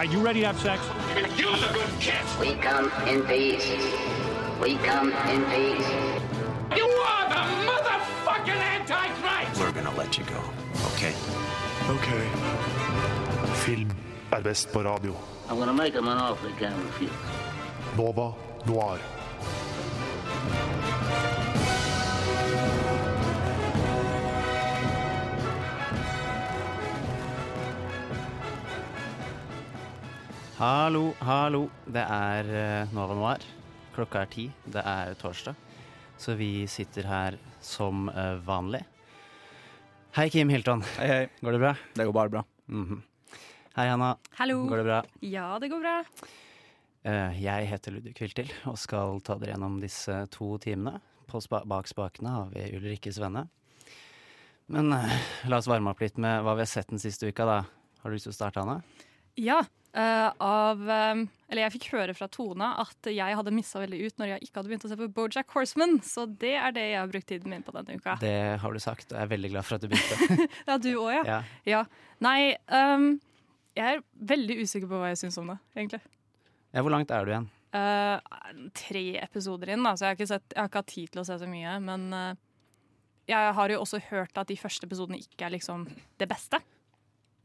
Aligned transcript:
right, 0.00 0.10
you 0.10 0.20
ready 0.20 0.40
to 0.40 0.46
have 0.46 0.60
sex? 0.60 0.80
You're 1.36 1.56
the 1.56 1.70
good 1.74 2.00
kid. 2.00 2.24
We 2.40 2.54
come 2.54 2.90
in 3.06 3.22
peace. 3.24 3.66
We 4.62 4.76
come 4.76 5.12
in 5.28 5.44
peace. 5.52 5.88
You 6.74 6.86
are 7.12 7.28
the 7.28 7.42
motherfucking 7.68 8.62
Antichrist. 8.76 9.60
We're 9.60 9.72
gonna 9.72 9.96
let 9.96 10.16
you 10.16 10.24
go, 10.24 10.40
okay? 10.94 11.14
Ok. 11.90 12.08
Film 13.64 13.90
er 14.32 14.40
best 14.42 14.72
på 14.72 14.82
radio. 14.82 15.14
I'm 15.50 15.58
gonna 15.58 15.72
make 15.72 15.92
him 15.92 16.08
an 16.08 16.18
offer 16.18 16.48
he 16.48 16.54
can't 16.54 16.84
refuse. 16.84 17.12
Nova 17.96 18.32
Noir. 18.66 19.19
Hallo, 30.60 31.14
hallo. 31.24 31.62
Det 31.88 32.02
er 32.04 32.48
eh, 32.52 32.90
Nova 32.92 33.14
Noir. 33.16 33.44
Klokka 33.94 34.26
er 34.26 34.28
ti. 34.28 34.42
Det 34.68 34.82
er 34.84 35.14
torsdag. 35.16 35.56
Så 36.20 36.34
vi 36.36 36.66
sitter 36.68 37.06
her 37.08 37.38
som 37.64 38.10
eh, 38.12 38.34
vanlig. 38.44 38.82
Hei, 40.18 40.26
Kim 40.28 40.52
Hilton. 40.52 40.84
Hei, 40.98 41.06
hei. 41.08 41.22
Går 41.40 41.56
det 41.56 41.62
bra? 41.62 41.72
Det 41.96 42.06
går 42.10 42.18
bare 42.18 42.34
bra. 42.36 42.44
Mhm. 42.68 43.00
Hei, 43.78 43.88
Hanna. 43.88 44.10
Hallo. 44.36 44.58
Går 44.68 44.82
det 44.82 44.86
bra? 44.90 45.00
Ja, 45.24 45.46
det 45.64 45.72
går 45.72 45.80
bra. 45.80 45.96
Eh, 47.08 47.40
jeg 47.40 47.72
heter 47.72 47.96
Ludvig 47.96 48.14
Kviltil 48.20 48.52
og 48.68 48.76
skal 48.84 49.24
ta 49.24 49.40
dere 49.40 49.54
gjennom 49.54 49.80
disse 49.80 50.20
to 50.36 50.52
timene. 50.60 50.98
På 51.24 51.40
spa 51.40 51.64
bak 51.64 51.88
spakene 51.88 52.36
har 52.36 52.52
vi 52.52 52.68
Ulrikkes 52.76 53.24
venne. 53.24 53.46
Men 54.68 54.92
la 54.92 55.56
oss 55.56 55.72
varme 55.72 55.96
opp 55.96 56.04
litt 56.04 56.20
med 56.20 56.44
hva 56.44 56.52
vi 56.60 56.68
har 56.68 56.74
sett 56.76 56.92
den 56.92 57.00
siste 57.00 57.32
uka, 57.32 57.48
da. 57.48 57.62
Har 58.04 58.12
du 58.12 58.20
lyst 58.20 58.28
til 58.28 58.36
å 58.36 58.42
starte, 58.42 58.60
Hanna? 58.60 58.82
Ja, 59.40 59.62
eh, 59.96 60.28
av 60.44 60.80
um, 60.80 61.22
Eller 61.50 61.64
jeg 61.64 61.74
fikk 61.76 61.88
høre 61.94 62.14
fra 62.16 62.28
Tone 62.32 62.68
at 62.82 63.10
jeg 63.10 63.38
hadde 63.38 63.54
missa 63.54 63.82
veldig 63.82 64.00
ut 64.06 64.22
når 64.22 64.34
jeg 64.34 64.46
ikke 64.46 64.60
hadde 64.60 64.72
begynt 64.72 64.86
å 64.86 64.90
se 64.92 64.98
på 65.00 65.08
Bojack 65.16 65.54
Horseman, 65.56 65.98
så 66.06 66.26
det 66.28 66.54
er 66.60 66.74
det 66.76 66.86
jeg 66.92 67.00
har 67.00 67.10
brukt 67.10 67.28
tiden 67.30 67.54
min 67.54 67.64
på 67.66 67.74
denne 67.76 67.96
uka. 67.98 68.18
Det 68.22 68.36
har 68.62 68.76
du 68.76 68.82
sagt, 68.82 69.10
og 69.10 69.18
jeg 69.18 69.26
er 69.26 69.32
veldig 69.34 69.52
glad 69.54 69.68
for 69.68 69.78
at 69.78 69.84
du 69.84 69.90
begynte. 69.92 70.48
Ja, 70.68 70.76
du 70.78 70.90
òg, 70.92 71.12
ja. 71.18 71.24
ja. 71.26 71.40
ja. 71.68 71.84
Nei, 72.22 72.54
um, 72.70 73.12
jeg 73.78 73.96
er 73.96 74.04
veldig 74.34 74.60
usikker 74.62 74.90
på 74.90 75.00
hva 75.00 75.10
jeg 75.12 75.22
syns 75.24 75.38
om 75.40 75.50
det, 75.52 75.58
egentlig. 75.76 76.02
ja, 76.74 76.84
hvor 76.84 76.94
langt 76.94 77.10
er 77.14 77.26
du 77.26 77.34
igjen? 77.34 77.48
Uh, 77.70 78.18
tre 78.74 79.04
episoder 79.22 79.74
inn, 79.74 79.84
da, 79.86 79.94
så 79.94 80.06
jeg 80.06 80.12
har, 80.12 80.18
ikke 80.18 80.30
sett, 80.32 80.46
jeg 80.54 80.58
har 80.58 80.70
ikke 80.70 80.82
hatt 80.82 80.94
tid 80.94 81.12
til 81.14 81.22
å 81.22 81.26
se 81.28 81.38
så 81.42 81.48
mye. 81.50 81.76
Men 81.86 82.06
uh, 82.14 82.32
jeg 83.30 83.54
har 83.56 83.72
jo 83.72 83.80
også 83.84 84.00
hørt 84.10 84.38
at 84.40 84.50
de 84.50 84.58
første 84.58 84.88
episodene 84.88 85.20
ikke 85.22 85.46
er 85.46 85.54
liksom 85.54 85.86
det 86.20 86.28
beste. 86.30 86.60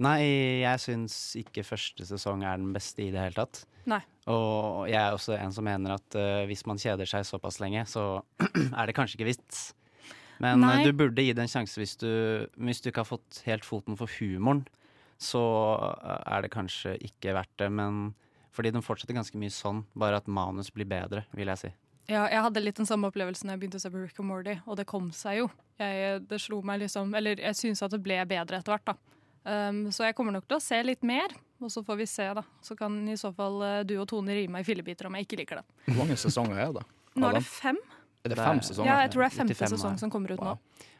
Nei, 0.03 0.19
jeg 0.63 0.81
syns 0.83 1.15
ikke 1.39 1.63
første 1.63 2.03
sesong 2.07 2.43
er 2.43 2.59
den 2.59 2.73
beste 2.75 3.05
i 3.05 3.11
det 3.13 3.21
hele 3.21 3.37
tatt. 3.37 3.63
Nei. 3.87 4.01
Og 4.31 4.89
jeg 4.89 4.99
er 4.99 5.15
også 5.15 5.37
en 5.37 5.53
som 5.55 5.65
mener 5.67 5.95
at 5.95 6.17
uh, 6.17 6.43
hvis 6.49 6.65
man 6.67 6.81
kjeder 6.81 7.07
seg 7.07 7.23
såpass 7.27 7.61
lenge, 7.61 7.85
så 7.87 8.23
er 8.79 8.89
det 8.89 8.95
kanskje 8.97 9.19
ikke 9.19 9.29
vits. 9.29 9.69
Men 10.43 10.63
eh, 10.63 10.67
Nei. 10.67 10.83
du 10.83 10.91
burde 10.91 11.23
gi 11.23 11.31
det 11.31 11.45
en 11.45 11.51
sjanse 11.51 11.79
hvis 11.79 11.95
du, 12.01 12.09
hvis 12.59 12.81
du 12.83 12.89
ikke 12.89 13.05
har 13.05 13.07
fått 13.07 13.39
helt 13.45 13.63
foten 13.63 13.95
for 13.95 14.11
humoren. 14.19 14.65
Så 15.21 15.39
eh, 15.79 16.21
er 16.35 16.43
det 16.43 16.51
kanskje 16.51 16.97
ikke 17.07 17.37
verdt 17.37 17.53
det, 17.61 17.69
men 17.71 18.09
fordi 18.55 18.73
den 18.75 18.83
fortsetter 18.83 19.15
ganske 19.15 19.39
mye 19.39 19.53
sånn, 19.53 19.83
bare 19.95 20.19
at 20.19 20.27
manus 20.31 20.71
blir 20.75 20.87
bedre, 20.89 21.25
vil 21.35 21.51
jeg 21.53 21.61
si. 21.61 21.71
Ja, 22.11 22.27
jeg 22.29 22.43
hadde 22.45 22.61
litt 22.61 22.77
den 22.77 22.87
samme 22.87 23.09
opplevelsen 23.09 23.49
da 23.49 23.55
jeg 23.55 23.63
begynte 23.63 23.79
å 23.79 23.83
se 23.83 23.89
på 23.91 24.03
Rick 24.03 24.19
og 24.21 24.27
Morty, 24.29 24.59
og 24.67 24.77
det 24.77 24.85
kom 24.89 25.09
seg 25.15 25.39
jo. 25.39 25.47
Jeg, 25.79 26.21
det 26.29 26.37
slo 26.39 26.61
meg 26.63 26.79
liksom 26.85 27.09
Eller 27.17 27.41
jeg 27.41 27.57
syns 27.59 27.81
at 27.83 27.91
det 27.91 27.97
ble 27.99 28.21
bedre 28.29 28.61
etter 28.61 28.75
hvert, 28.75 28.93
da. 28.93 29.14
Um, 29.45 29.83
så 29.93 30.07
jeg 30.07 30.15
kommer 30.17 30.33
nok 30.33 30.47
til 30.49 30.57
å 30.57 30.63
se 30.63 30.77
litt 30.83 31.03
mer, 31.05 31.33
og 31.61 31.69
så 31.69 31.83
får 31.85 31.99
vi 31.99 32.05
se, 32.09 32.25
da. 32.33 32.41
Så 32.65 32.73
kan 32.77 32.95
i 33.09 33.15
så 33.19 33.29
fall 33.35 33.59
eh, 33.61 33.81
du 33.85 33.93
og 34.01 34.07
Tone 34.09 34.33
rive 34.33 34.49
meg 34.51 34.65
i 34.65 34.67
fillebiter 34.67 35.05
om 35.05 35.13
jeg 35.19 35.27
ikke 35.27 35.37
liker 35.43 35.59
det. 35.61 35.65
Hvor 35.91 35.99
mange 36.01 36.17
sesonger 36.17 36.57
er 36.63 36.71
det? 36.79 36.85
Nå 37.15 37.29
er 37.29 37.37
det 37.37 37.43
fem? 37.45 37.77
Er 38.25 38.33
det 38.33 38.39
fem 38.39 38.57
er- 38.57 38.65
sesonger? 38.65 38.89
Ja, 38.89 38.95
jeg 39.05 39.11
tror 39.13 39.21
det 39.23 39.27
er 39.29 39.35
femte 39.37 39.53
95 39.59 39.75
sesong 39.77 39.99
som 40.01 40.09
kommer 40.13 40.33
ut 40.33 40.41
nå. 40.41 40.55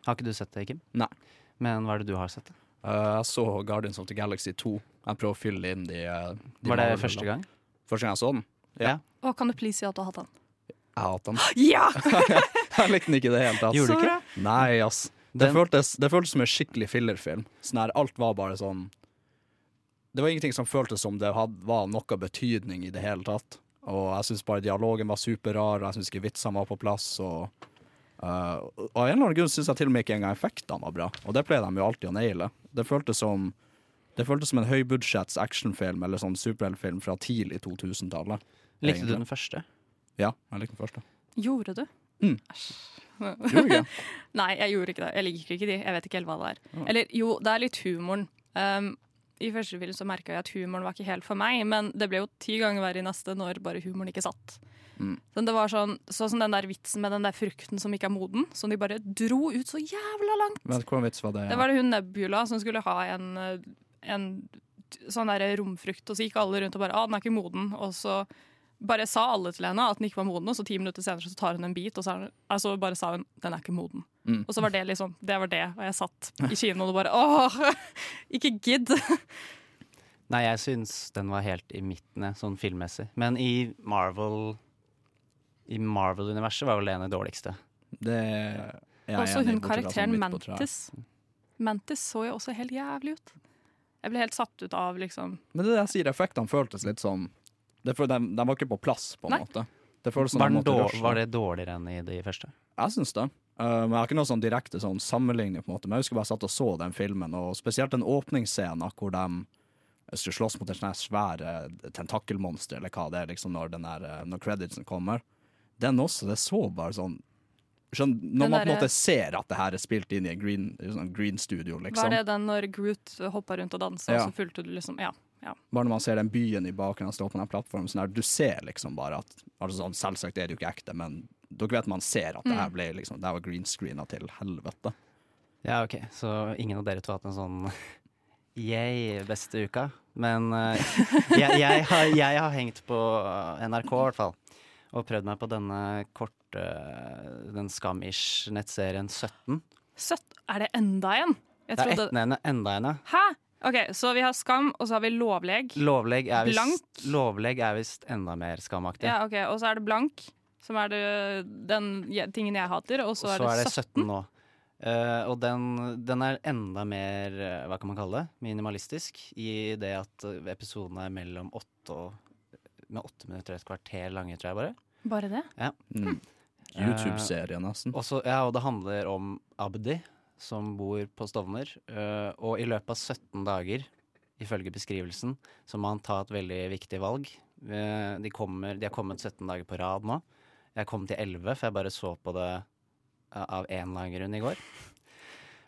Har 0.06 0.16
ikke 0.16 0.28
du 0.28 0.34
sett 0.38 0.52
det, 0.54 0.68
Kim? 0.70 0.80
Nei. 0.94 1.10
Men 1.58 1.88
hva 1.90 1.96
er 1.98 2.04
det 2.06 2.08
du 2.12 2.16
har 2.20 2.30
sett? 2.30 2.54
Uh, 2.86 3.18
jeg 3.18 3.26
så 3.32 3.46
Guardians 3.66 3.98
of 3.98 4.06
the 4.06 4.14
Galaxy 4.14 4.54
2. 4.54 4.76
Jeg 5.10 5.18
prøver 5.18 5.34
å 5.34 5.38
fylle 5.42 5.72
inn 5.74 5.88
de, 5.90 6.04
eh, 6.06 6.32
de 6.62 6.70
Var 6.70 6.78
det 6.78 6.86
målene. 6.92 7.02
første 7.02 7.26
gang? 7.26 7.42
Første 7.90 8.06
gang 8.06 8.14
jeg 8.14 8.22
så 8.22 8.32
den? 8.36 8.46
Ja. 8.80 8.96
Å, 9.26 9.34
kan 9.36 9.50
du 9.50 9.54
please 9.58 9.82
si 9.82 9.86
at 9.90 9.96
du 9.98 10.04
har 10.04 10.12
hatt 10.14 10.22
den? 10.22 10.30
Jeg 10.70 11.02
har 11.02 11.18
hatt 11.18 11.26
den. 11.26 11.42
Ja! 11.58 11.90
Jeg 12.76 12.92
likte 12.92 13.08
den 13.10 13.18
ikke 13.18 13.30
i 13.32 13.34
det 13.34 13.42
hele 13.42 13.58
tatt. 13.60 13.74
Gjorde 13.76 13.96
du 13.96 14.02
ikke? 14.06 14.16
Nei, 14.44 14.80
ass. 14.84 15.06
Det 15.36 15.52
føltes, 15.52 15.96
det 16.00 16.10
føltes 16.14 16.32
som 16.32 16.44
en 16.46 16.50
skikkelig 16.50 16.88
fillerfilm. 16.94 17.44
Sånn 17.66 17.82
her, 17.82 17.94
alt 18.00 18.16
var 18.22 18.38
bare 18.38 18.56
sånn 18.60 18.88
Det 20.16 20.24
var 20.24 20.32
ingenting 20.32 20.56
som 20.56 20.68
føltes 20.68 21.04
som 21.04 21.18
det 21.20 21.34
had, 21.36 21.58
var 21.68 21.90
noe 21.92 22.18
betydning 22.18 22.86
i 22.88 22.92
det 22.96 23.04
hele 23.04 23.26
tatt. 23.28 23.58
Og 23.92 24.14
jeg 24.14 24.30
syns 24.30 24.46
bare 24.48 24.64
dialogen 24.64 25.12
var 25.12 25.20
superrar, 25.20 25.82
og 25.82 25.90
jeg 25.90 25.98
syns 25.98 26.12
ikke 26.12 26.24
vitsene 26.24 26.56
var 26.56 26.70
på 26.70 26.78
plass. 26.80 27.10
Og, 27.20 27.68
uh, 28.24 28.64
og 28.64 28.96
av 28.96 29.10
en 29.10 29.12
eller 29.12 29.26
annen 29.26 29.36
grunn 29.42 29.52
syns 29.52 29.68
jeg 29.68 29.82
til 29.82 29.92
og 29.92 29.94
med 29.98 30.06
ikke 30.06 30.16
engang 30.16 30.38
effektene 30.38 30.88
var 30.88 30.96
bra. 30.96 31.10
Og 31.28 31.36
det 31.36 31.44
pleier 31.50 31.68
de 31.68 31.84
jo 31.84 31.90
alltid 31.90 32.10
å 32.10 32.16
naile. 32.16 32.50
Det 32.72 32.88
føltes 32.88 33.20
som 33.20 33.52
det 34.16 34.24
føltes 34.24 34.54
som 34.54 34.62
en 34.62 34.70
høybudsjetts 34.70 35.36
actionfilm 35.42 36.04
eller 36.08 36.22
sånn 36.22 36.38
superheltfilm 36.40 37.02
fra 37.04 37.18
tidlig 37.20 37.60
2000-tallet. 37.66 38.44
Likte 38.86 39.08
du 39.10 39.12
den 39.12 39.28
første? 39.28 39.66
Ja, 40.16 40.32
jeg 40.54 40.64
likte 40.64 40.78
den 40.78 40.84
første. 40.86 41.04
Gjorde 41.36 41.76
du? 41.76 41.84
Mm. 42.24 42.38
Æsj. 42.54 42.68
Nei, 44.40 44.52
jeg 44.60 44.74
gjorde 44.74 44.94
ikke 44.94 45.04
det. 45.06 45.12
Jeg 45.16 45.26
liker 45.30 45.56
ikke 45.56 45.70
de. 45.70 45.80
Jeg 45.80 45.96
vet 45.96 46.08
ikke 46.08 46.20
helt 46.20 46.30
hva 46.30 46.38
det 46.42 46.52
er. 46.52 46.62
Eller 46.86 47.12
jo, 47.16 47.36
det 47.44 47.52
er 47.52 47.64
litt 47.64 47.82
humoren. 47.86 48.26
Um, 48.56 48.90
I 49.44 49.52
første 49.56 49.80
film 49.80 49.96
så 49.96 50.08
merka 50.08 50.36
jeg 50.36 50.44
at 50.44 50.52
humoren 50.56 50.88
var 50.88 50.96
ikke 50.96 51.08
helt 51.08 51.28
for 51.28 51.40
meg, 51.40 51.62
men 51.68 51.92
det 51.96 52.10
ble 52.12 52.24
jo 52.24 52.32
ti 52.44 52.58
ganger 52.62 52.84
verre 52.84 53.04
i 53.04 53.06
neste 53.06 53.36
når 53.38 53.62
bare 53.64 53.84
humoren 53.84 54.12
ikke 54.12 54.26
satt. 54.26 54.58
Mm. 54.96 55.16
Så 55.36 55.44
det 55.44 55.56
var 55.56 55.72
sånn, 55.72 55.98
sånn 56.08 56.32
som 56.32 56.44
den 56.44 56.56
der 56.56 56.68
vitsen 56.70 57.04
med 57.04 57.12
den 57.12 57.26
der 57.28 57.36
frukten 57.36 57.82
som 57.82 57.96
ikke 57.96 58.08
er 58.08 58.16
moden, 58.16 58.46
som 58.56 58.72
de 58.72 58.80
bare 58.80 59.02
dro 59.04 59.50
ut 59.52 59.72
så 59.72 59.82
jævla 59.82 60.38
langt. 60.44 60.62
Men 60.64 60.84
hvordan 60.84 61.08
vits 61.08 61.24
var 61.24 61.36
det? 61.36 61.50
Det 61.52 61.60
var 61.60 61.72
det 61.72 61.82
hun 61.82 61.92
Nebula 61.92 62.46
som 62.48 62.62
skulle 62.64 62.84
ha 62.86 62.98
en, 63.16 63.28
en 64.16 64.28
sånn 65.12 65.32
der 65.32 65.48
romfrukt, 65.60 66.08
og 66.08 66.16
så 66.16 66.28
gikk 66.28 66.40
alle 66.40 66.64
rundt 66.64 66.78
og 66.78 66.86
bare 66.86 66.96
ah, 66.96 67.08
den 67.08 67.18
er 67.18 67.24
ikke 67.24 67.36
moden. 67.36 67.72
Og 67.76 67.92
så 67.98 68.22
bare 68.80 69.08
sa 69.08 69.26
alle 69.34 69.52
til 69.56 69.68
henne 69.70 69.86
at 69.90 70.00
den 70.00 70.10
ikke 70.10 70.20
var 70.22 70.28
moden, 70.28 70.50
og 70.52 70.58
så 70.58 70.66
ti 70.68 70.78
minutter 70.82 71.06
senere 71.06 71.30
så 71.30 71.38
tar 71.40 71.58
hun 71.58 71.68
en 71.68 71.76
bit, 71.76 71.98
og 71.98 72.06
så 72.06 72.18
altså 72.52 72.76
bare 72.82 72.98
sa 73.00 73.14
hun 73.16 73.26
den 73.44 73.56
er 73.56 73.64
ikke 73.64 73.76
moden. 73.76 74.04
Mm. 74.26 74.42
Og 74.48 74.56
så 74.56 74.64
var 74.66 74.74
det 74.74 74.84
liksom, 74.90 75.14
det 75.20 75.38
var 75.42 75.52
det, 75.52 75.64
og 75.78 75.84
jeg 75.86 75.98
satt 76.00 76.32
i 76.50 76.58
kinoen 76.58 76.90
og 76.90 76.98
bare 76.98 77.14
åh, 77.14 77.60
ikke 78.36 78.56
gidd. 78.60 78.92
Nei, 80.34 80.42
jeg 80.48 80.62
syns 80.64 80.94
den 81.16 81.30
var 81.30 81.46
helt 81.46 81.76
i 81.78 81.84
midten, 81.86 82.28
sånn 82.38 82.58
filmmessig. 82.58 83.08
Men 83.14 83.38
i 83.38 83.70
Marvel 83.86 84.56
I 85.70 85.78
Marvel-universet 85.78 86.66
var 86.66 86.80
vel 86.80 86.90
det 86.90 86.96
en 86.98 87.06
av 87.06 87.12
de 87.12 87.18
dårligste. 87.18 87.54
Det 88.02 88.20
jeg 89.06 89.22
Også 89.22 89.44
hun 89.46 89.62
karakteren. 89.62 90.18
Mantis. 90.20 90.90
Mantis 91.62 92.02
så 92.02 92.26
jo 92.26 92.38
også 92.40 92.56
helt 92.58 92.74
jævlig 92.74 93.16
ut. 93.20 93.34
Jeg 94.02 94.14
ble 94.14 94.22
helt 94.22 94.38
satt 94.38 94.62
ut 94.62 94.74
av 94.78 94.98
liksom 95.02 95.38
Men 95.54 95.66
det 95.66 95.78
der 95.78 95.90
sier, 95.90 96.10
effektene 96.10 96.50
føltes 96.50 96.86
litt 96.86 97.02
sånn 97.02 97.30
det 97.86 97.94
er 97.94 97.98
for 97.98 98.10
de, 98.10 98.18
de 98.36 98.46
var 98.50 98.58
ikke 98.58 98.70
på 98.72 98.82
plass, 98.82 99.12
på 99.22 99.30
en 99.30 99.36
Nei. 99.38 99.42
måte. 99.46 99.66
Det 100.06 100.14
som 100.14 100.40
Var, 100.42 100.50
den 100.54 100.64
dår, 100.66 101.02
var 101.02 101.18
det 101.18 101.26
dårligere 101.34 101.76
enn 101.80 101.88
i 101.90 102.02
de 102.06 102.20
første? 102.26 102.52
Jeg 102.78 102.94
syns 102.94 103.14
det. 103.14 103.26
Uh, 103.58 103.86
men 103.88 103.94
jeg 103.94 103.98
har 103.98 104.08
ikke 104.10 104.18
noe 104.20 104.30
sånn 104.30 104.44
direkte 104.44 104.82
sånn 104.82 105.00
sammenligning, 105.02 105.64
på 105.66 105.72
en 105.72 105.78
måte. 105.78 105.90
Men 105.90 105.98
jeg 105.98 106.06
husker 106.06 106.18
bare 106.20 106.28
jeg 106.28 106.34
satt 106.34 106.46
og 106.46 106.54
så 106.54 106.68
den 106.82 106.94
filmen, 106.94 107.38
og 107.38 107.56
spesielt 107.58 107.94
den 107.96 108.06
åpningsscenen 108.06 108.86
hvor 108.94 109.14
de 109.16 109.26
skulle 110.14 110.38
slåss 110.38 110.60
mot 110.60 110.70
en 110.70 110.78
sånn 110.78 110.92
tentakkelmonster, 110.94 111.90
tentakelmonster, 111.96 112.78
eller 112.78 112.94
hva 112.94 113.08
det 113.10 113.24
er, 113.24 113.32
liksom, 113.34 113.56
når, 113.56 113.72
den 113.74 113.88
der, 113.88 114.06
eh, 114.06 114.26
når 114.30 114.44
creditsen 114.44 114.86
kommer. 114.86 115.24
Den 115.82 115.98
også, 116.00 116.28
det 116.30 116.38
så 116.42 116.68
bare 116.70 116.94
sånn 116.98 117.18
Skjønn, 117.96 118.12
når 118.20 118.44
Den 118.44 118.52
man 118.52 118.60
på 118.60 118.66
en 118.66 118.76
måte 118.76 118.88
ser 118.92 119.36
at 119.38 119.48
det 119.48 119.56
her 119.56 119.76
er 119.78 119.80
spilt 119.80 120.12
inn 120.12 120.26
i 120.28 120.32
en 120.34 120.40
green, 120.42 120.64
sånn 120.82 121.14
green 121.16 121.38
studio, 121.40 121.78
liksom. 121.80 122.10
Var 122.10 122.12
det 122.18 122.26
den 122.28 122.48
når 122.50 122.68
Groot 122.76 123.14
hoppa 123.32 123.56
rundt 123.62 123.78
og 123.78 123.80
dansa, 123.80 124.12
Ja. 124.12 124.26
og 124.26 124.34
så 124.34 124.36
fulgte 124.36 124.66
du 124.66 124.74
liksom 124.76 125.00
Ja. 125.00 125.14
Ja. 125.46 125.54
Bare 125.70 125.86
når 125.86 125.94
man 125.96 126.04
ser 126.04 126.18
den 126.20 126.30
byen 126.34 126.66
i 126.66 126.74
bakgrunnen 126.76 127.14
stå 127.14 127.28
på 127.30 127.38
den 127.40 127.48
plattformen, 127.52 127.88
sånn 127.92 128.02
her, 128.04 128.12
du 128.12 128.22
ser 128.26 128.64
liksom 128.66 128.96
bare 128.98 129.20
at 129.22 129.36
altså 129.62 129.84
sånn, 129.84 129.94
Selvsagt 129.98 130.38
er 130.42 130.48
det 130.50 130.56
jo 130.56 130.60
ikke 130.60 130.72
ekte, 130.74 130.96
men 130.98 131.20
dere 131.54 131.78
vet 131.78 131.88
man 131.92 132.02
ser 132.04 132.36
at 132.40 132.44
det 132.44 132.52
Mm. 132.56 132.60
her 132.64 132.72
ble 132.74 132.88
liksom 132.98 133.20
Det 133.22 133.30
her 133.30 133.38
var 133.38 133.44
greenscreena 133.46 134.08
til 134.10 134.26
helvete. 134.40 134.94
Ja, 135.66 135.84
OK. 135.86 135.96
Så 136.12 136.32
ingen 136.60 136.78
av 136.82 136.84
dere 136.86 137.02
to 137.02 137.12
har 137.14 137.20
hatt 137.20 137.30
en 137.30 137.38
sånn 137.38 137.72
yay, 138.56 139.22
beste 139.28 139.66
uka. 139.68 139.90
Men 140.16 140.52
uh, 140.54 140.76
jeg, 141.36 141.60
jeg, 141.60 141.86
har, 141.90 142.06
jeg 142.16 142.40
har 142.40 142.52
hengt 142.56 142.82
på 142.88 143.00
eh, 143.22 143.66
NRK, 143.68 143.92
i 143.92 144.04
hvert 144.06 144.16
fall. 144.20 144.36
Og 144.96 145.04
prøvd 145.10 145.26
meg 145.28 145.40
på 145.42 145.50
denne 145.52 145.80
korte 146.16 146.62
Den 147.52 147.68
skamish 147.74 148.48
nettserien 148.56 149.10
17. 149.12 149.60
Søtt. 149.96 150.38
Er 150.48 150.64
det 150.64 150.70
enda 150.78 151.18
en? 151.20 151.36
Jeg 151.68 151.78
Det 151.82 151.98
er 152.14 152.38
enda 152.46 152.76
en, 152.78 152.88
ja. 152.92 152.94
Hæ? 153.12 153.24
OK, 153.64 153.76
så 153.96 154.14
vi 154.14 154.22
har 154.22 154.34
Skam, 154.34 154.74
og 154.80 154.88
så 154.88 154.94
har 154.98 155.02
vi 155.02 155.10
Lovleg. 155.16 155.72
Lovlegg 155.80 156.28
er 156.28 156.46
visst, 156.46 156.58
Blank. 156.60 157.06
lovlegg 157.14 157.60
er 157.60 157.76
visst 157.80 158.06
enda 158.12 158.36
mer 158.36 158.58
skamaktig. 158.62 159.08
Ja, 159.08 159.24
ok, 159.26 159.34
Og 159.50 159.60
så 159.62 159.70
er 159.72 159.76
det 159.80 159.86
Blank, 159.88 160.26
som 160.62 160.76
er 160.78 160.90
det, 160.90 161.02
den 161.70 161.90
tingen 162.36 162.56
jeg 162.56 162.70
hater. 162.70 163.06
Og 163.06 163.16
så, 163.18 163.32
Og 163.32 163.38
så 163.40 163.50
er 163.54 163.64
det 163.64 163.72
17 163.74 164.06
nå. 164.06 164.26
Uh, 164.86 165.24
og 165.32 165.40
den, 165.40 165.64
den 166.06 166.22
er 166.22 166.38
enda 166.46 166.84
mer, 166.86 167.32
eh, 167.32 167.62
hva 167.72 167.78
kan 167.80 167.88
man 167.90 167.96
kalle 167.98 168.20
det, 168.20 168.28
minimalistisk. 168.44 169.18
I 169.40 169.76
det 169.80 169.94
at 170.02 170.26
eh, 170.28 170.42
episodene 170.52 171.06
er 171.08 171.14
mellom 171.16 171.48
åtte 171.56 171.96
og 171.96 172.14
med 172.92 173.02
åtte 173.02 173.30
minutter 173.32 173.56
og 173.56 173.62
et 173.62 173.66
kvarter 173.66 174.12
lange, 174.14 174.36
tror 174.38 174.52
jeg 174.52 174.60
bare. 174.60 174.76
Bare 175.10 175.30
det? 175.32 175.44
Mm. 175.96 176.20
YouTube-serie, 176.76 177.58
nesten. 177.64 177.96
Og 177.96 178.04
så- 178.06 178.22
ja, 178.26 178.44
og 178.46 178.54
det 178.54 178.62
handler 178.62 179.08
om 179.10 179.40
Abdi, 179.58 179.96
som 180.38 180.76
bor 180.78 181.06
på 181.16 181.28
Stovner. 181.30 181.70
eh, 181.88 182.32
og 182.38 182.60
i 182.60 182.68
løpet 182.68 182.90
av 182.90 182.98
17 182.98 183.46
dager, 183.48 183.86
ifølge 184.42 184.74
beskrivelsen, 184.74 185.38
så 185.66 185.80
må 185.80 185.94
han 185.94 186.02
ta 186.04 186.22
et 186.22 186.34
veldig 186.36 186.62
viktig 186.74 187.00
valg. 187.00 187.30
Eh, 187.64 188.16
de, 188.20 188.32
kommer, 188.32 188.76
de 188.76 188.88
har 188.88 188.94
kommet 188.94 189.22
17 189.22 189.46
dager 189.48 189.64
på 189.64 189.80
rad 189.80 190.04
nå. 190.04 190.22
Jeg 190.76 190.90
kom 190.90 191.08
til 191.08 191.16
11, 191.18 191.56
for 191.56 191.68
jeg 191.68 191.78
bare 191.78 191.94
så 191.94 192.16
på 192.20 192.34
det 192.36 192.50
eh, 192.52 193.46
av 193.46 193.66
en 193.70 193.90
eller 193.90 194.02
annen 194.02 194.18
grunn 194.18 194.36
i 194.36 194.44
går. 194.44 194.60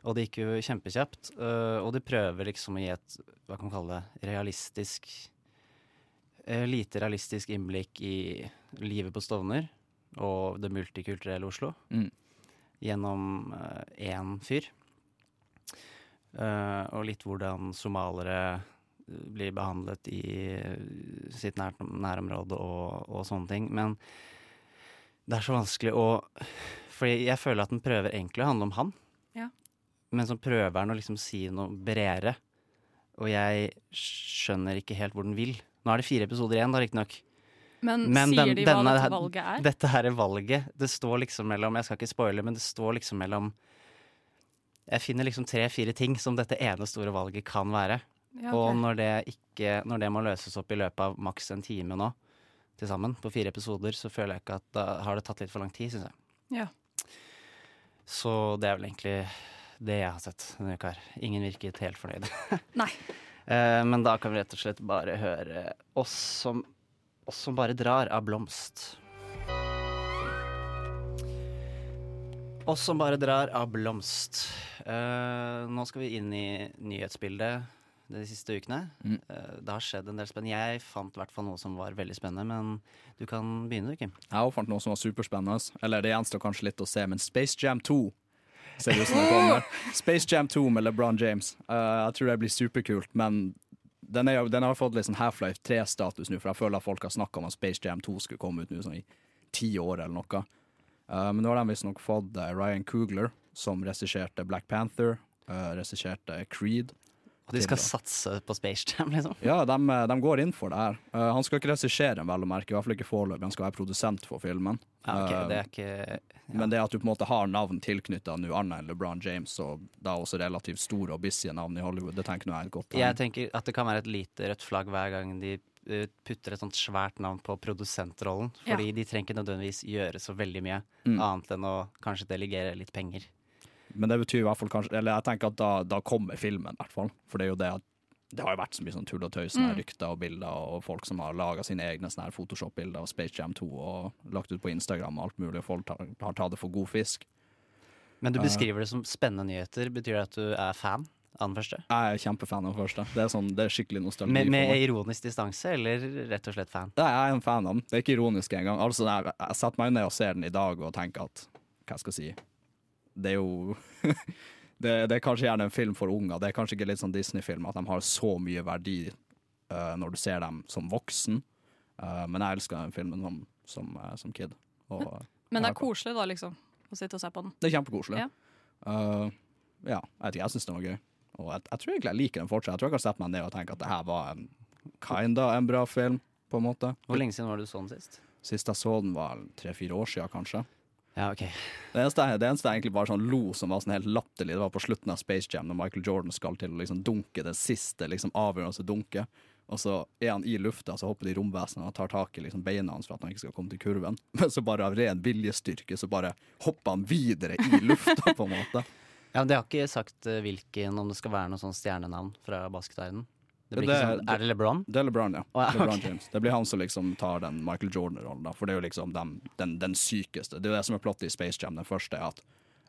Og 0.07 0.15
det 0.15 0.27
gikk 0.27 0.37
jo 0.43 0.59
kjempekjapt. 0.63 1.33
og 1.35 1.89
de 1.91 1.99
prøver 1.99 2.47
liksom 2.47 2.77
å 2.77 2.79
gi 2.79 2.91
et, 2.93 3.15
hva 3.47 3.57
kan 3.57 3.67
man 3.67 3.73
kalle 3.73 3.97
det, 3.97 4.29
realistisk 4.29 5.09
Lite 6.47 7.01
realistisk 7.03 7.49
innblikk 7.51 7.99
i 8.07 8.39
livet 8.79 9.11
på 9.11 9.19
Stovner 9.19 9.65
og 10.23 10.61
det 10.63 10.69
multikulturelle 10.71 11.43
Oslo 11.49 11.73
Mm. 11.91 12.07
Gjennom 12.83 13.53
én 13.97 14.35
fyr. 14.43 14.67
Eh, 16.37 16.83
og 16.93 17.05
litt 17.07 17.23
hvordan 17.25 17.71
somaliere 17.73 18.39
eh, 18.53 18.65
blir 19.07 19.53
behandlet 19.55 20.09
i 20.11 20.21
eh, 20.53 20.81
sitt 21.33 21.57
nær, 21.57 21.73
nærområde 21.81 22.57
og, 22.61 23.07
og 23.09 23.25
sånne 23.25 23.49
ting. 23.49 23.69
Men 23.73 23.95
det 25.27 25.39
er 25.39 25.47
så 25.47 25.55
vanskelig 25.57 25.95
å 25.97 26.07
Fordi 26.97 27.27
jeg 27.27 27.41
føler 27.41 27.63
at 27.63 27.73
den 27.73 27.83
prøver 27.83 28.13
egentlig 28.13 28.45
å 28.45 28.51
handle 28.51 28.67
om 28.69 28.75
han. 28.77 28.91
Ja. 29.37 29.49
Men 30.09 30.29
så 30.29 30.37
prøver 30.41 30.73
den 30.77 30.93
å 30.93 30.97
liksom 30.97 31.17
si 31.21 31.43
noe 31.53 31.69
bredere. 31.69 32.35
Og 33.21 33.29
jeg 33.29 33.71
skjønner 33.93 34.79
ikke 34.79 34.97
helt 34.97 35.13
hvor 35.17 35.25
den 35.25 35.37
vil. 35.37 35.55
Nå 35.85 35.93
er 35.93 36.01
det 36.01 36.07
fire 36.07 36.25
episoder 36.25 36.57
igjen, 36.57 36.73
da, 36.73 36.81
riktignok. 36.81 37.19
Men, 37.81 38.07
Men 38.11 38.29
sier 38.33 38.45
den- 38.45 38.55
de 38.55 38.65
hva 38.65 38.83
dette 38.83 39.09
valget 39.13 39.43
er? 39.43 39.61
Dette 39.61 39.87
her 39.93 40.05
er 40.09 40.15
valget. 40.17 40.63
Det 40.77 40.89
står 40.89 41.19
liksom 41.25 41.45
mellom 41.47 41.75
Jeg 41.77 41.85
skal 41.85 41.97
ikke 41.97 42.09
spoile, 42.09 42.43
men 42.43 42.53
det 42.57 42.61
står 42.61 42.93
liksom 42.97 43.17
mellom 43.21 43.51
Jeg 44.89 45.01
finner 45.03 45.25
liksom 45.27 45.45
tre-fire 45.45 45.93
ting 45.93 46.15
som 46.17 46.35
dette 46.35 46.57
ene 46.63 46.87
store 46.87 47.11
valget 47.11 47.45
kan 47.45 47.69
være. 47.71 47.99
Ja, 48.41 48.51
Og 48.53 48.75
når 48.75 48.95
det 48.97 49.11
ikke 49.35 49.83
Når 49.85 49.99
det 49.99 50.09
må 50.11 50.21
løses 50.23 50.57
opp 50.57 50.71
i 50.71 50.75
løpet 50.75 50.99
av 50.99 51.17
maks 51.19 51.51
en 51.51 51.61
time 51.61 51.95
nå, 51.95 52.13
til 52.77 52.87
sammen, 52.87 53.15
på 53.17 53.31
fire 53.33 53.47
episoder, 53.49 53.91
så 53.97 54.09
føler 54.09 54.35
jeg 54.37 54.41
ikke 54.45 54.55
at 54.55 54.65
da 54.73 54.83
har 55.03 55.15
det 55.15 55.23
tatt 55.25 55.39
litt 55.41 55.49
for 55.49 55.59
lang 55.59 55.71
tid, 55.73 55.89
syns 55.91 56.03
jeg. 56.05 56.59
Ja. 56.61 56.67
Så 58.05 58.57
det 58.61 58.69
er 58.69 58.77
vel 58.77 58.85
egentlig 58.91 59.15
det 59.79 59.95
jeg 60.01 60.11
har 60.11 60.19
sett 60.21 60.45
denne 60.59 60.75
uka 60.77 60.91
her. 60.93 60.99
Ingen 61.25 61.41
virket 61.43 61.79
helt 61.81 61.97
fornøyd. 61.97 62.29
Nei. 62.81 62.89
Eh, 63.47 63.81
Men 63.83 64.03
da 64.05 64.17
kan 64.21 64.31
vi 64.33 64.39
rett 64.39 64.53
og 64.53 64.61
slett 64.61 64.79
bare 64.85 65.17
høre 65.17 65.73
oss 65.97 66.13
som, 66.43 66.61
oss 67.27 67.37
som 67.37 67.55
bare 67.55 67.73
drar 67.73 68.07
av 68.07 68.23
Blomst. 68.23 68.97
Oss 72.65 72.81
som 72.81 72.97
bare 72.97 73.15
drar 73.15 73.47
av 73.47 73.67
Blomst. 73.71 74.47
Uh, 74.87 75.67
nå 75.67 75.83
skal 75.87 76.05
vi 76.05 76.13
inn 76.15 76.31
i 76.33 76.47
nyhetsbildet 76.79 77.67
de 78.07 78.23
siste 78.27 78.55
ukene. 78.55 78.85
Mm. 79.03 79.17
Eh, 79.19 79.55
det 79.59 79.73
har 79.73 79.83
skjedd 79.83 80.07
en 80.07 80.19
del 80.19 80.29
spennende. 80.29 80.53
Jeg 80.55 80.79
fant 80.79 81.11
i 81.11 81.19
hvert 81.19 81.33
fall 81.35 81.43
noe 81.49 81.59
som 81.59 81.75
var 81.75 81.95
veldig 81.97 82.15
spennende, 82.15 82.45
men 82.47 83.17
du 83.19 83.25
kan 83.27 83.67
begynne, 83.67 83.91
du, 83.91 83.99
Kim. 83.99 84.13
Jeg 84.29 84.47
òg 84.47 84.53
fant 84.55 84.71
noe 84.71 84.79
som 84.79 84.93
var 84.93 85.01
superspennende. 85.01 85.59
Eller 85.83 86.05
det 86.05 86.13
gjenstår 86.13 86.39
kanskje 86.39 86.69
litt 86.69 86.83
å 86.83 86.87
se, 86.87 87.03
men 87.03 87.19
Space 87.19 87.59
Jam 87.59 87.81
2 87.83 87.97
ser 88.79 89.01
ut 89.01 89.09
som 89.09 89.19
det 89.19 89.27
kommer. 89.33 89.67
Space 90.01 90.29
Jam 90.31 90.47
2 90.47 90.63
med 90.77 90.87
LeBron 90.87 91.19
James. 91.19 91.57
Uh, 91.67 92.07
jeg 92.07 92.19
tror 92.19 92.31
det 92.31 92.39
blir 92.45 92.53
superkult, 92.53 93.11
men 93.11 93.41
den, 94.07 94.31
er, 94.31 94.47
den 94.51 94.63
har 94.63 94.77
fått 94.77 94.95
litt 94.95 95.07
sånn 95.07 95.19
Half-Life 95.19 95.61
3-status 95.67 96.31
nå, 96.31 96.39
for 96.39 96.51
jeg 96.53 96.59
føler 96.61 96.79
at 96.79 96.85
folk 96.85 97.03
har 97.03 97.13
snakka 97.13 97.41
om 97.41 97.47
at 97.49 97.55
Space 97.55 97.83
Jam 97.83 98.01
2 98.03 98.19
skulle 98.23 98.41
komme 98.41 98.63
ut 98.63 98.71
nå 98.73 98.83
sånn 98.85 98.99
i 98.99 99.03
ti 99.55 99.73
år 99.79 100.03
eller 100.05 100.15
noe. 100.15 100.43
Uh, 101.07 101.31
men 101.31 101.43
nå 101.43 101.51
har 101.51 101.61
de 101.61 101.71
visstnok 101.71 102.01
fått 102.03 102.35
eh, 102.35 102.53
Ryan 102.55 102.83
Coogler, 102.87 103.29
som 103.55 103.83
regisserte 103.85 104.43
Black 104.47 104.67
Panther, 104.67 105.17
uh, 105.49 105.71
regisserte 105.77 106.41
Creed. 106.51 106.91
Og 107.47 107.55
de 107.55 107.61
skal 107.63 107.79
satse 107.79 108.33
på 108.43 108.55
Space 108.57 108.89
Jam, 108.91 109.13
liksom. 109.15 109.37
Ja, 109.39 109.61
de, 109.65 109.77
de 110.11 110.17
går 110.19 110.41
inn 110.43 110.51
for 110.55 110.73
det 110.73 110.81
her. 110.81 110.97
Uh, 111.15 111.29
han 111.37 111.45
skal 111.47 111.61
ikke 111.61 111.71
regissere, 111.71 112.25
vel 112.27 112.43
å 112.43 112.49
merke, 112.49 112.73
i 112.73 112.75
hvert 112.75 112.87
fall 112.89 112.97
ikke 112.97 113.07
foreløpig. 113.07 113.45
Han 113.47 113.55
skal 113.55 113.69
være 113.69 113.77
produsent 113.77 114.27
for 114.27 114.43
filmen. 114.43 114.81
Ja, 115.07 115.15
ok, 115.21 115.31
Eh, 115.31 115.45
det 115.47 115.61
er 115.61 115.71
ikke 115.71 116.36
Men 116.53 116.69
det 116.71 116.79
at 116.79 116.91
du 116.91 116.97
på 116.99 117.03
en 117.03 117.11
måte 117.11 117.25
har 117.27 117.47
navn 117.47 117.79
tilknytta 117.83 118.37
noe 118.39 118.55
annet 118.55 118.79
enn 118.79 118.87
LeBron 118.87 119.19
James, 119.23 119.59
og 119.59 119.81
da 119.99 120.13
også 120.15 120.39
relativt 120.39 120.79
store 120.79 121.13
og 121.17 121.21
busy 121.21 121.49
navn 121.51 121.75
i 121.77 121.81
Hollywood, 121.83 122.15
det 122.15 122.23
tenker 122.25 122.47
jeg 122.51 122.55
er 122.55 122.69
et 122.69 122.71
godt 122.71 122.89
tegn. 122.89 123.01
Jeg 123.03 123.17
tenker 123.19 123.49
at 123.53 123.65
det 123.67 123.73
kan 123.75 123.85
være 123.89 124.03
et 124.05 124.07
lite 124.07 124.47
rødt 124.51 124.63
flagg 124.63 124.87
hver 124.93 125.11
gang 125.11 125.33
de 125.41 125.57
eh, 125.87 126.07
putter 126.23 126.53
et 126.55 126.59
sånt 126.59 126.75
svært 126.75 127.19
navn 127.19 127.39
på 127.43 127.57
produsentrollen. 127.59 128.51
Fordi 128.65 128.91
de 128.95 129.05
trenger 129.07 129.27
ikke 129.27 129.39
nødvendigvis 129.41 129.83
gjøre 129.87 130.19
så 130.23 130.35
veldig 130.35 130.63
mye 130.63 130.81
Mm. 131.07 131.19
annet 131.23 131.51
enn 131.55 131.63
å 131.63 131.75
kanskje 132.03 132.27
delegere 132.27 132.75
litt 132.75 132.91
penger. 132.91 133.23
Men 133.95 134.09
det 134.09 134.17
betyr 134.19 134.41
i 134.41 134.43
hvert 134.43 134.57
fall 134.59 134.69
kanskje 134.69 134.97
Eller 134.97 135.13
jeg 135.15 135.23
tenker 135.23 135.47
at 135.47 135.55
da, 135.55 135.83
da 135.83 136.01
kommer 136.01 136.35
filmen, 136.37 136.73
i 136.73 136.77
hvert 136.81 136.91
fall. 136.91 137.11
For 137.27 137.37
det 137.39 137.45
er 137.47 137.49
jo 137.53 137.55
det 137.61 137.69
at 137.77 137.83
det 138.29 138.43
har 138.43 138.55
jo 138.55 138.59
vært 138.59 138.75
så 138.75 138.83
mye 138.83 138.91
sånn 138.91 139.05
tull 139.07 139.23
og 139.23 139.31
tøys, 139.31 139.55
mm. 139.55 139.69
rykter 139.77 140.11
og 140.11 140.19
bilder, 140.19 140.51
og 140.75 140.83
folk 140.83 141.05
som 141.07 141.21
har 141.23 141.35
laga 141.37 141.63
sine 141.63 141.85
egne 141.87 142.09
Photoshop-bilder 142.11 142.99
av 142.99 143.07
Space 143.07 143.31
Jam 143.37 143.53
2 143.55 143.67
og 143.71 144.33
lagt 144.35 144.51
ut 144.51 144.61
på 144.61 144.71
Instagram 144.73 145.17
og 145.19 145.29
alt 145.29 145.37
mulig, 145.39 145.61
og 145.61 145.67
folk 145.69 145.85
tar, 145.87 146.01
har 146.21 146.33
tatt 146.35 146.51
det 146.51 146.59
for 146.59 146.69
god 146.73 146.89
fisk. 146.91 147.23
Men 148.19 148.33
du 148.33 148.39
Eh. 148.39 148.43
beskriver 148.43 148.79
det 148.79 148.89
som 148.89 149.03
spennende 149.05 149.45
nyheter. 149.45 149.89
Betyr 149.89 150.13
det 150.17 150.23
at 150.23 150.35
du 150.35 150.53
er 150.53 150.73
fan 150.73 151.05
av 151.39 151.47
den 151.49 151.55
første? 151.55 151.77
Jeg 151.87 152.13
er 152.13 152.17
kjempefan 152.17 152.65
av 152.65 152.73
den 152.75 152.81
første. 152.81 153.05
Det 153.13 153.23
er, 153.23 153.27
sånn, 153.29 153.47
det 153.55 153.63
er 153.65 153.69
skikkelig 153.69 154.01
nostalgi 154.03 154.33
Med, 154.33 154.45
for 154.47 154.51
med 154.51 154.69
meg. 154.73 154.81
ironisk 154.89 155.21
distanse, 155.23 155.73
eller 155.77 155.99
rett 156.27 156.47
og 156.47 156.53
slett 156.57 156.69
fan? 156.73 156.91
Nei, 156.97 157.05
jeg 157.13 157.29
er 157.31 157.35
en 157.37 157.41
fan 157.45 157.67
av 157.67 157.73
den. 157.77 157.83
Det 157.87 157.93
er 157.93 158.03
ikke 158.03 158.17
ironisk 158.17 158.53
engang. 158.53 158.81
Altså, 158.81 159.05
jeg, 159.05 159.31
jeg 159.39 159.55
setter 159.55 159.77
meg 159.83 159.93
ned 159.93 160.03
og 160.09 160.11
ser 160.11 160.33
den 160.33 160.43
i 160.43 160.49
dag 160.49 160.81
og 160.81 160.93
tenker 160.93 161.29
at 161.29 161.47
Hva 161.87 161.97
skal 162.01 162.11
jeg 162.11 162.35
si? 162.35 162.43
Det 163.15 163.31
er 163.31 163.37
jo 163.39 163.77
det, 164.83 164.93
det 165.09 165.17
er 165.17 165.23
kanskje 165.23 165.47
gjerne 165.47 165.67
en 165.67 165.73
film 165.73 165.95
for 165.97 166.11
unger. 166.13 166.39
Det 166.41 166.49
er 166.49 166.55
kanskje 166.57 166.77
ikke 166.77 166.89
litt 166.89 167.01
sånn 167.01 167.15
Disney-film 167.15 167.65
at 167.69 167.77
de 167.77 167.85
har 167.87 168.03
så 168.05 168.35
mye 168.41 168.63
verdi 168.65 168.99
uh, 169.09 169.95
når 169.97 170.13
du 170.13 170.19
ser 170.21 170.41
dem 170.43 170.61
som 170.71 170.89
voksen. 170.91 171.41
Uh, 171.97 172.25
men 172.29 172.43
jeg 172.43 172.59
elsker 172.59 172.77
den 172.77 172.93
filmen 172.93 173.23
som, 173.25 173.39
som, 173.65 173.95
uh, 173.97 174.13
som 174.19 174.35
kid. 174.35 174.53
Og 174.93 175.07
Men 175.49 175.65
det 175.65 175.71
er 175.71 175.79
koselig, 175.79 176.13
da, 176.17 176.27
liksom. 176.29 176.53
Å 176.87 176.95
sitte 176.95 177.17
og 177.17 177.23
se 177.23 177.31
på 177.33 177.43
den. 177.43 177.55
det 177.59 177.69
er 177.69 177.73
kjempekoselig. 177.79 178.21
Ja. 178.21 178.29
Eh, 178.85 179.25
ja, 179.87 179.99
jeg 179.99 180.23
vet 180.23 180.37
ikke, 180.37 180.43
jeg 180.43 180.53
syns 180.53 180.67
den 180.67 180.77
var 180.77 180.85
gøy. 180.85 180.95
Og 181.37 181.49
jeg, 181.51 181.63
jeg 181.69 181.81
tror 181.81 181.93
egentlig 181.93 182.11
jeg 182.11 182.19
liker 182.21 182.43
den 182.43 182.51
fortsatt. 182.51 182.71
Jeg 182.73 182.81
tror 182.81 182.89
jeg 182.89 182.95
kan 182.95 183.03
sette 183.03 183.23
meg 183.23 183.33
ned 183.33 183.45
og 183.45 183.51
tenke 183.53 183.75
at 183.75 183.81
det 183.81 183.91
her 183.91 184.05
var 184.07 184.31
en 184.31 184.47
kinda 185.03 185.49
en 185.57 185.67
bra 185.69 185.83
film, 185.89 186.21
på 186.47 186.61
en 186.61 186.63
måte. 186.63 186.93
Hvor 187.09 187.19
lenge 187.19 187.35
siden 187.35 187.49
var 187.51 187.59
du 187.59 187.67
så 187.67 187.81
den 187.81 187.91
sist? 187.91 188.21
Sist 188.45 188.69
jeg 188.71 188.79
så 188.79 188.93
den 189.03 189.11
var 189.17 189.41
tre-fire 189.59 189.97
år 189.97 190.07
siden, 190.07 190.31
kanskje. 190.31 190.63
Ja, 191.17 191.31
ok. 191.31 191.39
Det 191.93 192.01
eneste, 192.01 192.25
det 192.37 192.45
eneste 192.45 192.69
jeg 192.69 192.77
egentlig 192.77 192.93
bare 192.93 193.09
sånn 193.09 193.23
lo 193.25 193.49
som 193.57 193.71
var 193.73 193.81
sånn 193.81 193.95
helt 193.95 194.05
latterlig, 194.05 194.53
det 194.53 194.61
var 194.61 194.69
på 194.69 194.81
slutten 194.83 195.09
av 195.09 195.17
Space 195.17 195.49
Jam, 195.49 195.65
når 195.65 195.79
Michael 195.79 196.03
Jordan 196.05 196.35
skal 196.35 196.57
til 196.61 196.75
å 196.75 196.77
liksom 196.77 196.99
dunke 197.07 197.41
det 197.41 197.55
siste 197.57 198.05
liksom 198.11 198.35
avgjørende 198.37 198.85
dunket. 198.85 199.39
Og 199.67 199.81
så 199.81 199.95
er 200.21 200.35
han 200.35 200.45
i 200.45 200.59
lufta, 200.61 200.93
så 200.97 201.09
hopper 201.09 201.27
de 201.27 201.33
romvesenene 201.39 201.89
og 201.89 201.95
tar 201.97 202.13
tak 202.13 202.37
i 202.37 202.43
liksom 202.45 202.61
beina 202.63 202.93
hans 202.93 203.09
for 203.09 203.17
at 203.17 203.25
han 203.25 203.33
ikke 203.33 203.47
skal 203.47 203.55
komme 203.57 203.73
til 203.73 203.81
kurven. 203.81 204.19
Men 204.39 204.53
så 204.53 204.61
bare 204.61 204.85
av 204.85 204.95
ren 204.95 205.23
viljestyrke 205.25 205.97
så 205.97 206.07
bare 206.07 206.35
hopper 206.63 206.93
han 206.93 207.07
videre 207.09 207.57
i 207.57 207.81
lufta, 207.81 208.33
på 208.37 208.47
en 208.47 208.55
måte. 208.59 208.85
Ja, 209.33 209.41
men 209.43 209.49
De 209.51 209.57
har 209.57 209.65
ikke 209.67 209.89
sagt 209.91 210.25
eh, 210.25 210.39
hvilken, 210.41 210.95
om 210.97 211.09
det 211.11 211.17
skal 211.19 211.33
være 211.33 211.49
noe 211.51 211.59
sånn 211.61 211.75
stjernenavn 211.75 212.31
fra 212.47 212.61
basketverdenen? 212.73 213.27
Det 213.69 213.75
blir 213.81 213.87
Det- 213.87 213.95
ikke 213.97 214.17
sånn, 214.17 214.29
er 214.33 214.37
det 214.37 214.47
LeBron? 214.47 214.83
Det 214.87 214.95
er 214.99 215.03
LeBron, 215.03 215.33
ja. 215.33 215.43
Oh, 215.53 215.61
ja, 215.61 215.71
LeBron. 215.71 215.99
James. 215.99 216.27
Det 216.31 216.41
blir 216.41 216.51
han 216.51 216.65
som 216.65 216.79
liksom 216.79 217.15
tar 217.17 217.39
den 217.43 217.63
Michael 217.65 217.91
Jordan-rollen, 217.91 218.43
da. 218.43 218.51
For 218.53 218.65
det 218.65 218.73
er 218.75 218.81
jo 218.81 218.85
liksom 218.89 219.13
den, 219.13 219.41
den, 219.57 219.77
den 219.79 219.93
sykeste. 219.93 220.61
Det 220.61 220.65
er 220.69 220.75
jo 220.75 220.77
det 220.77 220.85
som 220.85 220.95
er 220.95 220.99
plottet 220.99 221.23
i 221.23 221.29
Space 221.29 221.57
Jam. 221.61 221.75
Den 221.75 221.85
første 221.85 222.15
er 222.15 222.27
at 222.29 222.39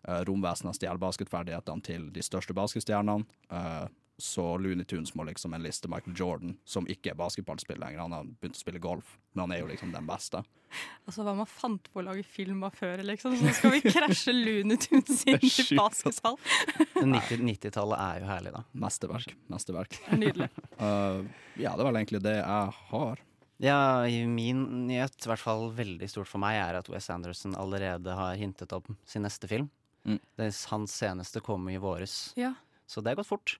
uh, 0.08 0.22
romvesenet 0.24 0.76
stjeler 0.78 0.98
basketferdighetene 1.02 1.82
til 1.82 2.10
de 2.10 2.20
største 2.22 2.54
basketstjernene. 2.54 3.26
eh, 3.50 3.88
så 4.18 4.44
Looney 4.58 4.84
Tunes 4.84 5.12
må 5.14 5.22
liksom 5.28 5.54
en 5.54 5.62
liste 5.62 5.88
Michael 5.90 6.16
Jordan, 6.18 6.56
som 6.66 6.86
ikke 6.90 7.12
er 7.12 7.18
basketballspiller 7.18 7.84
lenger. 7.84 8.00
Han 8.02 8.16
har 8.16 8.24
begynt 8.40 8.58
å 8.58 8.62
spille 8.64 8.80
golf, 8.82 9.12
men 9.32 9.44
han 9.44 9.54
er 9.54 9.60
jo 9.62 9.68
liksom 9.70 9.92
den 9.94 10.08
beste. 10.08 10.40
Altså 11.06 11.24
Hva 11.24 11.36
man 11.38 11.48
fant 11.48 11.86
på 11.92 12.00
å 12.02 12.04
lage 12.08 12.24
film 12.26 12.64
av 12.66 12.74
før, 12.76 13.00
liksom. 13.06 13.36
Så 13.38 13.54
skal 13.56 13.76
vi 13.76 13.80
krasje 13.86 14.34
Looney 14.34 14.76
Tunes 14.82 15.22
inn 15.30 15.38
i 15.46 15.78
basketball. 15.78 16.36
Men 16.98 17.14
90 17.14 17.46
90-tallet 17.46 18.02
er 18.02 18.20
jo 18.24 18.28
herlig, 18.32 18.52
da. 18.58 18.64
Mesterverk. 18.84 19.32
Mesterverk. 19.54 20.00
Er 20.10 20.20
Nydelig. 20.20 20.50
Uh, 20.82 21.22
ja, 21.64 21.72
det 21.72 21.78
er 21.78 21.86
vel 21.88 22.00
egentlig 22.02 22.22
det 22.26 22.36
jeg 22.40 22.76
har. 22.90 23.24
Ja, 23.62 23.78
i 24.06 24.20
min 24.26 24.66
nyhet, 24.86 25.16
i 25.24 25.30
hvert 25.30 25.42
fall 25.42 25.64
veldig 25.74 26.06
stort 26.10 26.30
for 26.30 26.42
meg, 26.42 26.58
er 26.62 26.78
at 26.78 26.90
Wes 26.92 27.08
Anderson 27.10 27.56
allerede 27.58 28.14
har 28.14 28.36
hintet 28.38 28.74
om 28.76 28.98
sin 29.08 29.24
neste 29.26 29.50
film. 29.50 29.70
Mm. 30.06 30.20
Det, 30.38 30.50
hans 30.70 30.94
seneste 30.94 31.42
kom 31.44 31.66
i 31.70 31.78
våres, 31.82 32.32
Ja. 32.38 32.52
så 32.86 33.02
det 33.02 33.10
har 33.14 33.22
gått 33.22 33.30
fort. 33.32 33.56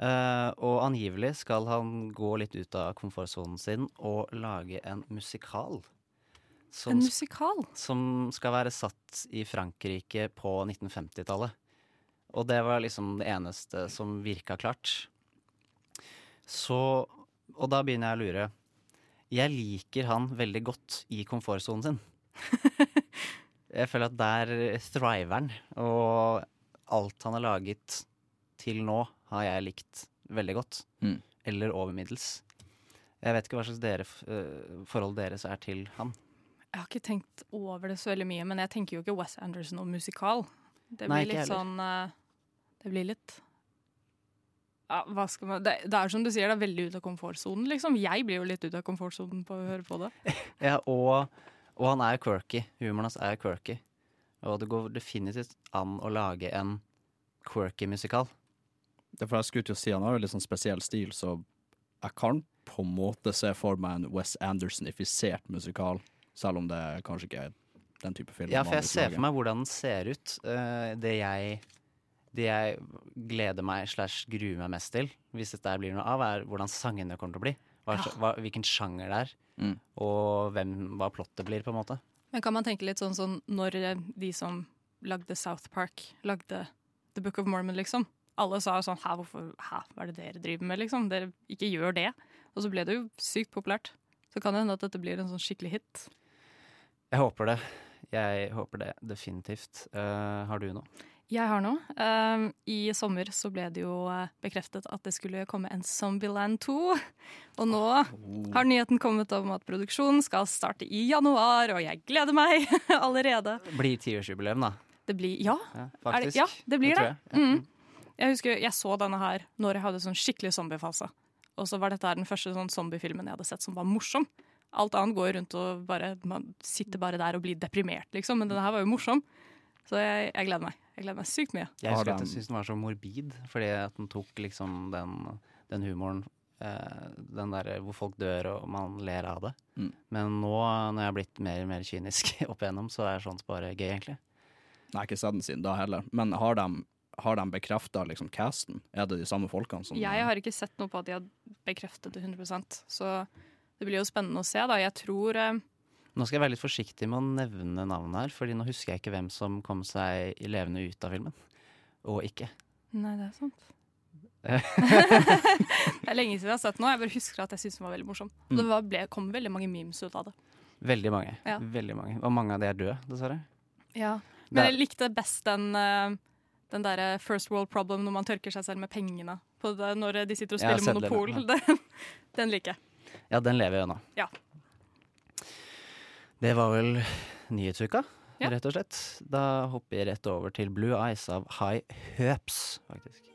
Eh, 0.00 0.50
og 0.64 0.80
angivelig 0.80 1.34
skal 1.42 1.66
han 1.68 2.08
gå 2.16 2.32
litt 2.40 2.54
ut 2.56 2.76
av 2.78 2.94
komfortsonen 2.96 3.58
sin 3.60 3.88
og 3.98 4.30
lage 4.32 4.80
en 4.88 5.02
musikal. 5.12 5.82
Som, 6.70 6.94
En 6.94 7.02
musikal. 7.04 7.64
som 7.74 8.02
skal 8.32 8.54
være 8.54 8.72
satt 8.72 9.24
i 9.34 9.42
Frankrike 9.44 10.28
på 10.32 10.52
1950-tallet. 10.70 11.52
Og 12.30 12.46
det 12.46 12.60
var 12.62 12.80
liksom 12.80 13.18
det 13.18 13.26
eneste 13.28 13.88
som 13.90 14.20
virka 14.22 14.56
klart. 14.56 15.08
Så 16.46 17.06
Og 17.58 17.66
da 17.68 17.82
begynner 17.82 18.14
jeg 18.14 18.16
å 18.16 18.20
lure. 18.22 18.44
Jeg 19.34 19.50
liker 19.50 20.06
han 20.06 20.28
veldig 20.38 20.62
godt 20.64 21.04
i 21.10 21.24
komfortsonen 21.26 21.82
sin. 21.82 21.98
Jeg 23.70 23.90
føler 23.90 24.06
at 24.06 24.16
der 24.18 24.78
thriver 24.82 25.34
han, 25.34 25.50
og 25.78 26.46
alt 26.90 27.26
han 27.26 27.36
har 27.36 27.44
laget 27.44 28.00
til 28.58 28.80
nå, 28.86 29.02
har 29.30 29.46
jeg 29.46 29.66
likt 29.68 30.04
veldig 30.30 30.56
godt. 30.60 30.84
Mm. 31.04 31.18
Eller 31.50 31.74
over 31.74 31.94
middels. 31.96 32.42
Jeg 33.20 33.36
vet 33.36 33.46
ikke 33.46 33.58
hva 33.58 33.66
slags 33.68 33.82
dere, 33.82 34.06
eh, 34.32 34.80
forhold 34.88 35.18
deres 35.18 35.44
er 35.44 35.60
til 35.60 35.84
han. 35.98 36.14
Jeg 36.70 36.78
har 36.78 36.86
ikke 36.86 37.02
tenkt 37.04 37.44
over 37.52 37.90
det 37.90 37.98
så 37.98 38.12
veldig 38.12 38.28
mye, 38.30 38.46
men 38.46 38.62
jeg 38.62 38.70
tenker 38.70 38.96
jo 38.96 39.04
ikke 39.04 39.16
Wes 39.18 39.36
Anderson 39.42 39.82
og 39.82 39.88
musikal. 39.90 40.44
Det 40.88 41.06
blir 41.06 41.16
Nei, 41.16 41.24
litt 41.26 41.42
heller. 41.42 41.50
sånn 41.50 41.80
eh, 41.82 42.12
Det 42.82 42.90
blir 42.90 43.08
litt 43.12 43.36
ja, 44.90 45.04
hva 45.14 45.26
skal 45.30 45.46
man, 45.46 45.62
det, 45.62 45.76
det 45.86 45.94
er 45.94 46.10
som 46.10 46.24
du 46.26 46.32
sier, 46.34 46.50
det 46.50 46.56
er 46.56 46.64
veldig 46.64 46.88
ute 46.88 46.98
av 46.98 47.04
komfortsonen. 47.04 47.68
Liksom. 47.70 47.94
Jeg 48.00 48.24
blir 48.26 48.40
jo 48.40 48.48
litt 48.48 48.64
ute 48.64 48.80
av 48.80 48.82
komfortsonen 48.86 49.44
på 49.46 49.54
å 49.54 49.68
høre 49.68 49.86
på 49.86 50.00
det. 50.02 50.10
Ja, 50.66 50.80
og, 50.90 51.30
og 51.78 51.86
han 51.92 52.02
er 52.02 52.18
quirky. 52.22 52.64
Humoren 52.82 53.06
hans 53.06 53.18
er 53.22 53.38
quirky. 53.40 53.78
Og 54.42 54.58
det 54.58 54.70
går 54.72 54.90
definitivt 54.96 55.54
an 55.76 55.98
å 56.02 56.10
lage 56.10 56.50
en 56.56 56.80
quirky 57.46 57.86
musikal. 57.86 58.26
Derfor 59.18 59.40
jeg 59.40 59.44
skulle 59.50 59.64
til 59.64 59.74
å 59.74 59.78
si 59.80 59.90
Han 59.90 60.02
har 60.06 60.14
jo 60.14 60.22
litt 60.22 60.30
sånn 60.32 60.44
spesiell 60.44 60.80
stil, 60.84 61.10
så 61.12 61.34
jeg 62.02 62.14
kan 62.16 62.44
på 62.64 62.84
en 62.84 62.94
måte 62.94 63.32
se 63.34 63.50
for 63.58 63.76
meg 63.76 63.96
en 63.98 64.10
Wes 64.14 64.36
Anderson-ifisert 64.40 65.42
musikal, 65.50 65.98
selv 66.34 66.58
om 66.62 66.68
det 66.70 67.02
kanskje 67.04 67.26
ikke 67.28 67.42
er 67.48 67.52
den 68.00 68.14
type 68.16 68.32
film. 68.32 68.52
Ja, 68.52 68.62
for 68.64 68.78
jeg 68.78 68.84
ser 68.88 69.10
for 69.10 69.20
meg 69.20 69.34
hvordan 69.36 69.60
den 69.64 69.68
ser 69.68 70.08
ut. 70.08 70.38
Eh, 70.44 70.94
det 71.00 71.18
jeg 71.18 71.60
det 72.32 72.46
jeg 72.46 72.76
gleder 73.28 73.64
meg 73.66 73.88
slash 73.90 74.22
gruer 74.30 74.56
meg 74.60 74.70
mest 74.70 74.92
til, 74.94 75.08
hvis 75.34 75.50
dette 75.56 75.72
blir 75.82 75.96
noe 75.96 76.04
av, 76.06 76.22
er 76.22 76.44
hvordan 76.46 76.70
sangene 76.70 77.16
kommer 77.18 77.34
til 77.34 77.40
å 77.42 77.46
bli. 77.48 77.54
Hva, 77.88 77.96
hva, 78.22 78.30
hvilken 78.38 78.62
sjanger 78.66 79.08
det 79.10 79.22
er, 79.26 79.36
Mm. 79.60 79.74
og 80.00 80.54
hvem, 80.54 80.70
hva 80.96 81.10
plottet 81.12 81.44
blir, 81.44 81.60
på 81.60 81.68
en 81.68 81.76
måte. 81.76 81.98
Men 82.32 82.40
kan 82.40 82.54
man 82.54 82.64
tenke 82.64 82.86
litt 82.86 82.96
sånn, 83.02 83.12
sånn 83.12 83.42
når 83.50 83.74
de 84.16 84.30
som 84.32 84.62
lagde 85.02 85.36
South 85.36 85.68
Park, 85.74 86.00
lagde 86.24 86.62
The 87.12 87.20
Book 87.20 87.36
of 87.38 87.44
Mormon, 87.50 87.76
liksom. 87.76 88.06
Alle 88.40 88.60
sa 88.64 88.78
sånn 88.84 88.98
Hæ, 89.02 89.16
hvorfor, 89.20 89.50
hæ, 89.70 89.82
hva 89.94 90.04
er 90.06 90.10
det 90.12 90.16
dere 90.18 90.42
driver 90.42 90.70
med, 90.70 90.80
liksom? 90.82 91.08
Dere 91.12 91.30
ikke 91.52 91.68
gjør 91.70 91.96
det. 91.98 92.08
Og 92.56 92.64
så 92.64 92.72
ble 92.72 92.86
det 92.88 92.96
jo 92.96 93.04
sykt 93.20 93.52
populært. 93.54 93.92
Så 94.32 94.40
kan 94.42 94.54
det 94.54 94.64
hende 94.64 94.76
at 94.78 94.82
dette 94.86 95.00
blir 95.02 95.20
en 95.20 95.30
sånn 95.30 95.42
skikkelig 95.42 95.76
hit. 95.76 96.08
Jeg 97.10 97.20
håper 97.22 97.52
det. 97.52 97.60
Jeg 98.14 98.50
håper 98.54 98.84
det 98.84 98.90
definitivt. 99.06 99.86
Uh, 99.94 100.46
har 100.50 100.62
du 100.62 100.70
noe? 100.74 101.06
Jeg 101.30 101.46
har 101.46 101.60
noe. 101.62 101.78
Um, 101.94 102.48
I 102.66 102.90
sommer 102.96 103.28
så 103.34 103.52
ble 103.54 103.68
det 103.70 103.84
jo 103.84 104.08
eh, 104.10 104.32
bekreftet 104.42 104.88
at 104.90 105.04
det 105.06 105.12
skulle 105.14 105.44
komme 105.46 105.70
en 105.70 105.84
Zombieland 105.86 106.58
2. 106.66 106.74
Og 107.62 107.68
nå 107.70 107.82
har 108.56 108.66
nyheten 108.66 108.98
kommet 108.98 109.30
om 109.36 109.52
at 109.54 109.62
produksjonen 109.68 110.24
skal 110.26 110.48
starte 110.50 110.88
i 110.90 111.04
januar, 111.06 111.70
og 111.76 111.84
jeg 111.84 112.02
gleder 112.10 112.34
meg 112.34 112.66
allerede. 113.06 113.60
Blir 113.78 114.00
tiårsjubileum, 114.02 114.66
da. 114.66 114.72
Det 115.06 115.14
blir 115.18 115.38
Ja, 115.42 115.54
Ja, 115.74 115.86
er 116.10 116.26
det, 116.26 116.34
ja 116.34 116.48
det 116.66 116.80
blir 116.82 116.98
det. 116.98 117.06
det. 117.06 117.14
Ja. 117.30 117.38
Mm. 117.38 117.62
Jeg 118.20 118.34
husker 118.34 118.60
jeg 118.60 118.72
så 118.76 118.96
denne 119.00 119.18
her 119.20 119.46
når 119.60 119.78
jeg 119.78 119.84
hadde 119.86 120.00
sånn 120.04 120.18
skikkelig 120.18 120.52
zombiefase. 120.56 121.08
Og 121.60 121.66
så 121.68 121.78
var 121.80 121.92
dette 121.92 122.06
her 122.08 122.18
den 122.18 122.28
første 122.28 122.52
sånn 122.56 122.70
zombiefilmen 122.72 123.26
jeg 123.26 123.34
hadde 123.36 123.48
sett 123.48 123.64
som 123.64 123.74
var 123.76 123.84
morsom. 123.88 124.26
Alt 124.76 124.94
annet 124.94 125.16
går 125.16 125.32
rundt 125.34 125.54
og 125.58 125.80
bare 125.88 126.12
Man 126.28 126.52
sitter 126.62 127.00
bare 127.02 127.18
der 127.18 127.34
og 127.36 127.42
blir 127.42 127.56
deprimert, 127.58 128.06
liksom. 128.14 128.38
Men 128.38 128.48
denne 128.52 128.62
her 128.62 128.72
var 128.76 128.84
jo 128.84 128.90
morsom. 128.92 129.22
Så 129.88 129.98
jeg, 129.98 130.28
jeg 130.34 130.46
gleder 130.46 130.62
meg. 130.68 130.76
Jeg 130.94 131.02
gleder 131.06 131.18
meg 131.18 131.26
sykt 131.26 131.54
mye. 131.56 131.66
Jeg 131.82 131.90
husker 131.96 132.12
at 132.12 132.20
den- 132.20 132.26
jeg 132.28 132.34
syntes 132.36 132.46
den 132.52 132.56
var 132.60 132.68
så 132.68 132.76
morbid, 132.78 133.32
fordi 133.50 133.70
at 133.86 133.96
den 133.96 134.06
tok 134.12 134.28
liksom 134.44 134.76
den, 134.92 135.40
den 135.72 135.82
humoren 135.88 136.20
eh, 136.60 137.08
Den 137.34 137.50
der 137.56 137.80
hvor 137.80 137.96
folk 137.96 138.16
dør 138.20 138.50
og 138.60 138.68
man 138.68 138.98
ler 139.02 139.24
av 139.26 139.40
det. 139.48 139.52
Mm. 139.80 139.92
Men 140.10 140.40
nå 140.44 140.52
når 140.94 141.00
jeg 141.02 141.08
har 141.08 141.16
blitt 141.18 141.40
mer 141.40 141.62
og 141.64 141.68
mer 141.72 141.80
kynisk 141.88 142.34
opp 142.52 142.60
igjennom, 142.62 142.90
så 142.92 143.08
er 143.08 143.24
sånt 143.24 143.42
bare 143.48 143.72
gøy, 143.74 143.88
egentlig. 143.96 144.18
Nei, 144.94 145.04
ikke 145.06 145.18
sett 145.18 145.32
den 145.34 145.42
siden 145.42 145.62
da 145.66 145.74
heller. 145.80 146.04
Men 146.12 146.32
har 146.38 146.54
de, 146.60 146.68
har 147.18 147.36
de 147.36 147.44
bekrefta 147.50 148.04
liksom 148.06 148.30
casten? 148.32 148.80
Er 148.92 149.06
det 149.10 149.18
de 149.20 149.28
samme 149.28 149.48
folkene 149.50 149.84
som 149.84 149.98
Jeg 149.98 150.26
har 150.26 150.38
ikke 150.38 150.54
sett 150.54 150.72
noe 150.78 150.90
på 150.90 151.00
at 151.00 151.08
de 151.08 151.16
har 151.16 151.24
bekreftet 151.66 152.14
det 152.14 152.22
100% 152.22 152.82
så 152.90 153.24
det 153.80 153.88
blir 153.88 153.96
jo 153.96 154.04
spennende 154.04 154.42
å 154.42 154.46
se. 154.46 154.60
da. 154.68 154.76
Jeg 154.76 154.92
tror 155.06 155.38
eh, 155.40 155.58
Nå 156.18 156.26
skal 156.26 156.36
jeg 156.36 156.42
være 156.42 156.52
litt 156.52 156.60
forsiktig 156.60 157.06
med 157.08 157.16
å 157.16 157.34
nevne 157.40 157.86
navnet 157.88 158.26
her, 158.26 158.34
Fordi 158.34 158.56
nå 158.58 158.66
husker 158.68 158.92
jeg 158.92 159.00
ikke 159.00 159.14
hvem 159.14 159.30
som 159.32 159.60
kom 159.64 159.80
seg 159.88 160.36
levende 160.44 160.84
ut 160.84 161.06
av 161.06 161.14
filmen. 161.16 161.36
Og 162.10 162.20
ikke. 162.28 162.50
Nei, 163.00 163.14
det 163.16 163.30
er 163.30 163.36
sant. 163.38 163.66
det 164.44 166.08
er 166.08 166.16
lenge 166.16 166.38
siden 166.38 166.50
jeg 166.50 166.56
har 166.56 166.60
sett 166.62 166.80
noe. 166.80 166.92
Jeg 166.92 167.02
bare 167.02 167.14
husker 167.14 167.44
at 167.44 167.54
jeg 167.56 167.64
syntes 167.64 167.80
den 167.80 167.86
var 167.86 167.94
veldig 167.96 168.08
morsom. 168.08 168.32
Og 168.52 168.60
det 168.60 168.80
ble, 168.88 169.02
kom 169.12 169.28
veldig 169.32 169.52
mange 169.52 169.68
memes 169.72 170.00
ut 170.04 170.16
av 170.16 170.28
det. 170.28 170.34
Veldig 170.90 171.12
mange. 171.12 171.34
Ja. 171.48 171.58
Veldig 171.60 171.96
mange. 171.96 172.18
Og 172.24 172.32
mange 172.32 172.56
av 172.56 172.62
de 172.62 172.68
er 172.68 172.76
døde, 172.76 172.96
dessverre. 173.08 173.40
Ja. 173.96 174.18
Men 174.50 174.70
jeg 174.70 174.78
likte 174.80 175.10
best 175.12 175.44
den, 175.48 175.70
eh, 175.76 176.16
den 176.70 176.82
derre 176.86 177.18
first 177.22 177.50
world 177.50 177.70
problem 177.72 178.04
når 178.06 178.12
man 178.14 178.24
tørker 178.28 178.50
seg 178.54 178.64
selv 178.66 178.78
med 178.82 178.90
pengene 178.92 179.38
på 179.60 179.72
det, 179.78 179.90
når 179.98 180.20
de 180.30 180.36
sitter 180.38 180.56
og 180.56 180.62
spiller 180.62 180.94
Monopol. 180.94 181.34
ja. 181.34 181.58
Den, 181.66 181.78
den 182.38 182.50
liker 182.54 182.72
jeg. 182.76 183.20
Ja, 183.32 183.40
den 183.42 183.58
lever 183.58 183.80
jo 183.80 183.86
ennå. 183.88 183.98
Ja. 184.16 184.26
Det 186.40 186.54
var 186.56 186.70
vel 186.72 187.00
nyhetsuka, 187.52 188.04
Ja. 188.40 188.48
rett 188.54 188.64
og 188.64 188.72
slett. 188.72 188.96
Da 189.20 189.66
hopper 189.68 189.98
jeg 189.98 190.06
rett 190.08 190.26
over 190.30 190.50
til 190.54 190.70
Blue 190.72 190.94
Eyes 190.96 191.26
av 191.28 191.44
High 191.58 191.82
Hopes, 192.16 192.78
faktisk. 192.88 193.26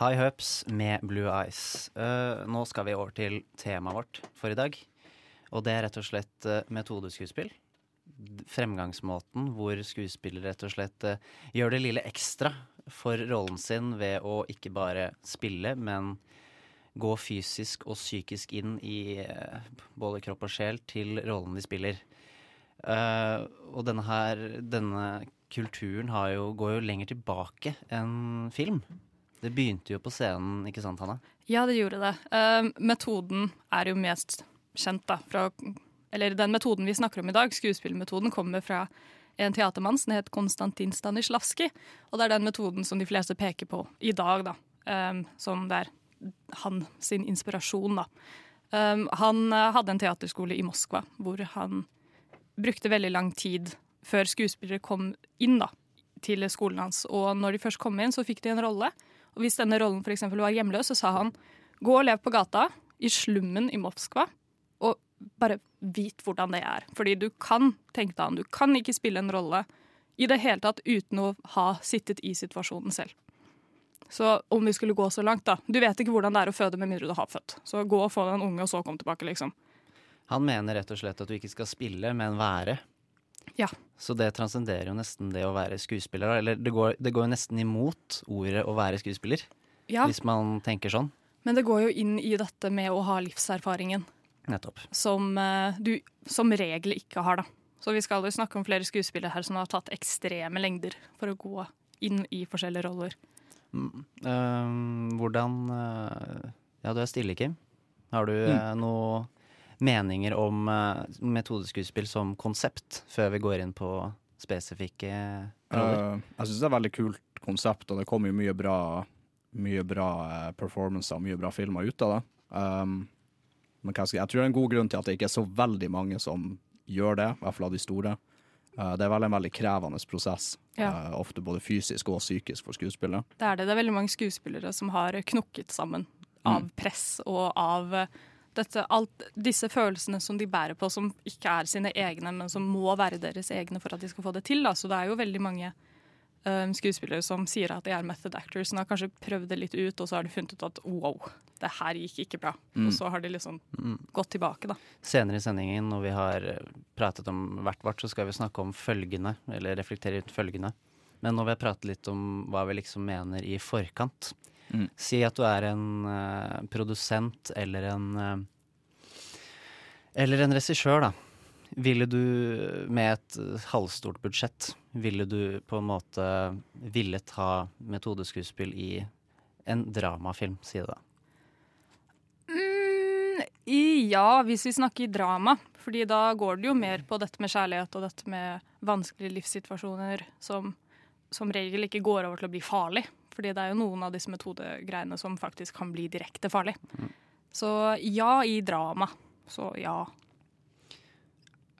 High 0.00 0.16
Hopes 0.16 0.64
med 0.66 1.02
Blue 1.04 1.28
Eyes. 1.28 1.90
Uh, 1.92 2.48
nå 2.48 2.62
skal 2.64 2.86
vi 2.88 2.94
over 2.96 3.10
til 3.12 3.42
temaet 3.60 3.98
vårt 3.98 4.20
for 4.32 4.48
i 4.48 4.56
dag. 4.56 4.72
Og 5.52 5.66
det 5.66 5.74
er 5.74 5.82
rett 5.84 5.98
og 6.00 6.06
slett 6.06 6.46
uh, 6.48 6.62
metodeskuespill. 6.72 7.50
Fremgangsmåten 8.48 9.50
hvor 9.58 9.76
skuespillere 9.84 10.54
rett 10.54 10.64
og 10.64 10.72
slett 10.72 11.04
uh, 11.04 11.18
gjør 11.52 11.74
det 11.74 11.82
lille 11.84 12.04
ekstra 12.08 12.54
for 12.88 13.20
rollen 13.28 13.60
sin 13.60 13.92
ved 14.00 14.24
å 14.24 14.38
ikke 14.48 14.72
bare 14.72 15.10
spille, 15.20 15.74
men 15.76 16.14
gå 16.96 17.12
fysisk 17.20 17.84
og 17.84 18.00
psykisk 18.00 18.56
inn 18.56 18.78
i 18.80 19.20
både 20.00 20.24
kropp 20.24 20.48
og 20.48 20.54
sjel 20.56 20.80
til 20.88 21.20
rollen 21.28 21.54
de 21.54 21.62
spiller. 21.62 22.00
Og 22.82 23.84
denne 23.86 24.02
her 24.08 24.42
denne 24.64 25.04
kulturen 25.52 26.10
jo, 26.32 26.50
går 26.58 26.74
jo 26.78 26.82
lenger 26.88 27.12
tilbake 27.12 27.76
enn 27.94 28.50
film. 28.56 28.80
Det 29.40 29.52
begynte 29.56 29.94
jo 29.94 30.00
på 30.02 30.12
scenen, 30.12 30.66
ikke 30.68 30.82
sant, 30.84 31.00
Hanna? 31.00 31.18
Ja, 31.50 31.64
det 31.66 31.78
gjorde 31.78 32.00
det. 32.02 32.12
Uh, 32.32 32.68
metoden 32.78 33.48
er 33.74 33.88
jo 33.90 33.96
mest 33.98 34.44
kjent, 34.78 35.06
da. 35.08 35.18
Fra, 35.32 35.48
eller 36.12 36.36
den 36.36 36.52
metoden 36.52 36.88
vi 36.88 36.94
snakker 36.94 37.22
om 37.22 37.32
i 37.32 37.36
dag, 37.36 37.54
skuespillmetoden, 37.54 38.30
kommer 38.34 38.60
fra 38.64 38.84
en 39.40 39.56
teatermann 39.56 39.98
som 39.98 40.12
het 40.12 40.28
Konstantin 40.30 40.92
Stanislavskij. 40.92 41.72
Og 42.10 42.20
det 42.20 42.26
er 42.26 42.34
den 42.36 42.44
metoden 42.44 42.84
som 42.84 43.00
de 43.00 43.08
fleste 43.08 43.34
peker 43.34 43.70
på 43.70 43.86
i 44.00 44.12
dag, 44.12 44.44
da. 44.50 44.54
Um, 44.84 45.24
som 45.40 45.66
det 45.70 45.84
er 45.84 45.90
han 46.62 46.84
sin 47.00 47.24
inspirasjon, 47.24 48.02
da. 48.02 48.06
Um, 48.70 49.08
han 49.18 49.48
uh, 49.52 49.70
hadde 49.74 49.96
en 49.96 49.98
teaterskole 49.98 50.54
i 50.54 50.62
Moskva 50.62 51.00
hvor 51.18 51.40
han 51.56 51.86
brukte 52.60 52.92
veldig 52.92 53.10
lang 53.10 53.32
tid 53.34 53.72
før 54.06 54.28
skuespillere 54.30 54.82
kom 54.84 55.10
inn 55.42 55.58
da, 55.58 55.70
til 56.22 56.44
skolen 56.52 56.78
hans. 56.84 57.02
Og 57.08 57.32
når 57.36 57.56
de 57.56 57.62
først 57.64 57.80
kom 57.82 57.98
inn, 58.00 58.14
så 58.14 58.24
fikk 58.26 58.44
de 58.44 58.52
en 58.54 58.62
rolle. 58.62 58.92
Og 59.36 59.44
hvis 59.44 59.58
denne 59.60 59.78
rollen 59.80 60.02
f.eks. 60.04 60.26
var 60.30 60.54
hjemløs, 60.54 60.90
så 60.90 60.98
sa 60.98 61.14
han 61.18 61.32
gå 61.80 61.96
og 61.96 62.06
lev 62.06 62.20
på 62.22 62.32
gata 62.34 62.68
i 63.00 63.08
slummen 63.12 63.70
i 63.72 63.80
Moskva, 63.80 64.26
og 64.84 64.98
bare 65.40 65.60
vit 65.80 66.20
hvordan 66.24 66.52
det 66.52 66.60
er. 66.66 66.84
Fordi 66.96 67.16
du 67.16 67.30
kan 67.40 67.74
tenkte 67.96 68.26
han, 68.26 68.36
du 68.36 68.44
kan 68.44 68.74
ikke 68.76 68.96
spille 68.96 69.22
en 69.22 69.32
rolle 69.32 69.64
i 70.20 70.28
det 70.28 70.40
hele 70.42 70.60
tatt 70.60 70.82
uten 70.84 71.22
å 71.22 71.30
ha 71.56 71.66
sittet 71.84 72.20
i 72.26 72.34
situasjonen 72.36 72.92
selv. 72.92 73.14
Så 74.10 74.40
om 74.48 74.66
vi 74.66 74.72
skulle 74.74 74.96
gå 74.98 75.06
så 75.10 75.22
langt, 75.22 75.46
da. 75.46 75.56
Du 75.66 75.78
vet 75.80 76.00
ikke 76.02 76.12
hvordan 76.12 76.34
det 76.34 76.42
er 76.42 76.50
å 76.50 76.56
føde 76.56 76.80
med 76.80 76.90
mindre 76.90 77.08
du 77.08 77.14
har 77.16 77.30
født. 77.30 77.60
Så 77.64 77.84
gå 77.88 78.00
og 78.02 78.10
få 78.12 78.26
deg 78.26 78.40
en 78.40 78.48
unge, 78.48 78.64
og 78.66 78.68
så 78.72 78.82
kom 78.84 78.98
tilbake, 78.98 79.24
liksom. 79.28 79.52
Han 80.34 80.44
mener 80.46 80.76
rett 80.80 80.90
og 80.90 80.98
slett 80.98 81.22
at 81.22 81.30
du 81.30 81.36
ikke 81.36 81.50
skal 81.50 81.68
spille, 81.70 82.10
men 82.14 82.36
være. 82.38 82.76
Ja. 83.58 83.68
Så 84.00 84.14
det 84.16 84.30
transcenderer 84.36 84.86
jo 84.90 84.94
nesten 84.96 85.30
det 85.34 85.42
å 85.44 85.52
være 85.56 85.78
skuespiller. 85.78 86.38
Eller 86.38 86.56
det 86.56 86.70
går, 86.72 86.94
det 86.98 87.12
går 87.12 87.26
jo 87.26 87.32
nesten 87.34 87.58
imot 87.60 88.22
ordet 88.28 88.62
å 88.64 88.74
være 88.76 88.98
skuespiller, 89.02 89.42
ja. 89.90 90.06
hvis 90.06 90.22
man 90.24 90.60
tenker 90.64 90.92
sånn. 90.92 91.10
Men 91.44 91.56
det 91.56 91.64
går 91.64 91.86
jo 91.86 91.90
inn 92.02 92.18
i 92.20 92.34
dette 92.36 92.70
med 92.70 92.90
å 92.92 93.00
ha 93.06 93.18
livserfaringen. 93.24 94.04
Nettopp. 94.50 94.80
som 94.90 95.36
eh, 95.38 95.76
du 95.78 96.00
som 96.26 96.50
regel 96.50 96.96
ikke 96.96 97.22
har, 97.22 97.36
da. 97.42 97.44
Så 97.80 97.92
vi 97.94 98.00
skal 98.02 98.24
jo 98.24 98.32
snakke 98.34 98.58
om 98.58 98.64
flere 98.66 98.84
skuespillere 98.84 99.30
her 99.32 99.44
som 99.46 99.56
har 99.60 99.68
tatt 99.70 99.88
ekstreme 99.94 100.58
lengder 100.60 100.96
for 101.20 101.30
å 101.30 101.36
gå 101.38 101.66
inn 102.04 102.24
i 102.34 102.42
forskjellige 102.48 102.82
roller. 102.88 103.14
Mm. 103.72 104.04
øh, 104.26 104.72
hvordan 105.20 105.52
øh, 105.70 106.48
Ja, 106.82 106.92
du 106.96 107.00
er 107.04 107.06
stille, 107.06 107.36
Kim. 107.38 107.54
Har 108.12 108.26
du 108.26 108.32
Mm. 108.32 108.56
eh, 108.56 108.74
noe 108.74 109.28
meninger 109.80 110.34
om 110.36 110.68
eh, 110.68 111.04
metodeskuespill 111.20 112.06
som 112.08 112.34
konsept, 112.36 113.02
før 113.08 113.30
vi 113.34 113.38
går 113.44 113.60
inn 113.64 113.72
på 113.76 113.90
spesifikke 114.40 115.12
roller? 115.72 116.16
Uh, 116.16 116.20
jeg 116.38 116.46
syns 116.50 116.58
det 116.60 116.66
er 116.66 116.70
et 116.70 116.76
veldig 116.78 116.92
kult 116.96 117.40
konsept, 117.44 117.90
og 117.90 118.00
det 118.00 118.06
kommer 118.08 118.30
jo 118.32 118.38
mye 118.40 118.54
bra 118.56 118.76
Mye 119.50 119.82
bra 119.82 120.52
performances 120.54 121.10
og 121.16 121.24
mye 121.24 121.34
bra 121.34 121.48
filmer 121.50 121.82
ut 121.90 122.02
av 122.06 122.12
det. 122.12 122.18
Um, 122.54 122.92
men 123.82 123.96
jeg, 123.98 124.12
jeg 124.14 124.28
tror 124.30 124.38
det 124.38 124.44
er 124.44 124.50
en 124.52 124.54
god 124.54 124.68
grunn 124.70 124.90
til 124.92 125.00
at 125.00 125.08
det 125.08 125.16
ikke 125.16 125.26
er 125.26 125.32
så 125.32 125.42
veldig 125.42 125.88
mange 125.90 126.20
som 126.22 126.44
gjør 126.86 127.16
det, 127.18 127.26
i 127.34 127.42
hvert 127.42 127.56
fall 127.56 127.66
av 127.66 127.72
de 127.74 127.80
store. 127.82 128.12
Eh, 128.78 128.92
det 128.94 129.02
er 129.06 129.10
vel 129.10 129.26
en 129.26 129.34
veldig 129.34 129.50
krevende 129.56 129.98
prosess, 130.06 130.52
Ja. 130.78 130.90
eh, 131.08 131.18
ofte 131.18 131.42
både 131.42 131.58
fysisk 131.58 132.08
og 132.14 132.20
psykisk 132.22 132.64
for 132.64 132.78
skuespillere. 132.78 133.24
Det 133.38 133.42
er 133.48 133.56
det. 133.58 133.66
Det 133.66 133.74
er 133.74 133.80
veldig 133.82 133.96
mange 133.96 134.12
skuespillere 134.14 134.72
som 134.72 134.92
har 134.94 135.18
knokket 135.18 135.74
sammen 135.74 136.06
av 136.46 136.62
Mm. 136.62 136.70
press 136.76 137.20
og 137.26 137.52
av 137.56 137.92
eh, 137.94 138.06
dette, 138.58 138.84
alt, 138.90 139.28
disse 139.34 139.68
følelsene 139.70 140.20
som 140.22 140.38
de 140.38 140.48
bærer 140.50 140.78
på, 140.78 140.88
som 140.90 141.10
ikke 141.28 141.52
er 141.60 141.70
sine 141.70 141.92
egne, 141.94 142.32
men 142.34 142.50
som 142.50 142.66
må 142.66 142.94
være 142.98 143.20
deres 143.22 143.50
egne 143.54 143.80
for 143.82 143.94
at 143.94 144.02
de 144.02 144.10
skal 144.10 144.26
få 144.26 144.34
det 144.36 144.44
til. 144.48 144.64
Da. 144.66 144.74
Så 144.74 144.90
det 144.90 144.98
er 144.98 145.10
jo 145.10 145.18
veldig 145.20 145.42
mange 145.42 145.70
um, 146.44 146.74
skuespillere 146.76 147.22
som 147.24 147.46
sier 147.50 147.72
at 147.74 147.86
de 147.86 147.94
er 147.94 148.06
method 148.06 148.34
actors, 148.38 148.70
som 148.70 148.80
har 148.80 148.88
kanskje 148.90 149.10
prøvd 149.22 149.48
det 149.50 149.60
litt 149.60 149.76
ut, 149.78 150.00
og 150.00 150.10
så 150.10 150.18
har 150.18 150.26
de 150.26 150.34
funnet 150.34 150.56
ut 150.56 150.66
at 150.66 150.82
wow, 150.86 151.30
det 151.60 151.72
her 151.78 152.02
gikk 152.02 152.20
ikke 152.26 152.42
bra. 152.42 152.54
Mm. 152.74 152.88
Og 152.88 152.96
så 152.96 153.10
har 153.12 153.22
de 153.22 153.32
liksom 153.36 153.60
gått 154.16 154.34
tilbake, 154.36 154.70
da. 154.70 154.78
Senere 155.02 155.40
i 155.40 155.44
sendingen, 155.44 155.90
når 155.92 156.04
vi 156.06 156.14
har 156.16 156.50
eh, 156.56 156.76
pratet 156.98 157.28
om 157.30 157.60
hvert 157.64 157.84
vårt, 157.86 158.02
så 158.02 158.10
skal 158.12 158.30
vi 158.30 158.36
snakke 158.36 158.64
om 158.64 158.74
følgende, 158.76 159.36
eller 159.52 159.78
reflektere 159.78 160.22
ut 160.22 160.32
følgende. 160.32 160.72
Men 161.20 161.36
når 161.36 161.46
vi 161.46 161.52
har 161.54 161.60
pratet 161.60 161.90
litt 161.90 162.08
om 162.08 162.46
hva 162.50 162.64
vi 162.68 162.78
liksom 162.78 163.04
mener 163.04 163.44
i 163.44 163.58
forkant 163.60 164.32
Mm. 164.70 164.86
Si 164.96 165.20
at 165.26 165.36
du 165.36 165.44
er 165.46 165.70
en 165.72 165.86
uh, 166.06 166.60
produsent 166.70 167.50
eller 167.58 167.88
en 167.90 168.06
uh, 168.16 168.38
Eller 170.14 170.42
en 170.44 170.54
regissør, 170.54 171.04
da. 171.06 171.10
Ville 171.70 172.06
du 172.10 172.18
med 172.90 173.12
et 173.12 173.36
eh, 173.38 173.66
halvstort 173.70 174.16
budsjett, 174.24 174.72
ville 174.90 175.22
du 175.22 175.60
på 175.70 175.78
en 175.78 175.86
måte 175.86 176.24
villet 176.74 177.30
ha 177.36 177.68
metodeskuespill 177.78 178.72
i 178.74 178.88
en 179.70 179.84
dramafilm, 179.94 180.56
si 180.66 180.80
det 180.80 180.88
da? 180.90 180.96
Mm, 182.50 183.44
i, 183.70 183.84
ja, 184.10 184.42
hvis 184.42 184.66
vi 184.66 184.74
snakker 184.80 185.14
drama. 185.14 185.54
Fordi 185.78 186.02
da 186.10 186.34
går 186.34 186.58
det 186.58 186.72
jo 186.72 186.74
mer 186.74 187.06
på 187.06 187.20
dette 187.22 187.38
med 187.40 187.54
kjærlighet 187.54 187.94
og 187.94 188.02
dette 188.08 188.34
med 188.34 188.66
vanskelige 188.82 189.38
livssituasjoner 189.38 190.26
som 190.42 190.74
som 191.30 191.52
regel 191.54 191.86
ikke 191.86 192.02
går 192.04 192.26
over 192.26 192.40
til 192.40 192.50
å 192.50 192.52
bli 192.52 192.62
farlig. 192.64 193.04
Fordi 193.34 193.52
det 193.54 193.62
er 193.62 193.72
jo 193.72 193.80
noen 193.82 194.06
av 194.06 194.14
disse 194.14 194.30
metodegreiene 194.32 195.18
som 195.20 195.36
faktisk 195.38 195.76
kan 195.76 195.92
bli 195.94 196.08
direkte 196.10 196.50
farlig. 196.50 196.74
Så 197.52 197.96
ja, 198.00 198.44
i 198.44 198.60
drama. 198.60 199.08
Så 199.46 199.72
ja. 199.78 200.06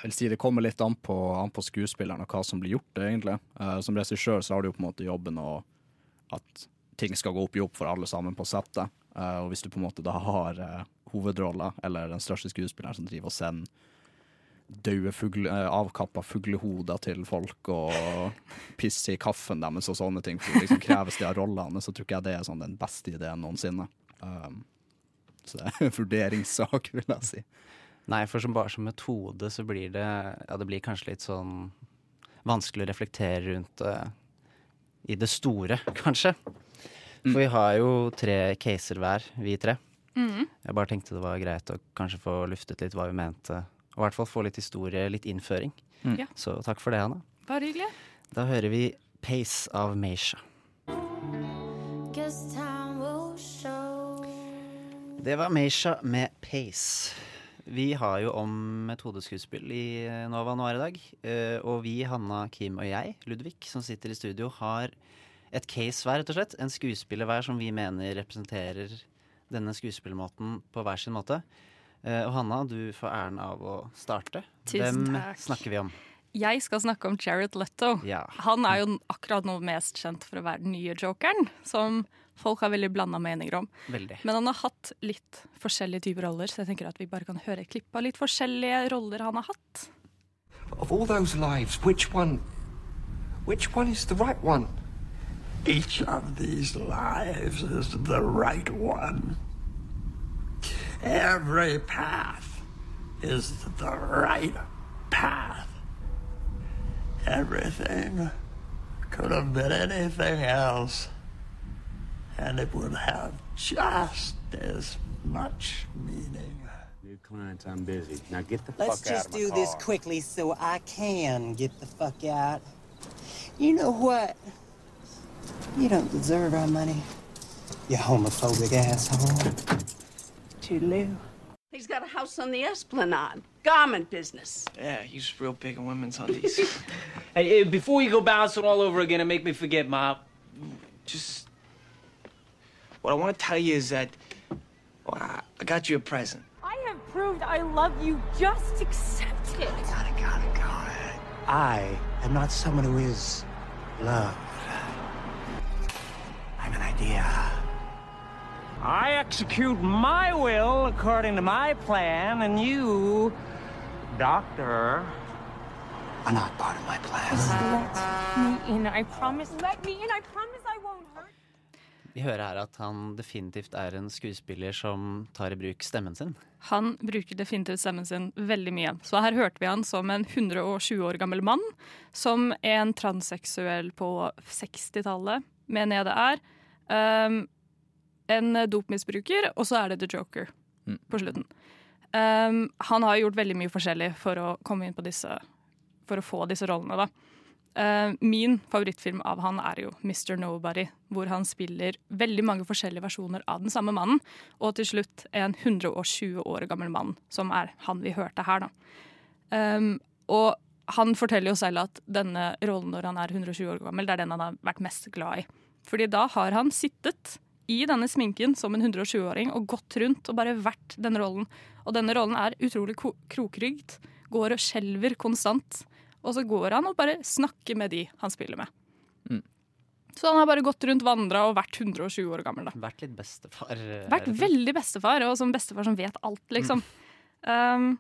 Jeg 0.00 0.09
vil 0.09 0.16
si 0.16 0.28
Det 0.33 0.40
kommer 0.40 0.64
litt 0.64 0.80
an 0.80 0.95
på, 0.97 1.16
an 1.37 1.52
på 1.52 1.62
skuespilleren 1.62 2.25
og 2.25 2.33
hva 2.33 2.42
som 2.47 2.62
blir 2.62 2.78
gjort, 2.78 3.02
egentlig. 3.02 3.37
Uh, 3.61 3.80
som 3.85 3.99
regissør 3.99 4.40
så 4.40 4.54
har 4.54 4.62
du 4.62 4.71
jo 4.71 4.76
på 4.78 4.83
en 4.83 4.88
måte 4.88 5.07
jobben 5.07 5.38
og 5.38 5.61
at 6.35 6.66
ting 7.00 7.16
skal 7.16 7.35
gå 7.37 7.45
opp 7.45 7.57
i 7.57 7.62
opp 7.64 7.76
for 7.76 7.90
alle 7.90 8.09
sammen 8.09 8.37
på 8.37 8.47
settet. 8.49 8.88
Uh, 9.12 9.45
og 9.45 9.50
hvis 9.52 9.62
du 9.66 9.69
på 9.69 9.80
en 9.80 9.87
måte 9.88 10.04
da 10.07 10.14
har 10.16 10.61
uh, 10.62 10.88
hovedrolla, 11.12 11.73
eller 11.83 12.09
den 12.09 12.23
største 12.23 12.50
skuespilleren 12.52 12.97
som 12.97 13.09
driver 13.09 13.28
og 13.28 13.37
sender 13.37 13.89
døde 14.70 15.12
fugle, 15.12 15.50
eh, 15.50 15.68
avkappa 15.68 16.22
fuglehoder 16.22 17.00
til 17.02 17.24
folk 17.28 17.70
og 17.72 18.36
pisse 18.80 19.14
i 19.14 19.20
kaffen 19.20 19.62
deres 19.62 19.90
og 19.90 19.98
sånne 19.98 20.22
ting, 20.24 20.38
for 20.42 20.60
liksom 20.60 20.80
kreves 20.82 21.18
de 21.20 21.26
av 21.28 21.36
rollene, 21.38 21.83
så 21.83 21.92
tror 21.92 22.06
ikke 22.06 22.20
jeg 22.20 22.28
det 22.28 22.37
er 22.38 22.46
sånn 22.46 22.62
den 22.62 22.76
beste 22.80 23.14
ideen 23.16 23.42
noensinne. 23.44 23.88
Um, 24.20 24.62
så 25.44 25.59
det 25.59 25.66
er 25.66 25.85
en 25.87 25.94
vurderingssak, 25.96 26.92
vil 26.94 27.06
jeg 27.06 27.28
si. 27.28 27.44
Nei, 28.11 28.24
for 28.30 28.42
som 28.42 28.54
bare 28.56 28.72
som 28.72 28.87
metode 28.88 29.50
så 29.52 29.64
blir 29.66 29.92
det 29.94 30.02
Ja, 30.02 30.56
det 30.59 30.66
blir 30.66 30.83
kanskje 30.83 31.12
litt 31.12 31.24
sånn 31.24 31.70
vanskelig 32.48 32.87
å 32.87 32.90
reflektere 32.90 33.54
rundt 33.54 33.83
det 33.83 33.94
i 35.11 35.16
det 35.16 35.28
store, 35.30 35.80
kanskje. 36.02 36.35
For 37.20 37.37
vi 37.37 37.50
har 37.52 37.74
jo 37.76 37.92
tre 38.16 38.56
caser 38.61 39.00
hver, 39.00 39.24
vi 39.40 39.59
tre. 39.61 39.76
Jeg 40.64 40.76
bare 40.76 40.90
tenkte 40.90 41.16
det 41.16 41.22
var 41.22 41.40
greit 41.40 41.70
å 41.72 41.78
kanskje 41.96 42.20
få 42.22 42.35
luftet 42.50 42.83
litt 42.83 42.96
hva 42.96 43.06
vi 43.11 43.16
mente. 43.16 43.62
Og 44.00 44.06
i 44.06 44.08
hvert 44.08 44.16
fall 44.16 44.28
få 44.32 44.42
litt 44.46 44.56
historie, 44.56 45.02
litt 45.12 45.26
innføring. 45.28 45.74
Ja. 46.16 46.24
Så 46.32 46.54
takk 46.64 46.80
for 46.80 46.94
det, 46.96 47.02
Hanna. 47.04 47.20
Bare 47.44 47.68
hyggelig. 47.68 47.90
Da 48.32 48.46
hører 48.48 48.72
vi 48.72 48.86
Pace 49.20 49.68
av 49.76 49.92
Meisha. 50.00 50.38
Guess 52.16 52.38
time 52.54 52.96
will 53.02 53.36
show. 53.36 54.24
Det 55.20 55.36
var 55.36 55.52
Meisha 55.52 55.98
med 56.02 56.32
Pace. 56.40 57.12
Vi 57.70 57.90
har 58.00 58.22
jo 58.24 58.32
om 58.40 58.50
metodeskuespill 58.88 59.68
i 59.76 59.84
Nova 60.32 60.54
Noir 60.58 60.78
i 60.78 60.80
dag. 60.80 60.96
eh, 61.22 61.58
Og 61.60 61.82
vi, 61.84 61.98
Hanna, 62.08 62.46
Kim 62.48 62.78
og 62.80 62.88
jeg, 62.88 63.16
Ludvig, 63.28 63.54
som 63.68 63.82
sitter 63.84 64.10
i 64.10 64.16
studio, 64.16 64.48
har 64.48 64.90
et 65.52 65.66
case 65.68 66.06
hver, 66.08 66.22
rett 66.22 66.30
og 66.32 66.38
slett. 66.40 66.56
En 66.58 66.70
skuespiller 66.72 67.26
hver 67.28 67.44
som 67.44 67.58
vi 67.60 67.68
mener 67.70 68.14
representerer 68.16 68.96
denne 69.52 69.74
skuespillmåten 69.76 70.62
på 70.72 70.82
hver 70.86 70.96
sin 70.98 71.12
måte. 71.12 71.42
Eh, 72.04 72.22
Og 72.26 72.32
Hanna, 72.32 72.62
du 72.64 72.92
får 72.96 73.10
æren 73.12 73.38
av 73.42 73.60
å 73.60 73.74
starte. 73.94 74.42
Tusen 74.64 75.04
Hvem 75.04 75.14
takk. 75.18 75.38
snakker 75.38 75.70
vi 75.70 75.78
om? 75.78 75.90
Jeg 76.32 76.62
skal 76.62 76.80
snakke 76.80 77.08
om 77.10 77.16
Jared 77.18 77.56
Leto. 77.58 78.00
Ja. 78.06 78.22
Han 78.46 78.64
er 78.64 78.84
jo 78.84 78.98
akkurat 79.10 79.44
nå 79.44 79.58
mest 79.60 79.96
kjent 79.98 80.22
for 80.24 80.38
å 80.38 80.44
være 80.46 80.62
den 80.62 80.72
nye 80.72 80.94
jokeren, 80.94 81.48
som 81.66 82.04
folk 82.38 82.60
har 82.62 82.70
veldig 82.70 82.92
blanda 82.94 83.18
meninger 83.18 83.54
om. 83.58 83.68
Veldig. 83.90 84.20
Men 84.24 84.34
han 84.38 84.46
har 84.46 84.54
hatt 84.62 84.92
litt 85.02 85.42
forskjellige 85.60 86.06
typer 86.06 86.22
roller, 86.28 86.46
så 86.46 86.62
jeg 86.62 86.70
tenker 86.70 86.86
at 86.88 86.98
vi 87.02 87.06
bare 87.10 87.26
kan 87.26 87.36
høre 87.44 87.60
et 87.66 87.68
klipp 87.68 87.90
av 87.98 88.02
litt 88.06 88.16
forskjellige 88.16 88.90
roller 88.94 89.18
han 89.26 89.34
har 89.34 89.42
hatt. 89.50 89.88
Of 90.78 90.92
all 90.92 91.04
those 91.04 91.34
lives, 91.36 91.76
which 91.84 92.14
one. 92.14 92.38
Which 93.44 93.74
one 93.74 93.88
is 93.90 94.06
the 94.06 94.14
right 94.14 94.40
one? 94.42 94.68
Each 95.66 96.00
of 96.02 96.36
these 96.38 96.76
lives 96.76 97.62
is 97.62 97.90
the 98.06 98.22
right 98.22 98.70
one. 98.70 99.36
Every 101.02 101.78
path 101.78 102.60
is 103.22 103.64
the 103.78 103.90
right 103.90 104.54
path. 105.10 105.68
Everything 107.26 108.30
could 109.10 109.30
have 109.30 109.52
been 109.52 109.72
anything 109.72 110.42
else, 110.42 111.08
and 112.38 112.58
it 112.60 112.74
would 112.74 112.94
have 112.94 113.32
just 113.56 114.34
as 114.52 114.96
much 115.24 115.86
meaning. 115.94 116.56
New 117.02 117.18
clients, 117.22 117.66
I'm 117.66 117.84
busy. 117.84 118.20
Now 118.30 118.42
get 118.42 118.64
the 118.66 118.72
Let's 118.78 119.00
fuck 119.00 119.10
out 119.12 119.16
just 119.16 119.26
of 119.28 119.32
my 119.32 119.38
do 119.38 119.48
car. 119.48 119.56
this 119.56 119.74
quickly 119.82 120.20
so 120.20 120.54
I 120.58 120.78
can 120.80 121.54
get 121.54 121.78
the 121.80 121.86
fuck 121.86 122.24
out. 122.24 122.62
You 123.58 123.72
know 123.72 123.90
what? 123.90 124.36
You 125.78 125.88
don't 125.88 126.10
deserve 126.12 126.54
our 126.54 126.66
money. 126.66 127.02
You 127.88 127.96
homophobic 127.96 128.72
asshole. 128.72 129.99
Toodaloo. 130.70 131.16
He's 131.72 131.88
got 131.88 132.04
a 132.04 132.06
house 132.06 132.38
on 132.38 132.52
the 132.52 132.62
Esplanade. 132.62 133.42
Garment 133.64 134.09
business. 134.09 134.64
Yeah, 134.76 135.02
he's 135.02 135.40
real 135.40 135.52
big 135.52 135.78
on 135.78 135.87
women's 135.87 136.18
undies. 136.20 136.56
hey, 137.35 137.48
hey, 137.48 137.62
before 137.64 138.02
you 138.02 138.11
go 138.11 138.20
bouncing 138.20 138.64
all 138.64 138.80
over 138.80 139.00
again 139.00 139.20
and 139.20 139.26
make 139.26 139.44
me 139.44 139.52
forget, 139.52 139.88
Ma, 139.88 140.16
just 141.06 141.48
what 143.02 143.11
I 143.11 143.14
want 143.14 143.37
to 143.37 143.44
tell 143.44 143.59
you 143.59 143.74
is 143.74 143.88
that 143.90 144.11
well, 145.04 145.20
I, 145.20 145.40
I 145.61 145.64
got 145.64 145.88
you 145.88 145.96
a 145.96 146.00
present. 146.00 146.44
I 146.62 146.76
have 146.87 147.04
proved 147.09 147.42
I 147.42 147.62
love 147.62 147.92
you. 148.04 148.22
Just 148.38 148.80
accept 148.80 149.54
it. 149.59 149.68
Got 149.68 150.06
it, 150.06 150.16
got 150.20 150.40
it, 150.40 150.54
got 150.54 150.87
it. 150.87 151.20
I 151.48 151.98
am 152.22 152.33
not 152.33 152.52
someone 152.52 152.85
who 152.85 152.98
is 152.98 153.44
loved. 154.00 154.38
I'm 156.61 156.72
an 156.72 156.83
idea. 156.83 157.50
I 158.83 159.12
execute 159.21 159.83
my 159.83 160.33
will 160.33 160.87
according 160.87 161.37
to 161.37 161.43
my 161.43 161.75
plan, 161.85 162.40
and 162.40 162.59
you, 162.59 163.31
Doctor. 164.19 165.05
Are 166.25 166.33
not 166.33 166.57
part 166.57 166.77
of 166.79 166.87
my 166.87 166.97
plan. 166.99 167.37
Let 167.37 168.69
me 168.69 168.75
in. 168.75 168.87
I 168.87 169.03
promise. 169.03 169.51
Let 169.61 169.85
me 169.85 169.93
in. 169.93 170.09
I 170.09 170.21
promise 170.33 170.64
I 170.64 170.79
won't 170.83 171.07
hurt. 171.14 171.35
Vi 172.14 172.21
hører 172.21 172.43
her 172.43 172.62
at 172.62 172.77
han 172.81 173.14
definitivt 173.16 173.75
er 173.77 173.99
en 173.99 174.09
skuespiller 174.11 174.73
som 174.73 175.29
tar 175.37 175.53
i 175.53 175.61
bruk 175.61 175.85
stemmen 175.85 176.16
sin. 176.16 176.35
Han 176.73 176.97
bruker 177.05 177.37
definitivt 177.37 177.85
stemmen 177.85 178.09
sin 178.09 178.33
veldig 178.37 178.73
mye. 178.73 178.97
Så 179.05 179.21
her 179.21 179.37
hørte 179.37 179.61
vi 179.61 179.69
han 179.69 179.85
som 179.85 180.11
en 180.11 180.25
120 180.25 181.05
år 181.05 181.21
gammel 181.21 181.45
mann. 181.45 181.62
Som 182.12 182.55
en 182.62 182.97
transseksuell 182.97 183.93
på 183.93 184.31
60-tallet, 184.49 185.45
mener 185.69 186.01
jeg 186.01 186.09
det 186.09 186.19
er. 186.25 186.47
Um, 187.29 187.43
en 188.31 188.64
dopmisbruker, 188.71 189.51
og 189.57 189.66
så 189.69 189.83
er 189.83 189.93
det 189.93 190.01
The 190.03 190.11
Joker 190.14 190.51
på 191.11 191.21
slutten. 191.23 191.45
Um, 192.12 192.71
han 192.90 193.03
har 193.07 193.21
gjort 193.21 193.38
veldig 193.38 193.57
mye 193.59 193.71
forskjellig 193.71 194.14
for 194.19 194.38
å 194.40 194.47
komme 194.66 194.88
inn 194.88 194.97
på 194.97 195.05
disse 195.07 195.31
For 196.11 196.19
å 196.19 196.25
få 196.27 196.47
disse 196.51 196.66
rollene, 196.66 196.97
da. 196.99 197.07
Uh, 197.79 198.16
min 198.19 198.57
favorittfilm 198.73 199.21
av 199.23 199.38
han 199.45 199.61
er 199.62 199.85
jo 199.85 199.93
Mr. 200.03 200.35
Nobody, 200.40 200.88
hvor 201.14 201.31
han 201.31 201.47
spiller 201.47 201.95
veldig 202.09 202.43
mange 202.43 202.66
forskjellige 202.66 203.05
versjoner 203.05 203.45
av 203.47 203.62
den 203.62 203.71
samme 203.71 203.95
mannen, 203.95 204.19
og 204.59 204.75
til 204.75 204.88
slutt 204.90 205.29
en 205.31 205.55
120 205.55 206.43
år 206.43 206.66
gammel 206.66 206.90
mann, 206.90 207.14
som 207.31 207.55
er 207.55 207.71
han 207.87 208.03
vi 208.03 208.16
hørte 208.16 208.43
her, 208.49 208.66
da. 208.66 208.73
Um, 209.55 209.93
og 210.27 210.59
han 210.97 211.14
forteller 211.14 211.53
jo 211.53 211.61
selv 211.61 211.85
at 211.85 212.03
denne 212.11 212.57
rollen 212.66 212.90
når 212.90 213.07
han 213.07 213.23
er 213.23 213.31
120 213.31 213.71
år 213.71 213.85
gammel, 213.87 214.09
det 214.09 214.16
er 214.16 214.25
den 214.25 214.35
han 214.35 214.43
har 214.43 214.59
vært 214.66 214.83
mest 214.83 215.07
glad 215.14 215.45
i. 215.45 215.47
Fordi 215.87 216.11
da 216.11 216.27
har 216.35 216.59
han 216.59 216.75
sittet 216.75 217.38
i 217.70 217.85
denne 217.88 218.09
sminken 218.11 218.56
som 218.59 218.74
en 218.74 218.83
120-åring 218.83 219.52
og 219.54 219.68
gått 219.70 219.96
rundt 220.02 220.30
og 220.33 220.38
bare 220.38 220.56
vært 220.59 220.96
denne 220.98 221.20
rollen. 221.22 221.46
Og 221.87 221.94
denne 221.96 222.14
rollen 222.16 222.37
er 222.38 222.56
utrolig 222.61 222.96
krokrygd, 222.98 223.98
går 224.35 224.56
og 224.56 224.62
skjelver 224.62 225.14
konstant. 225.20 225.85
Og 226.20 226.35
så 226.37 226.44
går 226.44 226.76
han 226.76 226.90
og 226.90 226.98
bare 226.98 227.20
snakker 227.24 227.78
med 227.80 227.94
de 227.94 228.04
han 228.20 228.33
spiller 228.35 228.61
med. 228.61 228.74
Mm. 229.30 229.40
Så 230.18 230.26
han 230.28 230.40
har 230.42 230.48
bare 230.50 230.64
gått 230.66 230.85
rundt, 230.85 231.04
vandra 231.06 231.46
og 231.48 231.54
vært 231.56 231.78
120 231.80 232.35
år 232.35 232.42
gammel. 232.44 232.66
da. 232.68 232.74
Vært 232.83 233.06
litt 233.06 233.14
bestefar. 233.16 233.72
eh, 233.72 234.09
Vært 234.11 234.28
veldig 234.42 234.74
bestefar, 234.76 235.24
og 235.28 235.37
som 235.38 235.52
bestefar 235.54 235.87
som 235.87 235.96
vet 235.96 236.18
alt, 236.26 236.42
liksom. 236.52 236.83
Um, 237.46 237.92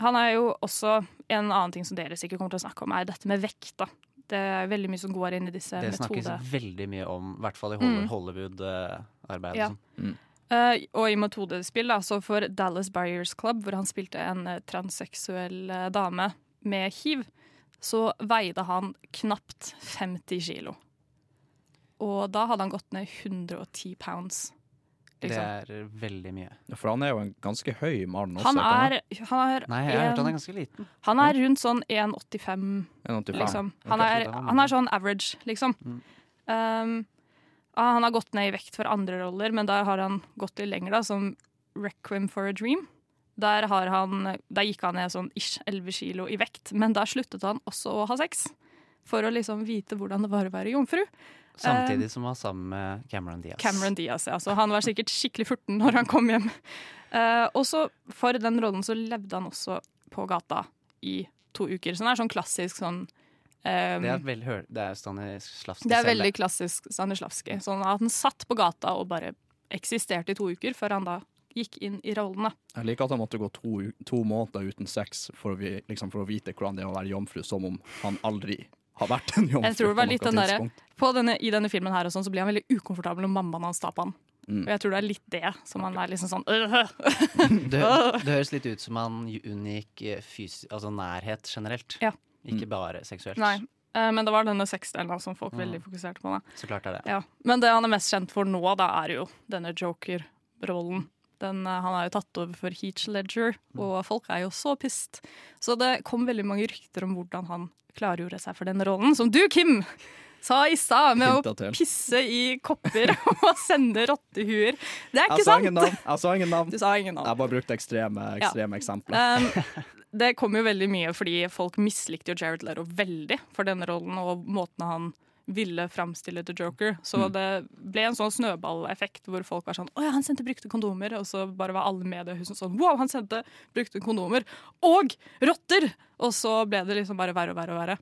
han 0.00 0.16
er 0.16 0.30
jo 0.32 0.46
også 0.64 1.02
En 1.28 1.50
annen 1.52 1.72
ting 1.74 1.84
som 1.84 1.96
dere 1.98 2.16
sikkert 2.16 2.40
kommer 2.40 2.54
til 2.54 2.62
å 2.62 2.64
snakke 2.64 2.86
om, 2.86 2.92
er 2.96 3.04
dette 3.08 3.28
med 3.28 3.40
vekt. 3.42 3.74
da. 3.80 3.86
Det 4.32 4.40
er 4.40 4.68
veldig 4.70 4.88
mye 4.92 5.02
som 5.02 5.12
går 5.14 5.36
inn 5.38 5.50
i 5.50 5.54
disse 5.54 5.76
metodene. 5.76 5.92
Det 5.92 6.00
snakkes 6.00 6.28
metode... 6.30 6.50
veldig 6.52 6.86
mye 6.94 7.08
om, 7.12 7.32
i 7.36 7.42
hvert 7.46 7.58
fall 7.60 7.74
i 7.76 7.80
Mm. 7.82 8.06
Hollywood-arbeidet. 8.08 9.58
Ja. 9.58 10.14
Eh, 10.52 10.84
og 10.92 11.08
i 11.10 11.16
metodespill, 11.16 11.88
da, 11.88 12.00
så 12.04 12.18
for 12.24 12.44
Dallas 12.48 12.90
Barriers 12.92 13.34
Club, 13.38 13.62
hvor 13.64 13.76
han 13.78 13.88
spilte 13.88 14.20
en 14.20 14.46
eh, 14.46 14.60
transseksuell 14.68 15.70
eh, 15.72 15.86
dame 15.94 16.30
med 16.68 16.92
hiv, 17.02 17.24
så 17.82 18.12
veide 18.20 18.62
han 18.68 18.92
knapt 19.10 19.72
50 19.96 20.40
kilo. 20.44 20.74
Og 22.02 22.28
da 22.34 22.46
hadde 22.50 22.66
han 22.66 22.72
gått 22.74 22.92
ned 22.94 23.08
110 23.24 23.96
pounds. 23.98 24.52
Det 25.22 25.30
Liksom. 25.30 25.44
er 25.78 25.88
veldig 26.02 26.32
mye. 26.34 26.50
For 26.74 26.90
han 26.90 27.02
er 27.06 27.12
jo 27.12 27.18
en 27.22 27.34
ganske 27.44 27.74
høy 27.78 28.06
mann 28.10 28.34
også. 28.34 28.48
Han 28.48 28.58
er, 28.58 28.94
han 29.30 29.42
er 29.52 29.66
Nei, 29.70 29.80
jeg 29.86 29.94
har 29.94 30.08
hørt 30.08 30.18
han 30.18 30.26
er 30.26 30.34
ganske 30.34 30.54
liten. 30.56 30.88
Han 31.06 31.20
er 31.22 31.38
rundt 31.38 31.60
sånn 31.62 31.82
1,85, 31.86 32.64
1,85. 33.06 33.38
liksom. 33.38 33.68
Han 33.92 34.02
er, 34.02 34.24
han 34.50 34.62
er 34.64 34.72
sånn 34.72 34.88
average, 34.90 35.36
liksom. 35.46 35.76
Um, 35.86 36.96
ah, 37.78 37.92
han 37.94 38.02
har 38.02 38.10
gått 38.16 38.34
ned 38.34 38.50
i 38.50 38.54
vekt 38.56 38.74
for 38.74 38.90
andre 38.90 39.20
roller, 39.22 39.54
men 39.54 39.70
der 39.70 39.86
har 39.86 40.02
han 40.02 40.18
gått 40.42 40.58
litt 40.58 40.72
lenger, 40.72 40.96
da, 40.98 41.02
som 41.06 41.36
Requiem 41.78 42.26
for 42.28 42.50
a 42.50 42.52
Dream. 42.52 42.88
Der, 43.40 43.64
har 43.70 43.86
han, 43.88 44.26
der 44.52 44.66
gikk 44.66 44.82
han 44.84 44.98
ned 44.98 45.12
sånn 45.14 45.30
ish 45.38 45.62
11 45.66 45.94
kilo 45.96 46.26
i 46.28 46.36
vekt, 46.36 46.74
men 46.76 46.92
der 46.92 47.06
sluttet 47.08 47.46
han 47.46 47.62
også 47.64 47.94
å 48.02 48.08
ha 48.10 48.18
sex. 48.20 48.48
For 49.08 49.24
å 49.24 49.30
liksom 49.32 49.64
vite 49.66 49.96
hvordan 49.98 50.26
det 50.26 50.30
var 50.30 50.46
å 50.50 50.52
være 50.52 50.74
jomfru. 50.74 51.00
Samtidig 51.60 52.08
som 52.10 52.24
han 52.24 52.32
var 52.32 52.38
sammen 52.40 52.68
med 52.72 53.08
Cameron 53.10 53.42
Diaz. 53.44 53.60
Cameron 53.60 53.94
Diaz, 53.94 54.26
ja. 54.26 54.38
Så 54.40 54.54
han 54.56 54.72
var 54.72 54.84
sikkert 54.84 55.12
skikkelig 55.12 55.46
furten 55.52 55.80
når 55.82 56.00
han 56.00 56.08
kom 56.08 56.30
hjem. 56.32 56.48
Uh, 57.12 57.48
og 57.52 57.66
så 57.68 57.86
for 58.08 58.38
den 58.40 58.60
rollen 58.62 58.84
så 58.86 58.96
levde 58.96 59.36
han 59.36 59.50
også 59.50 59.80
på 60.12 60.24
gata 60.30 60.64
i 61.04 61.22
to 61.52 61.68
uker. 61.68 61.94
Så 61.94 62.06
det 62.06 62.14
er 62.14 62.22
sånn 62.22 62.32
klassisk 62.32 62.80
sånn 62.80 63.04
Um, 63.62 64.02
Det 64.02 64.08
er, 64.10 64.22
veldig, 64.26 64.54
det 64.74 64.84
er 64.90 64.96
Stanislavski 64.98 65.86
det 65.86 65.94
er 65.94 66.06
selv, 66.08 66.28
klassisk 66.34 66.86
Stanislavski. 66.90 67.60
Sånn 67.62 67.84
at 67.86 68.00
han 68.00 68.10
satt 68.10 68.42
på 68.50 68.56
gata 68.58 68.96
og 68.98 69.06
bare 69.12 69.36
eksisterte 69.70 70.34
i 70.34 70.34
to 70.34 70.48
uker, 70.50 70.74
før 70.74 70.96
han 70.96 71.06
da 71.06 71.20
gikk 71.54 71.78
inn 71.84 72.00
i 72.02 72.14
rollene. 72.16 72.50
Jeg 72.74 72.88
liker 72.88 73.06
at 73.06 73.14
han 73.14 73.20
måtte 73.22 73.38
gå 73.38 73.46
to, 73.54 73.76
to 74.08 74.22
måneder 74.26 74.66
uten 74.66 74.90
sex 74.90 75.28
for 75.38 75.54
å, 75.54 75.60
vi, 75.60 75.76
liksom 75.86 76.10
for 76.10 76.24
å 76.24 76.26
vite 76.26 76.56
hvordan 76.56 76.80
det 76.80 76.82
er 76.82 76.90
å 76.90 76.96
være 76.96 77.12
jomfru, 77.12 77.44
som 77.46 77.68
om 77.68 77.78
han 78.02 78.18
aldri 78.26 78.58
har 79.02 79.10
vært 79.12 79.36
en 79.38 79.48
jomfru. 79.50 79.68
Jeg 79.68 79.78
tror 79.78 79.88
det 79.92 79.98
var 80.00 80.10
litt 80.10 80.26
den 80.26 80.38
der, 80.40 80.70
på 81.02 81.12
denne, 81.16 81.34
I 81.40 81.50
denne 81.54 81.68
filmen 81.72 81.92
her 81.94 82.08
og 82.08 82.14
sånn, 82.14 82.24
så 82.26 82.30
blir 82.32 82.44
han 82.44 82.50
veldig 82.52 82.64
ukomfortabel 82.78 83.26
når 83.26 83.34
mammaen 83.36 83.66
hans 83.70 83.82
tar 83.82 83.92
på 83.96 84.06
han. 84.06 84.14
Mm. 84.48 84.64
Og 84.64 84.70
jeg 84.72 84.80
tror 84.82 84.90
det 84.90 84.98
er 84.98 85.06
litt 85.06 85.26
det 85.30 85.50
som 85.70 85.84
han 85.86 85.98
er 86.02 86.08
liksom 86.10 86.28
sånn 86.32 86.42
øh. 86.50 86.72
Det, 87.70 87.78
det 88.24 88.32
høres 88.32 88.50
litt 88.50 88.66
ut 88.66 88.80
som 88.82 88.96
han 88.98 89.20
unngikk 89.30 90.02
eh, 90.02 90.24
altså 90.74 90.90
nærhet 90.90 91.46
generelt. 91.46 91.94
Ja. 92.02 92.10
Ikke 92.50 92.66
bare 92.66 93.04
seksuelt. 93.06 93.38
Nei. 93.38 93.60
Eh, 93.94 94.08
Men 94.10 94.24
det 94.26 94.32
var 94.34 94.42
denne 94.48 94.66
sexdelen 94.66 95.20
som 95.22 95.36
folk 95.38 95.52
Mm. 95.54 95.60
veldig 95.62 95.80
fokuserte 95.84 96.20
på. 96.24 96.32
da. 96.34 96.40
Så 96.58 96.66
klart 96.66 96.86
er 96.90 96.98
det. 96.98 97.02
Ja. 97.06 97.20
Men 97.44 97.60
det 97.62 97.70
han 97.70 97.84
er 97.86 97.92
mest 97.94 98.10
kjent 98.10 98.32
for 98.34 98.44
nå, 98.44 98.62
da, 98.76 98.88
er 99.04 99.14
jo 99.20 99.28
denne 99.48 99.70
joker-rollen. 99.78 101.06
Den, 101.42 101.62
eh, 101.66 101.80
han 101.86 101.94
har 101.94 102.04
jo 102.08 102.14
tatt 102.18 102.38
over 102.42 102.54
for 102.58 102.70
Heach 102.70 103.06
Ledger, 103.08 103.54
Mm. 103.76 103.80
og 103.80 104.04
folk 104.06 104.26
er 104.30 104.42
jo 104.42 104.50
så 104.50 104.74
pissed. 104.78 105.20
Så 105.60 105.76
det 105.78 106.02
kom 106.04 106.26
veldig 106.26 106.44
mange 106.44 106.66
rykter 106.66 107.04
om 107.04 107.14
hvordan 107.16 107.46
han 107.46 107.70
klargjorde 107.98 108.38
seg 108.42 108.56
for 108.58 108.68
den 108.68 108.82
rollen, 108.86 109.14
som 109.18 109.30
du, 109.32 109.40
Kim, 109.52 109.80
sa 110.42 110.64
i 110.68 110.76
stad, 110.76 111.18
med 111.20 111.38
å 111.46 111.70
pisse 111.74 112.18
i 112.24 112.58
kopper 112.64 113.12
og 113.46 113.58
sende 113.62 114.06
rottehuer. 114.10 114.78
Det 115.12 115.20
er 115.22 115.28
ikke 115.30 115.40
Jeg 115.42 115.48
sant! 115.48 115.62
ingen 115.66 115.76
navn. 115.78 115.98
Jeg 116.06 116.22
sa 116.24 116.34
ingen 116.36 116.50
navn. 116.50 116.70
Du 116.72 116.78
sa 116.82 116.92
ingen 116.98 117.14
navn. 117.18 117.28
Jeg 117.30 117.40
bare 117.42 117.54
brukte 117.56 117.76
ekstreme, 117.76 118.28
Ja. 118.42 118.50
eksempler. 118.78 119.38
Um, 119.38 119.84
det 120.22 120.32
kom 120.36 120.56
jo 120.58 120.64
veldig 120.66 120.88
mye 120.92 121.12
fordi 121.16 121.36
folk 121.52 121.78
mislikte 121.80 122.34
jo 122.34 122.40
Jared 122.42 122.64
Leto 122.66 122.84
veldig 122.84 123.38
for 123.56 123.64
denne 123.68 123.86
rollen 123.88 124.18
og 124.20 124.42
måten 124.44 124.84
han 124.88 125.12
ville 125.54 125.88
framstille 125.88 126.42
The 126.44 126.54
Joker. 126.58 126.96
Så 127.02 127.18
Mm. 127.18 127.32
det 127.32 127.68
ble 127.92 128.00
en 128.08 128.14
sånn 128.18 128.30
snøballeffekt 128.32 129.26
hvor 129.28 129.42
folk 129.44 129.66
var 129.66 129.74
sånn 129.74 129.88
Å 129.96 130.02
ja, 130.02 130.10
han 130.10 130.22
sendte 130.22 130.44
brukte 130.44 130.68
kondomer. 130.68 131.12
Og 131.18 131.24
så 131.26 131.46
bare 131.54 131.72
var 131.72 131.84
alle 131.86 132.04
mediehusene 132.04 132.56
sånn 132.56 132.78
Wow, 132.78 132.96
han 132.98 133.08
sendte 133.08 133.42
brukte 133.74 134.00
kondomer. 134.00 134.44
Og 134.82 135.14
rotter! 135.40 135.92
Og 136.18 136.32
så 136.32 136.66
ble 136.68 136.84
det 136.86 136.96
liksom 137.02 137.16
bare 137.16 137.34
verre 137.34 137.50
og 137.50 137.56
verre 137.56 137.72
og 137.76 137.80
verre. 137.86 137.98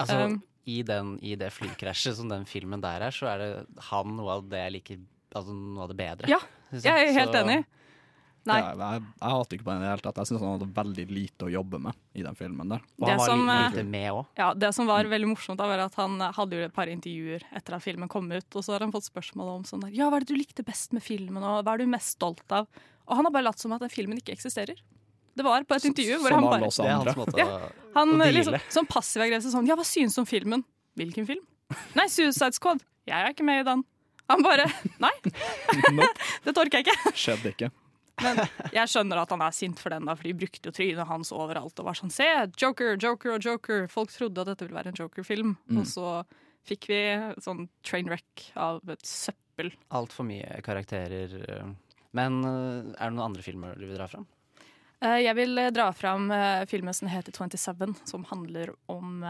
Altså, 0.00 0.24
Um, 0.24 0.42
i, 0.66 0.82
den, 0.82 1.18
I 1.22 1.34
det 1.34 1.50
flykrasjet 1.52 2.14
som 2.16 2.28
den 2.28 2.44
filmen 2.44 2.80
der 2.80 3.00
er, 3.02 3.10
så 3.10 3.26
er 3.32 3.38
det 3.38 3.66
han 3.90 4.16
noe 4.16 4.30
av 4.38 4.48
det 4.48 4.58
jeg 4.58 4.72
liker 4.72 4.98
Altså 5.36 5.52
noe 5.52 5.82
av 5.84 5.88
det 5.92 5.96
bedre. 5.98 6.28
Ja, 6.30 6.38
jeg 6.72 6.86
er 6.86 7.12
helt 7.12 7.32
Så- 7.32 7.42
enig. 7.44 7.64
Nei. 8.48 8.58
Jeg, 8.64 8.78
jeg, 8.80 9.02
jeg 9.20 9.34
hater 9.34 9.56
ikke 9.58 9.66
på 9.66 9.72
den 9.72 9.82
i 9.82 9.84
det 9.86 9.90
hele 9.92 10.04
tatt. 10.06 10.18
Jeg 10.22 10.30
syns 10.30 10.42
han 10.44 10.54
hadde 10.56 10.68
veldig 10.78 11.06
lite 11.12 11.46
å 11.46 11.50
jobbe 11.52 11.80
med 11.84 11.98
i 12.18 12.24
den 12.26 12.38
filmen 12.38 12.72
der. 12.74 12.82
Og 12.98 13.06
han 13.06 13.10
Det 13.12 13.16
var 13.20 13.30
som, 13.32 13.48
eh. 13.54 14.22
Ja, 14.40 14.48
Det 14.54 14.70
som 14.74 14.88
var 14.90 15.08
veldig 15.12 15.30
morsomt, 15.30 15.60
da, 15.60 15.68
var 15.70 15.84
at 15.86 15.94
han 16.00 16.18
hadde 16.20 16.58
jo 16.58 16.66
et 16.68 16.74
par 16.74 16.90
intervjuer 16.92 17.44
etter 17.54 17.76
at 17.78 17.84
filmen 17.84 18.08
kom 18.10 18.30
ut. 18.32 18.48
Og 18.56 18.64
så 18.64 18.74
har 18.74 18.84
han 18.86 18.94
fått 18.94 19.08
spørsmål 19.10 19.54
om 19.58 19.64
sånn 19.68 19.84
der, 19.86 19.94
ja, 19.96 20.08
hva 20.10 20.20
er 20.20 20.26
det 20.26 20.32
du 20.34 20.38
likte 20.40 20.64
best 20.66 20.92
med 20.96 21.04
filmen, 21.04 21.42
og 21.44 21.62
hva 21.64 21.74
er 21.76 21.84
du 21.84 21.90
mest 21.92 22.16
stolt 22.18 22.46
av? 22.52 22.66
Og 23.08 23.16
han 23.16 23.24
har 23.28 23.32
bare 23.32 23.48
latt 23.48 23.60
som 23.62 23.72
at 23.76 23.80
den 23.84 23.92
filmen 23.92 24.18
ikke 24.20 24.34
eksisterer. 24.36 24.80
Det 25.38 25.44
var 25.46 25.62
på 25.62 25.76
et 25.76 25.84
intervju 25.86 26.16
hvor 26.18 26.32
som 26.34 26.42
han 26.42 26.50
bare 26.50 26.66
Det 26.66 26.82
er 26.82 26.94
andre. 26.96 27.12
hans 27.14 27.20
måte 27.20 27.38
Ja, 27.38 27.68
Han 27.94 28.16
å 28.18 28.26
liksom, 28.34 28.56
sånn 28.74 28.88
passiv-aggressiv 28.90 29.52
sånn 29.54 29.68
Ja, 29.70 29.76
hva 29.78 29.84
synes 29.86 30.16
du 30.16 30.20
om 30.24 30.26
filmen? 30.26 30.64
Hvilken 30.98 31.28
film? 31.28 31.44
Nei, 31.94 32.08
Suicide 32.10 32.56
Squad. 32.56 32.82
Jeg 33.06 33.14
er 33.22 33.30
ikke 33.30 33.46
med 33.46 33.60
i 33.62 33.66
den. 33.68 33.84
Han 34.28 34.42
bare 34.42 34.66
Nei, 35.00 35.12
Nope. 35.94 36.10
det 36.44 36.56
orker 36.58 36.80
jeg 36.82 36.88
ikke. 36.88 37.12
Skjedde 37.14 37.52
ikke. 37.54 37.70
Men 38.22 38.40
jeg 38.74 38.88
skjønner 38.90 39.20
at 39.22 39.30
han 39.34 39.42
er 39.46 39.54
sint 39.56 39.78
for 39.82 39.90
den, 39.94 40.04
da, 40.08 40.14
for 40.18 40.24
de 40.28 40.32
brukte 40.34 40.70
jo 40.70 40.74
trynet 40.74 41.06
hans 41.08 41.30
overalt 41.32 41.78
og 41.80 41.86
var 41.90 41.98
sånn 41.98 42.10
Se, 42.14 42.26
Joker, 42.58 42.96
Joker 43.00 43.34
og 43.36 43.44
Joker. 43.46 43.86
Folk 43.92 44.10
trodde 44.14 44.40
at 44.42 44.50
dette 44.52 44.66
ville 44.66 44.78
være 44.78 44.92
en 44.92 44.98
Joker-film, 44.98 45.56
Mm. 45.68 45.78
og 45.82 45.86
så 45.86 46.24
fikk 46.68 46.88
vi 46.90 46.98
sånn 47.40 47.68
train 47.82 48.08
wreck 48.10 48.48
av 48.56 48.80
et 48.90 49.04
søppel. 49.06 49.70
Altfor 49.90 50.26
mye 50.28 50.60
karakterer. 50.62 51.32
eh. 51.48 51.70
Men 52.12 52.42
eh, 52.44 52.94
er 52.98 53.10
det 53.10 53.14
noen 53.16 53.28
andre 53.30 53.42
filmer 53.42 53.74
du 53.78 53.86
vil 53.86 53.96
dra 53.96 54.06
fram? 54.08 54.26
Eh, 55.00 55.20
Jeg 55.22 55.34
vil 55.38 55.54
dra 55.72 55.90
fram 55.92 56.28
filmen 56.66 56.92
som 56.94 57.08
heter 57.08 57.32
27, 57.32 57.94
som 58.04 58.24
handler 58.24 58.74
om 58.88 59.22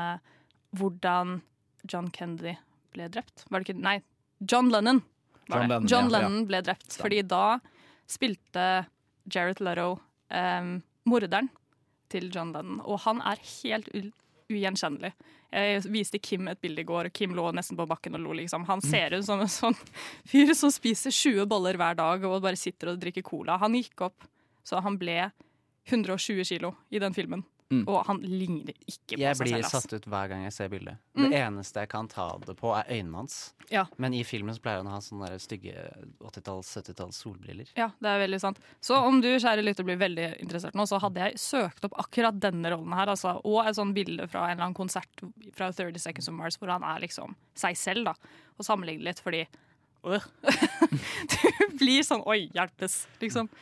hvordan 0.77 1.41
John 1.89 2.09
Kennedy 2.11 2.57
ble 2.95 3.09
drept. 3.13 3.45
Var 3.51 3.61
det 3.63 3.69
ikke 3.69 3.81
Nei, 3.83 3.99
John 4.41 4.71
Lennon. 4.73 5.03
John. 5.49 5.63
Lennon, 5.69 5.87
John. 5.89 6.09
Lennon 6.13 6.47
ble 6.49 6.61
drept. 6.63 6.97
Fordi 7.01 7.23
da 7.27 7.59
spilte 8.09 8.87
Jared 9.29 9.61
Leto 9.65 9.99
um, 10.33 10.79
morderen 11.09 11.51
til 12.09 12.31
John 12.33 12.55
Lennon, 12.55 12.81
og 12.89 13.03
han 13.05 13.21
er 13.27 13.43
helt 13.43 13.91
ugjenkjennelig. 14.49 15.13
Jeg 15.49 15.85
viste 15.89 16.21
Kim 16.21 16.49
et 16.49 16.61
bilde 16.61 16.83
i 16.83 16.89
går, 16.89 17.09
og 17.09 17.17
Kim 17.17 17.35
lå 17.37 17.47
nesten 17.57 17.77
på 17.77 17.87
bakken 17.89 18.17
og 18.19 18.25
lo. 18.25 18.35
liksom. 18.37 18.67
Han 18.69 18.83
ser 18.85 19.17
ut 19.17 19.25
som 19.25 19.41
en 19.41 19.53
sånn 19.53 19.77
fyr 20.29 20.53
som 20.57 20.73
spiser 20.73 21.13
20 21.15 21.49
boller 21.49 21.77
hver 21.81 21.97
dag 21.97 22.25
og 22.29 22.43
bare 22.45 22.61
sitter 22.61 22.93
og 22.93 23.01
drikker 23.01 23.25
cola. 23.25 23.57
Han 23.61 23.77
gikk 23.77 24.09
opp, 24.09 24.29
så 24.65 24.83
han 24.85 24.99
ble 25.01 25.31
120 25.89 26.45
kilo 26.49 26.75
i 26.93 27.01
den 27.01 27.17
filmen. 27.17 27.45
Mm. 27.69 27.83
Og 27.85 27.99
han 28.07 28.21
ligner 28.25 28.73
ikke 28.89 29.17
på 29.17 29.21
Jeg 29.21 29.37
seg 29.37 29.43
selv. 29.43 29.51
Jeg 29.53 29.61
blir 29.61 29.69
satt 29.69 29.93
ut 29.93 30.07
hver 30.09 30.31
gang 30.31 30.45
jeg 30.47 30.55
ser 30.57 30.71
bildet. 30.73 31.01
Mm. 31.13 31.25
Det 31.25 31.41
eneste 31.43 31.83
jeg 31.85 31.91
kan 31.93 32.09
ta 32.09 32.29
det 32.47 32.55
på, 32.57 32.71
er 32.73 32.89
øynene 32.89 33.21
hans. 33.21 33.37
Ja. 33.69 33.83
Men 34.01 34.17
i 34.17 34.23
filmen 34.25 34.57
så 34.57 34.63
pleier 34.65 34.81
han 34.81 34.89
å 34.89 34.95
ha 34.95 35.01
sånne 35.05 35.29
der 35.29 35.43
stygge 35.43 35.75
80-talls, 36.25 36.71
70-talls 36.79 37.21
solbriller. 37.21 37.69
Ja, 37.77 37.91
det 38.01 38.15
er 38.15 38.23
veldig 38.25 38.41
sant. 38.41 38.63
Så 38.81 38.97
om 39.05 39.21
du 39.21 39.29
kjære 39.35 39.67
lytter 39.67 39.85
blir 39.85 40.01
veldig 40.01 40.31
interessert 40.41 40.79
nå, 40.79 40.89
så 40.89 41.01
hadde 41.03 41.27
jeg 41.27 41.43
søkt 41.43 41.85
opp 41.85 41.99
akkurat 42.01 42.41
denne 42.41 42.73
rollen 42.73 42.97
her, 42.97 43.13
altså, 43.13 43.37
og 43.45 43.61
et 43.67 43.77
sånt 43.77 43.97
bilde 43.97 44.31
fra 44.33 44.47
en 44.47 44.57
eller 44.57 44.71
annen 44.71 44.79
konsert 44.79 45.25
fra 45.57 45.69
30 45.69 46.01
Seconds 46.01 46.33
of 46.33 46.39
Mars, 46.39 46.57
hvor 46.57 46.73
han 46.73 46.87
er 46.89 47.05
liksom 47.05 47.37
seg 47.59 47.77
selv, 47.77 48.09
da, 48.09 48.39
og 48.57 48.65
sammenligner 48.65 49.11
litt, 49.11 49.21
fordi 49.21 49.45
øh. 50.09 50.25
Du 51.35 51.77
blir 51.77 52.01
sånn 52.07 52.25
oi, 52.25 52.47
hjelpes, 52.57 53.03
liksom. 53.21 53.53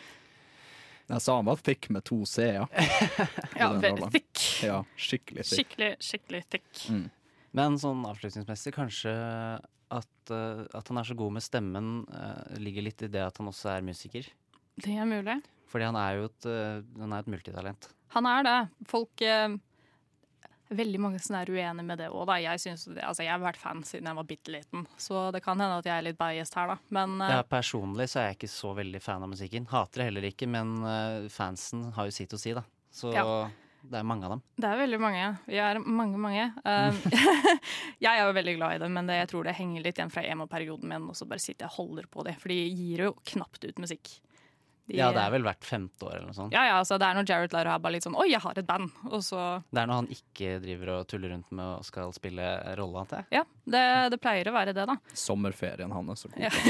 Jeg 1.07 1.23
sa 1.23 1.37
han 1.39 1.47
var 1.47 1.61
thick 1.63 1.89
med 1.95 2.03
to 2.07 2.19
c-er. 2.27 2.67
Ja, 3.55 3.69
veldig 3.87 4.11
thick. 4.11 4.43
Ja, 4.67 4.81
skikkelig 4.99 5.45
thick. 5.47 5.61
Skikkelig, 5.61 5.91
skikkelig 6.03 6.43
thick. 6.51 6.71
Mm. 6.91 7.05
Men 7.57 7.79
sånn 7.81 8.03
avslutningsmessig, 8.09 8.75
kanskje 8.75 9.13
at, 9.95 10.33
uh, 10.35 10.65
at 10.75 10.91
han 10.91 10.99
er 11.01 11.07
så 11.07 11.15
god 11.19 11.37
med 11.39 11.45
stemmen, 11.47 11.93
uh, 12.11 12.57
ligger 12.59 12.89
litt 12.89 13.07
i 13.07 13.11
det 13.13 13.23
at 13.23 13.39
han 13.39 13.53
også 13.53 13.77
er 13.77 13.87
musiker. 13.87 14.27
Det 14.83 14.97
er 14.99 15.07
mulig. 15.09 15.39
Fordi 15.71 15.87
han 15.89 15.99
er 16.01 16.19
jo 16.19 16.27
et, 16.29 16.49
uh, 16.51 16.83
han 17.01 17.15
er 17.15 17.23
et 17.23 17.31
multitalent. 17.37 17.89
Han 18.15 18.27
er 18.31 18.45
det. 18.47 18.59
Folk 18.89 19.23
eh, 19.25 19.57
Veldig 20.69 20.99
mange 21.01 21.19
som 21.23 21.37
er 21.39 21.51
uenige 21.53 21.85
med 21.87 21.99
det 22.01 22.09
òg, 22.11 22.25
da. 22.27 22.37
Jeg, 22.43 22.59
synes 22.63 22.85
det, 22.91 23.03
altså, 23.07 23.23
jeg 23.23 23.31
har 23.31 23.43
vært 23.45 23.61
fan 23.61 23.85
siden 23.87 24.09
jeg 24.11 24.19
var 24.19 24.25
bitte 24.27 24.51
liten, 24.51 24.87
så 24.99 25.29
det 25.35 25.43
kan 25.45 25.61
hende 25.63 25.77
at 25.79 25.87
jeg 25.87 25.95
er 25.99 26.07
litt 26.09 26.19
biased 26.19 26.57
her, 26.59 26.73
da. 26.75 26.79
Men 26.91 27.21
eh, 27.23 27.37
Ja, 27.37 27.43
personlig 27.47 28.09
så 28.11 28.23
er 28.25 28.31
jeg 28.33 28.41
ikke 28.41 28.51
så 28.51 28.73
veldig 28.75 29.03
fan 29.05 29.23
av 29.23 29.31
musikken. 29.31 29.69
Hater 29.71 30.03
det 30.03 30.09
heller 30.11 30.27
ikke, 30.33 30.49
men 30.51 30.75
eh, 30.83 31.29
fansen 31.31 31.93
har 31.95 32.11
jo 32.11 32.17
sitt 32.19 32.35
å 32.35 32.41
si, 32.43 32.53
da. 32.57 32.65
Så 32.91 33.13
Ja. 33.15 33.25
det 33.87 34.01
er 34.01 34.07
mange 34.09 34.27
av 34.27 34.33
dem. 34.35 34.43
det 34.59 34.67
er 34.73 34.81
veldig 34.83 34.99
mange. 35.01 35.25
Vi 35.47 35.59
er 35.63 35.79
mange, 35.79 36.19
mange. 36.19 36.47
Um, 36.67 36.99
jeg 38.03 38.11
er 38.11 38.25
jo 38.27 38.33
veldig 38.35 38.55
glad 38.59 38.75
i 38.77 38.79
det, 38.83 38.91
men 38.91 39.07
det, 39.07 39.21
jeg 39.23 39.29
tror 39.31 39.45
det 39.47 39.55
henger 39.61 39.85
litt 39.87 40.01
igjen 40.01 40.11
fra 40.11 40.25
emo-perioden 40.27 40.89
min, 40.91 41.07
og 41.13 41.15
så 41.19 41.29
bare 41.31 41.39
sitter 41.45 41.67
jeg 41.69 41.71
og 41.75 41.79
holder 41.85 42.09
på 42.11 42.25
det. 42.27 42.35
For 42.43 42.51
de 42.51 42.59
gir 42.67 43.05
jo 43.07 43.13
knapt 43.35 43.63
ut 43.69 43.79
musikk. 43.83 44.17
De- 44.87 44.95
Ja, 45.01 45.09
det 45.11 45.19
er 45.25 45.31
vel 45.35 45.43
hvert 45.43 45.65
femte 45.67 46.07
år 46.07 46.15
eller 46.21 46.29
noe 46.31 46.37
sånt. 46.37 46.53
Ja, 46.55 46.63
ja, 46.69 46.77
altså 46.79 46.99
det 46.99 47.09
er 47.09 47.15
når 47.19 47.27
Jared 47.29 47.53
Lara 47.57 47.75
er 47.75 47.81
bare 47.83 47.97
litt 47.97 48.05
sånn 48.07 48.15
Oi, 48.15 48.29
jeg 48.31 48.41
har 48.45 48.55
et 48.59 48.67
band! 48.69 48.91
Og 49.11 49.19
så 49.27 49.41
Det 49.73 49.81
er 49.83 49.87
når 49.91 49.95
han 50.03 50.09
ikke 50.15 50.53
driver 50.63 50.93
og 51.01 51.09
tuller 51.11 51.35
rundt 51.35 51.51
med 51.51 51.65
og 51.81 51.85
skal 51.89 52.13
spille 52.15 52.47
rolle, 52.79 53.03
antar 53.03 53.25
jeg. 53.25 53.41
Ja, 53.41 53.45
det, 53.67 53.85
det 54.15 54.21
pleier 54.23 54.47
å 54.53 54.55
være 54.55 54.73
det, 54.77 54.87
da. 54.87 54.97
Sommerferien 55.13 55.91
hans. 55.93 56.23
så 56.23 56.31
Ja. 56.39 56.51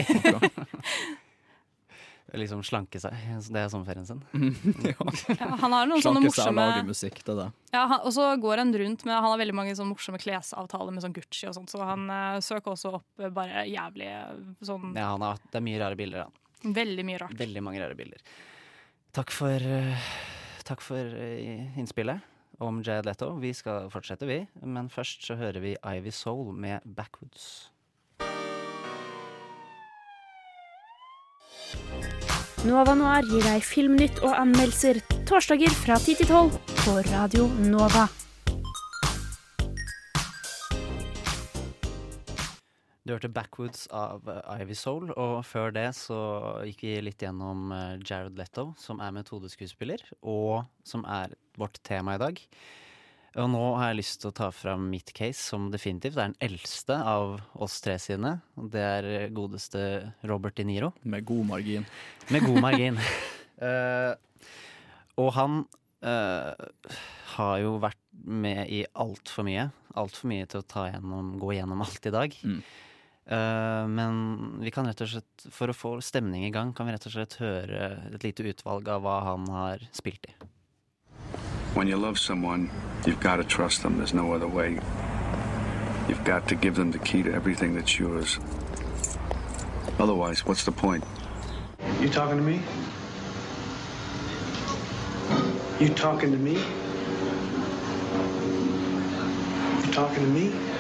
Liksom 2.37 2.59
slanke 2.67 2.99
seg. 3.01 3.15
Det 3.55 3.61
er 3.61 3.69
sommerferien 3.71 4.07
sin. 4.09 4.19
Ja, 5.39 5.47
han 5.63 5.73
har 5.73 5.87
noen 5.87 6.03
sånne 6.03 6.25
Slanke 6.25 6.33
seg 6.35 6.49
og 6.51 6.57
morsomme 6.57 6.65
lage 6.73 6.87
musikk, 6.89 7.21
det 7.25 7.37
der. 7.39 7.53
det. 7.53 7.71
Ja, 7.77 7.85
han, 7.93 8.01
og 8.03 8.13
så 8.17 8.27
går 8.43 8.59
han 8.65 8.73
rundt 8.75 9.05
med 9.07 9.15
Han 9.15 9.29
har 9.31 9.39
veldig 9.41 9.55
mange 9.55 9.77
sånne 9.79 9.93
morsomme 9.95 10.19
klesavtaler 10.21 10.93
med 10.97 11.05
sånn 11.05 11.15
Gucci 11.17 11.47
og 11.49 11.55
sånt, 11.57 11.71
så 11.71 11.85
han 11.87 12.09
uh, 12.11 12.41
søker 12.45 12.73
også 12.75 12.97
opp 12.99 13.25
bare 13.37 13.63
jævlig 13.71 14.11
sånn 14.67 14.91
Ja, 14.99 15.13
han 15.15 15.23
har, 15.25 15.39
det 15.53 15.61
er 15.61 15.65
mye 15.69 15.81
rare 15.85 15.99
bilder, 16.03 16.27
da. 16.27 16.43
Veldig 16.65 17.05
mye 17.05 17.21
rart. 17.21 17.37
Veldig 17.39 17.63
mange 17.63 17.83
rare 17.83 17.99
bilder. 17.99 18.23
Takk 19.17 19.31
for, 19.33 19.57
eh, 19.57 20.09
takk 20.65 20.81
for 20.85 20.99
eh, 20.99 21.79
innspillet 21.79 22.21
om 22.61 22.83
Jared 22.83 23.07
Leto. 23.07 23.35
Vi 23.41 23.53
skal 23.53 23.91
fortsette, 23.93 24.27
vi. 24.27 24.47
Men 24.63 24.89
først 24.89 25.25
så 25.25 25.37
hører 25.37 25.61
vi 25.61 25.77
Ivy 25.85 26.11
Soul 26.11 26.53
med 26.53 26.81
'Backwoods'. 26.85 27.69
Nova 32.67 32.95
Noir 32.95 33.23
gir 33.31 33.45
deg 33.45 33.63
filmnytt 33.63 34.23
og 34.25 34.35
anmeldelser 34.35 34.99
torsdager 35.29 35.71
fra 35.71 35.99
10 36.01 36.15
til 36.19 36.27
12 36.27 36.57
på 36.83 36.97
Radio 37.13 37.47
Nova. 37.63 38.09
Du 43.07 43.13
hørte 43.15 43.29
'Backwoods' 43.31 43.85
av 43.95 44.27
eh, 44.27 44.63
Ivy 44.65 44.75
Soul, 44.75 45.13
og 45.15 45.45
før 45.47 45.71
det 45.71 45.93
så 45.95 46.17
gikk 46.67 46.81
vi 46.83 46.95
litt 47.07 47.23
gjennom 47.23 47.71
eh, 47.71 48.01
Jared 48.03 48.35
Leto, 48.35 48.73
som 48.83 48.99
er 48.99 49.13
metodeskuespiller, 49.15 50.03
og 50.27 50.65
som 50.83 51.05
er 51.07 51.37
vårt 51.55 51.79
tema 51.87 52.17
i 52.17 52.19
dag. 52.19 52.41
Og 53.39 53.47
nå 53.53 53.61
har 53.79 53.93
jeg 53.93 54.01
lyst 54.01 54.19
til 54.25 54.33
å 54.33 54.35
ta 54.35 54.49
fram 54.51 54.89
mitt 54.91 55.13
case, 55.15 55.39
som 55.39 55.69
definitivt 55.71 56.19
er 56.19 56.33
den 56.33 56.39
eldste 56.49 56.97
av 56.99 57.37
oss 57.55 57.77
tre 57.85 57.95
sine. 58.03 58.41
Det 58.75 58.83
er 58.83 59.31
godeste 59.37 59.83
Robert 60.27 60.57
De 60.59 60.65
Niro. 60.67 60.91
Med 61.07 61.29
god 61.29 61.45
margin. 61.53 61.87
Med 62.35 62.43
god 62.49 62.59
margin. 62.65 62.99
uh, 63.61 64.17
og 65.23 65.31
han 65.37 65.61
uh, 66.03 66.67
har 67.37 67.55
jo 67.63 67.77
vært 67.87 68.03
med 68.25 68.73
i 68.73 68.83
altfor 68.99 69.47
mye. 69.47 69.69
Altfor 69.95 70.33
mye 70.33 70.51
til 70.51 70.65
å 70.65 70.69
ta 70.75 70.89
gjennom, 70.89 71.37
gå 71.39 71.55
gjennom 71.55 71.87
alt 71.87 72.11
i 72.11 72.15
dag. 72.17 72.41
Eh, 73.29 73.87
men 73.89 74.53
vi 74.61 74.71
kan 74.71 74.87
rett 74.87 75.01
og 75.03 75.09
slett, 75.11 75.47
for 75.51 75.71
å 75.71 75.75
få 75.75 75.97
stemning 76.05 76.45
i 76.47 76.53
gang, 76.55 76.73
kan 76.73 76.87
vi 76.87 76.95
rett 76.95 77.07
og 77.09 77.17
slett 77.17 77.39
høre 77.41 77.89
et 78.15 78.23
lite 78.23 78.47
utvalg 78.47 78.87
av 78.89 79.03
hva 79.03 79.17
han 79.27 79.49
har 79.51 79.83
spilt 79.93 80.31
i. 80.31 80.35
When 81.75 81.89
you 81.89 81.97
love 81.97 82.19
someone, 82.19 82.71
you've 83.05 83.21
got 83.21 83.37
to 83.37 83.45
trust 83.45 83.83
them. 83.83 83.99
There's 83.99 84.15
no 84.15 84.33
other 84.33 84.47
way. 84.47 84.79
You've 86.09 86.25
got 86.25 86.47
to 86.49 86.55
give 86.55 86.77
them 86.77 86.93
the 86.93 87.01
key 87.01 87.23
to 87.25 87.33
everything 87.33 87.75
that's 87.75 87.99
yours. 87.99 88.39
Otherwise, 89.99 90.47
what's 90.47 90.65
the 90.65 90.73
point? 90.73 91.03
You 92.01 92.09
talking 92.09 92.37
to 92.37 92.45
me? 92.45 92.61
You 95.81 95.89
talking 95.89 96.31
to 96.31 96.39
me? 96.39 96.55
You 99.85 99.93
talking 99.93 100.23
to 100.23 100.31
me? 100.31 100.76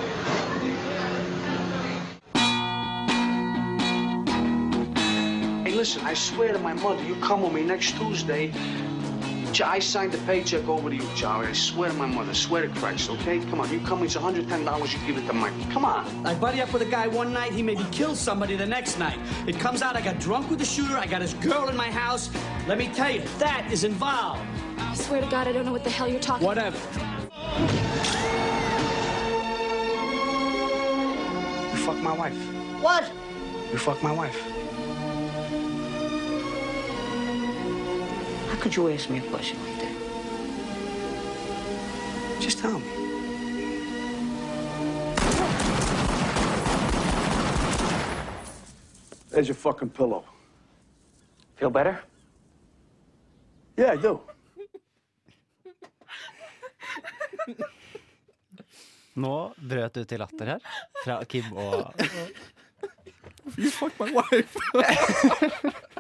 Listen, 5.77 6.03
I 6.07 6.15
swear 6.15 6.53
to 6.55 6.59
my 6.59 6.73
mother, 6.73 7.03
you 7.05 7.15
come 7.17 7.43
with 7.43 7.53
me 7.53 7.63
next 7.63 7.97
Tuesday. 7.99 8.51
I 9.65 9.79
signed 9.79 10.13
the 10.13 10.19
paycheck 10.27 10.69
over 10.69 10.91
to 10.91 10.97
you, 10.97 11.09
Charlie. 11.15 11.49
I 11.49 11.53
swear 11.53 11.91
to 11.91 11.97
my 11.97 12.07
mother, 12.07 12.35
swear 12.35 12.67
to 12.67 12.69
Christ, 12.81 13.11
okay? 13.11 13.41
Come 13.41 13.61
on, 13.61 13.71
you 13.71 13.81
come, 13.81 14.03
it's 14.03 14.17
$110, 14.17 14.93
you 14.93 15.07
give 15.07 15.23
it 15.23 15.27
to 15.27 15.33
Mike. 15.33 15.53
Come 15.71 15.85
on. 15.85 16.27
I 16.27 16.35
buddy 16.35 16.61
up 16.61 16.73
with 16.73 16.83
a 16.83 16.87
guy 16.91 17.07
one 17.07 17.33
night, 17.33 17.53
he 17.53 17.63
maybe 17.63 17.85
kills 17.91 18.19
somebody 18.19 18.57
the 18.57 18.67
next 18.67 18.99
night. 18.99 19.19
It 19.47 19.59
comes 19.59 19.83
out 19.83 19.97
I 19.97 20.01
got 20.01 20.19
drunk 20.19 20.51
with 20.51 20.59
the 20.59 20.65
shooter, 20.65 20.97
I 20.97 21.07
got 21.07 21.23
his 21.23 21.35
girl 21.35 21.69
in 21.69 21.77
my 21.77 21.91
house. 21.91 22.31
Let 22.67 22.79
me 22.79 22.89
tell 22.89 23.11
you, 23.11 23.23
that 23.39 23.69
is 23.71 23.85
involved. 23.85 24.43
I 24.79 24.95
swear 24.95 25.21
to 25.21 25.29
God, 25.29 25.47
I 25.47 25.53
don't 25.53 25.65
know 25.65 25.73
what 25.73 25.85
the 25.85 25.91
hell 25.91 26.09
you're 26.09 26.21
talking 26.21 26.47
Whatever. 26.47 26.77
You 31.71 31.77
fuck 31.85 31.99
my 31.99 32.17
wife. 32.17 32.37
What? 32.81 33.11
You 33.73 33.79
fuck 33.79 34.03
my 34.03 34.13
wife. 34.13 34.56
Could 38.67 38.75
you 38.75 38.89
ask 38.89 39.09
me 39.09 39.19
a 39.19 39.23
question 39.31 39.57
like 39.63 39.79
that? 39.79 39.95
Just 42.41 42.59
tell 42.59 42.81
me. 42.81 42.87
There's 49.31 49.47
your 49.47 49.55
fucking 49.55 49.91
pillow. 49.91 50.25
Feel 51.55 51.71
better? 51.71 52.01
Yeah, 53.77 53.93
I 53.93 53.97
do. 54.03 54.21
Nå 59.15 59.55
brøt 59.57 59.95
du 59.95 60.05
til 60.05 60.19
latter 60.19 60.47
her, 60.47 60.61
fra 61.05 61.25
Kim 61.25 61.53
og 61.55 61.95
You 63.57 63.71
fuck 63.71 63.95
my 64.01 64.11
wife. 64.11 64.59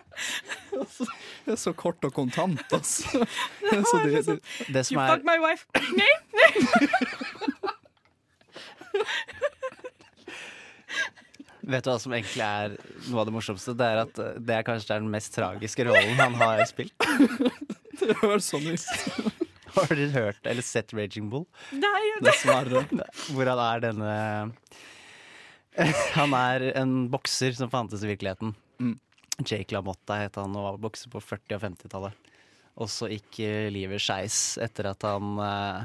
det 1.47 1.53
er 1.55 1.61
så 1.61 1.73
kort 1.77 2.05
og 2.07 2.13
kontant, 2.17 2.63
altså. 2.73 3.25
Det 3.63 3.83
så 3.91 4.03
det, 4.05 4.23
det. 4.27 4.39
Det 4.73 4.85
som 4.89 4.97
You 4.97 5.03
er 5.03 5.15
fuck 5.15 5.25
my 5.29 5.39
wife. 5.43 5.67
Nei. 5.97 6.13
Vet 11.67 11.83
du 11.83 11.91
hva 11.91 11.97
som 11.99 12.15
egentlig 12.15 12.45
er 12.47 12.77
noe 13.09 13.23
av 13.23 13.27
det 13.27 13.35
morsomste? 13.35 13.75
Det 13.75 13.87
er 13.87 14.03
at 14.05 14.21
eh, 14.23 14.37
det 14.39 14.55
er 14.55 14.67
kanskje 14.67 15.01
den 15.01 15.09
mest 15.11 15.35
tragiske 15.35 15.87
rollen 15.89 16.15
han 16.21 16.37
har 16.39 16.63
spilt. 16.69 16.95
Det 17.97 18.13
høres 18.21 18.51
sånn. 18.53 18.67
Har 19.77 19.89
dere 19.91 20.13
hørt 20.13 20.47
eller 20.49 20.65
sett 20.65 20.93
Raging 20.95 21.31
Bull? 21.33 21.47
Nei, 21.75 22.03
Dessverre. 22.25 22.85
Hvor 23.33 23.49
han 23.49 23.61
er 23.65 23.83
denne 23.83 24.13
Han 26.17 26.37
er 26.37 26.69
en 26.77 26.95
bokser 27.13 27.57
som 27.57 27.73
fantes 27.73 28.05
i 28.05 28.11
virkeligheten. 28.13 28.55
Jake 29.43 29.75
LaMotta 29.75 30.21
het 30.23 30.39
han 30.41 30.55
og 30.57 30.71
var 30.71 30.79
bokser 30.87 31.13
på 31.13 31.21
40- 31.21 31.59
og 31.59 31.65
50-tallet. 31.67 32.31
Og 32.77 32.91
så 32.93 33.09
gikk 33.11 33.41
eh, 33.45 33.67
livet 33.73 34.03
skeis 34.05 34.57
etter 34.61 34.91
at 34.91 35.05
han 35.09 35.39
uh, 35.41 35.85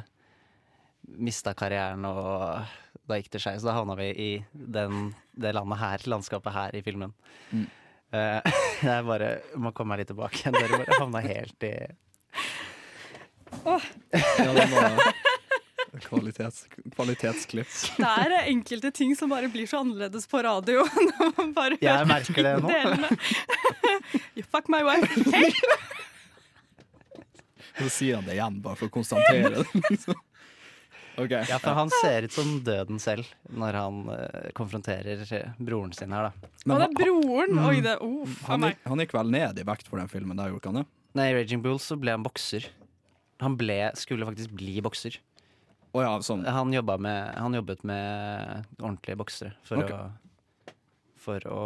mista 1.23 1.53
karrieren, 1.57 2.03
og 2.07 2.65
da 3.07 3.19
gikk 3.19 3.31
det 3.35 3.43
skeis. 3.43 3.63
Da 3.63 3.75
havna 3.75 3.95
vi 3.99 4.09
i 4.11 4.31
den, 4.51 5.13
det 5.31 5.53
landet 5.55 5.79
her, 5.81 6.07
landskapet 6.11 6.55
her 6.55 6.75
i 6.75 6.83
filmen. 6.85 7.15
Mm. 7.51 7.67
Eh, 8.11 8.61
jeg 8.91 9.07
bare 9.07 9.33
må 9.55 9.71
komme 9.75 9.95
meg 9.95 10.03
litt 10.03 10.11
tilbake 10.11 10.43
igjen. 10.43 10.59
Dere 10.59 10.83
bare 10.83 10.99
havna 10.99 11.23
helt 11.27 11.67
i 11.67 11.75
Ja, 13.61 14.51
det 14.55 14.67
var 14.71 15.29
kvalitets, 15.99 16.65
kvalitetsklipp. 16.95 17.71
Det 17.97 18.08
er 18.08 18.36
enkelte 18.45 18.91
ting 18.95 19.15
som 19.17 19.32
bare 19.34 19.49
blir 19.51 19.67
så 19.67 19.82
annerledes 19.84 20.27
på 20.32 20.41
radio. 20.43 20.86
Når 21.12 21.34
man 21.38 21.54
bare 21.58 21.80
Jeg 21.82 22.08
merker 22.08 22.47
det 22.47 22.56
nå. 22.63 22.71
delene. 22.71 23.10
You 24.38 24.43
fuck 24.47 24.69
my 24.71 24.82
wife. 24.88 25.12
Hey! 25.32 25.51
Så 27.82 27.89
sier 27.89 28.19
han 28.19 28.27
det 28.27 28.36
igjen, 28.38 28.60
bare 28.63 28.77
for 28.80 28.91
å 28.91 28.93
konstatere 28.93 29.51
det. 29.62 30.15
Okay. 31.21 31.43
Ja, 31.49 31.58
for 31.60 31.75
han 31.75 31.91
ser 32.01 32.25
ut 32.25 32.34
som 32.34 32.54
døden 32.63 32.99
selv 33.04 33.27
når 33.51 33.75
han 33.77 33.97
uh, 34.08 34.51
konfronterer 34.58 35.21
eh, 35.36 35.58
broren 35.60 35.91
sin 35.93 36.13
her, 36.15 36.30
da. 36.30 36.51
Og 36.65 36.80
det 36.80 36.88
er 36.88 36.95
broren! 36.95 37.58
Mm. 37.58 37.65
Oi, 37.67 37.82
det 37.84 37.95
er 37.97 38.06
uff 38.06 38.38
a 38.45 38.54
han, 38.54 38.63
meg. 38.63 38.77
gikk, 38.77 38.86
han 38.93 39.04
gikk 39.04 39.15
vel 39.17 39.34
ned 39.36 39.60
i 39.60 39.65
vekt 39.67 39.91
for 39.91 40.01
den 40.01 40.12
filmen, 40.12 40.39
der 40.39 40.54
gjorde 40.54 40.71
han 40.71 40.80
det? 40.82 40.86
Nei, 41.19 41.27
i 41.27 41.36
Raging 41.36 41.63
Bull 41.65 41.82
så 41.84 41.97
ble 41.99 42.15
han 42.15 42.23
bokser. 42.25 42.69
Han 43.43 43.58
ble, 43.60 43.77
skulle 43.99 44.27
faktisk 44.30 44.54
bli 44.56 44.80
bokser. 44.86 45.19
Å 45.91 46.04
ja, 46.04 46.12
sånn. 46.23 46.45
Han, 46.47 46.71
med, 46.71 47.34
han 47.36 47.58
jobbet 47.58 47.84
med 47.88 48.77
ordentlige 48.80 49.19
boksere 49.19 49.56
for, 49.67 49.84
okay. 49.84 49.97
å, 49.97 50.75
for 51.19 51.47
å 51.51 51.63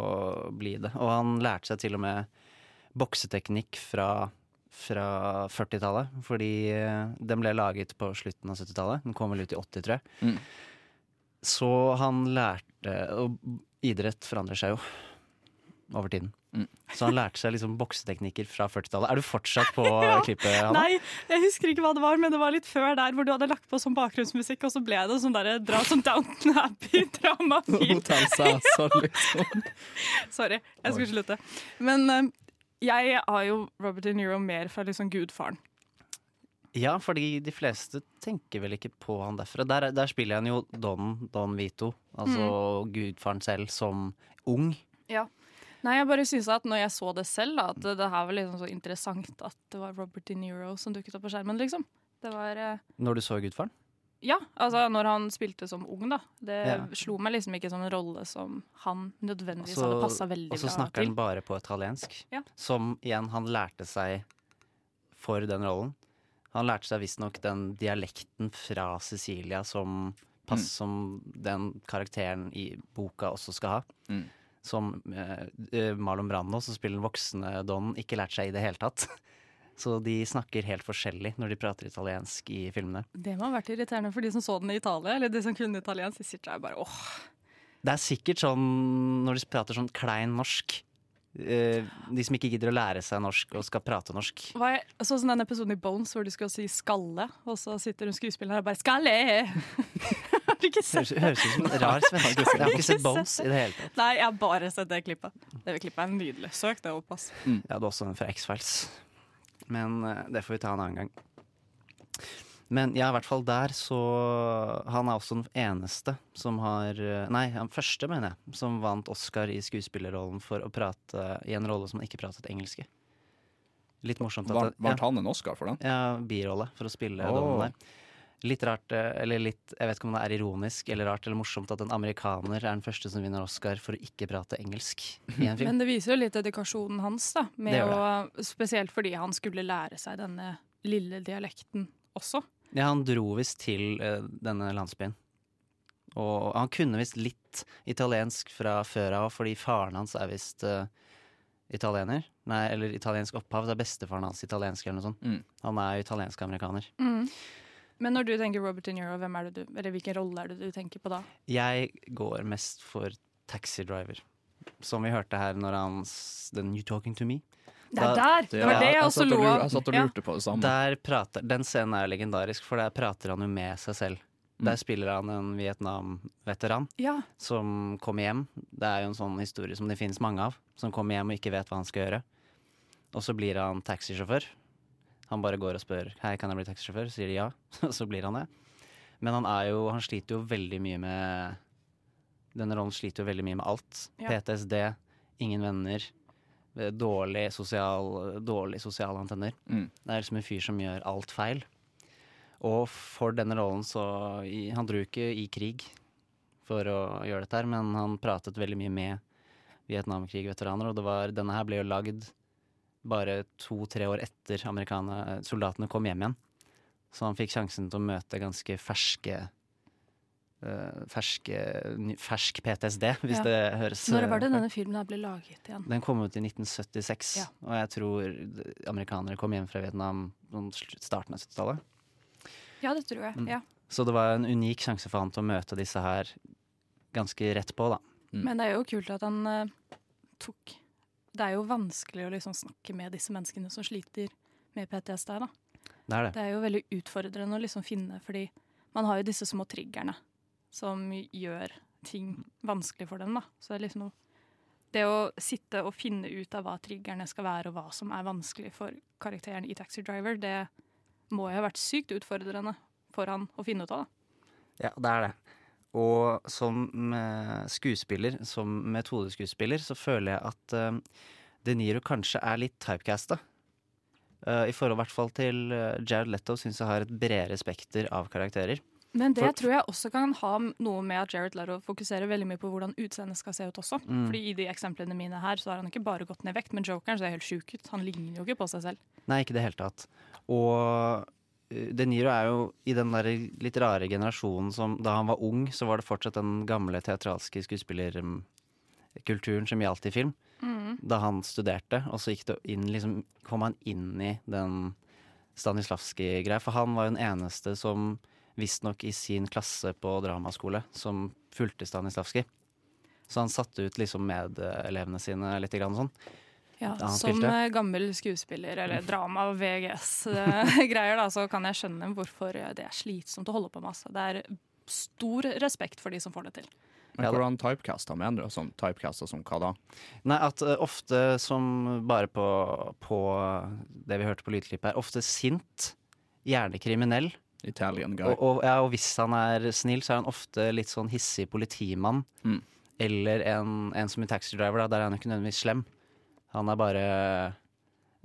bli 0.55 0.77
det. 0.81 0.91
Og 0.97 1.11
han 1.11 1.35
lærte 1.45 1.71
seg 1.71 1.83
til 1.83 1.97
og 1.97 2.01
med 2.05 2.41
bokseteknikk 2.97 3.77
fra, 3.77 4.09
fra 4.73 5.07
40-tallet. 5.51 6.15
Fordi 6.25 6.53
eh, 6.73 7.11
den 7.19 7.43
ble 7.43 7.53
laget 7.53 7.93
på 7.99 8.09
slutten 8.17 8.53
av 8.53 8.57
70-tallet. 8.57 9.05
Den 9.05 9.17
kom 9.17 9.35
vel 9.35 9.45
ut 9.45 9.53
i 9.53 9.59
80, 9.59 9.85
tror 9.85 9.97
jeg. 9.97 10.15
Mm. 10.31 10.39
Så 11.45 11.69
han 12.01 12.23
lærte 12.33 12.93
Og 13.21 13.35
idrett 13.85 14.25
forandrer 14.25 14.57
seg 14.57 14.73
jo 14.73 14.79
over 15.95 16.11
tiden. 16.11 16.29
Mm. 16.55 16.67
Så 16.95 17.07
han 17.07 17.15
lærte 17.17 17.39
seg 17.39 17.53
liksom 17.55 17.73
bokseteknikker 17.79 18.47
fra 18.47 18.67
40-tallet. 18.71 19.09
Er 19.11 19.19
du 19.19 19.23
fortsatt 19.25 19.71
på 19.75 19.83
klippet, 20.27 20.51
Hanna? 20.59 20.81
Nei, 20.85 20.99
jeg 21.31 21.43
husker 21.45 21.71
ikke 21.71 21.83
hva 21.85 21.93
det 21.97 22.03
var, 22.03 22.19
men 22.21 22.31
det 22.35 22.39
var 22.41 22.51
litt 22.55 22.67
før 22.69 22.95
der 22.99 23.15
hvor 23.15 23.27
du 23.27 23.31
hadde 23.33 23.47
lagt 23.51 23.67
på 23.71 23.79
sånn 23.81 23.95
bakgrunnsmusikk, 23.97 24.63
og 24.67 24.73
så 24.75 24.81
ble 24.85 25.01
det 25.09 25.19
sånn 25.23 25.35
der, 25.35 25.53
dra 25.63 25.81
som 25.87 26.03
Downton 26.05 26.57
Abbey-dramafilm. 26.65 28.01
Liksom. 28.25 28.59
Sorry, 30.33 30.59
jeg 30.83 30.93
skulle 30.95 31.11
slutte. 31.11 31.37
Men 31.83 32.09
eh, 32.11 32.27
jeg 32.91 33.21
har 33.23 33.45
jo 33.47 33.61
Robert 33.81 34.03
De 34.05 34.13
Niro 34.17 34.37
mer 34.41 34.67
fra 34.73 34.83
liksom 34.87 35.09
gudfaren. 35.13 35.57
Ja, 36.75 36.97
fordi 36.99 37.37
de 37.39 37.53
fleste 37.55 38.01
tenker 38.19 38.59
vel 38.65 38.75
ikke 38.75 38.89
på 38.99 39.15
han 39.23 39.37
derfra. 39.39 39.63
Der, 39.63 39.85
der 39.95 40.09
spiller 40.11 40.41
han 40.41 40.49
jo 40.49 40.57
Don, 40.75 41.29
Don 41.31 41.53
Vito, 41.55 41.93
altså 42.19 42.49
Mm. 42.83 42.91
gudfaren 42.91 43.39
selv, 43.41 43.69
som 43.71 44.09
ung. 44.45 44.73
Ja. 45.07 45.23
Nei, 45.85 45.99
jeg 45.99 46.07
bare 46.09 46.25
synes 46.25 46.47
at 46.49 46.63
når 46.65 46.79
jeg 46.81 46.91
så 46.95 47.11
det 47.13 47.25
selv, 47.29 47.55
da, 47.59 47.67
at 47.75 47.79
det, 47.83 47.95
det 47.99 48.09
her 48.09 48.25
var 48.25 48.33
liksom 48.39 48.59
så 48.63 48.69
interessant 48.71 49.41
at 49.45 49.57
det 49.71 49.79
var 49.81 49.93
Robert 49.93 50.25
De 50.25 50.35
Niro 50.39 50.71
som 50.81 50.95
dukket 50.95 51.15
opp 51.19 51.25
på 51.27 51.29
skjermen, 51.35 51.59
liksom. 51.61 51.85
Det 52.25 52.31
var 52.33 52.57
eh, 52.57 52.79
Når 53.05 53.19
du 53.19 53.21
så 53.21 53.37
gudfaren? 53.43 53.69
Ja, 54.25 54.39
altså 54.57 54.87
når 54.89 55.05
han 55.05 55.25
spilte 55.29 55.67
som 55.69 55.83
ung, 55.85 56.07
da. 56.09 56.17
Det 56.41 56.55
Ja. 56.65 56.77
slo 56.97 57.19
meg 57.21 57.35
liksom 57.35 57.53
ikke 57.59 57.69
som 57.69 57.83
en 57.85 57.91
rolle 57.93 58.23
som 58.25 58.63
han 58.85 59.11
nødvendigvis 59.21 59.75
også, 59.77 59.85
hadde 59.91 60.01
passa 60.01 60.25
veldig 60.31 60.49
bra 60.49 60.57
til. 60.57 60.65
og 60.65 60.71
så 60.71 60.75
snakker 60.79 60.95
til. 61.03 61.05
han 61.11 61.15
bare 61.19 61.41
på 61.45 61.57
italiensk, 61.59 62.15
Ja. 62.33 62.41
som 62.55 62.95
igjen 63.03 63.29
han 63.29 63.45
lærte 63.45 63.85
seg 63.85 64.23
for 65.15 65.45
den 65.45 65.61
rollen. 65.61 65.93
Han 66.55 66.65
lærte 66.65 66.87
seg 66.89 67.01
visstnok 67.03 67.37
den 67.43 67.75
dialekten 67.77 68.49
fra 68.55 68.97
Sicilia 68.99 69.61
som 69.63 70.15
pass 70.47 70.61
Mm. 70.61 70.71
som 70.77 71.21
den 71.25 71.81
karakteren 71.87 72.49
i 72.55 72.77
boka 72.95 73.29
også 73.33 73.53
skal 73.53 73.69
ha. 73.69 73.81
Mm. 74.09 74.25
Som 74.65 74.95
eh, 75.13 75.45
eh, 75.71 75.93
Marlon 75.93 76.29
Brando, 76.31 76.57
som 76.65 76.73
spiller 76.73 76.97
den 76.97 77.05
voksne 77.05 77.59
Don, 77.69 77.93
ikke 78.01 78.17
lærte 78.17 78.39
seg 78.39 78.49
i 78.49 78.55
det 78.55 78.63
hele 78.65 78.81
tatt. 78.81 79.05
Så 79.77 79.97
de 79.99 80.21
snakker 80.23 80.63
helt 80.63 80.85
forskjellig 80.87 81.33
når 81.35 81.51
de 81.51 81.57
prater 81.59 81.89
italiensk 81.89 82.47
i 82.55 82.61
filmene. 82.71 83.01
Det 83.11 83.33
må 83.35 83.49
ha 83.49 83.57
vært 83.57 83.73
irriterende 83.73 84.11
for 84.15 84.23
de 84.23 84.29
som 84.31 84.39
så 84.41 84.55
den 84.63 84.71
i 84.71 84.77
Italia, 84.79 85.17
eller 85.17 85.27
de 85.33 85.41
som 85.43 85.55
kunne 85.57 85.81
italiensk. 85.83 86.21
De 86.21 86.27
sitter 86.29 86.53
der 86.53 86.61
bare 86.63 86.79
åh. 86.79 86.93
Det 87.83 87.91
er 87.91 87.99
sikkert 88.01 88.39
sånn 88.41 88.63
når 89.27 89.37
de 89.41 89.49
prater 89.51 89.75
sånn 89.77 89.91
klein 89.93 90.31
norsk. 90.39 90.77
eh, 91.35 91.83
de 92.07 92.23
som 92.23 92.37
ikke 92.37 92.47
gidder 92.53 92.71
å 92.71 92.75
lære 92.77 93.01
seg 93.03 93.19
norsk 93.19 93.57
og 93.59 93.65
skal 93.67 93.83
prate 93.83 94.15
norsk. 94.15 94.45
Hva 94.55 94.69
er, 94.77 94.85
så 95.03 95.17
sånn 95.19 95.33
den 95.33 95.43
episoden 95.43 95.75
i 95.75 95.81
Bones 95.83 96.15
hvor 96.15 96.23
de 96.23 96.31
skal 96.31 96.47
si 96.49 96.63
'skalle', 96.71 97.27
og 97.43 97.59
så 97.59 97.75
sitter 97.77 98.07
hun 98.07 98.15
skuespilleren 98.15 98.55
her 98.55 98.63
og 98.63 98.69
bare 98.71 98.79
'skalle'! 98.79 99.43
Har 100.65 100.73
ikke 100.73 100.85
sett 100.85 101.11
det. 101.13 101.21
høres 101.23 101.45
ut 101.45 101.53
som 101.55 101.69
en 101.69 101.83
rar 101.85 102.07
svenske. 102.09 102.45
Jeg 102.45 102.63
har 102.63 102.73
ikke 102.73 102.87
sett 102.89 103.05
Bones 103.05 103.37
i 103.39 103.47
det 103.47 103.61
hele 103.61 103.77
tatt. 103.79 103.99
Nei, 104.01 104.11
jeg 104.17 104.25
har 104.25 104.39
bare 104.41 104.71
sett 104.73 104.91
det 104.91 105.01
klippet. 105.05 105.47
Det 105.65 105.77
klippet 105.83 106.03
er 106.03 106.13
nydelig. 106.13 106.51
Søk 106.55 106.83
det 106.83 106.93
opp, 106.95 107.15
ass. 107.15 107.29
Jeg 107.45 107.61
hadde 107.69 107.89
også 107.91 108.09
en 108.09 108.17
fra 108.17 108.27
X-Files. 108.33 108.73
Men 109.71 110.03
eh, 110.03 110.25
det 110.33 110.43
får 110.45 110.57
vi 110.57 110.61
ta 110.65 110.73
en 110.73 110.83
annen 110.83 110.99
gang. 111.03 111.13
Men 112.67 112.95
ja, 112.97 113.11
i 113.11 113.13
hvert 113.13 113.27
fall 113.27 113.43
der 113.45 113.69
så 113.77 113.97
Han 114.89 115.05
er 115.05 115.19
også 115.19 115.35
den 115.37 115.49
eneste 115.53 116.15
som 116.33 116.57
har 116.63 116.97
eh, 116.97 117.27
Nei, 117.33 117.49
han 117.53 117.69
første, 117.69 118.09
mener 118.09 118.33
jeg, 118.33 118.55
som 118.57 118.79
vant 118.81 119.09
Oscar 119.13 119.51
i 119.53 119.59
skuespillerrollen 119.61 120.41
for 120.41 120.65
å 120.65 120.71
prate 120.73 121.27
i 121.45 121.53
en 121.57 121.67
rolle 121.69 121.89
som 121.91 122.01
han 122.01 122.09
ikke 122.09 122.23
pratet 122.23 122.49
engelsk 122.49 122.81
i. 122.81 122.87
Litt 124.05 124.21
morsomt 124.21 124.49
Vant 124.53 124.75
ja. 124.77 124.95
han 125.01 125.21
en 125.21 125.29
Oscar 125.29 125.57
for 125.57 125.71
den? 125.71 125.79
Ja, 125.85 126.17
birolle 126.17 126.69
for 126.77 126.89
å 126.89 126.93
spille 126.93 127.25
Åh. 127.25 127.37
Donnen 127.37 127.67
der. 127.67 127.93
Litt 128.45 128.63
rart, 128.67 128.91
eh, 128.93 129.11
eller 129.23 129.41
litt 129.41 129.73
Jeg 129.73 129.89
vet 129.89 129.99
ikke 129.99 130.07
om 130.09 130.15
det 130.17 130.21
er 130.21 130.35
ironisk 130.37 130.89
eller 130.93 131.09
rart 131.09 131.25
eller 131.25 131.39
morsomt 131.39 131.71
at 131.73 131.81
en 131.81 131.93
amerikaner 131.95 132.59
er 132.59 132.67
den 132.67 132.83
første 132.85 133.09
som 133.09 133.23
vinner 133.25 133.43
Oscar 133.45 133.81
for 133.81 133.97
å 133.97 134.01
ikke 134.01 134.27
prate 134.29 134.59
engelsk 134.61 135.01
i 135.35 135.47
en 135.47 135.57
film. 135.57 135.71
Men 135.71 135.81
det 135.81 135.89
viser 135.89 136.13
jo 136.13 136.19
litt 136.21 136.37
dedikasjonen 136.37 137.01
hans, 137.03 137.31
da. 137.37 137.47
Med 137.57 137.81
å, 137.81 137.99
spesielt 138.45 138.93
fordi 138.93 139.15
han 139.17 139.33
skulle 139.35 139.65
lære 139.65 139.97
seg 140.01 140.19
denne 140.21 140.55
lille 140.85 141.21
dialekten 141.25 141.87
også. 142.15 142.43
Ja, 142.75 142.89
han 142.91 143.05
dro 143.07 143.33
visst 143.37 143.61
til 143.63 143.97
uh, 144.01 144.25
denne 144.43 144.69
landsbyen. 144.75 145.15
Og 146.15 146.53
han 146.55 146.69
kunne 146.71 146.99
visst 147.01 147.17
litt 147.19 147.65
italiensk 147.89 148.51
fra 148.53 148.79
før 148.87 149.17
av, 149.23 149.33
fordi 149.35 149.55
faren 149.59 149.97
hans 149.99 150.15
er 150.19 150.29
visst 150.31 150.63
uh, 150.67 150.85
italiener. 151.73 152.23
Nei, 152.49 152.63
eller 152.71 152.95
italiensk 152.95 153.35
opphav. 153.39 153.67
Det 153.67 153.75
er 153.75 153.81
bestefaren 153.81 154.27
hans 154.27 154.43
italiensk 154.45 154.85
eller 154.85 154.99
noe 154.99 155.07
sånt. 155.09 155.23
Mm. 155.25 155.39
Han 155.65 155.81
er 155.81 155.97
jo 155.97 156.05
italiensk-amerikaner. 156.05 156.89
Men 158.03 158.13
når 158.17 158.25
du 158.27 158.33
tenker 158.37 158.59
Robert 158.63 158.83
De 158.83 158.93
Niro, 158.97 159.15
hvem 159.21 159.35
er 159.39 159.49
det 159.49 159.53
du, 159.65 159.73
eller 159.77 159.93
hvilken 159.95 160.17
rolle 160.17 160.41
er 160.43 160.51
det 160.51 160.57
du 160.59 160.71
tenker 160.75 160.99
på 160.99 161.11
da? 161.13 161.21
Jeg 161.47 161.91
går 162.17 162.43
mest 162.43 162.83
for 162.83 163.13
Taxi 163.47 163.85
Driver. 163.87 164.19
Som 164.83 165.05
vi 165.05 165.11
hørte 165.13 165.37
her 165.39 165.53
når 165.55 165.77
han 165.77 165.99
Den 166.57 166.73
You 166.75 166.83
Talking 166.83 167.15
To 167.15 167.25
Me. 167.29 167.39
Det 167.95 168.03
er 168.03 168.15
der! 168.17 168.47
Det 168.51 168.63
var 168.65 168.79
det 168.81 168.91
jeg 168.91 169.03
også 169.05 169.25
lo 169.29 169.37
av. 169.45 169.61
Jeg 169.63 169.71
satt 169.71 169.87
og 169.91 169.95
lurte 169.95 170.23
på 170.25 170.33
det 170.35 170.43
samme. 170.43 170.61
Der 170.65 170.95
prater, 170.99 171.45
den 171.47 171.63
scenen 171.63 171.93
er 171.95 172.03
jo 172.07 172.11
legendarisk, 172.11 172.65
for 172.67 172.81
der 172.81 172.91
prater 172.91 173.31
han 173.31 173.45
jo 173.45 173.47
med 173.47 173.79
seg 173.79 173.95
selv. 173.95 174.23
Mm. 174.57 174.65
Der 174.69 174.79
spiller 174.79 175.11
han 175.17 175.29
en 175.31 175.53
Vietnam-veteran 175.59 176.87
Ja. 176.99 177.21
som 177.37 177.97
kommer 178.01 178.23
hjem. 178.23 178.43
Det 178.71 178.87
er 178.87 179.01
jo 179.03 179.11
en 179.13 179.17
sånn 179.17 179.39
historie 179.39 179.75
som 179.75 179.87
det 179.87 179.97
finnes 179.99 180.19
mange 180.23 180.41
av. 180.49 180.55
Som 180.79 180.91
kommer 180.95 181.15
hjem 181.15 181.31
og 181.31 181.39
ikke 181.39 181.51
vet 181.55 181.69
hva 181.71 181.79
han 181.79 181.87
skal 181.87 182.05
gjøre. 182.05 182.21
Og 183.15 183.23
så 183.23 183.35
blir 183.35 183.55
han 183.59 183.81
taxisjåfør. 183.85 184.43
Han 185.31 185.41
bare 185.41 185.59
går 185.61 185.77
og 185.77 185.83
spør 185.83 186.11
Hei, 186.21 186.35
kan 186.37 186.51
jeg 186.51 186.59
bli 186.59 186.67
taxisjåfør. 186.67 187.09
Sier 187.13 187.31
de 187.31 187.39
ja. 187.39 187.49
Så 187.97 188.07
blir 188.09 188.27
han 188.27 188.37
det. 188.37 188.45
Men 189.23 189.39
han 189.39 189.47
er 189.49 189.71
jo 189.71 189.87
Han 189.89 190.03
sliter 190.03 190.37
jo 190.37 190.45
veldig 190.47 190.81
mye 190.83 190.99
med 191.01 191.63
Denne 192.55 192.77
rollen 192.77 192.93
sliter 192.95 193.23
jo 193.23 193.29
veldig 193.29 193.43
mye 193.43 193.59
med 193.59 193.67
alt. 193.67 194.05
Ja. 194.21 194.29
PTSD, 194.31 194.75
ingen 195.43 195.65
venner, 195.65 196.03
eh, 196.77 196.91
dårlig 196.95 197.49
sosial, 197.51 198.37
dårlig 198.47 198.79
sosiale 198.79 199.19
antenner. 199.19 199.51
Mm. 199.67 199.89
Det 199.91 200.13
er 200.13 200.21
liksom 200.21 200.39
en 200.39 200.45
fyr 200.47 200.63
som 200.63 200.79
gjør 200.79 201.03
alt 201.11 201.33
feil. 201.35 201.65
Og 202.63 202.87
for 202.87 203.35
denne 203.35 203.57
rollen 203.59 203.83
så 203.83 204.05
Han 204.71 204.87
dro 204.87 205.03
ikke 205.03 205.27
i 205.35 205.49
krig 205.51 205.83
for 206.65 206.87
å 206.87 206.99
gjøre 207.27 207.43
dette 207.43 207.59
her, 207.59 207.67
men 207.69 207.91
han 207.93 208.15
pratet 208.21 208.57
veldig 208.57 208.77
mye 208.79 208.93
med 208.93 209.35
Vietnamkrig-veteraner, 209.91 210.89
og 210.89 210.97
det 210.97 211.03
var, 211.05 211.33
denne 211.35 211.53
her 211.53 211.67
ble 211.67 211.81
jo 211.81 211.85
lagd 211.85 212.25
bare 213.05 213.43
to-tre 213.61 214.07
år 214.09 214.23
etter 214.25 214.61
soldatene 215.45 215.89
kom 215.91 216.07
hjem 216.07 216.23
igjen. 216.25 216.35
Så 217.15 217.27
han 217.27 217.37
fikk 217.37 217.53
sjansen 217.53 217.87
til 217.89 218.01
å 218.01 218.07
møte 218.09 218.39
ganske 218.41 218.75
ferske 218.81 219.35
eh, 220.65 220.97
ferske, 221.11 221.59
fersk 222.19 222.59
PTSD, 222.65 223.05
hvis 223.23 223.39
Ja. 223.39 223.43
det 223.45 223.59
høres 223.79 224.03
Når 224.11 224.27
var 224.29 224.39
det 224.43 224.49
eh, 224.49 224.55
denne 224.57 224.71
filmen 224.73 225.05
ble 225.07 225.17
laget 225.21 225.69
igjen? 225.69 225.87
den 225.87 226.01
kom 226.01 226.23
ut 226.25 226.35
i 226.35 226.41
1976, 226.43 227.37
Ja. 227.37 227.45
og 227.63 227.73
jeg 227.79 227.89
tror 227.95 228.35
amerikanere 228.91 229.37
kom 229.37 229.51
hjem 229.53 229.67
fra 229.69 229.81
Vietnam 229.81 230.33
i 230.51 230.71
starten 230.99 231.33
av 231.35 231.39
70-tallet. 231.39 231.79
Ja, 232.81 232.93
det 232.93 233.05
tror 233.07 233.21
jeg. 233.31 233.35
Mm. 233.37 233.47
Ja. 233.47 233.61
Så 233.89 234.03
det 234.05 234.13
var 234.13 234.35
en 234.35 234.45
unik 234.45 234.81
sjanse 234.81 235.09
for 235.09 235.19
han 235.19 235.31
til 235.31 235.43
å 235.43 235.47
møte 235.47 235.77
disse 235.77 236.01
her 236.01 236.27
ganske 237.15 237.53
rett 237.55 237.71
på, 237.75 237.89
da. 237.89 237.99
Men 238.35 238.57
det 238.57 238.65
er 238.65 238.73
jo 238.75 238.83
kult 238.83 239.09
at 239.13 239.21
han 239.23 239.45
uh, 239.47 239.65
tok 240.43 240.73
Det 241.35 241.43
er 241.45 241.55
jo 241.57 241.65
vanskelig 241.67 242.27
å 242.27 242.33
liksom 242.33 242.55
snakke 242.55 242.95
med 242.95 243.15
disse 243.15 243.33
menneskene 243.35 243.71
som 243.73 243.83
sliter 243.85 244.31
med 244.75 244.89
PTSD. 244.91 245.33
da. 245.39 245.49
Det 246.05 246.17
er 246.17 246.23
det. 246.23 246.31
Det 246.35 246.43
er 246.43 246.53
jo 246.53 246.61
veldig 246.63 246.83
utfordrende 246.99 247.57
å 247.57 247.61
liksom 247.61 247.83
finne, 247.85 248.19
fordi 248.23 248.45
man 248.95 249.07
har 249.09 249.19
jo 249.19 249.27
disse 249.27 249.47
små 249.49 249.65
triggerne 249.67 250.15
som 250.71 251.07
gjør 251.11 251.73
ting 252.05 252.37
vanskelig 252.65 253.09
for 253.09 253.21
dem. 253.21 253.33
da. 253.35 253.43
Så 253.59 253.73
det 253.73 253.79
er 253.79 253.87
liksom 253.87 254.07
noe 254.07 254.21
Det 254.95 255.01
å 255.03 255.31
sitte 255.35 255.81
og 255.83 255.91
finne 255.91 256.29
ut 256.29 256.55
av 256.55 256.63
hva 256.63 256.77
triggerne 256.79 257.25
skal 257.27 257.43
være, 257.43 257.67
og 257.67 257.75
hva 257.75 257.91
som 257.91 258.13
er 258.15 258.23
vanskelig 258.23 258.69
for 258.71 258.95
karakteren 259.19 259.65
i 259.67 259.75
Taxi 259.75 260.05
Driver, 260.07 260.37
det 260.39 260.69
må 261.35 261.49
jo 261.49 261.57
ha 261.57 261.65
vært 261.65 261.81
sykt 261.81 262.13
utfordrende 262.15 262.77
for 263.11 263.27
han 263.27 263.49
å 263.59 263.65
finne 263.67 263.83
ut 263.83 263.91
av. 263.91 264.05
da. 264.05 264.85
Ja, 264.85 264.91
det 264.95 265.11
er 265.11 265.25
det. 265.25 265.33
Og 265.95 266.49
som 266.51 266.85
eh, 267.15 267.65
skuespiller, 267.71 268.39
som 268.47 268.71
metodeskuespiller, 268.95 269.79
så 269.79 269.95
føler 269.95 270.35
jeg 270.35 270.41
at 270.51 270.75
eh, 270.75 270.97
De 271.65 271.75
Niro 271.79 272.01
kanskje 272.03 272.41
er 272.43 272.59
litt 272.61 272.75
typecasta. 272.83 273.37
Eh, 274.45 274.65
I 274.69 274.75
forhold 274.75 274.99
hvert 274.99 275.13
fall 275.15 275.31
til 275.35 275.69
Jared 276.03 276.29
Letto 276.33 276.57
syns 276.59 276.81
jeg 276.81 276.89
har 276.89 277.05
et 277.05 277.15
bredere 277.15 277.57
spekter 277.57 278.09
av 278.13 278.27
karakterer. 278.33 278.83
Men 279.15 279.31
det 279.31 279.45
For- 279.45 279.55
tror 279.61 279.71
jeg 279.71 279.83
også 279.87 280.09
kan 280.11 280.33
ha 280.41 280.53
noe 280.83 281.01
med 281.07 281.21
at 281.21 281.31
Jared 281.33 281.55
Letto 281.55 281.77
fokuserer 281.85 282.27
veldig 282.27 282.49
mye 282.49 282.59
på 282.59 282.67
hvordan 282.67 282.91
utseendet 282.99 283.39
skal 283.39 283.55
se 283.55 283.67
ut 283.69 283.77
også. 283.79 284.01
Mm. 284.03 284.25
Fordi 284.27 284.41
i 284.49 284.55
de 284.57 284.65
eksemplene 284.67 285.15
mine 285.15 285.39
her 285.39 285.55
så 285.61 285.71
har 285.71 285.79
han 285.79 285.87
ikke 285.87 286.03
bare 286.03 286.27
gått 286.27 286.43
ned 286.43 286.51
i 286.51 286.59
vekt, 286.59 286.73
men 286.75 286.83
jokeren 286.83 287.21
ser 287.21 287.31
helt 287.31 287.47
sjuk 287.47 287.71
ut. 287.77 287.87
Han 287.93 288.03
ligner 288.03 288.35
jo 288.41 288.43
ikke 288.43 288.59
på 288.59 288.67
seg 288.73 288.83
selv. 288.89 288.99
Nei, 289.31 289.39
ikke 289.45 289.55
i 289.55 289.57
det 289.61 289.63
hele 289.69 289.79
tatt. 289.79 290.09
Og 290.51 291.23
De 291.69 292.05
Niro 292.05 292.29
er 292.29 292.45
jo 292.49 292.73
i 292.85 292.93
den 292.93 293.11
der 293.15 293.23
litt 293.63 293.77
rare 293.81 294.07
generasjonen 294.09 294.71
som 294.73 295.03
da 295.03 295.15
han 295.17 295.27
var 295.31 295.43
ung, 295.43 295.71
så 295.73 295.85
var 295.89 295.97
det 295.97 296.07
fortsatt 296.07 296.37
den 296.37 296.65
gamle 296.69 297.01
teatralske 297.01 297.63
skuespillerkulturen 297.65 299.67
som 299.69 299.81
gjaldt 299.81 300.05
i 300.05 300.11
film. 300.13 300.33
Mm. 300.61 300.97
Da 301.01 301.15
han 301.23 301.43
studerte, 301.43 302.03
og 302.11 302.19
så 302.21 302.31
inn, 302.63 302.91
liksom, 302.93 303.23
kom 303.43 303.61
han 303.65 303.75
inn 303.81 304.21
i 304.21 304.39
den 304.45 304.93
Stanislavskij-greia. 305.55 306.59
For 306.61 306.71
han 306.75 306.95
var 306.95 307.05
jo 307.07 307.11
den 307.15 307.25
eneste 307.25 307.75
som 307.79 308.19
visstnok 308.55 309.03
i 309.03 309.11
sin 309.11 309.47
klasse 309.51 309.93
på 309.93 310.21
dramaskole 310.23 310.83
som 310.95 311.33
fulgte 311.55 311.85
Stanislavskij. 311.85 312.45
Så 313.27 313.39
han 313.39 313.49
satte 313.49 313.87
ut 313.87 313.97
liksom 313.97 314.27
medelevene 314.27 315.19
sine 315.19 315.55
litt 315.59 315.73
grann 315.73 315.95
sånn. 315.97 316.11
Ja, 316.81 316.95
som 316.99 317.37
spilte. 317.37 317.51
eh, 317.51 317.69
gammel 317.73 318.09
skuespiller, 318.17 318.77
eller 318.83 319.05
drama, 319.05 319.47
VGS-greier, 319.55 321.15
da, 321.21 321.29
så 321.31 321.45
kan 321.51 321.67
jeg 321.69 321.79
skjønne 321.79 322.11
hvorfor 322.17 322.57
det 322.75 322.87
er 322.87 322.95
slitsomt 322.95 323.51
å 323.51 323.55
holde 323.55 323.71
på 323.71 323.83
med. 323.83 323.93
Altså. 323.93 324.11
Det 324.15 324.25
er 324.31 324.41
stor 324.91 325.47
respekt 325.63 326.03
for 326.03 326.13
de 326.13 326.19
som 326.21 326.35
får 326.35 326.49
det 326.49 326.57
til. 326.59 326.67
Men 327.15 327.31
hvordan 327.31 327.55
typecaster, 327.59 328.17
mener 328.19 328.43
du? 328.43 328.51
Sånn 328.51 328.73
typecaster 328.75 329.29
som 329.29 329.43
hva 329.47 329.59
da? 329.63 329.71
Nei, 330.27 330.39
at 330.43 330.59
uh, 330.65 330.75
ofte 330.83 331.37
som 331.39 332.01
bare 332.09 332.27
på, 332.27 332.45
på 333.03 333.19
det 334.09 334.19
vi 334.19 334.27
hørte 334.27 334.43
på 334.43 334.51
lydklippet 334.55 334.91
her, 334.91 334.99
ofte 334.99 335.23
sint, 335.23 335.93
gjerne 336.43 336.81
kriminell. 336.83 337.31
Italian 337.65 338.13
guy. 338.19 338.27
Og, 338.27 338.41
og, 338.43 338.59
ja, 338.67 338.75
og 338.83 338.91
hvis 338.93 339.07
han 339.17 339.33
er 339.33 339.71
snill, 339.73 340.03
så 340.05 340.13
er 340.13 340.21
han 340.21 340.29
ofte 340.29 340.67
litt 340.75 340.91
sånn 340.91 341.09
hissig 341.09 341.47
politimann. 341.49 342.21
Mm. 342.45 342.59
Eller 343.01 343.41
en, 343.55 343.71
en 343.97 344.11
som 344.11 344.23
i 344.23 344.29
Taxi 344.29 344.59
Driver, 344.59 344.83
da, 344.83 344.91
der 344.91 345.01
er 345.01 345.07
han 345.07 345.15
jo 345.15 345.23
ikke 345.23 345.31
nødvendigvis 345.31 345.63
slem. 345.63 345.81
Han 346.55 346.71
er 346.71 346.79
bare 346.79 347.03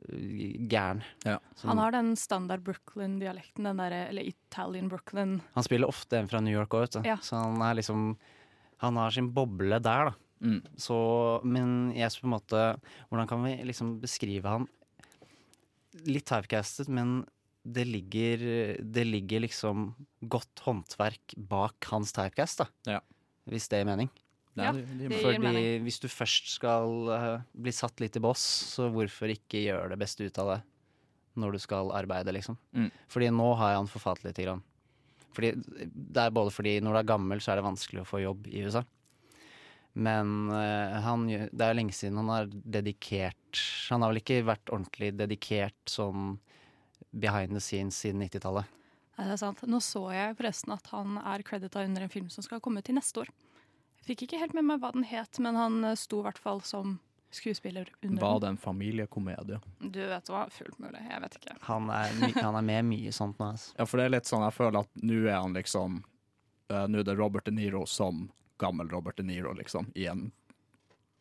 øh, 0.08 0.66
gæren. 0.70 1.02
Ja. 1.26 1.38
Han 1.64 1.80
har 1.82 1.94
den 1.94 2.14
standard 2.18 2.62
Brooklyn-dialekten, 2.66 3.66
eller 3.66 4.22
Italian 4.22 4.88
Brooklyn. 4.88 5.40
han 5.54 5.66
spiller 5.66 5.90
ofte 5.90 6.18
en 6.18 6.30
fra 6.30 6.40
New 6.40 6.54
York 6.54 6.74
òg, 6.74 6.86
vet 6.86 6.98
du. 6.98 7.08
Ja. 7.10 7.18
Så 7.22 7.36
han 7.36 7.60
er 7.62 7.80
liksom 7.80 8.14
Han 8.80 8.96
har 8.96 9.10
sin 9.12 9.28
boble 9.36 9.76
der, 9.76 10.08
da. 10.08 10.12
Mm. 10.40 10.62
Så, 10.80 10.96
men 11.44 11.92
jeg 11.92 12.08
på 12.16 12.24
en 12.30 12.32
måte 12.32 12.60
Hvordan 13.10 13.28
kan 13.28 13.42
vi 13.44 13.58
liksom 13.68 13.98
beskrive 14.00 14.48
han? 14.48 14.64
Litt 16.06 16.24
typecastet, 16.30 16.88
men 16.88 17.26
det 17.60 17.84
ligger, 17.84 18.40
det 18.80 19.04
ligger 19.04 19.42
liksom 19.44 19.90
godt 20.22 20.62
håndverk 20.64 21.34
bak 21.36 21.84
hans 21.90 22.14
typecast, 22.16 22.62
da. 22.62 22.94
Ja. 22.94 23.00
Hvis 23.50 23.68
det 23.68 23.82
gir 23.82 23.88
mening. 23.90 24.08
Ja, 24.58 24.72
det- 24.72 24.82
det 24.98 25.08
gir 25.08 25.22
Fordi 25.22 25.38
mening. 25.38 25.84
hvis 25.84 26.00
du 26.02 26.08
først 26.08 26.48
skal 26.56 27.08
uh, 27.08 27.40
bli 27.54 27.70
satt 27.72 28.00
litt 28.00 28.16
i 28.16 28.20
boss, 28.20 28.40
så 28.74 28.88
hvorfor 28.90 29.30
ikke 29.30 29.62
gjøre 29.62 29.90
det 29.90 29.98
beste 29.98 30.24
ut 30.26 30.38
av 30.42 30.56
det 30.56 30.62
når 31.36 31.52
du 31.52 31.58
skal 31.62 31.90
arbeide, 31.94 32.32
liksom. 32.34 32.56
Mm. 32.74 32.90
Fordi 33.08 33.28
nå 33.30 33.54
har 33.56 33.70
jeg 33.70 33.78
han 33.78 33.86
forfalt 33.86 34.24
lite 34.24 34.42
grann. 34.44 34.62
Fordi 35.32 35.52
det 35.54 36.16
er 36.24 36.30
både 36.34 36.50
fordi 36.50 36.80
når 36.82 36.92
du 36.92 36.98
er 36.98 37.12
gammel, 37.12 37.38
så 37.40 37.52
er 37.52 37.60
det 37.60 37.64
vanskelig 37.68 38.02
å 38.02 38.08
få 38.10 38.20
jobb 38.24 38.48
i 38.50 38.64
USA. 38.66 38.82
Men 39.94 40.50
uh, 40.50 41.00
han, 41.02 41.26
det 41.28 41.62
er 41.66 41.74
lenge 41.74 41.94
siden 41.94 42.18
han 42.20 42.28
har 42.30 42.46
dedikert 42.46 43.58
Han 43.90 44.02
har 44.04 44.12
vel 44.12 44.20
ikke 44.20 44.44
vært 44.46 44.70
ordentlig 44.70 45.08
dedikert 45.18 45.78
sånn 45.90 46.36
behind 47.10 47.50
the 47.56 47.60
scenes 47.62 47.96
siden 47.98 48.22
90-tallet. 48.22 48.66
Nei, 49.18 49.24
det 49.26 49.32
er 49.34 49.40
sant. 49.42 49.62
Nå 49.66 49.80
så 49.82 50.04
jeg 50.14 50.36
forresten 50.38 50.72
at 50.72 50.86
han 50.92 51.18
er 51.18 51.42
credita 51.42 51.82
under 51.82 52.02
en 52.06 52.12
film 52.12 52.28
som 52.30 52.44
skal 52.46 52.60
komme 52.62 52.82
til 52.86 52.94
neste 52.94 53.24
år. 53.24 53.32
Fikk 54.10 54.24
ikke 54.26 54.40
helt 54.42 54.56
med 54.58 54.66
meg 54.66 54.80
hva 54.82 54.90
den 54.96 55.04
het, 55.06 55.38
men 55.38 55.54
han 55.54 55.84
eh, 55.86 55.94
sto 55.98 56.18
i 56.18 56.26
hvert 56.26 56.38
fall 56.42 56.60
som 56.66 56.96
skuespiller 57.30 57.86
under 58.02 58.20
Var 58.24 58.40
det 58.42 58.48
en 58.48 58.56
familiekomedie? 58.58 59.60
Du 59.78 60.00
vet 60.10 60.30
hva, 60.32 60.48
fullt 60.50 60.80
mulig. 60.82 60.98
Jeg 61.06 61.20
vet 61.22 61.36
ikke. 61.38 61.54
Han 61.68 61.86
er, 61.94 62.16
han 62.42 62.58
er 62.58 62.64
med 62.66 62.88
mye 62.90 63.12
sånt 63.14 63.38
nå. 63.38 63.52
Altså. 63.54 63.70
Ja, 63.78 63.86
for 63.86 64.00
det 64.02 64.08
er 64.08 64.14
litt 64.16 64.26
sånn, 64.26 64.42
jeg 64.48 64.56
føler 64.56 64.80
at 64.82 64.90
nå 65.06 65.20
er 65.28 65.36
han 65.38 65.54
liksom 65.54 66.00
uh, 66.72 66.84
Nå 66.90 67.04
er 67.04 67.06
det 67.06 67.14
Robert 67.20 67.46
De 67.46 67.54
Niro 67.54 67.84
som 67.86 68.24
gammel 68.58 68.90
Robert 68.90 69.20
De 69.22 69.28
Niro, 69.28 69.54
liksom, 69.54 69.92
i 69.94 70.08
en 70.10 70.26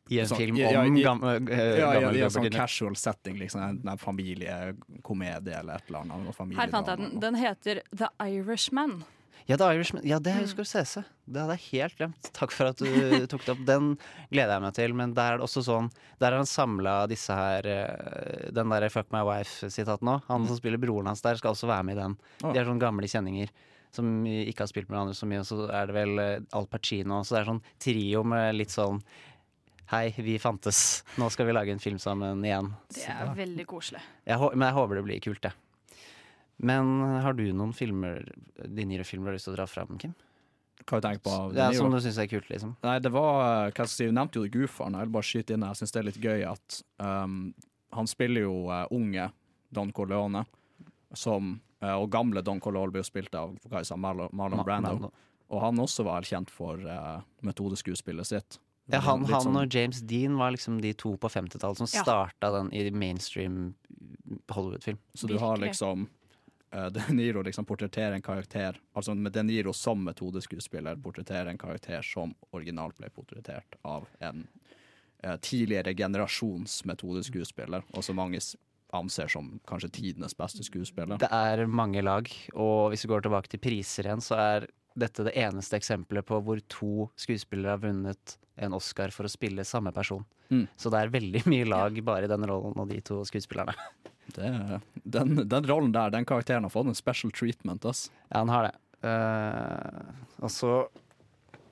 I 0.09 0.23
en 0.23 0.31
sånn- 0.31 0.41
film 0.41 0.57
ja, 0.57 0.81
om 0.81 0.97
i- 0.97 1.03
gam, 1.05 1.21
eh, 1.29 1.37
ja, 1.77 1.93
i, 1.93 2.01
gammel 2.01 2.17
i 2.17 2.25
en 2.25 2.33
sånn 2.33 2.49
casual 2.57 2.97
setting, 2.97 3.37
liksom. 3.37 3.61
En, 3.61 3.79
en 3.93 4.01
familiekomedie 4.01 5.59
eller 5.61 5.77
et 5.77 5.93
eller 5.93 5.99
annet. 6.09 6.33
Her 6.57 6.73
fant 6.73 6.89
jeg 6.89 6.97
den. 7.05 7.19
Den 7.21 7.37
heter 7.37 7.83
The 7.93 8.09
Irishman. 8.25 9.03
Ja, 9.49 9.57
The 9.57 9.65
Irishman. 9.73 10.03
Ja, 10.05 10.19
det 10.21 10.35
husker 10.37 10.61
du 10.61 10.69
CC. 10.69 11.01
Det 11.25 11.41
hadde 11.41 11.55
jeg 11.57 11.81
helt 11.81 11.95
glemt. 11.97 12.27
Takk 12.37 12.51
for 12.53 12.69
at 12.69 12.77
du 12.77 13.25
tok 13.31 13.47
det 13.47 13.53
opp. 13.55 13.63
Den 13.65 13.87
gleder 14.29 14.53
jeg 14.59 14.63
meg 14.67 14.75
til. 14.77 14.93
Men 14.99 15.15
der 15.17 15.33
er 15.33 15.39
det 15.41 15.47
også 15.47 15.63
sånn 15.65 15.87
Der 16.21 16.29
har 16.29 16.37
han 16.43 16.49
samla 16.49 16.93
disse 17.09 17.33
her 17.33 17.65
eh, 17.65 18.51
Den 18.53 18.69
derre 18.69 18.91
Fuck 18.93 19.09
My 19.15 19.23
Wife-sitaten 19.25 20.11
òg. 20.13 20.27
Han 20.29 20.45
som 20.45 20.59
spiller 20.59 20.81
broren 20.81 21.09
hans 21.09 21.25
der, 21.25 21.39
skal 21.41 21.55
også 21.55 21.69
være 21.71 21.87
med 21.87 21.97
i 21.97 22.01
den. 22.03 22.13
De 22.43 22.53
er 22.61 22.69
sånne 22.69 22.83
gamle 22.83 23.09
kjenninger 23.09 23.49
som 23.89 24.05
ikke 24.21 24.61
har 24.61 24.69
spilt 24.69 24.85
med 24.85 24.99
hverandre 24.99 25.17
så 25.17 25.25
mye. 25.25 25.41
Og 25.41 25.47
så 25.49 25.63
er 25.73 25.89
det 25.89 25.95
vel 25.97 26.21
eh, 26.21 26.35
Al 26.59 26.69
Pacino. 26.69 27.23
Så 27.25 27.33
det 27.33 27.41
er 27.41 27.49
sånn 27.49 27.63
trio 27.81 28.21
med 28.35 28.53
litt 28.59 28.75
sånn 28.75 29.01
Hei, 29.89 30.11
vi 30.21 30.35
fantes. 30.37 31.01
Nå 31.17 31.31
skal 31.33 31.47
vi 31.49 31.53
lage 31.57 31.73
en 31.73 31.81
film 31.81 31.97
sammen 31.97 32.43
igjen. 32.45 32.67
Det 32.93 33.07
er 33.09 33.31
veldig 33.33 33.65
koselig. 33.65 34.03
jeg, 34.29 34.37
men 34.53 34.67
jeg 34.67 34.77
håper 34.77 34.99
det 34.99 35.05
blir 35.07 35.23
kult, 35.25 35.41
det. 35.47 35.55
Men 36.60 36.89
har 37.24 37.34
du 37.38 37.45
noen 37.55 37.72
filmer, 37.74 38.26
De 38.68 38.86
nye 38.86 39.03
filmer, 39.07 39.30
du 39.30 39.32
har 39.32 39.38
lyst 39.38 39.47
til 39.47 39.53
å 39.55 39.60
dra 39.62 39.68
fram, 39.72 39.97
Kim? 40.01 40.14
Hva 40.84 40.97
har 40.97 41.01
du 41.01 41.07
tenkt 41.07 41.24
på? 41.24 41.34
Det 41.53 41.62
er 41.64 41.74
Som 41.78 41.91
du 41.91 41.99
syns 42.03 42.18
er 42.20 42.28
kult, 42.32 42.49
liksom? 42.51 42.76
Nei, 42.84 42.97
det 43.03 43.12
var 43.12 43.70
hva 43.70 43.72
skal 43.72 43.86
jeg 43.86 43.93
si, 43.93 44.05
Du 44.10 44.16
nevnte 44.16 44.39
jo 44.41 44.49
Gufaren, 44.53 44.95
Jeg 44.99 45.07
vil 45.07 45.14
bare 45.16 45.28
skyte 45.30 45.53
inn 45.55 45.64
her. 45.64 45.74
Jeg 45.76 45.82
syns 45.84 45.91
det 45.95 45.99
er 46.01 46.07
litt 46.10 46.20
gøy 46.24 46.43
at 46.49 46.82
um, 46.99 47.39
han 47.95 48.07
spiller 48.07 48.41
jo 48.47 48.53
uh, 48.70 48.86
unge 48.91 49.30
Don 49.72 49.91
Corleone, 49.95 50.43
som, 51.14 51.55
uh, 51.84 51.95
og 51.99 52.10
gamle 52.14 52.41
Don 52.45 52.60
Corleone 52.62 52.91
blir 52.93 53.03
jo 53.03 53.07
spilt 53.10 53.36
av 53.36 53.55
hva 53.70 53.82
jeg 53.84 53.89
sa, 53.89 53.95
Marlon, 53.97 54.30
Marlon 54.34 54.60
Ma- 54.62 54.66
Brando. 54.68 54.95
Brando. 54.97 55.12
Og 55.49 55.62
han 55.64 55.80
også 55.82 56.03
var 56.05 56.22
kjent 56.28 56.51
for 56.53 56.78
uh, 56.86 57.22
metodeskuespillet 57.41 58.28
sitt. 58.30 58.60
Ja, 58.89 58.99
han, 59.05 59.24
han 59.30 59.41
sånn- 59.45 59.57
og 59.62 59.74
James 59.74 60.01
Dean 60.01 60.36
var 60.38 60.51
liksom 60.55 60.80
de 60.82 60.93
to 60.97 61.16
på 61.22 61.30
50-tallet 61.30 61.78
som 61.78 61.89
Ja. 61.93 62.03
starta 62.03 62.49
den 62.55 62.72
i 62.74 62.88
mainstream 62.91 63.76
Hollywood-film. 64.49 64.97
Så 65.14 65.28
du 65.30 65.38
har 65.38 65.57
liksom 65.62 66.07
eh, 66.07 66.18
De 66.95 67.03
Niro 67.13 67.41
liksom 67.45 67.65
portretterer 67.65 68.11
en 68.13 68.22
karakter 68.22 68.78
Altså 68.93 69.15
med 69.17 69.34
De 69.34 69.43
Niro 69.43 69.74
som 69.74 70.03
metodeskuespiller 70.05 70.99
portretterer 71.01 71.49
en 71.49 71.57
karakter 71.57 72.05
som 72.05 72.36
originalt 72.51 72.97
ble 72.99 73.09
portrettert 73.13 73.80
av 73.82 74.07
en 74.20 74.47
eh, 75.24 75.38
tidligere 75.41 75.95
generasjons 75.97 76.84
metodeskuespiller, 76.86 77.86
og 77.93 78.05
som 78.05 78.20
mange 78.20 78.41
anser 78.95 79.30
som 79.30 79.51
kanskje 79.70 79.91
tidenes 79.99 80.36
beste 80.38 80.65
skuespiller. 80.65 81.20
Det 81.22 81.30
er 81.30 81.65
mange 81.70 82.01
lag, 82.01 82.30
og 82.53 82.89
hvis 82.89 83.05
vi 83.05 83.11
går 83.11 83.26
tilbake 83.26 83.51
til 83.51 83.61
priser 83.61 84.09
igjen, 84.09 84.24
så 84.24 84.39
er 84.41 84.70
dette 84.99 85.26
det 85.28 85.36
eneste 85.38 85.78
eksempelet 85.78 86.26
på 86.28 86.39
hvor 86.43 86.61
to 86.72 87.09
skuespillere 87.20 87.76
har 87.76 87.84
vunnet 87.84 88.38
en 88.59 88.76
Oscar 88.76 89.13
for 89.15 89.28
å 89.28 89.32
spille 89.32 89.65
samme 89.67 89.93
person. 89.95 90.26
Mm. 90.49 90.65
Så 90.76 90.89
det 90.91 91.01
er 91.01 91.13
veldig 91.13 91.43
mye 91.51 91.67
lag 91.70 91.99
bare 92.05 92.26
i 92.26 92.32
den 92.32 92.47
rollen 92.49 92.80
og 92.82 92.89
de 92.89 92.99
to 93.05 93.22
skuespillerne. 93.28 93.76
Det, 94.36 94.82
den, 95.03 95.36
den 95.49 95.67
rollen 95.69 95.91
der, 95.95 96.11
den 96.13 96.25
karakteren 96.25 96.67
har 96.67 96.73
fått 96.73 96.88
en 96.91 96.97
special 96.97 97.32
treatment, 97.32 97.86
ass. 97.86 98.11
Ja, 98.30 98.41
han 98.43 98.49
har 98.49 98.69
det. 98.69 98.75
Uh, 98.99 100.43
altså 100.43 100.89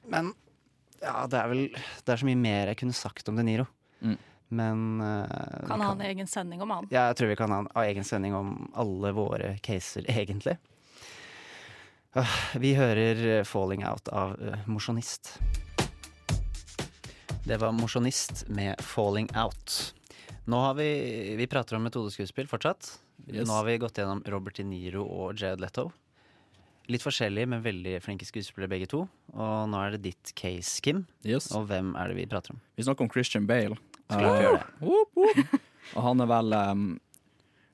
Men 0.08 0.30
ja, 1.02 1.26
det 1.28 1.36
er 1.36 1.50
vel 1.52 1.66
Det 1.76 2.14
er 2.14 2.22
så 2.22 2.28
mye 2.30 2.40
mer 2.40 2.70
jeg 2.72 2.78
kunne 2.80 2.96
sagt 2.96 3.28
om 3.28 3.36
De 3.36 3.44
Niro. 3.44 3.66
Mm. 4.00 4.16
Men 4.48 5.02
uh, 5.02 5.68
Kan 5.68 5.84
ha 5.84 5.92
en 5.92 6.06
egen 6.08 6.28
sending 6.28 6.62
om 6.64 6.72
han. 6.72 6.88
Ja, 6.90 7.10
jeg 7.10 7.20
tror 7.20 7.34
vi 7.34 7.36
kan 7.40 7.52
ha 7.52 7.60
en 7.66 7.70
egen 7.84 8.08
sending 8.08 8.36
om 8.36 8.72
alle 8.80 9.12
våre 9.12 9.58
caser, 9.64 10.08
egentlig. 10.20 10.58
Uh, 12.16 12.38
Vi 12.56 12.74
hører 12.80 13.44
'Falling 13.44 13.84
Out' 13.86 14.10
av 14.10 14.40
uh, 14.40 14.56
Mosjonist. 14.66 15.36
Det 17.44 17.60
var 17.60 17.72
Mosjonist 17.72 18.48
med 18.48 18.80
'Falling 18.80 19.28
Out'. 19.36 19.97
Nå 20.48 20.60
har 20.64 20.74
vi 20.80 21.36
Vi 21.36 21.48
prater 21.48 21.76
om 21.76 21.84
metodeskuespill 21.84 22.48
fortsatt. 22.48 23.00
Yes. 23.28 23.48
Nå 23.48 23.54
har 23.54 23.66
vi 23.68 23.78
gått 23.82 23.98
gjennom 24.00 24.24
Robert 24.32 24.56
De 24.56 24.64
Niro 24.64 25.04
og 25.04 25.36
Jared 25.36 25.60
Leto. 25.60 25.90
Litt 26.88 27.04
forskjellige, 27.04 27.50
men 27.52 27.64
veldig 27.66 27.98
flinke 28.00 28.24
skuespillere 28.24 28.72
begge 28.72 28.88
to. 28.88 29.02
Og 29.36 29.56
nå 29.68 29.82
er 29.84 29.98
det 29.98 30.06
ditt 30.06 30.32
case, 30.40 30.80
Kim. 30.84 31.04
Yes. 31.28 31.50
Og 31.52 31.68
hvem 31.68 31.92
er 32.00 32.14
det 32.14 32.22
vi 32.22 32.30
prater 32.32 32.56
om? 32.56 32.62
Vi 32.80 32.86
snakker 32.88 33.04
om 33.04 33.12
Christian 33.12 33.50
Bale. 33.50 33.76
Det? 34.08 34.24
Whoop, 34.80 35.20
whoop. 35.20 35.58
Og 35.98 36.06
han 36.06 36.24
er 36.24 36.32
vel 36.32 36.56
um, 36.56 36.88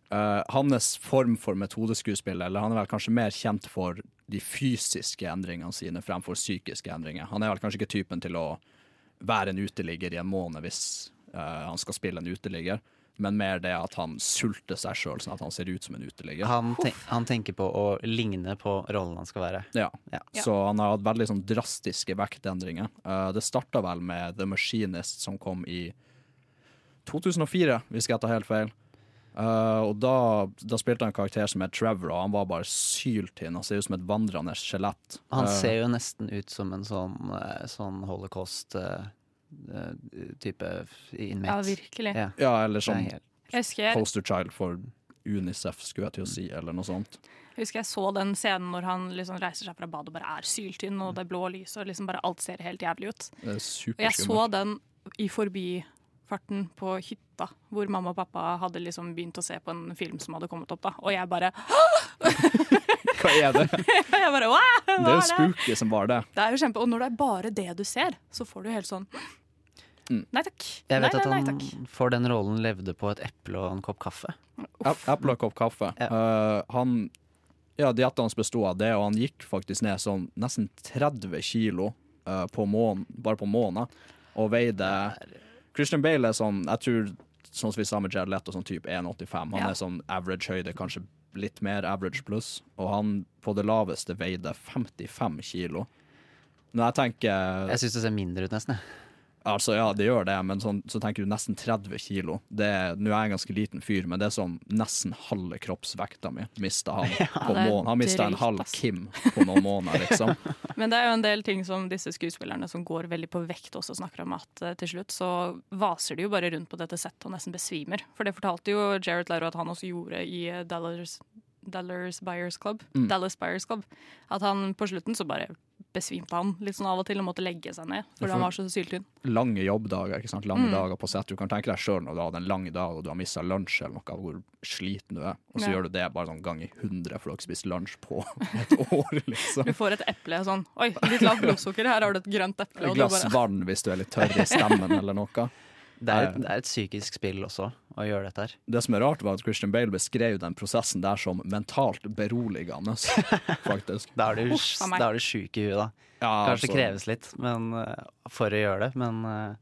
uh, 0.10 0.42
Hans 0.50 0.96
form 0.98 1.38
for 1.38 1.54
metodeskuespill, 1.54 2.42
eller 2.42 2.66
han 2.66 2.74
er 2.74 2.82
vel 2.82 2.90
kanskje 2.90 3.14
mer 3.14 3.34
kjent 3.34 3.70
for 3.70 4.02
de 4.34 4.42
fysiske 4.42 5.30
endringene 5.30 5.74
sine 5.78 6.02
fremfor 6.02 6.38
psykiske 6.40 6.90
endringer. 6.90 7.30
Han 7.30 7.46
er 7.46 7.54
vel 7.54 7.62
kanskje 7.62 7.84
ikke 7.84 7.94
typen 8.00 8.24
til 8.24 8.40
å 8.40 8.48
være 9.22 9.54
en 9.54 9.62
uteligger 9.62 10.18
i 10.18 10.24
en 10.24 10.34
måned 10.34 10.66
hvis 10.66 10.82
uh, 11.14 11.23
han 11.34 11.80
skal 11.82 11.96
spille 11.98 12.22
en 12.22 12.28
uteligger, 12.30 12.80
men 13.22 13.38
mer 13.38 13.60
det 13.62 13.72
at 13.78 13.94
han 14.00 14.16
sulter 14.22 14.78
seg 14.80 14.98
sjøl 14.98 15.20
sånn 15.22 15.36
at 15.36 15.42
han 15.46 15.52
ser 15.54 15.70
ut 15.70 15.84
som 15.86 15.96
en 15.98 16.06
uteligger. 16.06 16.48
Han, 16.50 16.72
ten 16.82 16.96
han 17.12 17.26
tenker 17.30 17.54
på 17.58 17.66
å 17.66 17.84
ligne 18.06 18.56
på 18.58 18.80
rollen 18.90 19.20
han 19.22 19.30
skal 19.30 19.46
være. 19.46 19.64
Ja. 19.78 19.92
Ja. 20.12 20.22
Så 20.34 20.56
han 20.66 20.82
har 20.82 20.96
hatt 20.96 21.06
veldig 21.06 21.28
sånn 21.30 21.44
drastiske 21.46 22.16
vektendringer. 22.18 22.90
Uh, 23.06 23.30
det 23.36 23.46
starta 23.46 23.84
vel 23.86 24.02
med 24.02 24.40
The 24.40 24.48
Machinist, 24.50 25.22
som 25.22 25.38
kom 25.38 25.62
i 25.70 25.92
2004, 27.10 27.82
hvis 27.94 28.10
jeg 28.10 28.22
tar 28.24 28.34
helt 28.34 28.50
feil. 28.50 28.72
Uh, 29.34 29.90
og 29.90 29.96
da, 29.98 30.16
da 30.62 30.78
spilte 30.78 31.06
han 31.06 31.10
en 31.10 31.18
karakter 31.18 31.50
som 31.50 31.64
het 31.66 31.74
Trevor, 31.74 32.12
og 32.14 32.20
han 32.22 32.34
var 32.36 32.46
bare 32.50 32.68
syltynn. 32.70 33.58
Han 33.58 33.66
ser 33.66 33.82
ut 33.82 33.88
som 33.88 33.98
et 33.98 34.06
vandrende 34.10 34.54
skjelett. 34.58 35.20
Han 35.34 35.50
Eh, 35.50 35.56
ser 35.58 35.80
jo 35.82 35.88
nesten 35.90 36.30
ut 36.30 36.54
som 36.54 36.74
en 36.76 36.86
sånn, 36.86 37.18
eh, 37.40 37.66
sånn 37.72 38.04
holocaust-type 39.54 40.88
inmate. 41.12 41.48
Ja, 41.54 41.62
virkelig. 41.62 42.16
Ja. 42.16 42.30
ja, 42.38 42.54
eller 42.66 42.78
er 42.82 42.88
sånn 42.88 43.08
husker, 43.54 43.94
poster 43.94 44.22
child 44.26 44.52
for 44.54 44.80
Unicef, 45.26 45.80
skulle 45.86 46.10
jeg 46.10 46.18
til 46.18 46.24
å 46.26 46.28
si, 46.28 46.50
eller 46.52 46.74
noe 46.76 46.84
sånt. 46.84 47.20
jeg 47.56 47.64
husker 47.64 47.80
jeg 47.80 47.88
så 47.88 48.10
den 48.16 48.34
scenen 48.36 48.72
når 48.74 48.84
han 48.84 49.06
liksom 49.16 49.38
reiser 49.40 49.70
seg 49.70 49.78
fra 49.78 49.88
badet 49.88 50.12
og 50.12 50.18
bare 50.18 50.38
er 50.40 50.48
syltynn, 50.48 51.00
og 51.02 51.14
det 51.16 51.24
er 51.24 51.30
blå 51.32 51.46
lys, 51.54 51.78
og 51.78 51.88
liksom 51.88 52.10
bare 52.10 52.20
alt 52.28 52.42
ser 52.44 52.60
helt 52.66 52.82
jævlig 52.84 53.14
ut. 53.14 53.30
Det 53.44 53.56
Og 53.94 54.04
jeg 54.04 54.18
så 54.20 54.48
den 54.52 54.80
i 55.20 55.30
forbifarten 55.32 56.68
på 56.76 56.98
hytta, 57.00 57.48
hvor 57.70 57.88
mamma 57.92 58.12
og 58.12 58.18
pappa 58.20 58.58
hadde 58.62 58.80
liksom 58.84 59.14
begynt 59.16 59.38
å 59.40 59.44
se 59.46 59.60
på 59.64 59.72
en 59.72 59.96
film 59.96 60.20
som 60.20 60.36
hadde 60.36 60.48
kommet 60.52 60.72
opp, 60.76 60.82
da. 60.82 60.94
Og 61.00 61.14
jeg 61.14 61.30
bare 61.32 61.54
Hva 63.24 63.32
er 63.40 63.54
det? 63.56 63.68
Jeg 64.24 64.32
bare 64.34 64.48
Wow, 64.52 64.82
Det 64.86 64.96
hva 65.00 65.08
er 65.08 65.14
jo 65.14 65.14
er 65.14 65.22
det? 65.22 65.28
spooky 65.30 65.76
som 65.80 65.92
var 65.94 66.10
det. 66.12 66.18
Det 66.36 66.44
er 66.44 66.52
jo 66.56 66.60
kjempe, 66.60 66.82
Og 66.84 66.90
når 66.92 67.00
det 67.04 67.08
er 67.08 67.16
bare 67.22 67.52
det 67.56 67.66
du 67.80 67.84
ser, 67.88 68.18
så 68.34 68.44
får 68.48 68.66
du 68.66 68.70
helt 68.74 68.90
sånn 68.90 69.06
Mm. 70.10 70.26
Nei 70.36 70.44
takk. 70.44 70.64
Jeg 70.92 71.02
vet 71.02 71.14
nei, 71.14 71.22
at 71.22 71.30
nei 71.32 71.42
han 71.48 71.86
for 71.88 72.10
den 72.12 72.28
rollen 72.28 72.58
levde 72.64 72.94
på 72.98 73.12
et 73.14 73.22
eple 73.24 73.58
og 73.62 73.72
en 73.78 73.82
kopp 73.86 74.00
kaffe. 74.04 74.34
Ap- 74.84 75.06
Eple 75.08 75.32
og 75.36 75.40
kopp 75.40 75.56
kaffe. 75.56 75.94
Eh, 75.98 76.62
han 76.76 77.10
Ja, 77.78 77.92
dietten 77.92 78.22
hans 78.28 78.36
bestod 78.38 78.66
av 78.70 78.78
det, 78.78 78.92
og 78.94 79.04
han 79.08 79.16
gikk 79.18 79.42
faktisk 79.50 79.82
ned 79.82 79.98
sånn 79.98 80.28
nesten 80.38 80.68
30 80.84 81.42
kilo 81.42 81.94
uh, 82.28 82.46
på 82.54 82.68
mån, 82.70 83.06
bare 83.10 83.36
på 83.40 83.48
måned, 83.50 83.90
og 84.38 84.52
veide 84.54 84.90
Christian 85.74 86.04
Bale 86.06 86.28
er 86.30 86.34
sånn, 86.38 86.60
jeg 86.70 86.80
tror, 86.86 87.08
sånn 87.50 87.74
som 87.74 87.80
vi 87.82 87.86
sa 87.90 88.00
med 88.00 88.14
Jared 88.14 88.30
Leto, 88.30 88.54
sånn 88.54 88.64
type 88.64 88.86
1,85. 88.86 89.56
Han 89.56 89.60
Ja. 89.64 89.70
er 89.72 89.80
sånn 89.80 90.02
average 90.08 90.48
høyde, 90.54 90.74
kanskje 90.78 91.02
litt 91.34 91.64
mer 91.66 91.82
average 91.90 92.22
pluss, 92.28 92.62
og 92.78 92.92
han 92.94 93.26
på 93.42 93.56
det 93.58 93.66
laveste 93.66 94.14
veide 94.16 94.54
55 94.54 95.42
kilo. 95.42 95.88
Når 96.76 96.92
jeg 96.92 96.96
tenker 97.00 97.70
Jeg 97.74 97.80
syns 97.82 97.94
det 97.98 98.02
ser 98.06 98.12
mindre 98.14 98.44
ut, 98.46 98.52
nesten. 98.54 98.78
Altså, 99.44 99.76
ja, 99.76 99.90
det 99.96 100.06
gjør 100.08 100.24
det, 100.28 100.36
men 100.48 100.62
sånn, 100.64 100.80
så 100.88 101.02
tenker 101.04 101.26
du 101.26 101.30
nesten 101.30 101.58
30 101.60 102.00
kilo. 102.00 102.38
Det 102.48 102.70
Nå 102.96 103.12
er 103.12 103.26
jeg 103.26 103.30
en 103.30 103.36
ganske 103.36 103.56
liten 103.56 103.84
fyr, 103.84 104.08
men 104.08 104.22
det 104.22 104.30
er 104.30 104.36
sånn 104.38 104.56
nesten 104.72 105.16
halve 105.28 105.60
kroppsvekta 105.64 106.32
mi 106.32 106.46
mista 106.64 106.96
han 106.96 107.12
på 107.48 107.52
er 107.52 107.68
måneden. 107.68 107.90
Han 107.92 108.00
mista 108.00 108.28
en 108.28 108.40
halv. 108.40 108.64
Kim 108.74 109.08
på 109.34 109.44
noen 109.44 109.64
måneder, 109.66 110.06
liksom. 110.06 110.32
Men 110.80 110.90
det 110.90 110.98
er 110.98 111.10
jo 111.10 111.16
en 111.18 111.26
del 111.26 111.44
ting 111.46 111.62
som 111.68 111.90
disse 111.92 112.14
skuespillerne 112.16 112.68
som 112.72 112.86
går 112.88 113.10
veldig 113.12 113.30
på 113.34 113.44
vekt, 113.50 113.76
også 113.76 113.98
snakker 114.00 114.24
om 114.24 114.38
at 114.38 114.64
eh, 114.64 114.76
til 114.80 114.94
slutt 114.96 115.14
så 115.14 115.30
vaser 115.76 116.18
de 116.18 116.26
jo 116.26 116.32
bare 116.34 116.50
rundt 116.54 116.70
på 116.72 116.80
dette 116.80 116.98
settet 117.00 117.28
og 117.28 117.36
nesten 117.36 117.54
besvimer. 117.54 118.06
For 118.18 118.28
det 118.28 118.36
fortalte 118.38 118.74
jo 118.74 118.94
Jared 118.96 119.30
Leto 119.32 119.50
at 119.50 119.60
han 119.60 119.72
også 119.74 119.92
gjorde 119.92 120.24
i 120.24 120.46
eh, 120.50 120.64
Dallas, 120.70 121.20
Dallas 121.62 122.22
Buyers 122.24 122.58
Club. 122.58 122.86
Mm. 122.96 123.10
Dallas 123.12 123.38
Buyers 123.40 123.68
Club. 123.68 123.84
At 124.34 124.46
han 124.46 124.72
på 124.78 124.90
slutten 124.90 125.20
så 125.20 125.28
bare 125.28 125.52
besvimte 125.94 126.34
han 126.34 126.56
litt 126.60 126.76
sånn 126.76 126.88
av 126.90 127.00
og 127.00 127.06
til 127.06 127.20
og 127.22 127.26
måtte 127.28 127.44
legge 127.46 127.74
seg 127.74 127.86
ned 127.88 128.04
fordi 128.18 128.20
for- 128.26 128.34
han 128.34 128.42
var 128.42 128.52
så 128.52 128.66
syltynn. 128.70 129.06
Lange 129.26 129.64
jobbdager, 129.64 130.20
ikke 130.20 130.30
sant. 130.30 130.46
Lange 130.46 130.68
Mm. 130.68 130.72
dager 130.74 130.98
på 130.98 131.08
sett. 131.08 131.28
Du 131.28 131.36
kan 131.36 131.48
tenke 131.48 131.66
deg 131.72 131.78
sjøl 131.78 132.02
når 132.04 132.14
du 132.14 132.20
har 132.20 132.32
hatt 132.32 132.36
en 132.42 132.48
lang 132.48 132.66
dag 132.74 132.98
og 132.98 133.04
du 133.04 133.10
har 133.10 133.16
mista 133.16 133.42
lunsj 133.42 133.82
eller 133.86 133.96
noe, 133.96 134.18
hvor 134.20 134.42
sliten 134.64 135.16
du 135.16 135.22
er, 135.22 135.36
og 135.54 135.62
så 135.62 135.68
Ja. 135.70 135.74
gjør 135.78 135.84
du 135.84 135.90
det 135.90 136.14
bare 136.14 136.28
sånn 136.28 136.42
gang 136.42 136.62
i 136.62 136.70
hundre 136.82 137.20
for 137.20 137.30
du 137.30 137.32
har 137.32 137.38
ikke 137.38 137.48
spist 137.50 137.66
lunsj 137.66 137.96
på 138.02 138.24
et 138.54 138.92
år, 138.92 139.24
liksom. 139.28 139.66
Du 139.66 139.74
får 139.74 139.92
et 139.94 140.02
eple 140.08 140.44
sånn 140.44 140.66
Oi, 140.78 140.90
litt 141.10 141.22
lavt 141.22 141.42
blodsukker, 141.42 141.86
her 141.86 142.02
har 142.02 142.14
du 142.14 142.18
et 142.20 142.26
grønt 142.26 142.58
eple. 142.60 142.88
Et 142.90 142.94
glass 142.96 143.24
bare- 143.24 143.32
vann 143.32 143.64
hvis 143.66 143.84
du 143.84 143.92
er 143.92 143.98
litt 143.98 144.10
tørr 144.12 144.32
i 144.40 144.46
stemmen 144.46 144.92
eller 145.00 145.14
noe. 145.14 145.50
Det 146.04 146.14
er, 146.14 146.28
et, 146.30 146.38
det 146.44 146.50
er 146.52 146.62
et 146.62 146.68
psykisk 146.68 147.16
spill 147.20 147.44
også, 147.48 147.70
å 147.96 148.06
gjøre 148.08 148.28
dette 148.28 148.46
her. 148.48 148.54
Det 148.76 148.82
som 148.84 148.96
er 148.98 149.04
rart, 149.06 149.22
var 149.24 149.38
at 149.38 149.44
Christian 149.46 149.72
Bale 149.72 149.94
beskrev 149.94 150.40
den 150.42 150.56
prosessen 150.60 151.04
der 151.06 151.20
som 151.22 151.40
mentalt 151.48 152.04
beroligende, 152.18 152.96
faktisk. 153.70 154.12
Da 154.20 154.32
er 154.34 154.42
du, 154.42 154.56
Uff, 154.58 154.66
da 154.84 155.08
er 155.10 155.20
du 155.20 155.24
sjuk 155.24 155.60
i 155.62 155.68
huet, 155.70 155.78
da. 155.80 155.90
Ja, 156.24 156.32
Kanskje 156.48 156.68
det 156.68 156.70
altså- 156.70 156.76
kreves 156.78 157.06
litt 157.10 157.30
men, 157.44 157.74
eh, 157.82 158.04
for 158.32 158.54
å 158.56 158.60
gjøre 158.62 158.86
det, 158.86 158.96
men 158.96 159.26
eh, 159.28 159.56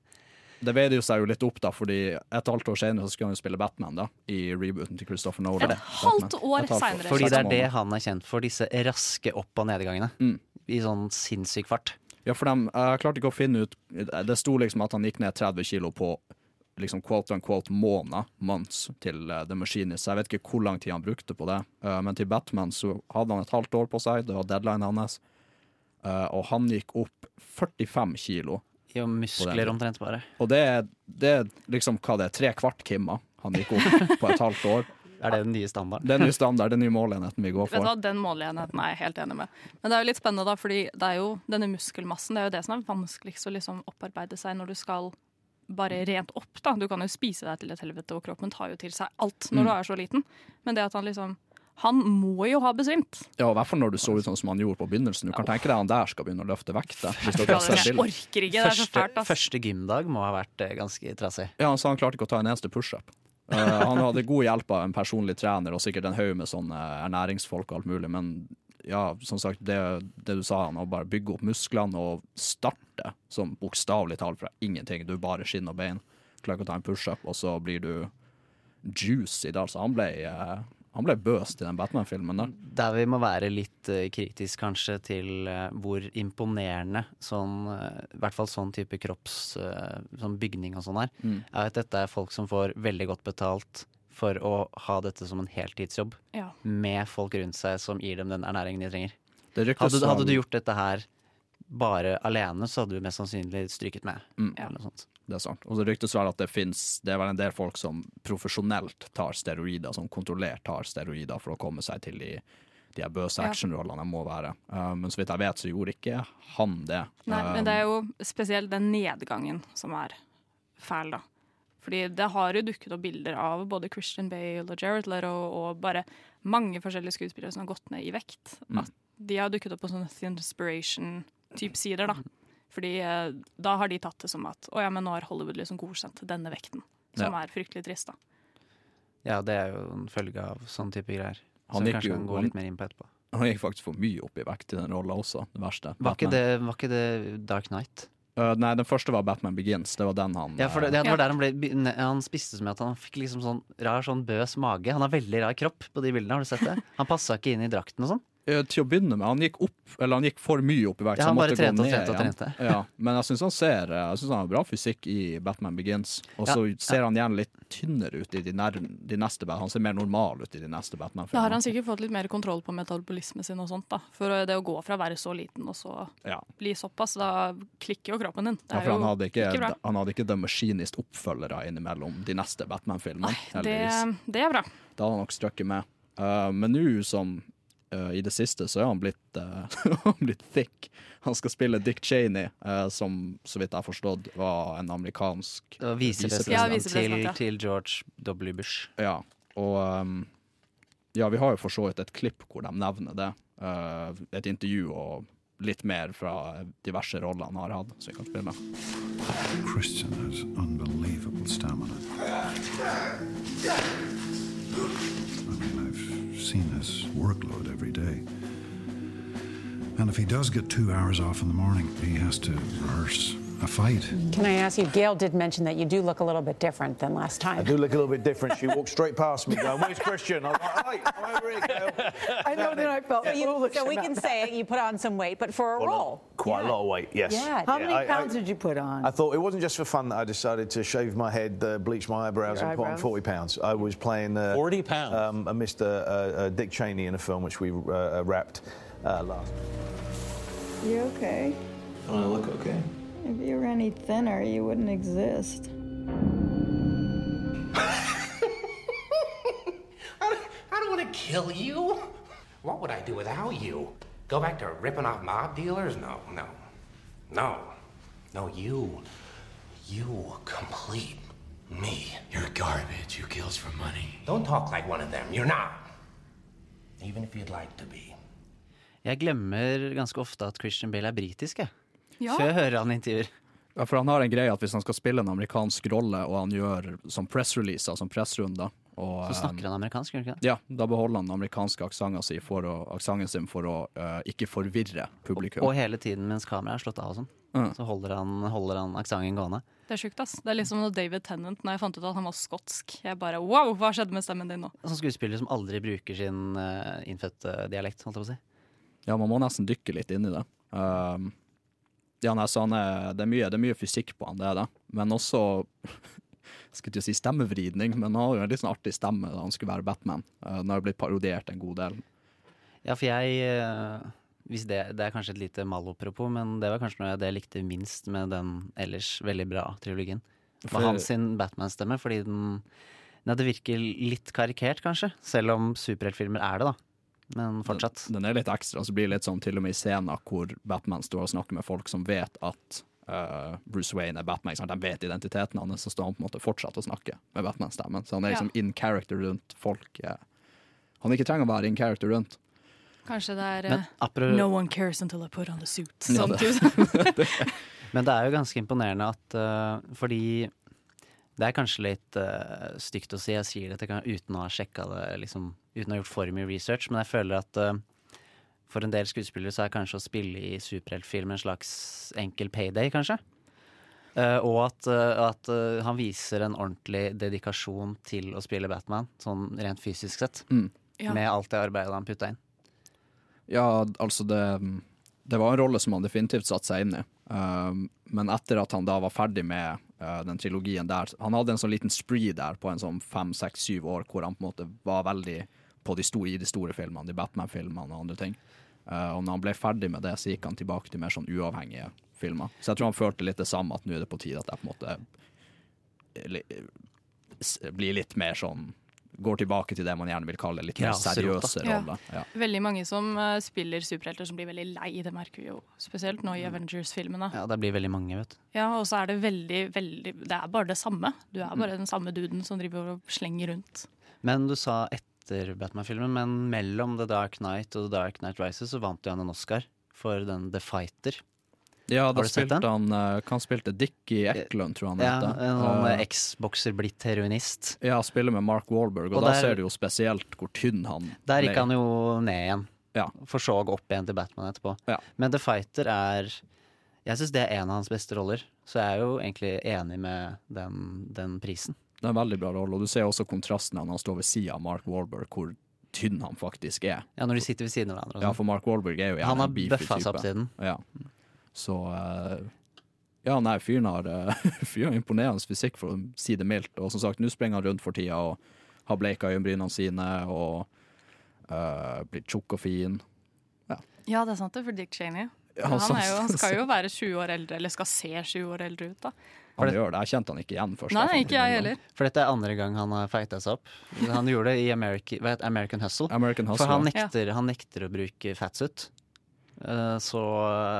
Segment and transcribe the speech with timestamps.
[0.61, 3.31] Det veide jo seg jo litt opp, da, fordi et halvt år senere så skulle
[3.31, 5.71] han jo spille Batman da, i rebooten til Christopher Nolan.
[5.73, 7.09] Et halvt år senere.
[7.09, 10.11] Fordi det er det han er kjent for, disse raske opp- og nedgangene.
[10.21, 10.35] Mm.
[10.69, 11.95] I sånn sinnssyk fart.
[12.27, 15.17] Ja, for de, jeg klarte ikke å finne ut Det sto liksom at han gikk
[15.23, 16.13] ned 30 kilo på
[16.81, 20.05] liksom quote unquote måneder, months, til uh, The Machinist.
[20.05, 21.59] Så jeg vet ikke hvor lang tid han brukte på det.
[21.83, 24.87] Eh, men til Batman så hadde han et halvt år på seg, det var deadline
[24.87, 25.19] hans.
[26.01, 27.27] Eh, og han gikk opp
[27.59, 28.61] 45 kilo.
[28.95, 30.23] Jo, muskler omtrent bare.
[30.41, 34.01] Og det er, det er liksom hva det er, tre kvart Kimma han gikk opp
[34.23, 34.89] på et halvt år.
[35.21, 36.07] Er det den nye standarden?
[36.07, 37.77] Det er ny standard, det er ny målenheten vi går for.
[37.77, 37.95] Vet du hva.
[38.01, 39.47] Den måleenheten er jeg helt enig med.
[39.81, 42.49] Men det er jo litt spennende, da, fordi det er jo denne muskelmassen det er
[42.49, 45.11] jo det som er vanskeligst å liksom opparbeide seg når du skal
[45.71, 46.49] bare rent opp.
[46.63, 46.73] da.
[46.75, 49.47] Du kan jo spise deg til et helvete, og kroppen tar jo til seg alt
[49.51, 49.67] når Mm.
[49.67, 50.23] du er så liten.
[50.65, 51.37] Men det at han liksom
[51.81, 53.23] Han må jo ha besvimt.
[53.39, 55.25] Ja, I hvert fall når du så ut sånn som han gjorde på begynnelsen.
[55.25, 57.15] Du kan tenke deg han der skal begynne å løfte vekter.
[57.23, 59.15] Jeg orker ikke, det er så fælt.
[59.15, 61.49] Første, første gymdag må ha vært eh, ganske trasig.
[61.57, 63.01] Ja, Han sa han klarte ikke å ta en eneste pushup.
[63.51, 66.81] Uh, han hadde god hjelp av en personlig trener og sikkert en haug med sånne
[67.05, 68.33] ernæringsfolk og alt mulig, men
[68.87, 69.77] ja, som sagt, det,
[70.15, 74.49] det du sa, han å bare bygge opp musklene og starte som bokstavelig talt fra
[74.63, 75.05] ingenting.
[75.05, 76.01] Du bare skinn og bein.
[76.41, 77.93] Klarer ikke å ta en pushup, og så blir du
[78.81, 79.51] juicy.
[79.51, 79.65] Da.
[79.67, 80.55] Altså, han ble, eh,
[80.93, 82.51] han ble bøst i den Batman-filmen der.
[82.81, 88.19] Der vi må være litt uh, kritisk kanskje til uh, hvor imponerende sånn, uh, i
[88.19, 89.55] hvert fall sånn type kropps,
[90.19, 91.39] sånn bygning og sånn er, Mm.
[91.53, 95.39] er at dette er folk som får veldig godt betalt for å ha dette som
[95.39, 96.51] en heltidsjobb, Ja.
[96.63, 99.11] med folk rundt seg som gir dem den ernæringen de trenger.
[99.55, 101.05] Det Hadde, hadde du gjort dette her
[101.71, 104.19] bare alene, så hadde du mest sannsynlig stryket med.
[104.39, 104.55] Mm.
[104.57, 105.05] Eller noe sånt.
[105.25, 105.63] Det er sant.
[105.69, 109.07] Og så ryktes vel at det finnes Det er vel en del folk som profesjonelt
[109.15, 112.33] tar steroider, som kontrollert tar steroider for å komme seg til de,
[112.97, 114.51] de bøse actionrollene de må være.
[114.67, 116.25] Uh, men så vidt jeg vet, så gjorde ikke
[116.57, 117.05] han det.
[117.31, 117.97] Nei, Uh, men det er jo
[118.33, 120.19] spesielt den nedgangen som er
[120.75, 121.23] fæl, da.
[121.81, 125.79] Fordi det har jo dukket opp bilder av både Christian Bale og Jared Leto og
[125.81, 126.03] bare
[126.43, 128.59] mange forskjellige skuespillere som har gått ned i vekt.
[128.67, 128.83] Mm.
[128.83, 128.91] At
[129.21, 130.11] de har dukket opp på sånne
[131.51, 132.15] Inspiration-type sider, da.
[132.71, 135.57] Fordi eh, da har de tatt det som at å ja, men nå har Hollywood
[135.59, 136.81] liksom godkjent denne vekten.
[137.17, 137.41] Som Ja.
[137.43, 138.13] er fryktelig trist, da.
[139.25, 141.37] Ja, det er jo en følge av sånn type greier.
[141.69, 143.05] Han Som vi gikk kanskje jo- kan gå han- litt mer inn på etterpå.
[143.33, 145.95] Han gikk faktisk for mye opp i vekt i den rolla også, det verste.
[145.99, 146.31] Var ikke, Batman.
[146.31, 148.07] det, var ikke det Dark Knight?
[148.37, 149.93] Uh, nei, den første var Batman Begins.
[149.95, 152.55] Det var den han Ja, for det, det var der han ble ne- Han spiste
[152.57, 154.87] så mye at han fikk liksom sånn rar sånn bøs mage.
[154.91, 156.81] Han har veldig rar kropp på de bildene, har du sett det?
[156.97, 158.21] Han passa ikke inn i drakten og sånn.
[158.49, 159.21] Eh, Til å begynne med.
[159.27, 161.19] Han gikk opp, eller han gikk for mye opp i vekt.
[161.21, 162.47] Ja, så han bare trente og trente og trente.
[162.57, 166.15] Ja, men jeg syns han ser Jeg synes han har bra fysikk i Batman Begins.
[166.41, 166.75] Og så Ja.
[166.81, 169.67] ser han gjerne litt tynnere ut i de, nær, de neste Batman.
[169.67, 172.27] Han ser mer normal ut i de neste Da har han sikkert fått litt mer
[172.27, 174.01] kontroll på metabolismen sin og sånt, da.
[174.17, 176.41] For det å gå fra å være så liten og så Ja.
[176.57, 178.55] bli såpass, da klikker jo kroppen din.
[178.67, 179.73] Det Ja, er for han hadde ikke, bra.
[179.85, 183.35] han hadde ikke The Machinist-oppfølgere innimellom de neste Batman-filmene.
[183.63, 184.63] Det, det er bra.
[184.97, 185.83] Da hadde han nok strøkket med.
[186.19, 187.41] Uh, men nå som
[187.93, 190.91] uh, i det siste, så er han blitt, uh, blitt thick.
[191.27, 195.77] Han skal spille Dick Cheney, uh, som så vidt jeg har forstått var en amerikansk
[195.99, 197.33] visepresident Ja, til, ja.
[197.37, 198.53] til George W.
[198.57, 198.89] Bush.
[199.01, 199.19] Ja,
[199.55, 200.21] og um,
[201.13, 203.31] Ja, vi har jo for så vidt et klipp hvor de nevner det.
[203.61, 205.27] Uh, et intervju og
[205.61, 208.53] litt mer fra diverse roller han har hatt, så vi kan spille.
[209.73, 211.93] Christian has unbelievable stamina.
[215.51, 216.10] I mean, I've
[216.51, 218.21] seen his workload every day.
[219.97, 223.35] And if he does get two hours off in the morning, he has to rehearse
[223.63, 224.01] a fight.
[224.31, 226.97] Can I ask you, Gail did mention that you do look a little bit different
[226.99, 227.59] than last time.
[227.59, 228.57] I do look a little bit different.
[228.57, 230.45] She walked straight past me going, Where's Christian?
[230.45, 232.11] I was like, Hey, I'm over here, Gail.
[232.45, 233.45] I know that I felt Yeah.
[233.45, 233.73] foolish.
[233.73, 235.93] So we can say it, you put on some weight, but for a Well, no,
[235.93, 236.23] role.
[236.37, 237.33] Quite a lot of weight, yes.
[237.33, 237.63] Yeah.
[237.65, 239.05] How many pounds did you put on?
[239.05, 241.77] I thought it wasn't just for fun that I decided to shave my head, uh,
[241.77, 243.59] bleach my eyebrows, Your and put on 40 pounds.
[243.59, 245.15] I was playing uh, 40 pounds?
[245.15, 245.81] Um, a Mr.
[245.81, 247.75] Uh, uh, Dick Cheney in a film which we uh,
[248.19, 248.61] uh, wrapped
[249.05, 249.51] uh, last.
[250.85, 251.53] You okay?
[252.09, 252.81] I look okay?
[253.23, 255.69] If you were any thinner, you wouldn't exist.
[260.71, 262.01] I don't want to kill you.
[262.61, 263.89] What would I do without you?
[264.27, 265.97] Go back to ripping off mob dealers?
[265.97, 266.45] No, no.
[267.31, 267.57] No.
[268.33, 269.01] No, you.
[269.87, 271.19] You complete
[271.69, 272.15] me.
[272.31, 273.19] You're garbage.
[273.19, 274.19] You kills for money.
[274.25, 275.27] Don't talk like one of them.
[275.33, 275.71] You're not.
[277.03, 278.15] Even if you'd like to be.
[279.03, 281.67] Jeg glemmer ganske ofte at Christian Bale er britisk, jeg.
[282.21, 282.37] Ja.
[282.39, 283.29] Før han intervjuer.
[283.73, 286.35] Ja, for han har en greie at hvis han skal spille en amerikansk rolle, og
[286.41, 290.47] han gjør som pressreleaser, som pressrunder og, Så snakker han amerikansk, gjør han ikke det?
[290.49, 292.99] Ja, da beholder han den amerikanske aksenten sin for å,
[293.31, 295.63] sin for å uh, ikke forvirre publikum.
[295.65, 297.29] Og hele tiden mens kameraet er slått av og sånn.
[297.55, 297.69] Mm.
[297.75, 299.61] Så holder han, holder han aksenten gående.
[299.87, 300.37] Det er sjukt, ass.
[300.43, 302.99] Det er liksom når David Tennant, når jeg fant ut at han var skotsk.
[303.07, 304.69] Jeg bare wow, hva skjedde med stemmen din nå?
[304.83, 308.39] Sånn skuespiller som aldri bruker sin uh, innfødte dialekt, holdt jeg på å si.
[309.07, 310.45] Ja, man må nesten dykke litt inn i det.
[310.71, 311.31] Um,
[312.23, 314.47] ja, nei, så han er, det, er mye, det er mye fysikk på han, det
[314.51, 314.67] er det.
[314.97, 315.41] Men også
[316.71, 319.51] Skulle ikke si stemmevridning, men han har jo en litt sånn artig stemme da han
[319.51, 320.21] skulle være Batman.
[320.39, 321.97] Uh, den har jo blitt parodiert en god del.
[322.87, 324.05] Ja, for jeg eh,
[324.51, 327.61] hvis det, det er kanskje et lite malopropos, men det var kanskje noe jeg likte
[327.65, 330.23] minst med den ellers veldig bra trilogien.
[330.65, 332.61] For- Var hans sin Batman-stemme, fordi den,
[333.25, 335.11] ja, det virker litt karikert, kanskje.
[335.25, 336.90] Selv om superheltfilmer er det, da.
[337.35, 338.05] Men fortsatt.
[338.07, 340.19] Den, den er litt ekstra, så blir det litt sånn til og med i scener
[340.27, 344.55] hvor Batman står og snakker med folk som vet at uh, Bruce Wayne er Batman.
[344.59, 344.71] sant?
[344.71, 348.05] De vet identiteten hans, så står han på en måte fortsatt og snakker med Batman-stemmen.
[348.07, 348.59] Så han er liksom Ja.
[348.59, 349.87] in character rundt folk.
[350.03, 350.15] eh,
[351.01, 352.37] Han ikke trenger å være in character rundt.
[353.07, 355.89] Kanskje det er Men eh, No one cares until I put on the suit.
[356.09, 357.27] Ja, Sånn det-
[357.93, 360.47] Men det er jo ganske imponerende at uh, Fordi
[361.41, 364.85] det er kanskje litt uh, stygt å si, jeg sier dette uten å ha sjekka
[364.91, 367.73] det, liksom, uten å ha gjort for mye research, men jeg føler at uh,
[368.71, 371.71] for en del skuespillere så er kanskje å spille i superheltfilm en slags
[372.19, 373.19] enkel payday, kanskje.
[374.11, 375.51] Uh, og at, uh, at
[375.85, 380.43] han viser en ordentlig dedikasjon til å spille Batman, sånn rent fysisk sett.
[380.51, 380.69] Mm.
[381.01, 381.15] Ja.
[381.17, 382.41] Med alt det arbeidet han putta inn.
[383.51, 384.43] Ja, altså det
[385.23, 387.01] Det var en rolle som han definitivt satte seg inn i.
[388.11, 391.61] Men etter at han da var ferdig med uh, den trilogien der Han hadde en
[391.61, 394.49] sånn liten spree der på en sånn fem, seks, syv år hvor han på en
[394.49, 395.39] måte var veldig
[395.97, 398.35] de store, i de store filmene, de Batman-filmene og andre ting.
[398.89, 401.27] Uh, og når han ble ferdig med det, så gikk han tilbake til mer sånn
[401.29, 402.49] uavhengige filmer.
[402.61, 404.49] Så jeg tror han følte litt det samme, at nå er det på tide at
[404.49, 404.95] jeg på en måte
[406.15, 408.71] eh, li- blir litt mer sånn
[409.21, 411.75] Går tilbake til det man gjerne vil kalle litt mer ja, seriøse Ja.
[411.77, 411.99] roller.
[412.15, 412.21] Ja.
[412.41, 416.23] Veldig mange som uh, spiller superhelter som blir veldig lei, det merker vi jo spesielt
[416.25, 417.27] nå i Avengers-filmene.
[417.35, 418.37] Ja, det blir veldig mange, vet du.
[418.57, 421.11] Ja, og så er det veldig, veldig Det er bare det samme.
[421.29, 423.83] Du er bare den samme duden som driver og slenger rundt.
[424.25, 424.87] Men du sa
[425.31, 429.13] etter Batman-filmen, men mellom The Dark Knight og The Dark Knight Rises så vant jo
[429.13, 429.63] han en Oscar
[429.95, 431.15] for den The Fighter.
[431.91, 435.41] Ja, da spilte han eh, han spilte Dickie Eklund, tror han Ja, heter.
[435.43, 437.77] en sånn Eh, eh, blitt heroinist.
[437.81, 440.85] ja, spiller med Mark Wahlberg, og, Og da der- ser du jo spesielt hvor tynn
[440.85, 442.67] han Der gikk han jo ned igjen.
[442.93, 443.09] Ja.
[443.25, 444.77] For så å gå opp igjen til Batman etterpå.
[445.17, 446.23] Men The Fighter er
[447.03, 449.97] Jeg syns det er en av hans beste roller, så jeg er jo egentlig enig
[449.99, 451.73] med den, den prisen.
[452.01, 454.25] Det er en veldig bra rolle, og du ser også kontrasten når han står ved
[454.25, 455.51] sida av Mark Wahlberg, hvor
[455.93, 457.03] tynn han faktisk er.
[457.19, 458.21] Ja, når de sitter ved siden av hverandre.
[458.21, 458.37] Ja, sånn.
[458.39, 460.47] for Mark Warburg er jo gjerne Han har bøffa seg opp siden.
[460.63, 460.77] Ja.
[461.53, 462.41] Så eh,
[463.27, 466.73] Ja, nei, fyren har, eh, fyren har imponerende fysikk, for å si det mildt.
[466.79, 468.51] Og som sagt, nå springer han rundt for tida og
[468.89, 470.65] har bleika øyenbrynene sine og
[471.51, 472.97] uh, blitt tjukk og fin.
[474.09, 475.27] Ja, det er sant det, for Dick Cheney.
[475.53, 478.49] Ja, han, er jo, han skal jo være 20 år eldre, eller skal se 20
[478.55, 479.11] år eldre ut, da.
[479.67, 480.01] Han gjør det.
[480.05, 480.95] Jeg kjente han ikke igjen først.
[480.97, 481.77] Nei, jeg ikke jeg heller.
[481.97, 483.73] For dette er andre gang han har fighta seg opp.
[484.11, 486.07] Han gjorde det i America, hva heter, American Hustle.
[486.11, 486.91] American Hustle, For han ja.
[487.05, 488.89] nekter, han nekter å bruke fatsuit.
[489.61, 490.21] Eh, Så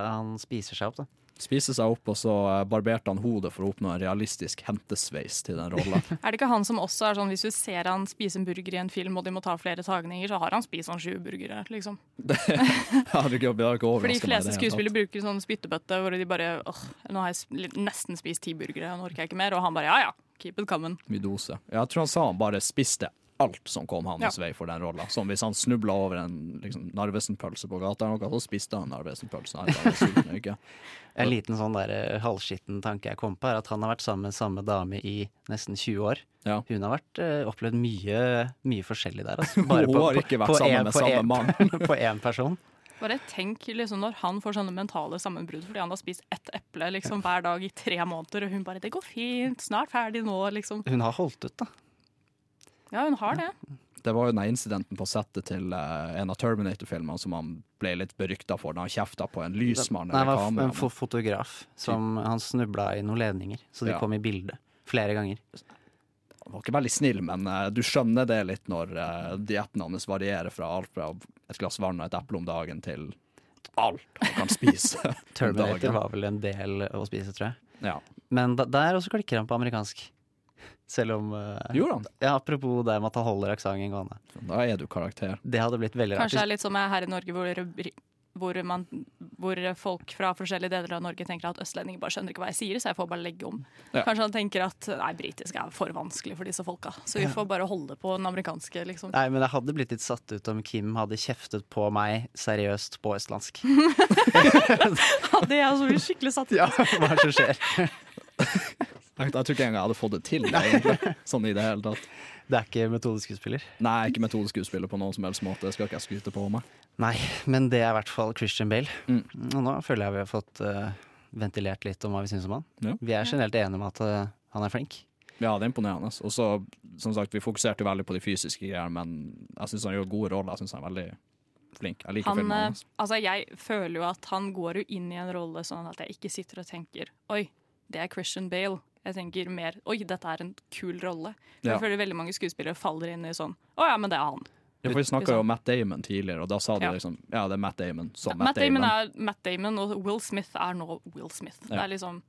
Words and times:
han 0.07 0.35
spiser 0.41 0.75
seg 0.79 0.91
opp, 0.93 1.03
da. 1.03 1.05
Spiste 1.41 1.73
seg 1.73 1.93
opp, 1.95 2.11
og 2.11 2.17
så 2.19 2.33
eh, 2.51 2.63
barberte 2.69 3.11
han 3.11 3.21
hodet 3.23 3.51
for 3.53 3.65
å 3.65 3.71
oppnå 3.71 3.91
en 3.93 4.01
realistisk 4.01 4.61
hentesveis 4.67 5.41
til 5.47 5.57
den 5.57 5.73
rolla. 5.73 6.01
Er 6.21 6.29
det 6.29 6.39
ikke 6.39 6.51
han 6.51 6.65
som 6.67 6.79
også 6.81 7.09
er 7.09 7.19
sånn 7.19 7.31
hvis 7.33 7.45
du 7.47 7.51
ser 7.53 7.89
han 7.89 8.05
spise 8.09 8.39
en 8.39 8.45
burger 8.47 8.77
i 8.77 8.81
en 8.83 8.91
film 8.93 9.17
og 9.17 9.25
de 9.25 9.33
må 9.33 9.43
ta 9.43 9.55
flere 9.61 9.83
tagninger, 9.85 10.29
så 10.29 10.39
har 10.41 10.53
han 10.55 10.65
spist 10.65 10.91
sånn 10.91 11.01
sju 11.01 11.15
burgere, 11.23 11.63
liksom. 11.73 11.97
Hadde 13.15 13.39
ikke, 13.39 13.53
det 13.57 13.65
hadde 13.65 13.77
ikke 13.79 13.93
For 13.93 14.07
de 14.07 14.17
det 14.17 14.25
fleste 14.25 14.55
skuespillere 14.57 14.95
bruker 15.01 15.23
sånn 15.25 15.41
spyttebøtte 15.43 16.01
hvor 16.03 16.15
de 16.15 16.27
bare 16.29 16.51
åh, 16.67 16.83
nå 17.11 17.23
har 17.23 17.33
jeg 17.33 17.71
nesten 17.79 18.19
spist 18.19 18.45
ti 18.45 18.53
burgere, 18.57 18.93
nå 18.97 19.07
orker 19.07 19.25
jeg 19.25 19.31
ikke 19.31 19.41
mer. 19.41 19.57
Og 19.57 19.65
han 19.65 19.75
bare 19.75 19.89
ja 19.89 19.97
ja, 20.07 20.11
keep 20.41 20.59
it 20.61 20.69
coming. 20.69 20.99
Midose. 21.11 21.57
Jeg 21.71 21.91
tror 21.91 22.05
han 22.05 22.11
sa 22.11 22.27
han 22.29 22.39
bare 22.39 22.61
spiste 22.63 23.09
alt 23.41 23.67
som 23.69 23.87
kom 23.89 24.05
hans 24.05 24.23
Ja. 24.23 24.31
vei 24.45 24.51
for 24.53 24.67
den 24.71 24.81
rolla. 24.81 25.07
Som 25.09 25.27
hvis 25.31 25.41
han 25.45 25.53
snubla 25.57 25.93
over 25.93 26.17
en 26.23 26.59
liksom, 26.63 26.89
Narvesen-pølse 26.97 27.67
på 27.71 27.79
gata, 27.81 28.05
eller 28.07 28.17
noe, 28.21 28.29
så 28.39 28.41
spiste 28.47 28.77
han 28.79 28.89
Narvesen-pølsen. 28.93 30.57
En 31.19 31.27
liten 31.27 31.57
sånn 31.59 31.73
der 31.75 31.91
eh, 31.91 32.19
halvskitten 32.23 32.77
tanke 32.81 33.09
jeg 33.11 33.17
kom 33.19 33.33
på, 33.35 33.49
er 33.51 33.57
at 33.59 33.67
han 33.67 33.81
har 33.83 33.91
vært 33.97 34.03
sammen 34.05 34.29
med 34.29 34.35
samme 34.37 34.61
dame 34.63 35.01
i 35.03 35.27
nesten 35.51 35.75
20 35.75 36.05
år. 36.07 36.21
Hun 36.45 36.81
har 36.87 36.93
vært, 36.95 37.19
uh, 37.19 37.43
opplevd 37.51 37.75
mye, 37.77 38.21
mye 38.63 38.85
forskjellig 38.87 39.25
der. 39.27 39.41
Altså. 39.43 39.61
Hun 39.67 39.91
har 39.99 40.21
ikke 40.23 40.39
vært 40.41 40.55
sammen 40.57 40.79
en- 40.79 40.87
med 40.87 40.95
samme 40.95 41.19
en- 41.19 41.27
mann. 41.27 41.51
på 41.91 41.97
én 41.99 42.21
person. 42.23 42.55
Bare 43.01 43.17
tenk 43.27 43.65
liksom 43.73 43.99
når 43.99 44.13
han 44.21 44.39
får 44.41 44.53
sånne 44.59 44.71
mentale 44.77 45.17
sammenbrudd 45.19 45.63
fordi 45.65 45.79
han 45.81 45.89
har 45.89 45.97
spist 45.97 46.21
ett 46.31 46.51
eple 46.53 46.87
liksom 46.95 47.21
hver 47.25 47.41
dag 47.43 47.63
i 47.65 47.69
tre 47.73 47.97
måneder, 48.05 48.45
og 48.45 48.51
hun 48.55 48.63
bare 48.63 48.79
'det 48.79 48.91
går 48.93 49.03
fint, 49.03 49.59
snart 49.59 49.89
ferdig 49.91 50.21
nå', 50.23 50.51
liksom. 50.53 50.83
Hun 50.87 51.01
har 51.01 51.11
holdt 51.17 51.43
ut, 51.45 51.57
da. 51.57 51.65
Ja, 52.91 53.05
hun 53.07 53.15
har 53.19 53.39
det. 53.39 53.49
Det 54.01 54.11
var 54.11 54.27
jo 54.27 54.33
den 54.33 54.49
incidenten 54.49 54.97
på 54.97 55.05
settet 55.07 55.45
til 55.51 55.73
uh, 55.73 56.11
en 56.17 56.31
av 56.33 56.37
Terminator-filmene 56.41 57.21
som 57.21 57.35
han 57.37 57.51
ble 57.81 57.93
litt 58.01 58.15
berykta 58.17 58.57
for, 58.59 58.73
da 58.73 58.83
han 58.85 58.91
kjefta 58.91 59.27
på 59.29 59.43
en 59.45 59.55
lysmann 59.57 60.09
det 60.11 60.23
var 60.27 60.47
en 60.49 60.73
fotograf 60.73 61.61
som 61.79 62.17
han 62.17 62.41
snubla 62.41 62.91
i 62.97 63.03
noen 63.05 63.21
ledninger, 63.21 63.61
så 63.71 63.85
de 63.85 63.93
Ja. 63.93 63.99
kom 64.01 64.13
i 64.17 64.19
bildet 64.19 64.57
flere 64.89 65.13
ganger. 65.13 65.37
Han 66.43 66.55
var 66.55 66.63
ikke 66.63 66.73
veldig 66.73 66.91
snill, 66.91 67.21
men 67.21 67.45
uh, 67.47 67.69
du 67.69 67.83
skjønner 67.85 68.25
det 68.27 68.41
litt 68.49 68.71
når 68.71 68.95
uh, 68.97 69.35
dietten 69.37 69.85
hans 69.85 70.09
varierer 70.09 70.49
fra 70.51 70.71
alt 70.79 70.89
fra 70.91 71.11
et 71.47 71.59
glass 71.61 71.77
vann 71.79 72.01
og 72.01 72.09
et 72.09 72.17
eple 72.17 72.41
om 72.41 72.47
dagen 72.47 72.81
til 72.81 73.11
alt 73.79 74.23
han 74.23 74.33
kan 74.41 74.49
spise. 74.51 74.97
om 75.05 75.13
Terminator 75.37 75.77
dagen. 75.77 75.93
var 75.99 76.09
vel 76.11 76.27
en 76.27 76.41
del 76.43 76.87
å 76.89 77.05
spise, 77.07 77.31
tror 77.37 77.51
jeg. 77.51 77.85
Ja. 77.85 77.99
Men 78.33 78.57
da, 78.57 78.65
der 78.65 78.97
også 78.97 79.13
klikker 79.13 79.39
han 79.39 79.47
på 79.47 79.55
amerikansk. 79.55 80.09
Selv 80.91 81.15
om 81.15 81.33
eh, 81.33 81.75
Gjorde 81.77 81.93
han? 81.93 82.05
Ja, 82.19 82.35
Apropos 82.35 82.83
det 82.85 82.99
med 82.99 83.07
at 83.07 83.15
han 83.15 83.23
holder 83.23 83.55
aksenten 83.55 83.91
gående. 83.93 84.17
Da 84.49 84.63
er 84.65 84.77
du 84.77 84.87
karakter. 84.91 85.37
Det 85.43 85.61
hadde 85.63 85.79
blitt 85.79 85.95
veldig 85.95 86.17
rart. 86.17 86.27
Kanskje 86.27 86.41
det 86.41 86.47
er 86.47 86.51
litt 86.55 86.63
som 86.63 86.75
her 86.75 87.05
i 87.05 87.09
Norge, 87.11 87.35
hvor, 87.35 87.61
hvor, 88.41 88.59
man, 88.67 88.83
hvor 89.39 89.61
folk 89.79 90.11
fra 90.17 90.33
forskjellige 90.35 90.73
deler 90.73 90.97
av 90.97 91.05
Norge 91.05 91.27
tenker 91.27 91.47
at 91.53 91.61
østlendinger 91.63 92.01
bare 92.01 92.15
skjønner 92.17 92.35
ikke 92.35 92.43
hva 92.43 92.51
jeg 92.51 92.59
sier, 92.59 92.81
så 92.83 92.91
jeg 92.91 92.99
får 92.99 93.09
bare 93.13 93.23
legge 93.23 93.47
om. 93.47 93.63
Ja. 93.93 94.03
Kanskje 94.03 94.27
han 94.27 94.35
tenker 94.35 94.67
at 94.67 94.91
nei, 94.99 95.09
britisk 95.23 95.61
er 95.63 95.71
for 95.75 95.95
vanskelig 95.95 96.35
for 96.41 96.51
disse 96.51 96.67
folka, 96.67 96.91
så 97.05 97.21
vi 97.21 97.27
Ja. 97.29 97.33
får 97.37 97.47
bare 97.55 97.71
holde 97.71 97.95
på 97.95 98.17
den 98.17 98.27
amerikanske, 98.27 98.83
liksom. 98.91 99.15
Nei, 99.15 99.27
men 99.31 99.47
jeg 99.47 99.55
hadde 99.55 99.77
blitt 99.79 99.95
litt 99.95 100.03
satt 100.03 100.27
ut 100.35 100.51
om 100.51 100.59
Kim 100.61 100.95
hadde 100.99 101.15
kjeftet 101.15 101.69
på 101.71 101.87
meg 101.95 102.27
seriøst 102.35 102.99
på 102.99 103.15
østlandsk. 103.15 103.63
hadde 105.35 105.55
jeg 105.55 105.71
også 105.71 105.87
altså 105.87 106.07
skikkelig 106.09 106.35
satt 106.35 106.51
ut. 106.51 106.59
Ja, 106.59 106.71
hva 106.75 107.13
er 107.13 107.15
det 107.15 107.29
som 107.29 107.37
skjer? 107.39 108.89
Jeg, 109.19 109.27
jeg 109.27 109.33
tror 109.33 109.53
ikke 109.53 109.65
engang 109.65 109.77
jeg 109.77 109.85
hadde 109.87 109.97
fått 109.99 110.13
det 110.15 110.21
til, 110.27 110.45
egentlig. 110.47 111.13
Sånn 111.31 111.45
i 111.49 111.53
det 111.55 111.65
hele 111.65 111.83
tatt. 111.85 112.07
Det 112.51 112.57
er 112.57 112.67
ikke 112.67 112.87
metodeskuespiller? 112.91 113.65
Nei, 113.83 113.99
ikke 114.11 114.23
metodeskuespiller 114.23 114.91
på 114.91 114.99
noen 114.99 115.15
som 115.15 115.27
helst 115.27 115.43
måte. 115.45 115.67
Det 115.67 115.75
skal 115.75 115.87
ikke 115.87 115.99
jeg 115.99 116.07
skryte 116.07 116.33
på 116.35 116.47
meg. 116.51 116.67
Nei, 117.01 117.13
men 117.51 117.69
det 117.71 117.83
er 117.83 117.93
i 117.93 117.97
hvert 117.99 118.11
fall 118.11 118.33
Christian 118.37 118.71
Bale. 118.71 118.91
Mm. 119.07 119.23
Og 119.53 119.63
nå 119.67 119.77
føler 119.85 120.07
jeg 120.07 120.15
vi 120.17 120.21
har 120.23 120.29
fått 120.31 120.63
uh, 120.65 120.91
ventilert 121.43 121.87
litt 121.87 122.03
om 122.07 122.15
hva 122.15 122.25
vi 122.25 122.31
syns 122.33 122.47
om 122.49 122.57
han. 122.57 122.67
Ja. 122.83 122.97
Vi 122.99 123.15
er 123.15 123.29
generelt 123.29 123.55
enige 123.55 123.79
om 123.79 123.87
at 123.87 124.03
uh, 124.03 124.31
han 124.57 124.67
er 124.67 124.73
flink. 124.73 125.01
Ja, 125.41 125.55
det 125.57 125.65
er 125.65 125.71
imponerende. 125.71 126.11
Og 126.21 126.33
så, 126.33 126.47
som 127.01 127.15
sagt, 127.17 127.33
vi 127.33 127.41
fokuserte 127.41 127.85
veldig 127.87 128.05
på 128.05 128.15
de 128.17 128.21
fysiske 128.23 128.67
greiene, 128.67 128.91
men 128.93 129.15
jeg 129.55 129.71
syns 129.73 129.87
han 129.87 129.95
gjør 129.95 130.11
gode 130.11 130.33
roller. 130.35 130.53
Jeg 130.53 130.63
syns 130.63 130.75
han 130.75 130.83
er 130.83 130.89
veldig 130.89 131.07
flink. 131.79 132.05
Jeg 132.05 132.17
liker 132.17 132.29
Han, 132.29 132.41
filmene 132.41 132.59
eh, 132.59 132.67
hans. 132.69 132.85
altså 133.01 133.17
jeg 133.21 133.47
føler 133.57 134.01
jo 134.01 134.05
at 134.05 134.27
han 134.33 134.51
går 134.53 134.81
jo 134.81 134.85
inn 134.99 135.07
i 135.13 135.19
en 135.21 135.31
rolle 135.33 135.63
sånn 135.65 135.87
at 135.89 136.03
jeg 136.03 136.17
ikke 136.17 136.31
sitter 136.33 136.61
og 136.61 136.67
tenker 136.67 137.11
Oi, 137.31 137.45
det 137.91 138.03
er 138.03 138.11
Christian 138.11 138.51
Bale. 138.51 138.81
Jeg 139.05 139.15
tenker 139.15 139.49
mer 139.49 139.73
Oi, 139.89 139.97
dette 140.05 140.25
er 140.29 140.41
en 140.41 140.55
kul 140.69 140.99
rolle. 141.01 141.33
For 141.61 141.67
Ja. 141.67 141.73
Jeg 141.77 141.81
føler 141.81 141.97
veldig 141.97 142.15
mange 142.15 142.33
skuespillere 142.33 142.75
faller 142.77 143.09
inn 143.13 143.25
i 143.25 143.33
sånn 143.33 143.55
Å 143.77 143.87
ja, 143.87 143.97
men 143.97 144.09
det 144.09 144.17
er 144.19 144.25
han. 144.25 144.43
Ja, 144.83 144.89
for 144.91 144.97
Vi 144.97 145.03
snakka 145.03 145.27
jo 145.29 145.37
Liksom. 145.37 145.39
om 145.39 145.47
Matt 145.47 145.63
Damon 145.65 146.01
tidligere, 146.01 146.41
og 146.41 146.49
da 146.49 146.57
sa 146.59 146.77
de 146.79 146.85
Ja. 146.85 146.91
liksom 146.91 147.17
Ja, 147.31 147.47
det 147.47 147.53
er 147.53 147.57
Matt 147.57 147.77
Damon 147.77 148.11
som 148.15 148.37
Matt 148.37 148.55
Damon 148.55 148.83
er 148.83 149.11
Matt 149.15 149.43
Damon, 149.43 149.77
og 149.79 150.03
Will 150.03 150.19
Smith 150.19 150.49
er 150.55 150.73
nå 150.73 150.99
Will 151.15 151.29
Smith. 151.29 151.59
Det 151.67 151.77
er 151.77 151.87
liksom 151.87 152.21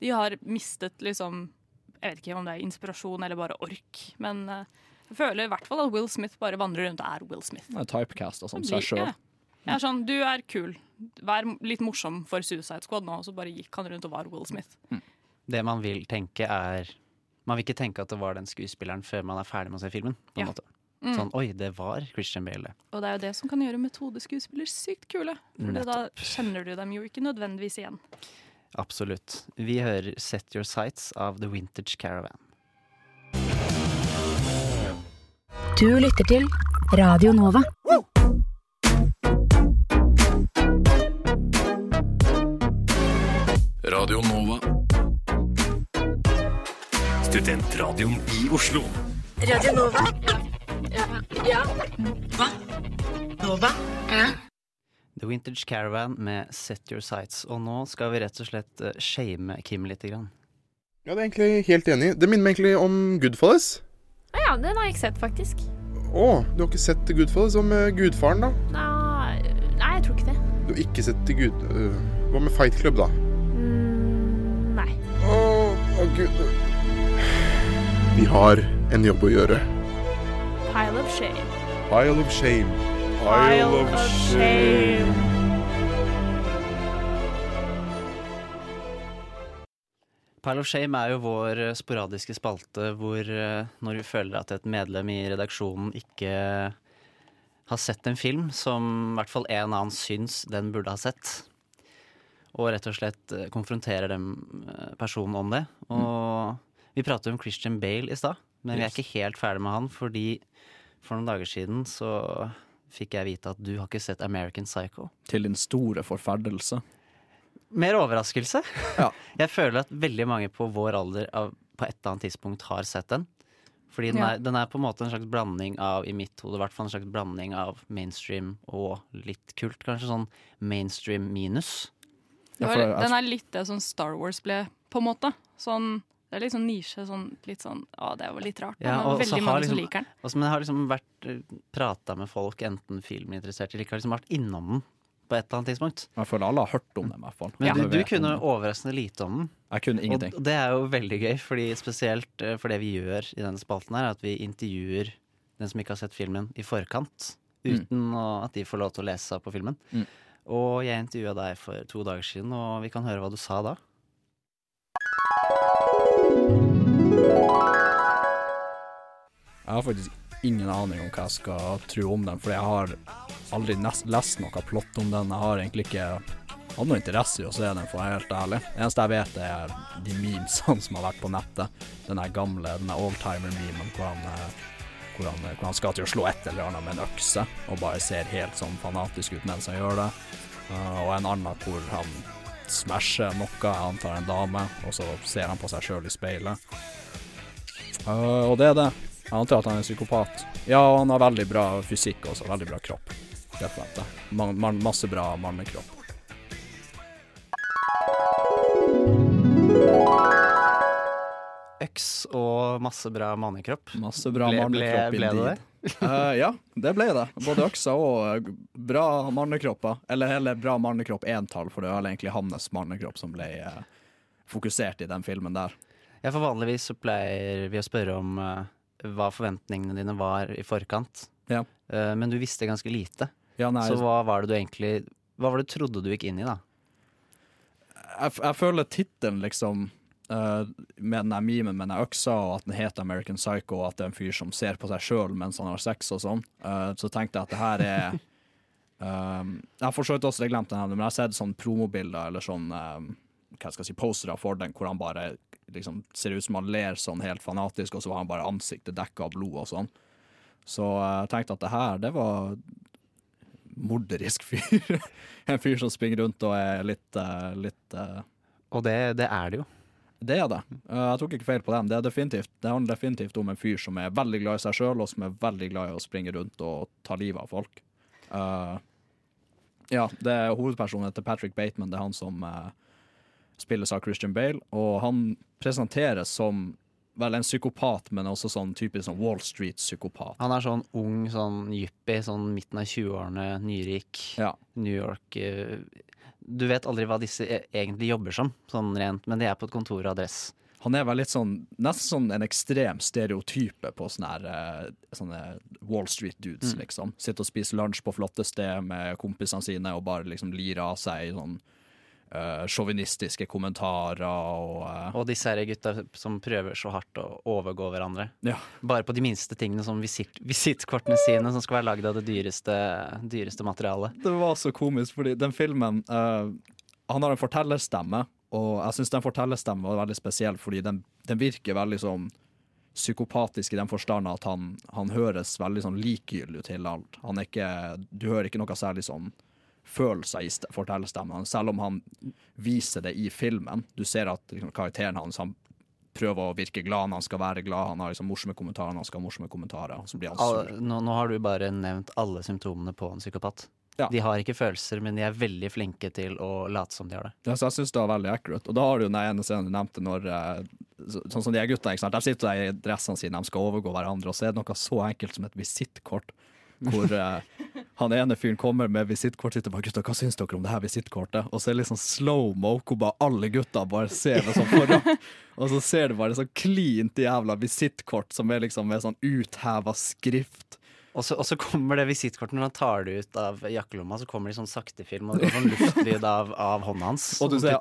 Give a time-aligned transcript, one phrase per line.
[0.00, 1.48] De har mistet liksom
[2.02, 4.64] Jeg vet ikke om det er inspirasjon eller bare ork, men eh,
[5.08, 7.66] jeg føler i hvert fall at Will Smith bare vandrer rundt og er Will Smith.
[7.70, 8.98] Det er typecasta som seg sjøl.
[9.06, 9.12] ja.
[9.66, 10.76] Jeg er sånn, Du er kul.
[11.22, 14.28] Vær litt morsom for Suicide Squad nå, og så bare gikk han rundt og var
[14.30, 14.76] Will Smith.
[15.48, 16.88] Det man vil tenke er
[17.46, 19.84] Man vil ikke tenke at det var den skuespilleren før man er ferdig med å
[19.84, 20.16] se filmen.
[20.34, 20.52] På en Ja.
[20.52, 20.64] måte.
[21.04, 21.14] Mm.
[21.14, 22.72] Sånn, oi, det var Christian Bale.
[22.92, 25.36] Og det er jo det som kan gjøre metodeskuespillere sykt kule.
[25.56, 28.00] For da kjenner du dem jo ikke nødvendigvis igjen.
[28.76, 29.44] Absolutt.
[29.56, 32.36] Vi hører 'Set Your Sights' av The Vintage Caravan.
[35.78, 36.48] Du lytter til
[36.92, 37.62] Radio Nova.
[43.84, 44.75] Radio Nova.
[47.36, 48.80] Studentradioen i Oslo.
[49.36, 50.06] Radio Nova.
[50.88, 51.04] Ja.
[51.44, 51.58] ja.
[52.32, 52.46] Hva?
[53.42, 53.68] Nova?
[54.08, 54.30] Ja.
[55.20, 57.44] The Vintage Caravan med 'Set Your Sights'.
[57.52, 60.00] Og nå skal vi rett og slett eh, shame Kim litt.
[60.00, 60.30] Grann.
[61.04, 62.14] Ja, det er egentlig helt enig.
[62.16, 63.82] Det minner meg egentlig om Goodfellas.
[64.32, 65.60] Å ja, den har jeg ikke sett, faktisk.
[66.16, 67.60] Å, du har ikke sett Goodfellas?
[67.60, 68.54] Hva med Gudfaren, da?
[68.72, 69.42] Nei,
[69.76, 70.38] nei, jeg tror ikke det.
[70.64, 71.68] Du har ikke sett Gud...
[71.68, 72.00] øh,
[72.32, 73.12] hva med Fight Club, da?
[73.60, 74.94] Mm, nei.
[75.28, 75.42] Å,
[76.00, 76.55] å gud
[78.16, 78.56] Vi har
[78.96, 79.56] en jobb å gjøre.
[80.72, 81.42] Pile of shame.
[81.90, 82.70] Pile of shame.
[83.20, 83.92] Pile of
[84.30, 85.12] shame.
[90.40, 94.64] Pile of Shame er jo vår sporadiske spalte hvor eh, når vi føler at et
[94.64, 96.34] medlem i redaksjonen ikke
[96.72, 101.42] har sett en film som i hvert fall en annen syns den burde ha sett,
[102.56, 104.38] og rett og slett eh, konfronterer den
[104.70, 105.66] eh, personen om det.
[105.90, 106.64] Og
[106.96, 109.88] vi pratet om Christian Bale i stad, men vi er ikke helt ferdig med han
[109.92, 110.40] fordi
[111.04, 112.08] for noen dager siden så
[112.96, 115.10] fikk jeg vite at du har ikke sett American Psycho.
[115.28, 116.80] Til din store forferdelse.
[117.76, 118.62] Mer overraskelse.
[118.96, 119.10] Ja.
[119.42, 122.86] Jeg føler at veldig mange på vår alder av, på et eller annet tidspunkt har
[122.88, 123.26] sett den.
[123.92, 124.28] Fordi den, Ja.
[124.36, 126.72] er, den er på en måte en slags blanding av, i mitt hode, i hvert
[126.72, 129.82] fall en slags blanding av mainstream og litt kult.
[129.84, 130.28] Kanskje sånn
[130.60, 131.90] mainstream minus.
[132.62, 135.32] Var, den er litt det som Star Wars ble, på en måte.
[135.60, 137.04] Sånn, det er litt sånn nisje.
[137.06, 138.80] Sånn, litt sånn Å, det var litt rart.
[138.82, 140.10] Ja, og men veldig mange liksom, som liker den.
[140.22, 141.30] også, men jeg har liksom vært
[141.76, 144.84] prata med folk, enten filminteressert eller ikke, har liksom vært innom den
[145.26, 146.04] på et eller annet tidspunkt.
[146.14, 147.54] Jeg føler alle har hørt om den, i hvert fall.
[147.58, 147.74] Men ja.
[147.78, 149.48] du, du kunne overraskende lite om den.
[149.74, 150.36] Jeg kunne ingenting.
[150.38, 153.58] Og det er jo veldig gøy, fordi spesielt eh, for det vi gjør i denne
[153.58, 155.10] spalten her, at vi intervjuer
[155.58, 157.34] den som ikke har sett filmen i forkant,
[157.66, 157.80] Mm.
[157.82, 158.44] uten mm.
[158.44, 159.76] at de får lov til å lese seg på filmen.
[159.90, 160.06] Mm.
[160.56, 163.60] Og jeg intervjua deg for to dager siden, og vi kan høre hva du sa
[163.66, 163.74] da.
[169.66, 170.10] Jeg har faktisk
[170.42, 172.92] ingen aning om hva jeg skal tro om den, for jeg har
[173.56, 175.32] aldri lest noe plott om den.
[175.34, 176.06] Jeg har egentlig ikke
[176.76, 178.60] hatt noe interesse i å se den, for å være helt ærlig.
[178.66, 179.74] Det eneste jeg vet, er
[180.06, 181.84] de memesene som har vært på nettet.
[182.06, 184.62] Den der gamle, den oldtimer-memen hvor, eh,
[185.16, 188.02] hvor, hvor han skal til å slå et eller annet med en økse, og bare
[188.04, 190.10] ser helt sånn fanatisk ut mens han gjør det.
[190.70, 192.14] Eh, og en annen hvor han
[192.70, 196.70] smasher noe, jeg antar en dame, og så ser han på seg sjøl i speilet.
[198.04, 198.90] Eh, og det er det.
[199.26, 200.46] Jeg antar at han er psykopat.
[200.68, 203.14] Ja, og han har veldig bra fysikk også, veldig bra kropp.
[203.56, 204.18] Rett og slett.
[204.30, 205.94] Man, man, masse bra mannekropp.
[211.86, 213.94] Øks og masse bra mannekropp.
[214.00, 215.40] Masse bra ble, ble, mannekropp ble det det?
[215.40, 215.72] indeed.
[216.02, 217.26] Eh, ja, det ble det.
[217.46, 220.00] Både øksa og eh, bra mannekropper.
[220.10, 223.84] Eller heller bra mannekropp entall, for det var egentlig hans mannekropp som ble uh,
[224.50, 225.74] fokusert i den filmen der.
[226.26, 228.66] Ja, for vanligvis så pleier vi å spørre om uh,
[229.14, 231.28] hva forventningene dine var i forkant.
[231.46, 231.62] Ja.
[231.86, 233.30] Uh, men du visste ganske lite.
[233.60, 235.06] Ja, nei, så hva var det du egentlig
[235.40, 236.58] Hva var det du trodde du gikk inn i, da?
[238.16, 239.88] jeg, jeg føler tittelen liksom
[240.26, 240.66] Uh,
[240.96, 244.02] med den memen med den øksa, og at den heter American Psycho, og at det
[244.02, 246.88] er en fyr som ser på seg sjøl mens han har sex og sånn, uh,
[246.98, 248.16] så tenkte jeg at det her er
[248.98, 251.54] um, Jeg har for så vidt også glemt den, her, men jeg har sett sånn
[251.54, 253.06] promobilder eller sånn um,
[253.60, 255.34] hva skal jeg si, postere for den, hvor han bare
[255.74, 258.96] liksom ser ut som han ler sånn helt fanatisk, og så har han bare ansiktet
[258.96, 259.88] dekka av blod og sånn.
[260.66, 262.56] Så eh, jeg tenkte at det her, det var
[263.76, 265.00] morderisk fyr.
[265.50, 268.20] en fyr som springer rundt og er litt, eh, litt eh,
[268.72, 269.66] Og det, det er det jo.
[270.26, 270.62] Det er det.
[270.88, 271.90] Jeg tok ikke feil på den.
[271.92, 275.02] Det, definitivt, det handler definitivt om en fyr som er veldig glad i seg sjøl,
[275.04, 277.82] og som er veldig glad i å springe rundt og ta livet av folk.
[278.32, 278.80] Uh,
[279.92, 281.90] ja, det er hovedpersonen til Patrick Bateman.
[281.90, 282.70] Det er han som eh,
[283.58, 286.76] spilles av Christian Bale, og han presenteres som
[287.16, 290.34] vel en psykopat, men også sånn typisk sånn Wall Street-psykopat.
[290.42, 294.20] Han er sånn ung, sånn yuppie, sånn midten av 20-årene, nyrik,
[294.76, 295.78] New York eh,
[296.46, 299.64] Du vet aldri hva disse e- egentlig jobber som, sånn rent, men de er på
[299.66, 300.52] et kontor og adress.
[300.84, 304.44] Han er vel litt sånn, nesten sånn en ekstrem stereotype på sånne, her,
[304.84, 305.40] eh, sånne
[305.88, 306.78] Wall Street-dudes, Mm.
[306.84, 307.14] liksom.
[307.18, 310.96] Sitter og spiser lunsj på flotte sted med kompisene sine og bare liksom lirer av
[311.00, 311.58] seg sånn
[312.30, 317.90] eh, sjåvinistiske kommentarer og uh, Og disse her gutta som prøver så hardt å overgå
[317.94, 318.28] hverandre.
[318.46, 318.58] Ja.
[318.80, 322.26] Bare på de minste tingene, som visitt, visittkortene sine, som skal være lagd av det
[322.28, 322.78] dyreste,
[323.22, 324.16] dyreste materialet.
[324.24, 326.50] Det var så komisk, fordi den filmen uh,
[327.12, 328.24] Han har en fortellerstemme,
[328.56, 332.26] og jeg syns den fortellerstemmen var veldig spesiell, fordi den, den virker veldig sånn
[332.96, 337.18] psykopatisk i den forstand at han, han høres veldig sånn likegyldig til alt.
[337.22, 337.68] Han er ikke,
[338.08, 339.28] du hører ikke noe særlig sånn
[339.86, 342.00] følelser i st- fortellerstemmen, selv om han
[342.60, 343.84] viser det i filmen.
[343.94, 345.54] Du ser at liksom, karakteren hans han
[346.16, 347.90] prøver å virke glad når han skal være glad.
[347.92, 350.02] Han har liksom morsomme kommentarer når han skal ha morsomme kommentarer.
[350.08, 350.40] Så blir han.
[350.40, 353.66] All, nå, nå har du bare nevnt alle symptomene på en psykopat.
[353.96, 354.08] Ja.
[354.12, 357.28] De har ikke følelser, men de er veldig flinke til å late som de har
[357.30, 357.34] det.
[357.48, 358.68] Ja, så jeg syns det var veldig accurate.
[358.68, 360.64] Og da har du den ene scenen du nevnte når eh,
[361.06, 362.12] så- Sånn som de er gutta, ikke sant?
[362.16, 364.76] de sitter der i dressene sine, de skal overgå hverandre, og så er det noe
[364.76, 366.32] så enkelt som et visittkort.
[366.84, 367.40] Hvor eh,
[367.96, 370.72] han ene fyren kommer med visittkortet sitt og bare 'Gutta, hva syns dere om det
[370.72, 374.42] her visittkortet?' Og så er det litt sånn slow-mo, hvor bare alle gutta bare ser
[374.44, 375.16] det sånn foran.
[375.56, 379.94] Og så ser du bare sånn klint jævla visittkort som er liksom med sånn utheva
[379.96, 380.76] skrift.
[381.16, 384.26] Og så, og så kommer det visittkortet når han tar det ut av jakkelomma, så
[384.28, 387.30] kommer det i sånn saktefilm, og det går sånn luftlyd av, av hånda hans.
[387.40, 387.80] Og du ser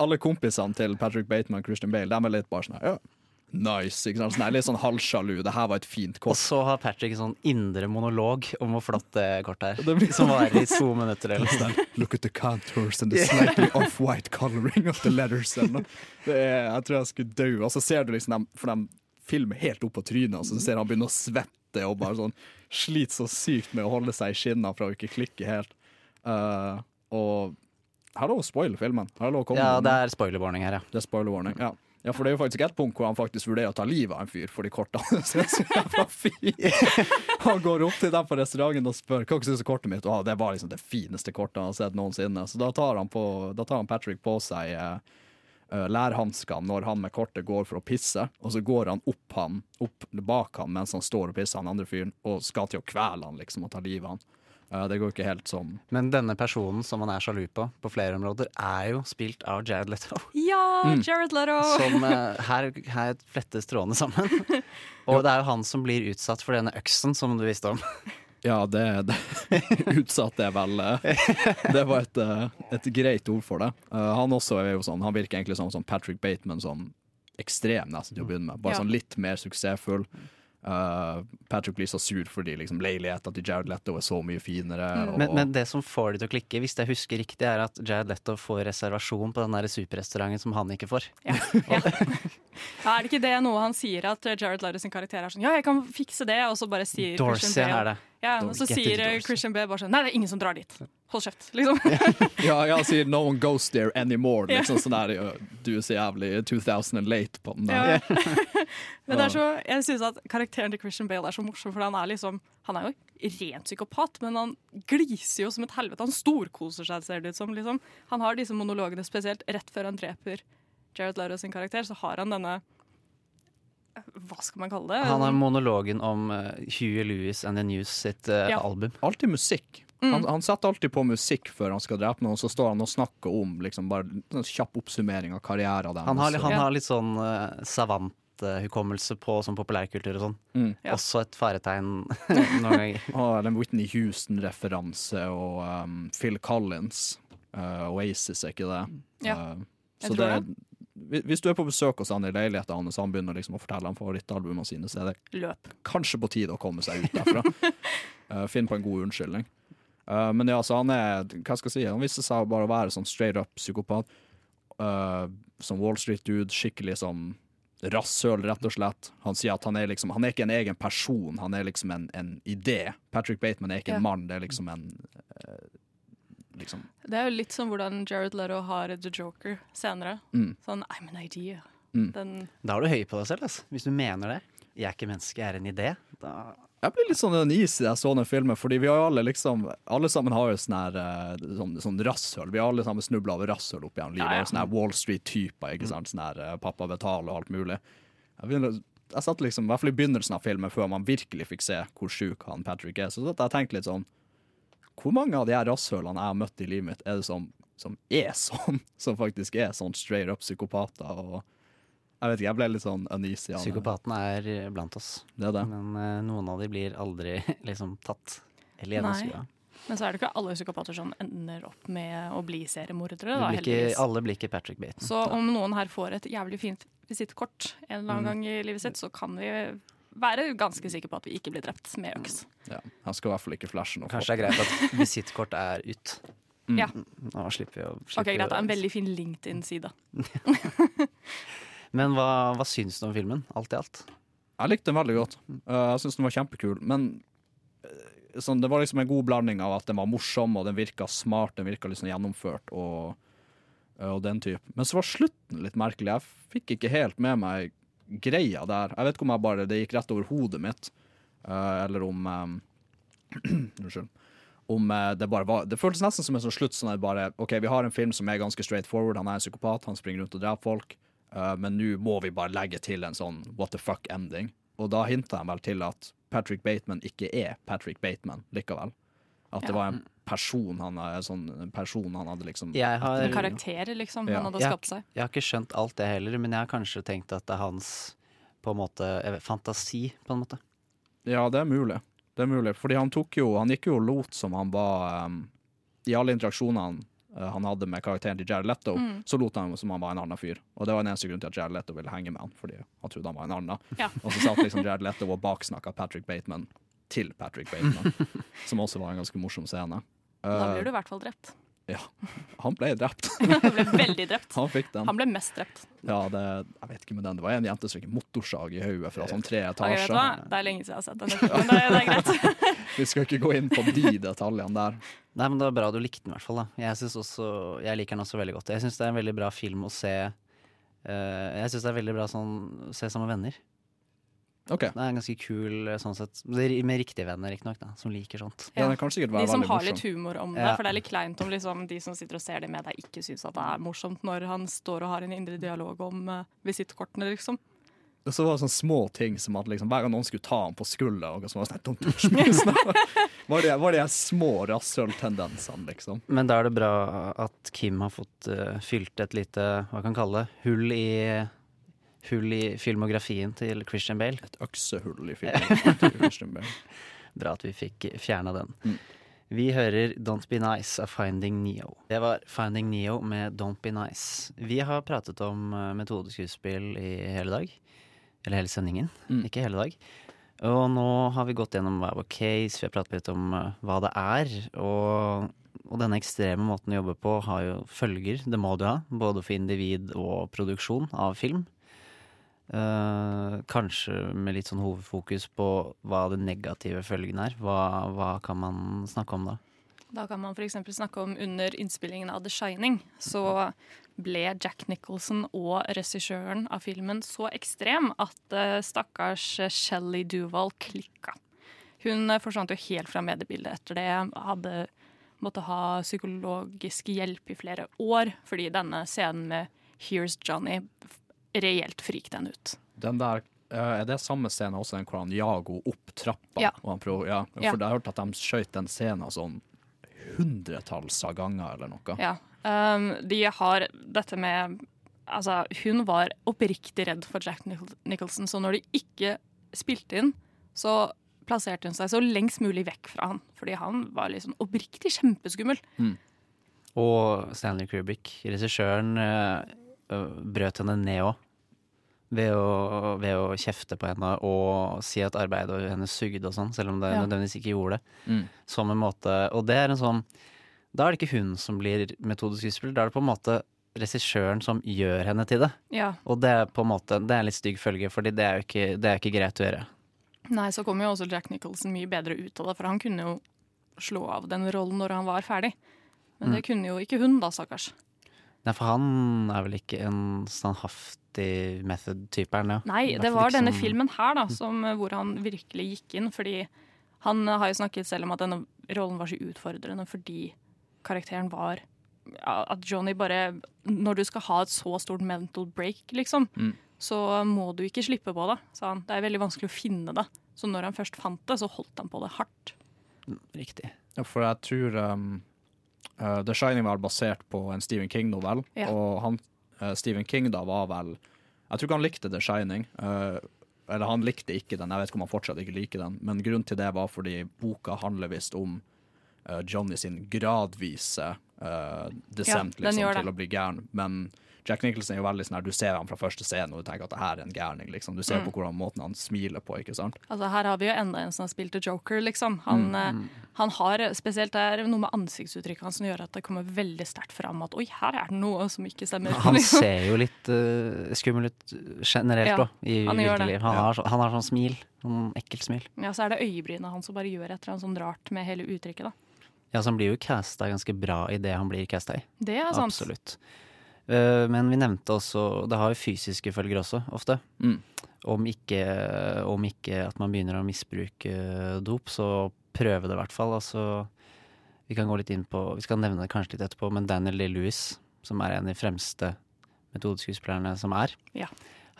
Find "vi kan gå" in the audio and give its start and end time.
564.90-565.16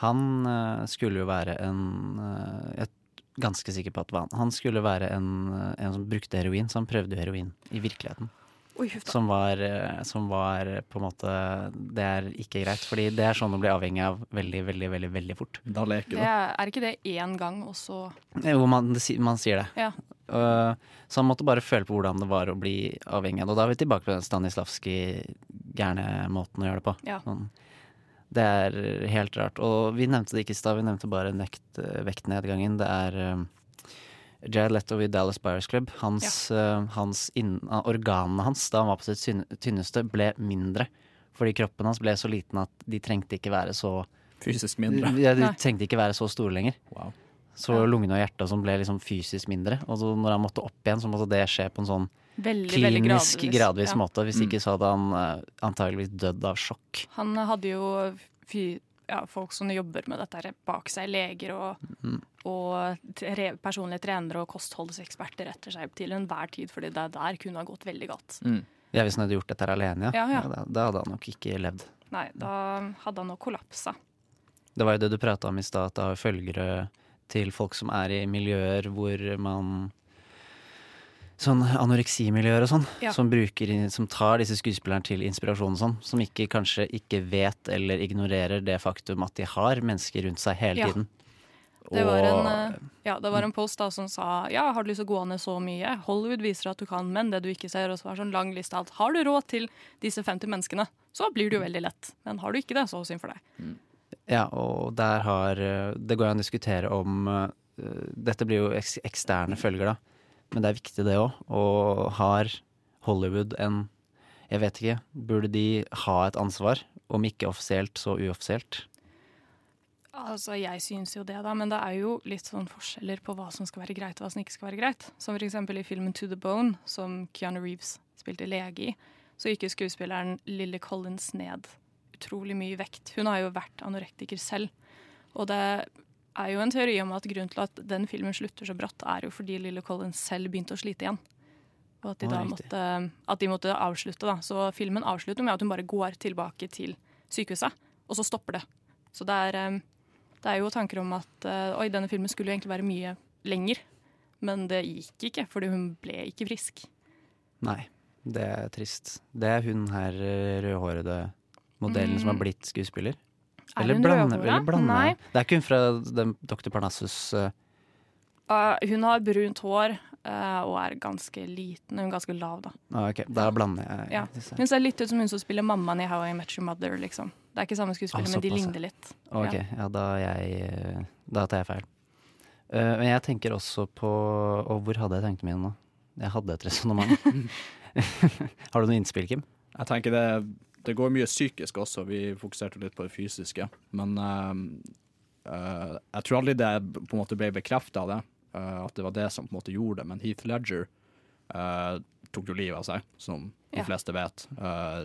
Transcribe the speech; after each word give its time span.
han 0.02 0.46
eh, 0.46 0.86
skulle 0.86 1.22
jo 1.22 1.26
være 1.30 1.56
en 1.64 1.80
eh, 2.20 2.74
Jeg 2.76 2.86
er 2.86 3.22
ganske 3.40 3.72
sikker 3.72 3.94
på 3.94 4.02
at 4.04 4.12
han. 4.12 4.28
Han 4.36 4.50
skulle 4.54 4.82
være 4.84 5.08
en, 5.14 5.30
eh, 5.54 5.74
en 5.86 5.92
som 5.96 6.04
brukte 6.10 6.36
heroin, 6.38 6.68
så 6.68 6.78
han 6.82 6.86
prøvde 6.90 7.16
jo 7.16 7.22
heroin 7.22 7.52
i 7.72 7.80
virkeligheten. 7.80 8.28
Oi. 8.78 8.88
Som 9.04 9.26
var, 9.28 9.60
eh, 9.60 10.02
som 10.02 10.28
var 10.28 10.68
på 10.88 11.00
en 11.00 11.04
måte 11.04 11.32
Det 11.74 12.04
er 12.04 12.28
ikke 12.40 12.62
greit, 12.62 12.84
fordi 12.86 13.08
det 13.12 13.26
er 13.26 13.36
sånn 13.36 13.52
å 13.56 13.60
bli 13.60 13.68
avhengig 13.68 14.04
av 14.06 14.22
veldig, 14.36 14.62
veldig, 14.70 14.90
veldig 14.94 15.10
veldig 15.16 15.36
fort. 15.38 15.60
Da 15.64 15.84
leker 15.88 16.16
Det 16.16 16.28
er, 16.30 16.54
er 16.54 16.72
ikke 16.72 16.84
det 16.84 16.94
én 17.04 17.36
gang, 17.40 17.62
og 17.68 17.76
så 17.78 18.06
Jo, 18.44 18.64
man, 18.70 18.94
man 19.20 19.40
sier 19.40 19.62
det. 19.62 19.68
Ja. 19.76 19.92
Uh, 20.30 20.78
så 21.10 21.20
han 21.20 21.26
måtte 21.26 21.46
bare 21.46 21.64
føle 21.64 21.84
på 21.88 21.96
hvordan 21.96 22.22
det 22.22 22.28
var 22.30 22.48
å 22.48 22.58
bli 22.58 22.94
avhengig 23.10 23.42
av 23.42 23.50
det. 23.50 23.54
Og 23.54 23.58
da 23.58 23.64
er 23.66 23.72
vi 23.72 23.80
tilbake 23.82 24.06
på 24.06 24.14
den 24.14 24.24
Stanislavski 24.26 24.98
gærne 25.76 26.28
måten 26.30 26.62
å 26.62 26.68
gjøre 26.68 26.80
det 26.80 26.86
på. 26.86 26.94
Ja. 27.08 27.18
Sånn, 27.24 27.48
det 28.30 28.44
er 28.46 28.76
helt 29.10 29.36
rart. 29.40 29.58
Og 29.58 29.96
vi 29.98 30.06
nevnte 30.06 30.36
det 30.36 30.44
ikke 30.44 30.54
i 30.54 30.60
stad, 30.60 30.78
vi 30.78 30.86
nevnte 30.86 31.10
bare 31.10 31.34
nekt, 31.34 31.64
vektnedgangen. 32.06 32.78
Det 32.78 32.86
er 32.86 33.18
uh, 33.18 33.48
Jared 34.48 34.72
Leto 34.72 34.96
i 35.00 35.08
Dallas 35.12 35.38
Buyers 35.42 35.66
Club, 35.68 35.90
hans, 36.00 36.50
eh, 36.50 36.84
hans 36.96 37.30
inn, 37.34 37.58
ah, 37.70 37.82
organene 37.90 38.42
hans 38.46 38.68
da 38.70 38.78
han 38.82 38.88
var 38.88 38.96
på 39.00 39.08
sitt 39.14 39.44
tynneste, 39.60 40.02
ble 40.08 40.32
mindre. 40.38 40.86
Fordi 41.36 41.52
kroppen 41.56 41.86
hans 41.88 42.00
ble 42.00 42.12
så 42.16 42.28
liten 42.28 42.58
at 42.62 42.70
de 42.88 43.00
trengte 43.00 43.36
ikke 43.38 43.52
være 43.52 43.74
så 43.76 44.04
Fysisk 44.40 44.78
mindre. 44.80 45.10
Ja, 45.20 45.34
de 45.36 45.42
Nei. 45.44 45.52
trengte 45.60 45.84
ikke 45.84 45.98
være 46.00 46.14
så 46.16 46.24
store 46.32 46.52
lenger. 46.56 46.72
Så 47.60 47.74
lungene 47.84 48.14
og 48.16 48.22
hjertet 48.22 48.40
og 48.46 48.48
sånn 48.48 48.62
ble 48.64 48.78
liksom 48.80 49.00
fysisk 49.04 49.48
mindre. 49.52 49.76
Og 49.86 49.98
så 50.00 50.14
når 50.16 50.32
han 50.32 50.40
måtte 50.40 50.62
opp 50.64 50.80
igjen, 50.88 51.02
så 51.02 51.10
måtte 51.12 51.28
det 51.28 51.42
skje 51.46 51.66
på 51.68 51.82
en 51.84 51.88
sånn 51.90 52.06
Veldig, 52.40 52.70
veldig 52.72 53.02
klinisk, 53.04 53.42
gradvis, 53.42 53.58
gradvis 53.58 53.90
ja. 53.92 53.96
måte. 54.00 54.24
Hvis 54.24 54.38
Mm. 54.40 54.46
ikke 54.48 54.60
så 54.64 54.72
hadde 54.78 54.88
han 54.88 55.12
uh, 55.12 55.42
antageligvis 55.68 56.08
dødd 56.16 56.44
av 56.48 56.56
sjokk. 56.56 57.02
Han 57.18 57.34
hadde 57.36 57.68
jo 57.74 58.14
fy, 58.48 58.80
ja, 59.10 59.20
folk 59.28 59.52
som 59.56 59.70
jobber 59.74 60.06
med 60.08 60.20
dette 60.22 60.40
her 60.40 60.54
bak 60.68 60.88
seg, 60.92 61.10
leger 61.10 61.52
og, 61.56 61.86
Mm. 62.00 62.20
og 62.48 62.98
tre, 63.18 63.50
personlige 63.60 64.00
trenere 64.06 64.40
og 64.44 64.48
kostholdseksperter 64.54 65.50
etter 65.50 65.74
seg 65.74 65.90
til 65.98 66.14
enhver 66.16 66.48
tid, 66.54 66.70
fordi 66.72 66.88
det 66.94 67.08
der 67.12 67.36
kunne 67.42 67.60
ha 67.60 67.66
gått 67.68 67.84
veldig 67.84 68.08
galt. 68.08 68.38
Ja, 68.92 69.04
Hvis 69.04 69.16
han 69.18 69.26
hadde 69.26 69.36
gjort 69.36 69.50
dette 69.52 69.66
her 69.66 69.74
alene, 69.76 70.08
ja. 70.08 70.12
Ja, 70.24 70.40
ja. 70.40 70.40
da, 70.48 70.64
da 70.66 70.86
hadde 70.88 71.02
han 71.04 71.12
nok 71.14 71.28
ikke 71.34 71.58
levd. 71.60 71.84
Nei, 72.10 72.24
da 72.34 72.54
hadde 73.04 73.20
han 73.22 73.28
nok 73.34 73.38
kollapsa. 73.44 73.92
Det 74.74 74.86
var 74.86 74.96
jo 74.96 75.02
det 75.04 75.10
du 75.12 75.18
prata 75.18 75.48
om 75.50 75.58
i 75.58 75.62
stad, 75.66 75.90
at 75.90 75.94
det 75.98 76.04
har 76.08 76.18
følgere 76.18 76.66
til 77.30 77.52
folk 77.54 77.74
som 77.78 77.90
er 77.94 78.10
i 78.10 78.26
miljøer 78.26 78.88
hvor 78.90 79.22
man 79.38 79.92
Sånn 81.40 81.62
anoreksimiljøer 81.64 82.66
og 82.66 82.68
sånn, 82.68 82.82
Ja. 83.00 83.12
som, 83.16 83.30
bruker, 83.32 83.70
som 83.88 84.06
tar 84.06 84.38
disse 84.42 84.58
skuespillerne 84.60 85.02
til 85.06 85.22
inspirasjon 85.24 85.72
og 85.72 85.78
sånn. 85.80 85.94
Som 86.04 86.20
ikke, 86.20 86.44
kanskje 86.52 86.84
ikke 86.92 87.22
vet 87.30 87.70
eller 87.72 87.96
ignorerer 88.04 88.60
det 88.62 88.76
faktum 88.82 89.24
at 89.24 89.34
de 89.40 89.44
har 89.48 89.80
mennesker 89.80 90.26
rundt 90.28 90.38
seg 90.42 90.56
hele 90.60 90.76
Ja. 90.80 90.86
tiden. 90.92 91.06
Det 91.90 92.04
var, 92.04 92.18
en, 92.22 92.46
eh, 92.46 92.78
ja, 93.06 93.18
det 93.18 93.32
var 93.32 93.42
en 93.42 93.50
post 93.52 93.78
da 93.78 93.88
som 93.90 94.06
sa 94.06 94.46
ja, 94.48 94.70
har 94.72 94.84
du 94.84 94.90
lyst 94.90 95.00
til 95.00 95.06
å 95.06 95.14
gå 95.16 95.26
ned 95.26 95.40
så 95.40 95.56
mye? 95.58 95.96
Hollywood 96.04 96.40
viser 96.44 96.70
at 96.70 96.76
du 96.78 96.84
kan, 96.86 97.10
men 97.10 97.30
det 97.30 97.42
du 97.42 97.48
ikke 97.48 97.70
ser. 97.70 97.88
Og 97.90 97.98
så 97.98 98.04
var 98.04 98.16
sånn 98.20 98.30
lang 98.30 98.52
liste 98.54 98.76
alt. 98.76 98.90
Har 98.90 99.10
du 99.12 99.24
råd 99.24 99.46
til 99.48 99.66
disse 100.00 100.22
50 100.22 100.46
menneskene, 100.46 100.86
så 101.12 101.32
blir 101.34 101.48
det 101.50 101.58
jo 101.58 101.64
veldig 101.64 101.82
lett. 101.82 102.12
Men 102.26 102.38
har 102.38 102.52
du 102.52 102.58
ikke 102.60 102.74
det, 102.76 102.84
så 102.90 103.04
synd 103.04 103.20
for 103.20 103.32
deg. 103.32 103.40
Ja, 104.28 104.44
og 104.52 104.94
der 104.94 105.20
har 105.22 105.56
eh, 105.58 105.94
Det 105.96 106.16
går 106.18 106.26
an 106.30 106.36
å 106.38 106.44
diskutere 106.44 106.90
om 106.92 107.26
eh, 107.26 107.48
Dette 108.14 108.44
blir 108.46 108.58
jo 108.68 108.70
eks 108.76 108.98
eksterne 109.02 109.56
følger, 109.56 109.86
da. 109.86 109.96
Men 110.50 110.62
det 110.62 110.70
er 110.70 110.78
viktig, 110.80 111.06
det 111.06 111.16
òg. 111.18 111.34
Og 111.48 112.10
har 112.18 112.52
Hollywood 113.06 113.56
en 113.58 113.88
Jeg 114.50 114.60
vet 114.60 114.78
ikke. 114.80 115.00
Burde 115.14 115.48
de 115.48 115.84
ha 116.06 116.16
et 116.26 116.36
ansvar? 116.36 116.80
Om 117.08 117.24
ikke 117.24 117.46
offisielt, 117.46 117.98
så 117.98 118.16
uoffisielt. 118.18 118.84
Altså, 120.10 120.58
Jeg 120.58 120.82
syns 120.82 121.14
jo 121.14 121.22
det, 121.22 121.38
da, 121.44 121.54
men 121.54 121.70
det 121.70 121.78
er 121.78 122.00
jo 122.00 122.20
litt 122.26 122.44
sånn 122.44 122.66
forskjeller 122.66 123.22
på 123.22 123.36
hva 123.38 123.46
som 123.54 123.66
skal 123.66 123.84
være 123.84 123.94
greit 123.94 124.18
og 124.18 124.26
hva 124.26 124.30
som 124.34 124.42
ikke 124.42 124.56
skal 124.56 124.68
være 124.72 124.80
greit. 124.80 125.06
Som 125.18 125.38
eksempel 125.38 125.78
i 125.78 125.86
filmen 125.86 126.12
To 126.12 126.26
the 126.26 126.36
Bone, 126.36 126.74
som 126.84 127.28
Keanu 127.32 127.62
Reeves 127.62 128.00
spilte 128.18 128.50
lege 128.50 128.90
i, 128.90 128.96
så 129.38 129.52
gikk 129.52 129.68
jo 129.68 129.72
skuespilleren 129.76 130.40
Lily 130.50 130.82
Collins 130.82 131.30
ned 131.32 131.70
utrolig 132.20 132.56
mye 132.58 132.76
vekt. 132.76 133.14
Hun 133.16 133.30
har 133.30 133.40
jo 133.44 133.54
vært 133.54 133.84
anorektiker 133.86 134.40
selv. 134.40 134.68
Og 135.32 135.48
det 135.48 135.86
er 136.38 136.52
jo 136.54 136.60
en 136.62 136.70
teori 136.70 137.00
om 137.02 137.12
at 137.12 137.26
grunnen 137.26 137.50
til 137.50 137.62
at 137.64 137.80
den 137.90 138.06
filmen 138.06 138.32
slutter 138.36 138.66
så 138.68 138.74
brått, 138.76 139.02
er 139.06 139.26
jo 139.26 139.30
fordi 139.34 139.58
Lille 139.58 139.82
Collins 139.82 140.20
selv 140.20 140.50
begynte 140.52 140.74
å 140.76 140.80
slite 140.80 141.06
igjen. 141.06 141.18
Og 142.02 142.12
at 142.14 142.18
de 142.22 142.28
da 142.32 142.44
måtte, 142.48 142.82
at 143.28 143.38
de 143.42 143.48
måtte 143.50 143.74
avslutte. 143.76 144.24
da. 144.24 144.36
Så 144.40 144.70
filmen 144.72 145.04
avslutter 145.04 145.44
med 145.44 145.54
at 145.54 145.60
hun 145.60 145.68
bare 145.68 145.84
går 145.84 146.16
tilbake 146.18 146.68
til 146.72 146.94
sykehuset, 147.28 147.72
og 148.08 148.16
så 148.16 148.24
stopper 148.24 148.52
det. 148.58 148.62
Så 149.12 149.26
det 149.26 149.34
er, 149.34 149.54
eh, 149.58 149.80
det 150.40 150.46
er 150.54 150.58
jo 150.62 150.70
tanker 150.70 151.00
om 151.02 151.12
at 151.12 151.44
eh, 151.44 151.74
oi, 151.76 151.88
denne 151.90 152.08
filmen 152.08 152.28
skulle 152.28 152.48
jo 152.48 152.56
egentlig 152.56 152.72
være 152.72 152.86
mye 152.88 153.16
lenger, 153.44 153.78
men 154.40 154.66
det 154.68 154.84
gikk 154.86 155.28
ikke, 155.30 155.46
fordi 155.50 155.68
hun 155.68 155.96
ble 156.00 156.24
ikke 156.30 156.46
frisk. 156.48 156.86
Nei, 157.60 157.88
det 158.24 158.46
er 158.46 158.68
trist. 158.72 159.18
Det 159.36 159.48
er 159.48 159.62
hun 159.68 159.86
her 159.92 160.12
eh, 160.14 160.62
rødhårede 160.64 161.32
modellen 161.80 162.18
som 162.18 162.28
har 162.28 162.34
Mm. 162.38 162.40
blitt 162.40 162.64
skuespiller. 162.64 163.14
Er 163.76 163.82
Eller 163.84 164.00
blande, 164.02 164.36
eller 164.40 164.60
blande. 164.66 164.86
Nei. 164.86 165.14
Det 165.32 165.38
er 165.40 165.44
ikke 165.46 165.58
hun 165.60 165.62
fra 165.66 165.80
den 166.20 166.36
Dr. 166.42 166.70
Parnassus 166.74 167.16
uh... 167.34 167.50
Uh, 168.50 168.74
hun 168.90 169.04
har 169.06 169.20
brunt 169.22 169.60
hår 169.62 169.92
uh, 170.26 170.62
og 170.66 170.74
er 170.82 170.96
ganske 170.98 171.44
liten. 171.46 171.98
Hun 172.00 172.08
er 172.08 172.14
ganske 172.16 172.34
lav, 172.34 172.62
da. 172.64 172.72
ah, 172.92 173.04
Ok, 173.12 173.20
da 173.30 173.44
blander 173.54 173.86
jeg 173.86 174.08
Ja. 174.16 174.24
disse. 174.34 174.56
Hun 174.58 174.66
ser 174.66 174.80
litt 174.82 174.98
ut 175.00 175.08
som 175.08 175.18
hun 175.22 175.28
som 175.30 175.38
spiller 175.38 175.62
mammaen 175.62 176.02
i 176.02 176.08
How 176.10 176.24
I 176.26 176.32
Met 176.34 176.50
Your 176.56 176.64
Mother. 176.66 176.96
liksom. 176.98 177.30
Det 177.54 177.62
er 177.62 177.66
ikke 177.68 177.78
samme 177.78 177.94
skuespiller, 177.94 178.26
Ah, 178.26 178.32
men 178.34 178.40
de 178.42 178.50
ligner 178.50 178.80
litt. 178.88 179.12
Ok, 179.30 179.54
Ja. 179.54 179.62
ja, 179.78 179.88
da, 179.88 180.04
jeg, 180.18 180.62
eh, 180.66 181.04
da 181.30 181.46
tar 181.46 181.62
jeg 181.62 181.66
feil. 181.70 181.86
Eh, 182.72 182.96
men 182.98 183.06
jeg 183.06 183.22
tenker 183.22 183.50
også 183.54 183.86
på 183.86 184.06
Og 184.66 184.82
hvor 184.84 184.96
hadde 184.96 185.14
jeg 185.18 185.24
tankene 185.24 185.50
mine 185.54 185.62
nå? 185.68 185.72
Jeg 186.18 186.30
hadde 186.30 186.52
et 186.54 186.64
resonnement. 186.68 187.18
Har 188.74 188.80
du 188.82 188.86
noe 188.90 188.96
innspill, 188.98 189.26
Kim? 189.30 189.42
Jeg 189.78 189.86
tenker 189.86 190.10
det, 190.14 190.24
det 190.86 190.94
går 190.98 191.10
mye 191.12 191.26
psykisk 191.28 191.78
også. 191.82 192.04
Vi 192.08 192.20
fokuserte 192.40 192.80
litt 192.82 192.94
på 192.96 193.04
det 193.06 193.12
fysiske. 193.14 193.66
Men 193.96 194.16
uh, 194.18 194.52
eh, 195.44 195.96
jeg 196.16 196.26
tror 196.26 196.38
aldri 196.40 196.54
det 196.56 196.70
på 196.94 197.16
en 197.16 197.20
måte 197.22 197.36
ble 197.38 197.50
bekrefta, 197.52 198.06
det. 198.08 198.20
eh, 198.54 198.78
at 198.84 198.94
det 198.96 199.04
var 199.04 199.14
det 199.16 199.28
som 199.34 199.46
på 199.48 199.54
en 199.54 199.58
måte 199.60 199.74
gjorde 199.74 200.02
det. 200.02 200.08
Men 200.08 200.20
Heath 200.24 200.46
Ledger 200.48 200.86
uh, 201.54 201.98
tok 202.32 202.48
jo 202.52 202.56
livet 202.56 202.78
av 202.78 202.86
seg, 202.88 203.02
som 203.18 203.50
de 203.70 203.78
Ja. 203.82 203.84
fleste 203.86 204.12
vet. 204.14 204.46
Eh, 204.58 205.04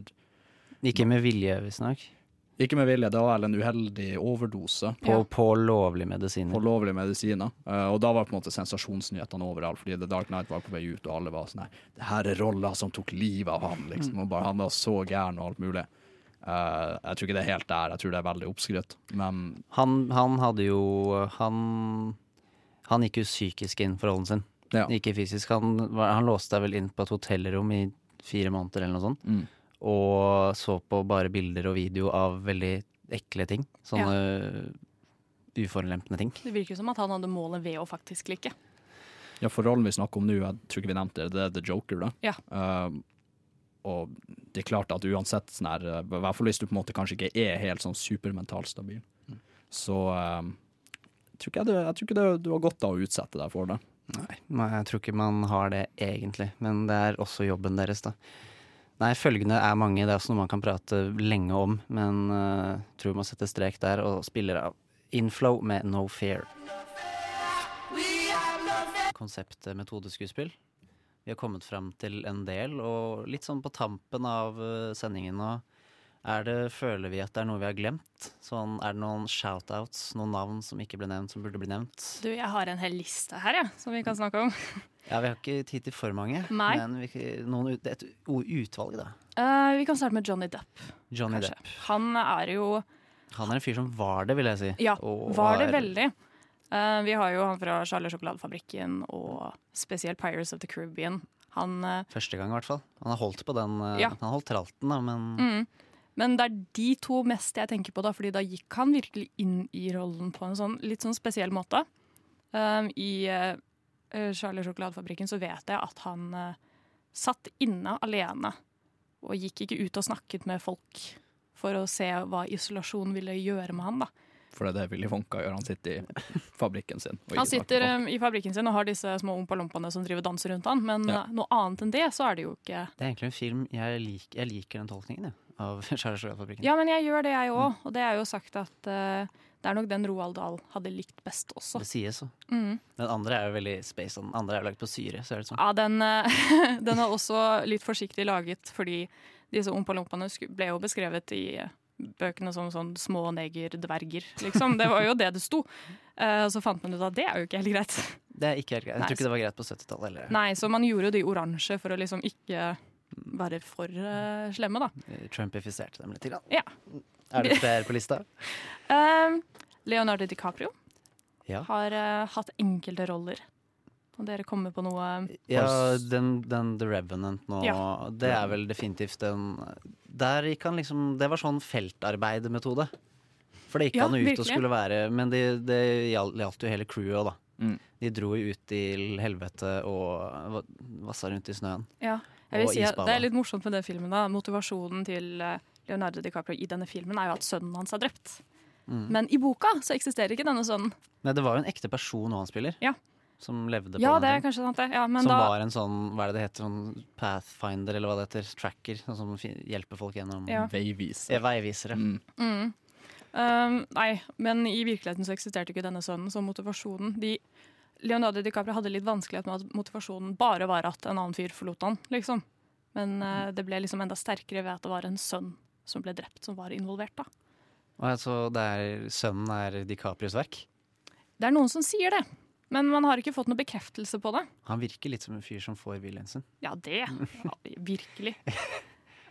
Ikke 0.85 1.05
med 1.05 1.21
vilje, 1.25 1.59
visstnok. 1.61 2.01
Ikke 2.57 2.77
med 2.79 2.87
vilje, 2.87 3.09
det 3.11 3.19
var 3.19 3.33
vel 3.35 3.47
en 3.49 3.55
uheldig 3.59 4.09
overdose. 4.15 4.93
På, 5.03 5.17
på 5.27 5.45
lovlige 5.59 6.07
medisiner. 6.07 6.53
På 6.55 6.61
lovlige 6.63 6.95
medisiner. 6.95 7.51
Uh, 7.67 7.89
og 7.91 7.99
da 8.03 8.13
var 8.15 8.27
på 8.27 8.31
en 8.31 8.39
måte 8.39 8.53
sensasjonsnyhetene 8.55 9.43
overalt, 9.43 9.81
fordi 9.81 9.97
The 9.99 10.07
Dark 10.07 10.29
Knight 10.31 10.51
var 10.53 10.63
på 10.63 10.71
vei 10.71 10.85
ut, 10.87 11.03
og 11.03 11.17
alle 11.17 11.33
var 11.35 11.49
sånn 11.51 11.65
her 11.65 11.81
Det 11.97 12.07
her 12.07 12.29
er 12.31 12.39
rolla 12.39 12.71
som 12.79 12.93
tok 12.95 13.11
livet 13.11 13.51
av 13.51 13.65
han, 13.67 13.83
liksom. 13.91 14.21
Og 14.23 14.29
bare, 14.31 14.47
han 14.47 14.63
var 14.63 14.71
så 14.71 15.01
gæren 15.03 15.41
og 15.41 15.49
alt 15.49 15.59
mulig. 15.65 15.83
Uh, 16.45 16.95
jeg 17.01 17.17
tror 17.17 17.27
ikke 17.27 17.35
det 17.35 17.43
er 17.43 17.51
helt 17.51 17.67
der, 17.67 17.95
jeg 17.95 18.03
tror 18.03 18.13
det 18.13 18.21
er 18.21 18.29
veldig 18.29 18.49
oppskrytt. 18.53 18.97
Men 19.19 19.43
Han, 19.75 19.97
han 20.13 20.39
hadde 20.39 20.67
jo 20.67 20.81
Han 21.39 22.15
Han 22.91 23.05
gikk 23.07 23.23
jo 23.23 23.25
psykisk 23.25 23.81
inn 23.81 23.97
for 23.97 24.13
rollen 24.13 24.29
sin. 24.29 24.45
Ikke 24.93 25.13
fysisk. 25.15 25.51
Han, 25.55 25.89
han 25.97 26.27
låste 26.27 26.55
deg 26.55 26.67
vel 26.67 26.79
inn 26.79 26.89
på 26.93 27.03
et 27.03 27.11
hotellrom 27.13 27.71
i 27.73 27.83
fire 28.25 28.51
måneder 28.53 28.85
eller 28.85 28.95
noe 28.95 29.03
sånt. 29.03 29.27
Mm. 29.27 29.43
Og 29.85 30.57
så 30.57 30.79
på 30.81 31.01
bare 31.05 31.29
bilder 31.33 31.69
og 31.69 31.77
video 31.77 32.09
av 32.15 32.39
veldig 32.45 32.73
ekle 33.13 33.45
ting. 33.49 33.65
Sånne 33.85 34.15
uforlempende 35.55 36.19
ting. 36.19 36.31
Det 36.43 36.53
virker 36.55 36.75
som 36.75 36.89
at 36.91 36.99
han 36.99 37.13
hadde 37.13 37.29
målet 37.31 37.63
ved 37.63 37.79
å 37.79 37.85
faktisk 37.87 38.33
like. 38.33 38.51
ja, 39.39 39.49
for 39.49 39.67
rollen 39.67 39.85
vi 39.85 39.93
snakker 39.95 40.19
om 40.19 40.27
nå, 40.27 40.39
jeg 40.41 40.57
tror 40.67 40.81
ikke 40.81 40.91
vi 40.91 40.97
nevnte 40.97 41.27
det, 41.27 41.35
det 41.35 41.43
er 41.45 41.53
The 41.55 41.63
Joker, 41.63 42.01
da. 42.01 42.11
Ja. 42.25 42.33
Uh, 42.51 42.97
og 43.85 44.13
det 44.25 44.63
er 44.63 44.69
klart 44.71 44.93
at 44.95 45.05
uansett 45.05 45.51
sånn 45.53 45.69
her, 45.69 45.83
eh, 45.85 46.01
i 46.01 46.21
hvert 46.23 46.37
fall 46.37 46.47
hvis 46.49 46.57
du 46.57 46.65
på 46.65 46.73
en 46.73 46.79
måte 46.79 46.95
kanskje 46.97 47.19
ikke 47.19 47.43
er 47.43 47.59
helt 47.61 47.83
sånn 47.83 47.93
supermentalt 47.93 48.71
stabil, 48.71 48.97
så 49.69 49.97
eh, 50.15 50.47
tror 51.37 51.51
ikke 51.51 51.61
jeg, 51.61 51.69
det, 51.69 51.75
jeg 51.83 51.97
tror 51.97 52.07
ikke 52.07 52.17
det, 52.17 52.25
du 52.41 52.49
har 52.55 52.63
godt 52.63 52.87
av 52.87 52.95
å 52.95 53.05
utsette 53.05 53.41
deg 53.41 53.53
for 53.53 53.69
det. 53.69 53.77
Nei, 54.15 54.39
nei, 54.57 54.69
jeg 54.79 54.87
tror 54.89 55.01
ikke 55.01 55.15
man 55.17 55.45
har 55.49 55.71
det 55.73 55.83
egentlig. 56.01 56.51
Men 56.61 56.83
det 56.89 56.97
er 57.09 57.21
også 57.21 57.47
jobben 57.47 57.77
deres, 57.77 58.03
da. 58.05 58.13
Nei, 59.03 59.11
følgende 59.19 59.57
er 59.59 59.75
mange. 59.75 60.05
Det 60.05 60.13
er 60.13 60.19
også 60.19 60.31
noe 60.31 60.45
man 60.45 60.51
kan 60.51 60.63
prate 60.63 61.01
lenge 61.19 61.55
om. 61.55 61.77
Men 61.91 62.21
uh, 62.31 62.83
tror 62.95 63.11
vi 63.11 63.19
må 63.19 63.25
sette 63.27 63.49
strek 63.51 63.79
der, 63.83 64.03
og 64.05 64.23
spiller 64.27 64.61
av 64.61 64.77
Inflow 65.15 65.59
med 65.63 65.87
No 65.87 66.05
Fear. 66.11 66.45
Konseptet 69.15 69.75
metodeskuespill. 69.75 70.51
Vi 71.25 71.33
har 71.33 71.39
kommet 71.39 71.65
fram 71.65 71.89
til 71.99 72.21
en 72.29 72.43
del, 72.47 72.77
og 72.79 73.25
litt 73.31 73.47
sånn 73.47 73.63
på 73.63 73.71
tampen 73.73 74.27
av 74.29 74.59
eh, 74.61 74.91
sendingen 74.93 75.39
nå 75.39 75.55
er 76.25 76.45
det, 76.45 76.57
føler 76.73 77.11
vi 77.13 77.21
at 77.21 77.33
det 77.35 77.43
er 77.43 77.47
noe 77.49 77.61
vi 77.61 77.67
har 77.67 77.75
glemt? 77.77 78.27
Sånn, 78.41 78.79
er 78.81 78.95
det 78.95 79.01
noen 79.01 79.27
shoutouts, 79.29 80.07
noen 80.17 80.33
navn 80.33 80.61
som 80.65 80.81
ikke 80.81 80.97
ble 81.01 81.09
nevnt, 81.11 81.33
som 81.33 81.45
burde 81.45 81.61
bli 81.61 81.69
nevnt? 81.69 82.01
Du, 82.25 82.31
jeg 82.33 82.49
har 82.49 82.71
en 82.71 82.81
hel 82.81 82.97
liste 82.97 83.37
her, 83.43 83.59
jeg, 83.61 83.71
som 83.81 83.93
vi 83.93 84.01
kan 84.05 84.17
snakke 84.17 84.47
om. 84.47 84.53
Ja, 85.09 85.19
vi 85.21 85.29
har 85.29 85.35
ikke 85.37 85.65
tid 85.69 85.85
til 85.85 85.93
for 85.93 86.13
mange, 86.17 86.41
Nei. 86.49 86.71
men 86.79 86.95
vi, 87.03 87.23
noen, 87.45 87.75
et 87.77 88.05
utvalg, 88.25 88.95
da. 88.97 89.09
Uh, 89.37 89.75
vi 89.77 89.85
kan 89.85 89.97
starte 89.99 90.15
med 90.17 90.25
Johnny 90.25 90.47
Depp. 90.49 90.81
Johnny 91.13 91.37
kanskje. 91.41 91.57
Depp. 91.59 91.73
Han 91.89 92.15
er 92.17 92.53
jo 92.55 92.69
Han 93.35 93.51
er 93.51 93.59
en 93.59 93.63
fyr 93.65 93.75
som 93.77 93.89
var 93.97 94.25
det, 94.29 94.37
vil 94.39 94.47
jeg 94.53 94.61
si. 94.61 94.71
Ja, 94.85 94.95
Og 95.03 95.33
var 95.35 95.59
det 95.59 95.69
veldig. 95.75 96.07
Uh, 96.73 97.01
vi 97.05 97.13
har 97.13 97.31
jo 97.35 97.43
han 97.45 97.59
fra 97.61 97.81
Charlie 97.85 98.09
Sjokoladefabrikken 98.09 99.03
og 99.13 99.53
spesielt 99.77 100.17
Pirates 100.17 100.53
of 100.55 100.61
the 100.63 100.67
Caribbean. 100.71 101.19
Han 101.59 101.83
uh, 101.85 102.01
Første 102.11 102.39
gang, 102.39 102.49
i 102.49 102.55
hvert 102.57 102.67
fall. 102.67 102.81
Han 103.03 103.13
har 103.13 103.19
holdt 103.21 103.45
på 103.45 103.53
den. 103.55 103.77
uh, 103.83 103.99
Ja. 104.01 104.09
Han 104.15 104.25
har 104.25 104.33
holdt 104.39 104.49
tralten, 104.49 104.89
da, 104.89 105.01
men 105.03 105.27
mm. 105.37 105.67
Men 106.15 106.37
det 106.39 106.45
er 106.47 106.53
de 106.79 106.89
to 107.03 107.17
mest 107.27 107.57
jeg 107.59 107.67
tenker 107.67 107.91
på, 107.91 107.99
da, 108.01 108.13
fordi 108.15 108.29
da 108.31 108.39
gikk 108.39 108.71
han 108.79 108.93
virkelig 108.95 109.25
inn 109.43 109.65
i 109.75 109.89
rollen 109.91 110.29
på 110.31 110.45
en 110.47 110.55
sånn, 110.55 110.77
litt 110.79 111.03
sånn 111.03 111.15
spesiell 111.17 111.51
måte. 111.51 111.81
Um, 112.55 112.87
I 112.95 113.27
eh, 114.11 114.31
Charlie 114.33 114.63
Sjokoladefabrikken 114.63 115.27
så 115.27 115.37
vet 115.41 115.65
jeg 115.67 115.79
at 115.81 115.99
han 116.05 116.33
eh, 116.33 116.55
satt 117.15 117.47
inne 117.63 117.97
alene 118.03 118.53
og 119.25 119.33
gikk 119.39 119.61
ikke 119.65 119.79
ut 119.87 119.97
og 119.97 120.03
snakket 120.05 120.45
med 120.45 120.61
folk 120.61 120.99
for 121.55 121.73
å 121.79 121.85
se 121.89 122.07
hva 122.29 122.43
isolasjon 122.51 123.13
ville 123.15 123.33
gjøre 123.39 123.73
med 123.73 123.85
han. 123.87 123.99
da. 124.03 124.09
For 124.55 124.67
det 124.67 124.71
er 124.71 124.85
det 124.85 124.91
Willy 124.93 125.07
Wonka 125.11 125.39
gjør. 125.41 125.55
Han 125.57 125.65
sitter 125.65 125.95
i 125.97 126.41
fabrikken 126.55 126.99
sin. 127.03 127.17
og 127.31 127.39
Han 127.39 127.47
sitter 127.49 127.83
um, 127.95 128.05
i 128.11 128.19
fabrikken 128.21 128.53
sin 128.55 128.67
og 128.69 128.75
har 128.77 128.85
disse 128.87 129.15
små 129.19 129.33
ompalompaene 129.41 129.89
som 129.91 130.03
driver 130.05 130.23
danser 130.23 130.53
rundt 130.53 130.67
han, 130.69 130.83
men 130.85 131.07
Ja. 131.11 131.25
noe 131.27 131.47
annet 131.51 131.81
enn 131.83 131.91
det, 131.95 132.05
så 132.15 132.29
er 132.29 132.35
det 132.37 132.45
jo 132.45 132.53
ikke 132.59 132.85
Det 132.95 133.03
er 133.03 133.09
egentlig 133.09 133.27
en 133.31 133.35
film 133.39 133.65
Jeg, 133.73 133.99
lik, 134.03 134.27
jeg 134.35 134.47
liker 134.51 134.79
den 134.83 134.87
tolkningen 134.93 135.27
jeg, 135.31 135.33
av 135.59 135.81
Charlie 135.99 136.19
Sjokoladefabrikken. 136.21 136.63
Ja, 136.67 136.75
men 136.79 136.87
jeg 136.93 137.03
gjør 137.07 137.23
det, 137.27 137.33
jeg 137.35 137.51
òg. 137.55 137.81
Og 137.83 137.93
det 137.97 138.03
er 138.05 138.15
jo 138.21 138.25
sagt 138.29 138.55
at 138.61 138.91
uh, 138.91 139.27
det 139.65 139.71
er 139.71 139.77
nok 139.79 139.87
den 139.89 140.03
Roald 140.05 140.35
Dahl 140.37 140.59
hadde 140.75 140.91
likt 140.93 141.23
best 141.25 141.49
også. 141.57 141.79
Det 141.81 141.87
sies 141.89 142.19
så. 142.21 142.27
Mm. 142.53 142.75
Den 143.01 143.07
andre 143.09 143.39
er 143.39 143.47
jo 143.49 143.55
veldig 143.55 143.79
space, 143.87 144.21
den 144.21 144.35
andre 144.37 144.59
er 144.59 144.61
jo 144.61 144.67
lagd 144.67 144.77
på 144.83 144.89
syre. 144.89 145.23
Så 145.25 145.33
er 145.33 145.41
det 145.41 145.47
sånn. 145.49 145.57
Ja, 145.57 145.71
den, 145.73 145.95
uh, 146.05 146.43
den 146.87 147.01
er 147.01 147.09
også 147.09 147.39
litt 147.65 147.81
forsiktig 147.81 148.27
laget, 148.29 148.69
fordi 148.75 149.07
disse 149.49 149.73
ompalompaene 149.73 150.29
ble 150.53 150.69
jo 150.69 150.77
beskrevet 150.83 151.33
i 151.33 151.43
bøkene 152.21 152.53
som 152.53 152.69
sånn 152.69 152.93
små 152.99 153.23
negerdverger, 153.33 154.27
liksom. 154.43 154.77
Det 154.77 154.91
var 154.91 155.07
jo 155.07 155.17
det 155.17 155.31
det 155.33 155.41
sto. 155.41 155.63
Og 155.63 156.49
så 156.51 156.61
fant 156.61 156.83
man 156.83 156.93
ut 156.93 157.05
at 157.07 157.15
det 157.15 157.25
er 157.25 157.39
jo 157.39 157.47
ikke 157.47 157.61
helt 157.61 157.71
greit. 157.71 157.95
Det 158.35 158.49
er 158.51 158.59
ikke 158.59 158.77
helt 158.77 158.89
greit. 158.89 158.97
Jeg 158.97 159.01
Nei, 159.01 159.07
tror 159.07 159.17
ikke 159.17 159.25
det 159.25 159.33
var 159.33 159.41
greit 159.45 159.57
på 159.57 159.65
70-tallet 159.69 160.09
heller. 160.09 160.33
Nei, 160.35 160.49
så 160.59 160.69
man 160.69 160.85
gjorde 160.85 161.07
jo 161.07 161.15
de 161.15 161.23
oransje 161.31 161.79
for 161.79 161.95
å 161.95 161.99
liksom 162.01 162.21
ikke 162.27 162.73
være 163.39 163.61
for 163.63 163.95
uh, 163.95 164.51
slemme, 164.53 164.83
da. 164.83 164.91
Trumpifiserte 165.31 166.03
dem 166.03 166.11
litt. 166.11 166.27
Grann. 166.27 166.43
Ja. 166.51 166.65
Er 167.33 167.43
det 167.47 167.57
flere 167.59 167.83
på 167.87 167.93
lista? 167.95 168.19
Um, 168.89 169.41
Leonardo 169.89 170.25
DiCaprio 170.29 170.69
Ja. 171.49 171.63
har 171.67 171.91
uh, 171.93 172.27
hatt 172.35 172.49
enkelte 172.61 173.05
roller. 173.09 173.39
Og 174.17 174.25
dere 174.29 174.45
kommer 174.47 174.71
på 174.71 174.81
noe 174.85 175.27
Ja, 175.51 175.65
den, 175.99 176.41
den 176.47 176.77
The 176.79 176.87
Revenant 176.87 177.47
nå, 177.51 177.63
Ja. 177.65 178.07
det 178.09 178.29
er 178.31 178.47
vel 178.47 178.63
definitivt 178.69 179.19
den 179.19 179.57
Der 180.07 180.43
gikk 180.47 180.63
han 180.69 180.77
liksom 180.79 181.17
Det 181.19 181.27
var 181.27 181.35
sånn 181.41 181.59
feltarbeidmetode. 181.59 182.85
For 183.67 183.79
det 183.83 183.89
gikk 183.89 183.97
Ja, 183.99 184.05
han 184.07 184.15
ut 184.15 184.29
ut 184.31 184.39
og 184.39 184.47
skulle 184.47 184.71
være 184.71 185.01
Men 185.11 185.29
det, 185.33 185.41
det 185.67 185.81
gjaldt, 186.13 186.63
jo 186.63 186.71
hele 186.71 186.87
crewet 186.87 187.17
òg, 187.19 187.25
da. 187.27 187.35
Mm. 187.65 187.75
De 188.05 188.09
dro 188.15 188.31
jo 188.39 188.53
ut 188.55 188.61
til 188.71 189.03
helvete 189.19 189.73
og 189.87 190.55
va- 190.55 190.63
vassa 191.11 191.29
rundt 191.31 191.47
i 191.51 191.55
snøen. 191.55 191.83
Ja, 192.03 192.17
jeg 192.51 192.61
vil 192.65 192.71
si 192.73 192.81
at. 192.87 192.95
Det 192.99 193.13
er 193.15 193.21
litt 193.23 193.35
morsomt 193.35 193.63
med 193.67 193.73
den 193.77 193.83
filmen. 193.83 194.09
da 194.11 194.25
Motivasjonen 194.31 195.05
til 195.07 195.41
eh, 195.41 195.59
Leonardo 195.89 196.21
DiCaprio 196.23 196.57
i 196.57 196.67
denne 196.69 196.87
filmen 196.89 197.17
er 197.21 197.31
jo 197.31 197.39
at 197.39 197.45
sønnen 197.45 197.75
hans 197.77 197.93
er 197.95 198.01
drept. 198.05 198.39
Mm. 198.85 199.07
Men 199.09 199.27
i 199.33 199.37
boka 199.41 199.71
så 199.83 199.95
eksisterer 199.95 200.35
ikke 200.35 200.45
denne 200.45 200.63
sønnen. 200.65 200.93
Nei, 201.25 201.33
det 201.33 201.43
var 201.45 201.57
jo 201.57 201.63
en 201.63 201.69
ekte 201.69 201.89
person 201.89 202.29
nå 202.29 202.41
han 202.43 202.49
spiller. 202.49 202.77
Ja. 202.83 202.93
Som 203.41 203.65
levde 203.69 203.97
på 203.97 204.03
Ja, 204.03 204.15
det 204.21 204.29
er 204.31 204.41
kanskje 204.43 204.63
sant, 204.63 204.77
det. 204.79 204.87
Ja, 204.95 205.03
men 205.11 205.25
som 205.25 205.33
da, 205.33 205.49
var 205.49 205.63
en 205.63 205.73
sånn, 205.73 205.97
hva 206.15 206.25
er 206.25 206.31
det 206.31 206.37
det 206.37 206.45
heter, 206.45 206.63
sånn 206.63 207.05
pathfinder, 207.19 207.97
eller 207.97 208.11
hva 208.11 208.17
det 208.19 208.27
heter, 208.29 208.49
tracker, 208.61 209.01
sånn 209.01 209.17
som 209.19 209.35
hjelper 209.41 209.99
folk 209.99 210.17
gjennom 210.19 210.47
Ja. 210.49 210.65
Veiviser. 210.71 211.41
Veivisere. 211.43 211.97
mm. 211.97 212.73
um, 213.33 213.79
Nei, 213.97 214.09
men 214.37 214.65
i 214.69 214.83
virkeligheten 214.87 215.27
så 215.27 215.35
eksisterte 215.35 215.73
ikke 215.75 215.85
denne 215.85 216.03
sønnen 216.05 216.31
så 216.31 216.43
motivasjonen. 216.45 217.17
De, 217.19 217.35
Leonardo 218.05 218.45
DiCaprio 218.45 218.77
hadde 218.77 218.93
litt 218.93 219.07
vanskelighet 219.07 219.49
med 219.49 219.59
at 219.59 219.75
motivasjonen 219.75 220.37
bare 220.39 220.69
var 220.69 220.87
at 220.87 221.09
en 221.09 221.17
annen 221.17 221.35
fyr 221.35 221.53
forlot 221.55 221.89
han, 221.89 221.99
liksom. 222.13 222.45
Men 222.95 223.19
uh, 223.19 223.51
det 223.51 223.65
ble 223.67 223.81
liksom 223.83 223.99
enda 224.05 224.15
sterkere 224.15 224.63
ved 224.63 224.77
at 224.77 224.85
det 224.85 224.93
var 224.93 225.09
en 225.09 225.19
sønn 225.19 225.55
som 225.85 226.01
ble 226.05 226.13
drept, 226.17 226.43
som 226.45 226.55
var 226.57 226.73
involvert, 226.75 227.13
da. 227.19 227.25
Og 228.01 228.09
altså, 228.11 228.39
det 228.51 228.61
er, 228.61 229.05
sønnen 229.13 229.51
er 229.55 229.77
DiCaprios 229.87 230.35
verk. 230.35 230.65
Det 231.39 231.47
er 231.47 231.53
noen 231.55 231.69
som 231.71 231.83
sier 231.85 232.11
det, 232.11 232.23
men 232.73 232.89
man 232.91 233.05
har 233.07 233.21
ikke 233.21 233.31
fått 233.35 233.47
noen 233.51 233.59
bekreftelse 233.61 234.19
på 234.23 234.31
det. 234.35 234.41
Han 234.67 234.81
virker 234.81 235.11
litt 235.13 235.23
som 235.23 235.35
en 235.37 235.43
fyr 235.45 235.61
som 235.63 235.77
får 235.79 236.01
viljen 236.03 236.27
sin. 236.27 236.43
Ja, 236.65 236.73
det. 236.75 237.05
Ja, 237.45 237.53
virkelig. 237.85 238.35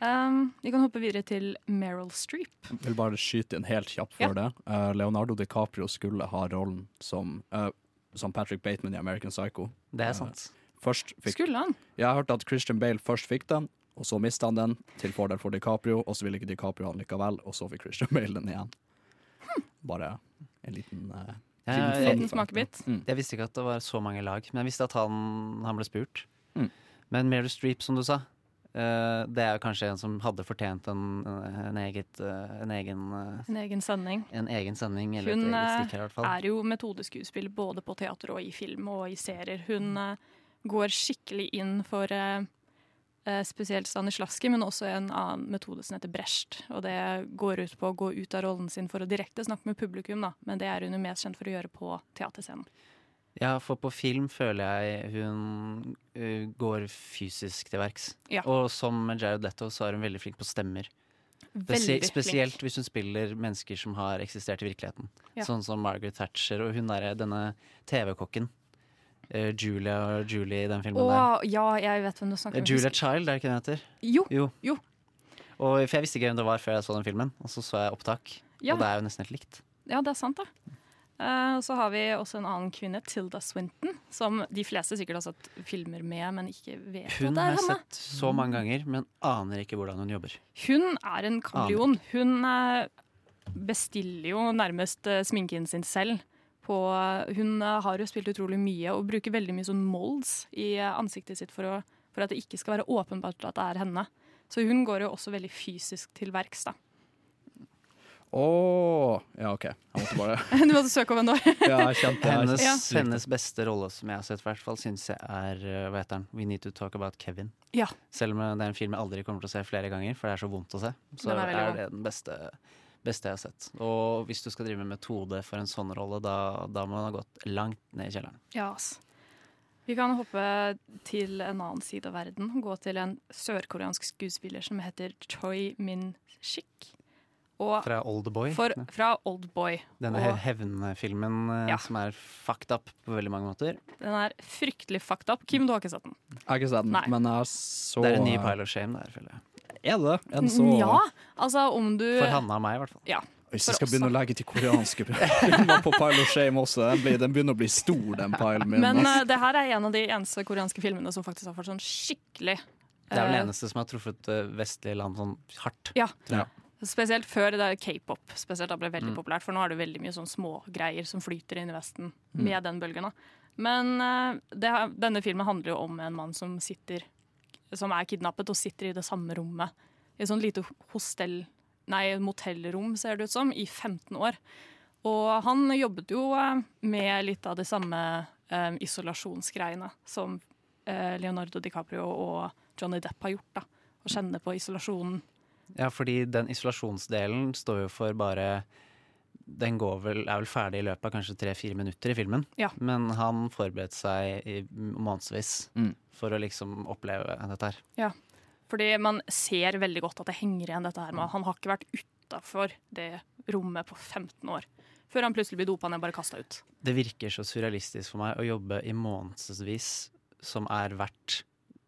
Um, 0.05 0.51
vi 0.61 0.71
kan 0.75 0.83
hoppe 0.85 1.01
videre 1.01 1.23
til 1.25 1.55
Meryl 1.71 2.11
Streep. 2.13 2.51
Jeg 2.69 2.81
vil 2.85 2.97
bare 2.99 3.17
skyte 3.21 3.57
inn 3.57 3.65
helt 3.69 3.89
kjapt 3.89 4.17
før 4.19 4.33
Ja. 4.35 4.35
det. 4.43 4.49
Uh, 4.69 4.91
Leonardo 4.97 5.37
DiCaprio 5.39 5.87
skulle 5.89 6.27
ha 6.29 6.43
rollen 6.53 6.87
som, 7.01 7.39
uh, 7.55 7.71
som 8.15 8.33
Patrick 8.35 8.61
Bateman 8.63 8.95
i 8.95 9.01
American 9.01 9.33
Psycho. 9.33 9.71
Det 9.95 10.05
er 10.09 10.13
sant. 10.13 10.37
sant. 10.37 10.61
først 10.85 11.15
fikk, 11.25 11.39
Skulle 11.39 11.57
han? 11.63 11.73
Jeg 11.97 12.05
har 12.07 12.19
hørt 12.19 12.31
at 12.35 12.45
Christian 12.49 12.79
Bale 12.83 12.99
først 13.01 13.27
fikk 13.31 13.47
den, 13.49 13.69
og 13.95 14.07
så 14.07 14.19
mista 14.19 14.49
han 14.51 14.59
den 14.59 14.77
til 14.99 15.15
fordel 15.15 15.39
for 15.39 15.55
DiCaprio, 15.55 16.01
og 16.03 16.17
så 16.17 16.27
ville 16.27 16.41
ikke 16.41 16.51
DiCaprio 16.51 16.89
ha 16.89 16.93
den 16.95 17.05
likevel, 17.05 17.39
og 17.47 17.55
så 17.55 17.69
fikk 17.71 17.87
Christian 17.87 18.11
Bale 18.15 18.35
den 18.35 18.51
igjen. 18.51 18.73
Bare 19.87 20.17
en 20.65 20.75
liten 20.75 21.11
uh, 21.15 21.35
Ja, 21.65 21.95
En 21.95 22.19
liten 22.19 22.29
smakebit. 22.29 22.83
Mm. 22.87 23.03
Jeg 23.07 23.17
visste 23.17 23.37
ikke 23.37 23.47
at 23.49 23.57
det 23.57 23.65
var 23.65 23.79
så 23.81 24.01
mange 24.05 24.23
lag, 24.25 24.45
men 24.53 24.65
jeg 24.65 24.73
visste 24.73 24.85
at 24.89 24.97
han, 24.99 25.63
han 25.65 25.79
ble 25.79 25.87
spurt. 25.87 26.27
Mm. 26.59 26.71
Men 27.15 27.31
Meryl 27.31 27.49
Streep, 27.53 27.83
som 27.85 27.97
du 27.97 28.03
sa, 28.05 28.19
uh, 28.75 29.23
det 29.31 29.47
er 29.47 29.63
kanskje 29.63 29.89
en 29.93 30.01
som 30.01 30.19
hadde 30.25 30.45
fortjent 30.45 30.91
en, 30.93 31.23
en, 31.25 31.79
eget, 31.85 32.21
uh, 32.21 32.59
en 32.65 32.75
egen 32.75 33.07
En 33.47 33.61
egen 33.63 33.85
sending. 33.85 34.27
en 34.33 34.49
egen 34.49 34.77
sending, 34.77 35.17
eller 35.21 35.33
Hun 35.39 35.47
et 35.55 35.61
eget 35.63 35.95
eh, 35.95 35.99
i 36.01 36.03
hvert 36.03 36.17
fall. 36.19 36.29
er 36.35 36.51
jo 36.51 36.63
metodeskuespiller 36.67 37.55
både 37.55 37.85
på 37.87 37.97
teater 38.03 38.35
og 38.35 38.43
i 38.43 38.51
film 38.53 38.89
og 38.89 39.07
i 39.13 39.17
serier. 39.17 39.63
Hun 39.69 39.95
går 40.65 40.93
skikkelig 40.93 41.49
inn 41.53 41.79
for 41.87 42.13
eh, 42.13 42.45
spesielt 43.47 43.89
Stanislavski, 43.89 44.51
men 44.53 44.65
også 44.67 44.89
en 44.91 45.07
annen 45.09 45.47
metode 45.55 45.85
som 45.87 45.97
heter 45.97 46.13
Brecht. 46.13 46.59
Og 46.69 46.83
det 46.85 46.97
går 47.41 47.65
ut 47.65 47.77
på 47.81 47.89
å 47.89 47.97
gå 47.97 48.11
ut 48.13 48.37
av 48.37 48.45
rollen 48.45 48.69
sin 48.73 48.91
for 48.93 49.05
å 49.05 49.09
direkte 49.09 49.47
snakke 49.47 49.71
med 49.71 49.79
publikum, 49.81 50.21
da. 50.25 50.35
Men 50.45 50.61
det 50.61 50.69
er 50.69 50.85
hun 50.85 50.97
jo 50.97 51.01
mest 51.01 51.25
kjent 51.25 51.39
for 51.41 51.49
å 51.49 51.55
gjøre 51.55 51.73
på 51.73 51.95
teaterscenen. 52.19 52.67
Ja, 53.41 53.57
for 53.59 53.79
på 53.81 53.91
film 53.91 54.29
føler 54.31 54.85
jeg 54.85 55.15
hun 55.17 55.97
eh, 56.15 56.45
går 56.55 56.87
fysisk 56.93 57.73
til 57.73 57.83
verks. 57.83 58.13
Ja. 58.31 58.45
Og 58.47 58.69
som 58.71 59.09
Jared 59.17 59.43
Leto 59.43 59.71
så 59.75 59.89
er 59.89 59.97
hun 59.97 60.05
veldig 60.07 60.21
flink 60.23 60.39
på 60.39 60.47
stemmer. 60.47 60.87
Veldig 61.55 62.01
Spesielt 62.07 62.55
flink. 62.55 62.67
Hvis 62.67 62.79
hun 62.79 62.87
spiller 62.87 63.35
mennesker 63.35 63.79
som 63.79 63.97
har 63.99 64.23
eksistert 64.23 64.63
i 64.63 64.69
virkeligheten. 64.69 65.11
Ja. 65.35 65.47
Sånn 65.47 65.65
som 65.67 65.83
Margaret 65.83 66.15
Thatcher 66.19 66.63
og 66.63 66.75
hun 66.79 66.91
derre 66.91 67.15
denne 67.19 67.43
TV-kokken. 67.91 68.49
Eh, 69.31 69.53
Julia 69.55 69.97
og 70.19 70.27
Julie 70.31 70.65
i 70.65 70.69
den 70.71 70.83
filmen 70.85 71.09
der. 71.09 71.45
Ja, 71.49 71.67
jeg 71.81 72.03
vet 72.05 72.19
hvem 72.23 72.31
du 72.31 72.37
snakker 72.37 72.59
Eh, 72.59 72.63
om. 72.63 72.67
Julia 72.71 72.91
Child, 72.91 73.29
er 73.29 73.33
det 73.33 73.41
ikke 73.43 73.49
den 73.53 73.61
heter? 73.61 73.85
Jo. 74.03 74.27
jo. 74.31 74.51
jo. 74.63 74.77
Og, 75.59 75.85
for 75.89 75.97
jeg 75.97 76.03
visste 76.07 76.19
ikke 76.19 76.31
hvem 76.33 76.37
det 76.43 76.47
var 76.47 76.59
før 76.59 76.79
jeg 76.79 76.85
så 76.85 76.95
den 76.97 77.05
filmen, 77.07 77.31
og 77.41 77.51
så 77.51 77.63
så 77.63 77.85
jeg 77.85 77.93
opptak. 77.95 78.41
Ja. 78.61 78.75
Og 78.75 78.81
det 78.81 78.89
er 78.89 78.99
jo 78.99 79.05
nesten 79.07 79.25
helt 79.25 79.37
likt. 79.39 79.61
Ja, 79.87 80.01
det 80.01 80.11
er 80.15 80.19
sant, 80.19 80.41
da. 80.41 80.49
Og 81.55 81.61
så 81.63 81.77
har 81.79 81.93
vi 81.95 82.01
også 82.17 82.41
en 82.41 82.47
annen 82.51 82.71
kvinne, 82.75 82.99
Tilda 83.07 83.39
Swinton, 83.41 83.93
som 84.11 84.41
de 84.51 84.65
fleste 84.67 84.97
sikkert 84.99 85.21
har 85.21 85.27
sett 85.29 85.47
filmer 85.69 86.03
med, 86.03 86.25
men 86.35 86.49
ikke 86.51 86.75
vet 86.91 87.13
Hun 87.21 87.29
at 87.31 87.37
det 87.37 87.45
er 87.45 87.53
jeg 87.55 87.61
har 87.61 87.69
sett 87.79 87.99
så 88.19 88.33
mange 88.35 88.57
ganger, 88.59 88.83
men 88.97 89.07
aner 89.23 89.63
ikke 89.63 89.79
hvordan 89.79 90.03
hun 90.03 90.11
jobber. 90.11 90.35
Hun 90.67 90.99
er 90.99 91.29
en 91.31 91.39
kameleon. 91.45 91.95
Hun 92.11 92.35
eh, 92.51 92.89
bestiller 93.55 94.29
jo 94.33 94.45
nærmest 94.59 95.07
eh, 95.07 95.23
sminken 95.23 95.69
sin 95.71 95.85
selv. 95.87 96.19
På, 96.65 96.77
hun 97.37 97.59
eh, 97.63 97.81
har 97.85 98.01
jo 98.01 98.07
spilt 98.09 98.31
utrolig 98.33 98.57
mye 98.61 98.95
og 98.97 99.05
bruker 99.11 99.35
veldig 99.35 99.55
mye 99.57 99.67
sånn 99.69 99.83
molds 99.85 100.47
i 100.57 100.75
eh, 100.79 100.95
ansiktet 100.97 101.37
sitt 101.43 101.53
for, 101.53 101.69
å, 101.69 102.07
for 102.15 102.25
at 102.25 102.33
det 102.33 102.41
ikke 102.41 102.61
skal 102.61 102.79
være 102.79 102.89
åpenbart 102.89 103.45
at 103.51 103.59
det 103.59 103.67
er 103.69 103.83
henne. 103.85 104.07
Så 104.49 104.65
hun 104.65 104.85
går 104.89 105.05
jo 105.05 105.13
også 105.13 105.33
veldig 105.35 105.51
fysisk 105.53 106.13
til 106.17 106.33
verks, 106.35 106.65
da. 106.69 106.75
Å 108.35 108.45
Ja, 109.39 109.53
OK. 109.55 109.65
Jeg 109.69 110.01
måtte 110.01 110.17
bare 110.19 110.39
Du 110.67 110.73
måtte 110.75 110.91
søke 110.91 111.15
om 111.15 111.21
en 111.23 111.31
år. 111.37 111.43
Ja, 111.63 111.77
hennes, 111.87 112.65
Ja. 112.65 112.73
hennes 112.99 113.27
beste 113.31 113.67
rolle 113.69 113.87
som 113.95 114.11
jeg 114.11 114.19
har 114.19 114.27
sett, 114.27 114.43
i 114.43 114.49
hvert 114.49 114.63
fall, 114.65 114.79
syns 114.81 115.07
jeg 115.13 115.19
er 115.23 115.61
eh, 115.63 115.85
Hva 115.93 116.01
heter 116.03 116.17
den? 116.19 116.27
We 116.35 116.47
Need 116.51 116.65
To 116.67 116.73
Talk 116.75 116.97
About 116.99 117.19
Kevin. 117.23 117.53
Ja. 117.77 117.87
Selv 118.15 118.35
om 118.35 118.43
det 118.43 118.49
er 118.67 118.73
en 118.73 118.79
film 118.79 118.97
jeg 118.97 119.05
aldri 119.05 119.23
kommer 119.27 119.45
til 119.45 119.53
å 119.53 119.55
se 119.55 119.63
flere 119.69 119.91
ganger, 119.93 120.17
for 120.19 120.31
det 120.31 120.35
er 120.39 120.43
så 120.43 120.51
vondt 120.51 120.75
å 120.75 120.83
se, 120.83 120.91
så 121.21 121.31
Den 121.31 121.43
er 121.45 121.55
er, 121.55 121.79
det 121.79 121.87
den 121.93 122.03
beste, 122.07 122.41
beste 123.05 123.29
jeg 123.29 123.37
har 123.39 123.43
sett. 123.45 123.69
Og 123.81 124.27
hvis 124.29 124.43
du 124.45 124.51
skal 124.51 124.67
drive 124.67 124.81
med 124.83 124.95
metode 124.97 125.43
for 125.45 125.61
en 125.61 125.69
sånn 125.71 125.93
rolle, 125.97 126.21
da, 126.25 126.67
da 126.73 126.87
må 126.87 126.97
man 126.97 127.09
ha 127.11 127.15
gått 127.21 127.47
langt 127.47 127.81
ned 127.93 128.09
i 128.09 128.15
kjelleren. 128.17 128.39
Ja, 128.57 128.71
ass. 128.75 128.95
Vi 129.85 129.93
kan 129.99 130.15
hoppe 130.17 130.45
til 131.05 131.43
en 131.45 131.61
annen 131.61 131.83
side 131.85 132.09
av 132.09 132.15
verden. 132.17 132.49
Gå 132.65 132.77
til 132.81 132.97
en 132.97 133.19
sørkoreansk 133.37 134.07
skuespiller 134.15 134.65
som 134.65 134.79
heter 134.81 135.13
Choi 135.29 135.75
Min-shik. 135.79 136.93
Fra 137.61 138.01
Oldboy. 138.03 138.51
For, 138.57 138.73
fra 138.93 139.13
Oldboy. 139.31 139.77
Denne 140.03 140.19
Og 140.19 140.25
he- 140.25 140.41
hevnfilmen 140.49 141.37
eh, 141.55 141.69
Ja. 141.71 141.77
som 141.81 141.97
er 142.01 142.11
fucked 142.17 142.73
up 142.75 142.91
på 143.07 143.15
veldig 143.15 143.31
mange 143.31 143.47
måter. 143.53 143.79
den 144.01 144.17
er 144.19 144.33
fryktelig 144.43 145.01
fucked 145.01 145.31
up. 145.31 145.47
Kim, 145.47 145.65
du 145.67 145.73
har 145.73 145.81
ikke 145.81 145.93
sett 145.95 146.03
den? 146.03 146.17
Jeg 146.35 146.43
har 146.49 146.59
ikke 146.59 146.69
sett 146.73 146.83
den, 146.89 146.93
Nei. 146.97 147.05
men 147.09 147.23
jeg 147.31 147.47
så 147.53 148.03
Det 148.03 148.11
er 148.13 148.17
en 148.19 148.25
ny 148.27 148.37
pile 148.43 148.63
of 148.67 148.69
shame 148.69 148.99
der, 148.99 149.11
føler 149.15 149.31
jeg. 149.37 149.41
Er 149.85 150.01
det? 150.01 150.19
Er 150.33 150.49
så 150.49 150.67
Ja, 150.81 150.99
altså 151.37 151.69
om 151.77 151.95
du 152.01 152.07
For 152.19 152.31
henne 152.33 152.57
og 152.57 152.63
meg, 152.65 152.77
i 152.79 152.83
hvert 152.85 152.95
fall. 152.97 153.03
Ja. 153.11 153.21
Hvis 153.55 153.69
jeg 153.71 153.77
skal 153.79 153.87
begynne 153.93 154.09
å 154.09 154.15
legge 154.17 154.35
til 154.35 154.47
koreanske 154.51 155.05
filmer 155.07 155.83
på 155.87 155.93
Pile 155.95 156.23
of 156.25 156.31
Shame 156.33 156.59
også, 156.59 156.89
den, 156.91 157.03
blir, 157.05 157.19
den 157.23 157.35
begynner 157.37 157.55
å 157.55 157.59
bli 157.61 157.69
stor, 157.71 158.17
den 158.19 158.33
pilen 158.35 158.65
min. 158.67 158.81
Men 158.83 158.99
eh, 159.07 159.21
det 159.31 159.37
her 159.39 159.55
er 159.61 159.71
en 159.77 159.87
av 159.87 159.95
de 159.95 160.03
eneste 160.09 160.43
koreanske 160.49 160.83
filmene 160.83 161.13
som 161.15 161.23
faktisk 161.23 161.53
har 161.53 161.55
fått 161.55 161.69
sånn 161.71 161.79
skikkelig 161.85 162.57
Det 162.59 163.15
er 163.15 163.29
vel 163.29 163.37
det 163.37 163.39
eh, 163.39 163.45
eneste 163.47 163.71
som 163.71 163.79
har 163.79 163.87
truffet 163.93 164.31
eh, 164.35 164.41
vestlige 164.59 164.99
land 164.99 165.21
sånn 165.21 165.37
hardt. 165.63 165.93
Ja. 165.95 166.09
ja. 166.35 166.49
Spesielt 166.85 167.29
før 167.31 167.55
det 167.55 167.71
k-pop. 167.85 168.35
Spesielt 168.35 168.73
da 168.75 168.77
ble 168.81 168.91
det 168.91 168.97
veldig 168.99 169.13
Mm. 169.15 169.21
populært, 169.23 169.47
for 169.47 169.55
nå 169.55 169.63
er 169.63 169.71
det 169.71 169.79
veldig 169.85 170.03
mye 170.03 170.17
sånn 170.19 170.27
smågreier 170.29 171.07
som 171.07 171.23
flyter 171.23 171.63
inn 171.63 171.71
i 171.71 171.77
Vesten 171.79 172.11
Mm. 172.35 172.45
med 172.51 172.63
den 172.67 172.81
bølgen. 172.83 173.07
da. 173.07 173.13
Men 173.57 174.01
uh, 174.03 174.35
det, 174.51 174.73
denne 174.99 175.23
filmen 175.23 175.47
handler 175.47 175.77
jo 175.77 175.79
om 175.87 176.01
en 176.03 176.17
mann 176.19 176.35
som 176.35 176.57
sitter 176.59 177.05
Som 177.79 177.95
er 177.95 178.07
kidnappet 178.09 178.53
og 178.53 178.59
sitter 178.59 178.91
i 178.91 178.95
det 178.97 179.05
samme 179.07 179.35
rommet. 179.39 179.75
I 180.19 180.25
et 180.25 180.31
sånt 180.31 180.45
lite 180.45 180.65
hostell... 180.95 181.43
Nei, 181.93 182.15
motellrom, 182.17 182.95
ser 182.97 183.19
det 183.21 183.27
ut 183.29 183.33
som, 183.35 183.51
i 183.53 183.67
15 183.67 184.17
år. 184.17 184.39
Og 185.05 185.27
han 185.45 185.67
jobbet 185.77 186.15
jo 186.15 186.31
eh, 186.33 186.63
med 186.89 187.27
litt 187.27 187.45
av 187.45 187.59
de 187.59 187.67
samme 187.69 187.99
um, 188.49 188.79
isolasjonsgreiene 188.81 189.91
som 190.09 190.39
uh, 190.89 191.17
Leonardo 191.21 191.61
DiCaprio 191.61 192.07
og 192.09 192.81
Johnny 192.81 193.03
Depp 193.05 193.29
har 193.29 193.35
gjort. 193.35 193.51
da. 193.61 193.65
Å 194.05 194.15
kjenne 194.17 194.41
på 194.41 194.57
isolasjonen. 194.57 195.21
Ja, 195.77 195.91
fordi 195.93 196.23
den 196.29 196.49
isolasjonsdelen 196.53 197.53
står 197.57 197.85
jo 197.85 197.93
for 197.93 198.17
bare 198.17 198.49
Den 199.45 199.77
går 199.81 199.99
vel, 200.05 200.23
er 200.25 200.41
vel 200.41 200.49
ferdig 200.49 200.81
i 200.81 200.87
løpet 200.87 201.09
av 201.09 201.15
kanskje 201.19 201.37
tre-fire 201.39 201.77
minutter 201.79 202.13
i 202.13 202.17
filmen. 202.17 202.47
Ja. 202.61 202.71
Men 202.81 203.11
han 203.19 203.49
forberedte 203.53 203.97
seg 203.97 204.49
i 204.49 204.61
månedsvis 204.73 205.51
for 206.17 206.33
å 206.33 206.41
liksom 206.41 206.87
oppleve 206.91 207.37
dette 207.53 207.71
her. 207.71 207.81
Ja, 208.01 208.11
fordi 208.73 208.89
man 208.99 209.21
ser 209.29 209.79
veldig 209.83 210.03
godt 210.05 210.25
at 210.25 210.33
det 210.33 210.39
henger 210.41 210.73
igjen 210.73 210.89
dette 210.89 211.05
her 211.05 211.15
med 211.15 211.27
at 211.27 211.35
han 211.37 211.45
har 211.47 211.59
ikke 211.59 211.75
vært 211.75 211.89
utafor 211.93 212.73
det 212.97 213.11
rommet 213.53 213.87
på 213.89 213.99
15 213.99 214.55
år. 214.57 214.67
Før 215.13 215.29
han 215.29 215.37
plutselig 215.37 215.61
blir 215.61 215.69
dopa 215.69 215.91
ned 215.91 216.01
og 216.01 216.07
bare 216.07 216.17
kasta 216.17 216.41
ut. 216.41 216.63
Det 216.85 216.95
virker 216.97 217.31
så 217.31 217.45
surrealistisk 217.47 218.15
for 218.15 218.25
meg 218.25 218.41
å 218.41 218.47
jobbe 218.49 218.81
i 218.83 218.95
månedsvis 218.97 219.91
som 220.45 220.67
er 220.73 220.97
verdt 220.99 221.45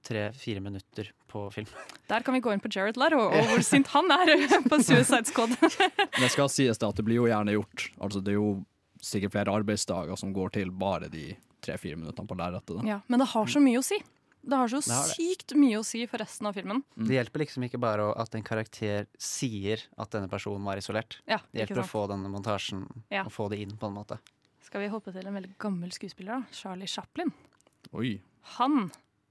tre-fire 0.06 0.62
minutter 0.62 1.10
på 1.30 1.44
film. 1.54 1.66
Der 2.08 2.22
kan 2.22 2.36
vi 2.36 2.40
gå 2.44 2.52
inn 2.54 2.62
på 2.62 2.70
Jared 2.72 2.96
Leto 3.00 3.18
og 3.26 3.50
hvor 3.50 3.64
sint 3.66 3.90
han 3.92 4.10
er 4.14 4.34
på 4.70 4.78
Suicide 4.80 5.26
Squad. 5.28 5.56
Det 5.58 6.30
skal 6.32 6.48
sies 6.52 6.78
det 6.78 6.86
at 6.88 6.96
det 7.00 7.04
blir 7.08 7.18
jo 7.20 7.28
gjerne 7.30 7.56
gjort. 7.58 7.88
Altså 7.98 8.22
Det 8.22 8.34
er 8.36 8.38
jo 8.40 8.50
sikkert 9.02 9.34
flere 9.36 9.52
arbeidsdager 9.60 10.16
som 10.18 10.32
går 10.36 10.54
til 10.56 10.70
bare 10.72 11.10
de 11.12 11.32
tre-fire 11.66 11.98
minuttene 11.98 12.28
på 12.30 12.36
lerretet. 12.38 12.76
da. 12.78 12.84
ja, 12.86 13.00
men 13.10 13.20
det 13.22 13.26
har 13.34 13.50
så 13.50 13.60
mye 13.62 13.80
å 13.82 13.84
si. 13.84 13.98
Det 14.46 14.54
har 14.54 14.70
så 14.70 14.78
Det 14.78 14.94
har 14.94 15.08
det. 15.10 15.14
sykt 15.18 15.54
mye 15.58 15.80
å 15.80 15.84
si 15.84 16.04
for 16.06 16.22
resten 16.22 16.46
av 16.46 16.54
filmen. 16.54 16.84
Det 16.94 17.16
hjelper 17.16 17.42
liksom 17.42 17.64
ikke 17.66 17.80
bare 17.82 18.04
at 18.14 18.34
en 18.38 18.44
karakter 18.46 19.08
sier 19.18 19.82
at 19.98 20.12
denne 20.14 20.30
personen 20.30 20.62
var 20.62 20.78
isolert. 20.78 21.18
Ja, 21.26 21.40
det 21.50 21.64
ikke 21.66 21.74
hjelper 21.74 21.82
å 21.82 21.90
få 21.90 22.04
denne 22.12 22.30
montasjen 22.30 22.84
Ja. 23.10 23.24
og 23.26 23.32
få 23.34 23.48
det 23.50 23.58
inn 23.64 23.74
på 23.80 23.88
en 23.90 23.96
måte. 23.98 24.20
Skal 24.62 24.84
vi 24.84 24.92
hoppe 24.92 25.10
til 25.14 25.26
en 25.26 25.34
veldig 25.34 25.56
gammel 25.62 25.90
skuespiller, 25.94 26.38
da? 26.46 26.54
Charlie 26.54 26.86
Chaplin. 26.90 27.32
Oi. 27.92 28.20
Han 28.58 28.86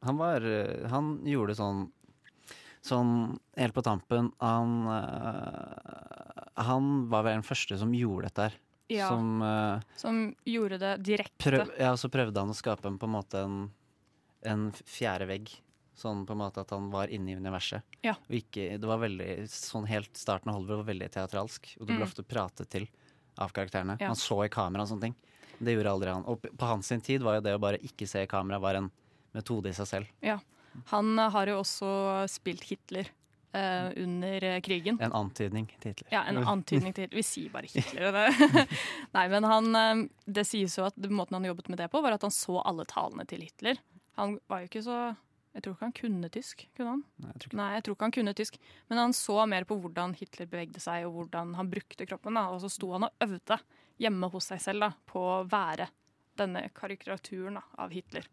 Han 0.05 0.17
var 0.21 0.45
eh, 0.45 0.85
Han 0.91 1.19
gjorde 1.27 1.55
sånn 1.57 1.85
Sånn 2.85 3.11
helt 3.57 3.73
på 3.73 3.81
tampen 3.85 4.27
Han 4.43 4.75
eh, 4.93 6.63
Han 6.67 7.09
var 7.09 7.25
vel 7.25 7.39
den 7.39 7.47
første 7.47 7.77
som 7.81 7.93
gjorde 7.97 8.29
dette 8.29 8.47
her. 8.49 8.57
Ja. 8.93 9.07
Som 9.09 9.41
eh, 9.41 9.81
som 9.97 10.19
gjorde 10.45 10.77
det 10.81 10.91
direkte. 11.07 11.41
prøv, 11.41 11.71
Ja, 11.81 11.95
så 11.97 12.09
prøvde 12.13 12.37
han 12.43 12.53
å 12.53 12.57
skape 12.57 12.87
en, 12.91 12.99
på 13.01 13.07
en 13.09 13.15
måte 13.15 13.41
en, 13.41 13.55
en 14.45 14.67
fjerde 14.85 15.25
vegg. 15.29 15.49
Sånn 15.97 16.25
på 16.27 16.35
en 16.35 16.41
måte 16.43 16.61
at 16.61 16.69
han 16.75 16.89
var 16.93 17.07
inne 17.09 17.31
i 17.33 17.37
universet. 17.39 17.81
Ja. 18.03 18.13
Og 18.27 18.35
ikke, 18.37 18.75
det 18.77 18.87
var 18.89 18.99
veldig 19.01 19.47
Sånn 19.49 19.87
helt 19.89 20.11
starten 20.19 20.51
av 20.51 20.59
Hollywood 20.59 20.83
var 20.83 20.89
veldig 20.91 21.09
teatralsk. 21.15 21.71
Og 21.79 21.87
du 21.87 21.93
ble 21.95 22.01
Mm. 22.03 22.07
ofte 22.07 22.23
pratet 22.27 22.69
til 22.69 22.85
av 23.41 23.51
karakterene. 23.55 23.97
Ja. 23.99 24.11
Man 24.11 24.19
så 24.19 24.37
i 24.45 24.49
kamera 24.53 24.83
og 24.85 24.91
sånne 24.93 25.07
ting. 25.09 25.15
Det 25.57 25.73
gjorde 25.73 25.91
aldri 25.95 26.11
han. 26.13 26.25
Og 26.29 26.41
på 26.45 26.67
hans 26.69 26.87
tid 27.03 27.23
var 27.23 27.39
jo 27.39 27.45
det 27.47 27.55
å 27.55 27.59
bare 27.63 27.79
ikke 27.81 28.07
se 28.07 28.21
i 28.23 28.29
kamera 28.31 28.59
var 28.59 28.75
en 28.75 28.91
metode 29.35 29.71
i 29.71 29.75
seg 29.77 29.87
selv. 29.91 30.09
Ja. 30.25 30.39
Han 30.91 31.13
har 31.19 31.47
jo 31.51 31.59
også 31.61 31.89
spilt 32.27 32.65
Hitler 32.67 33.07
eh, 33.55 33.91
under 34.03 34.43
eh, 34.43 34.57
krigen. 34.65 34.97
En 35.03 35.13
antydning 35.15 35.69
til 35.79 35.93
Hitler. 35.93 36.09
Ja, 36.11 36.23
en 36.27 36.41
antydning 36.43 36.91
til 36.95 37.05
Hitler. 37.05 37.19
Vi 37.21 37.23
sier 37.23 37.53
bare 37.53 37.69
Hitler. 37.71 38.17
Nei, 39.15 39.27
men 39.31 39.47
han 39.47 39.69
eh, 39.79 40.01
Det 40.27 40.43
sies 40.49 40.75
jo 40.79 40.87
at 40.89 40.97
det- 40.99 41.11
måten 41.15 41.37
han 41.39 41.47
jobbet 41.47 41.69
med 41.71 41.79
det 41.79 41.87
på, 41.93 42.01
var 42.03 42.17
at 42.17 42.25
han 42.27 42.33
så 42.35 42.57
alle 42.65 42.83
talene 42.91 43.23
til 43.29 43.45
Hitler. 43.47 43.79
Han 44.19 44.35
var 44.51 44.63
jo 44.63 44.69
ikke 44.71 44.83
så 44.83 44.97
Jeg 45.55 45.63
tror 45.63 45.77
ikke 45.77 45.85
han 45.87 45.95
kunne 46.01 46.29
tysk. 46.35 46.65
Kunne 46.75 46.91
han? 46.97 47.03
Nei, 47.23 47.31
jeg 47.31 47.39
tror 47.39 47.47
ikke. 47.53 47.57
Nei, 47.61 47.69
jeg 47.77 47.83
tror 47.87 47.95
ikke 47.95 48.07
han 48.09 48.15
kunne 48.19 48.35
tysk. 48.35 48.57
Men 48.91 48.99
han 49.05 49.13
så 49.15 49.37
mer 49.47 49.63
på 49.69 49.77
hvordan 49.79 50.17
Hitler 50.19 50.49
bevegde 50.51 50.81
seg, 50.83 51.05
og 51.07 51.13
hvordan 51.21 51.53
han 51.55 51.69
brukte 51.71 52.07
kroppen. 52.09 52.35
Da. 52.35 52.49
Og 52.51 52.59
så 52.65 52.71
sto 52.75 52.91
han 52.97 53.07
og 53.07 53.23
øvde 53.23 53.61
hjemme 54.03 54.27
hos 54.33 54.49
seg 54.51 54.59
selv 54.59 54.83
da, 54.83 54.89
på 55.07 55.21
å 55.23 55.37
være 55.47 55.87
denne 56.35 56.65
karikaturen 56.75 57.55
da, 57.61 57.63
av 57.79 57.95
Hitler. 57.95 58.27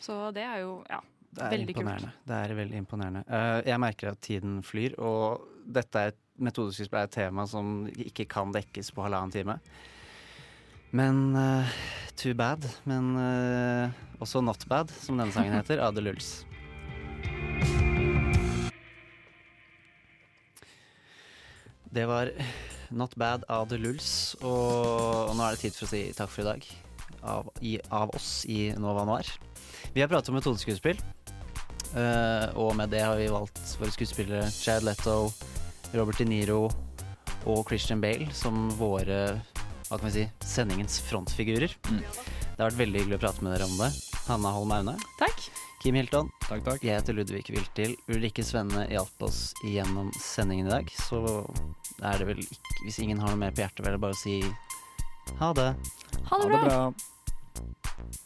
Så 0.00 0.18
det 0.36 0.44
er 0.44 0.62
jo 0.64 0.76
ja, 0.90 1.00
Det 1.34 1.50
veldig 1.54 1.76
kult. 1.78 2.06
Det 2.26 2.36
er 2.36 2.54
veldig 2.58 2.78
imponerende. 2.82 3.24
Uh, 3.28 3.60
jeg 3.66 3.80
merker 3.82 4.12
at 4.12 4.22
tiden 4.24 4.60
flyr, 4.66 4.96
og 4.98 5.44
dette 5.64 6.00
er 6.00 6.14
et 6.14 6.20
metodeskuespill 6.42 6.98
er 6.98 7.08
et 7.08 7.14
tema 7.14 7.44
som 7.46 7.84
ikke 7.90 8.26
kan 8.30 8.54
dekkes 8.54 8.90
på 8.94 9.04
halvannen 9.04 9.34
time. 9.34 9.58
Men 10.94 11.34
uh, 11.34 11.76
too 12.16 12.34
bad. 12.38 12.66
Men 12.86 13.14
uh, 13.18 13.94
også 14.22 14.42
not 14.42 14.66
bad, 14.70 14.90
som 15.02 15.18
denne 15.18 15.34
sangen 15.34 15.54
heter, 15.54 15.82
av 15.82 15.94
The 15.94 16.04
Lulls. 16.04 16.44
Det 21.94 22.06
var 22.10 22.30
Not 22.90 23.14
Bad 23.14 23.44
av 23.48 23.68
The 23.70 23.78
Lulls, 23.78 24.34
og, 24.42 25.28
og 25.30 25.34
nå 25.38 25.44
er 25.46 25.54
det 25.54 25.62
tid 25.62 25.76
for 25.76 25.86
å 25.86 25.90
si 25.92 26.00
takk 26.16 26.32
for 26.32 26.42
i 26.42 26.48
dag. 26.48 26.66
Av, 27.24 27.50
i, 27.62 27.76
av 27.94 28.10
oss 28.18 28.30
i 28.50 28.72
Nova 28.82 29.04
Noir. 29.06 29.30
Vi 29.94 30.02
har 30.02 30.10
pratet 30.10 30.28
om 30.28 30.34
metodeskuespill, 30.34 30.98
uh, 31.94 32.48
og 32.58 32.74
med 32.74 32.90
det 32.90 33.04
har 33.04 33.14
vi 33.20 33.30
valgt 33.30 33.60
våre 33.78 33.94
skuespillere 33.94 34.48
Chad 34.50 34.82
Letto, 34.82 35.30
Robert 35.94 36.18
De 36.18 36.26
Niro 36.26 36.64
og 37.46 37.60
Christian 37.68 38.02
Bale 38.02 38.26
som 38.34 38.66
våre 38.74 39.20
hva 39.84 39.98
kan 40.00 40.08
vi 40.08 40.14
si, 40.16 40.24
sendingens 40.42 40.96
frontfigurer. 41.06 41.76
Det 41.84 42.56
har 42.58 42.70
vært 42.70 42.80
veldig 42.80 43.02
hyggelig 43.02 43.18
å 43.20 43.22
prate 43.22 43.44
med 43.44 43.54
dere 43.54 43.68
om 43.68 43.76
det. 43.78 43.90
Hanna 44.24 44.54
Holm 44.56 44.72
Aune. 44.74 44.96
Takk. 45.20 45.46
Kim 45.84 45.98
Hilton. 46.00 46.30
Takk, 46.48 46.64
takk. 46.64 46.82
Jeg 46.82 46.96
heter 46.96 47.14
Ludvig 47.14 47.44
Viltil. 47.52 47.94
Ulrikke 48.08 48.42
Svenne 48.46 48.86
hjalp 48.88 49.26
oss 49.26 49.52
gjennom 49.68 50.08
sendingen 50.18 50.70
i 50.70 50.72
dag. 50.72 50.92
Så 50.96 51.20
er 52.00 52.18
det 52.18 52.30
vel 52.32 52.40
ikke 52.42 52.78
Hvis 52.86 53.02
ingen 53.04 53.20
har 53.20 53.30
noe 53.30 53.42
mer 53.44 53.54
på 53.54 53.62
hjertet, 53.62 53.84
vil 53.84 53.94
jeg 53.94 54.04
bare 54.08 54.18
si 54.18 54.38
ha 55.38 55.54
det. 55.56 55.70
Ha 56.30 56.40
det 56.40 56.48
bra. 56.48 56.58
Ha 56.58 56.64
det 56.64 56.64
bra. 56.64 58.22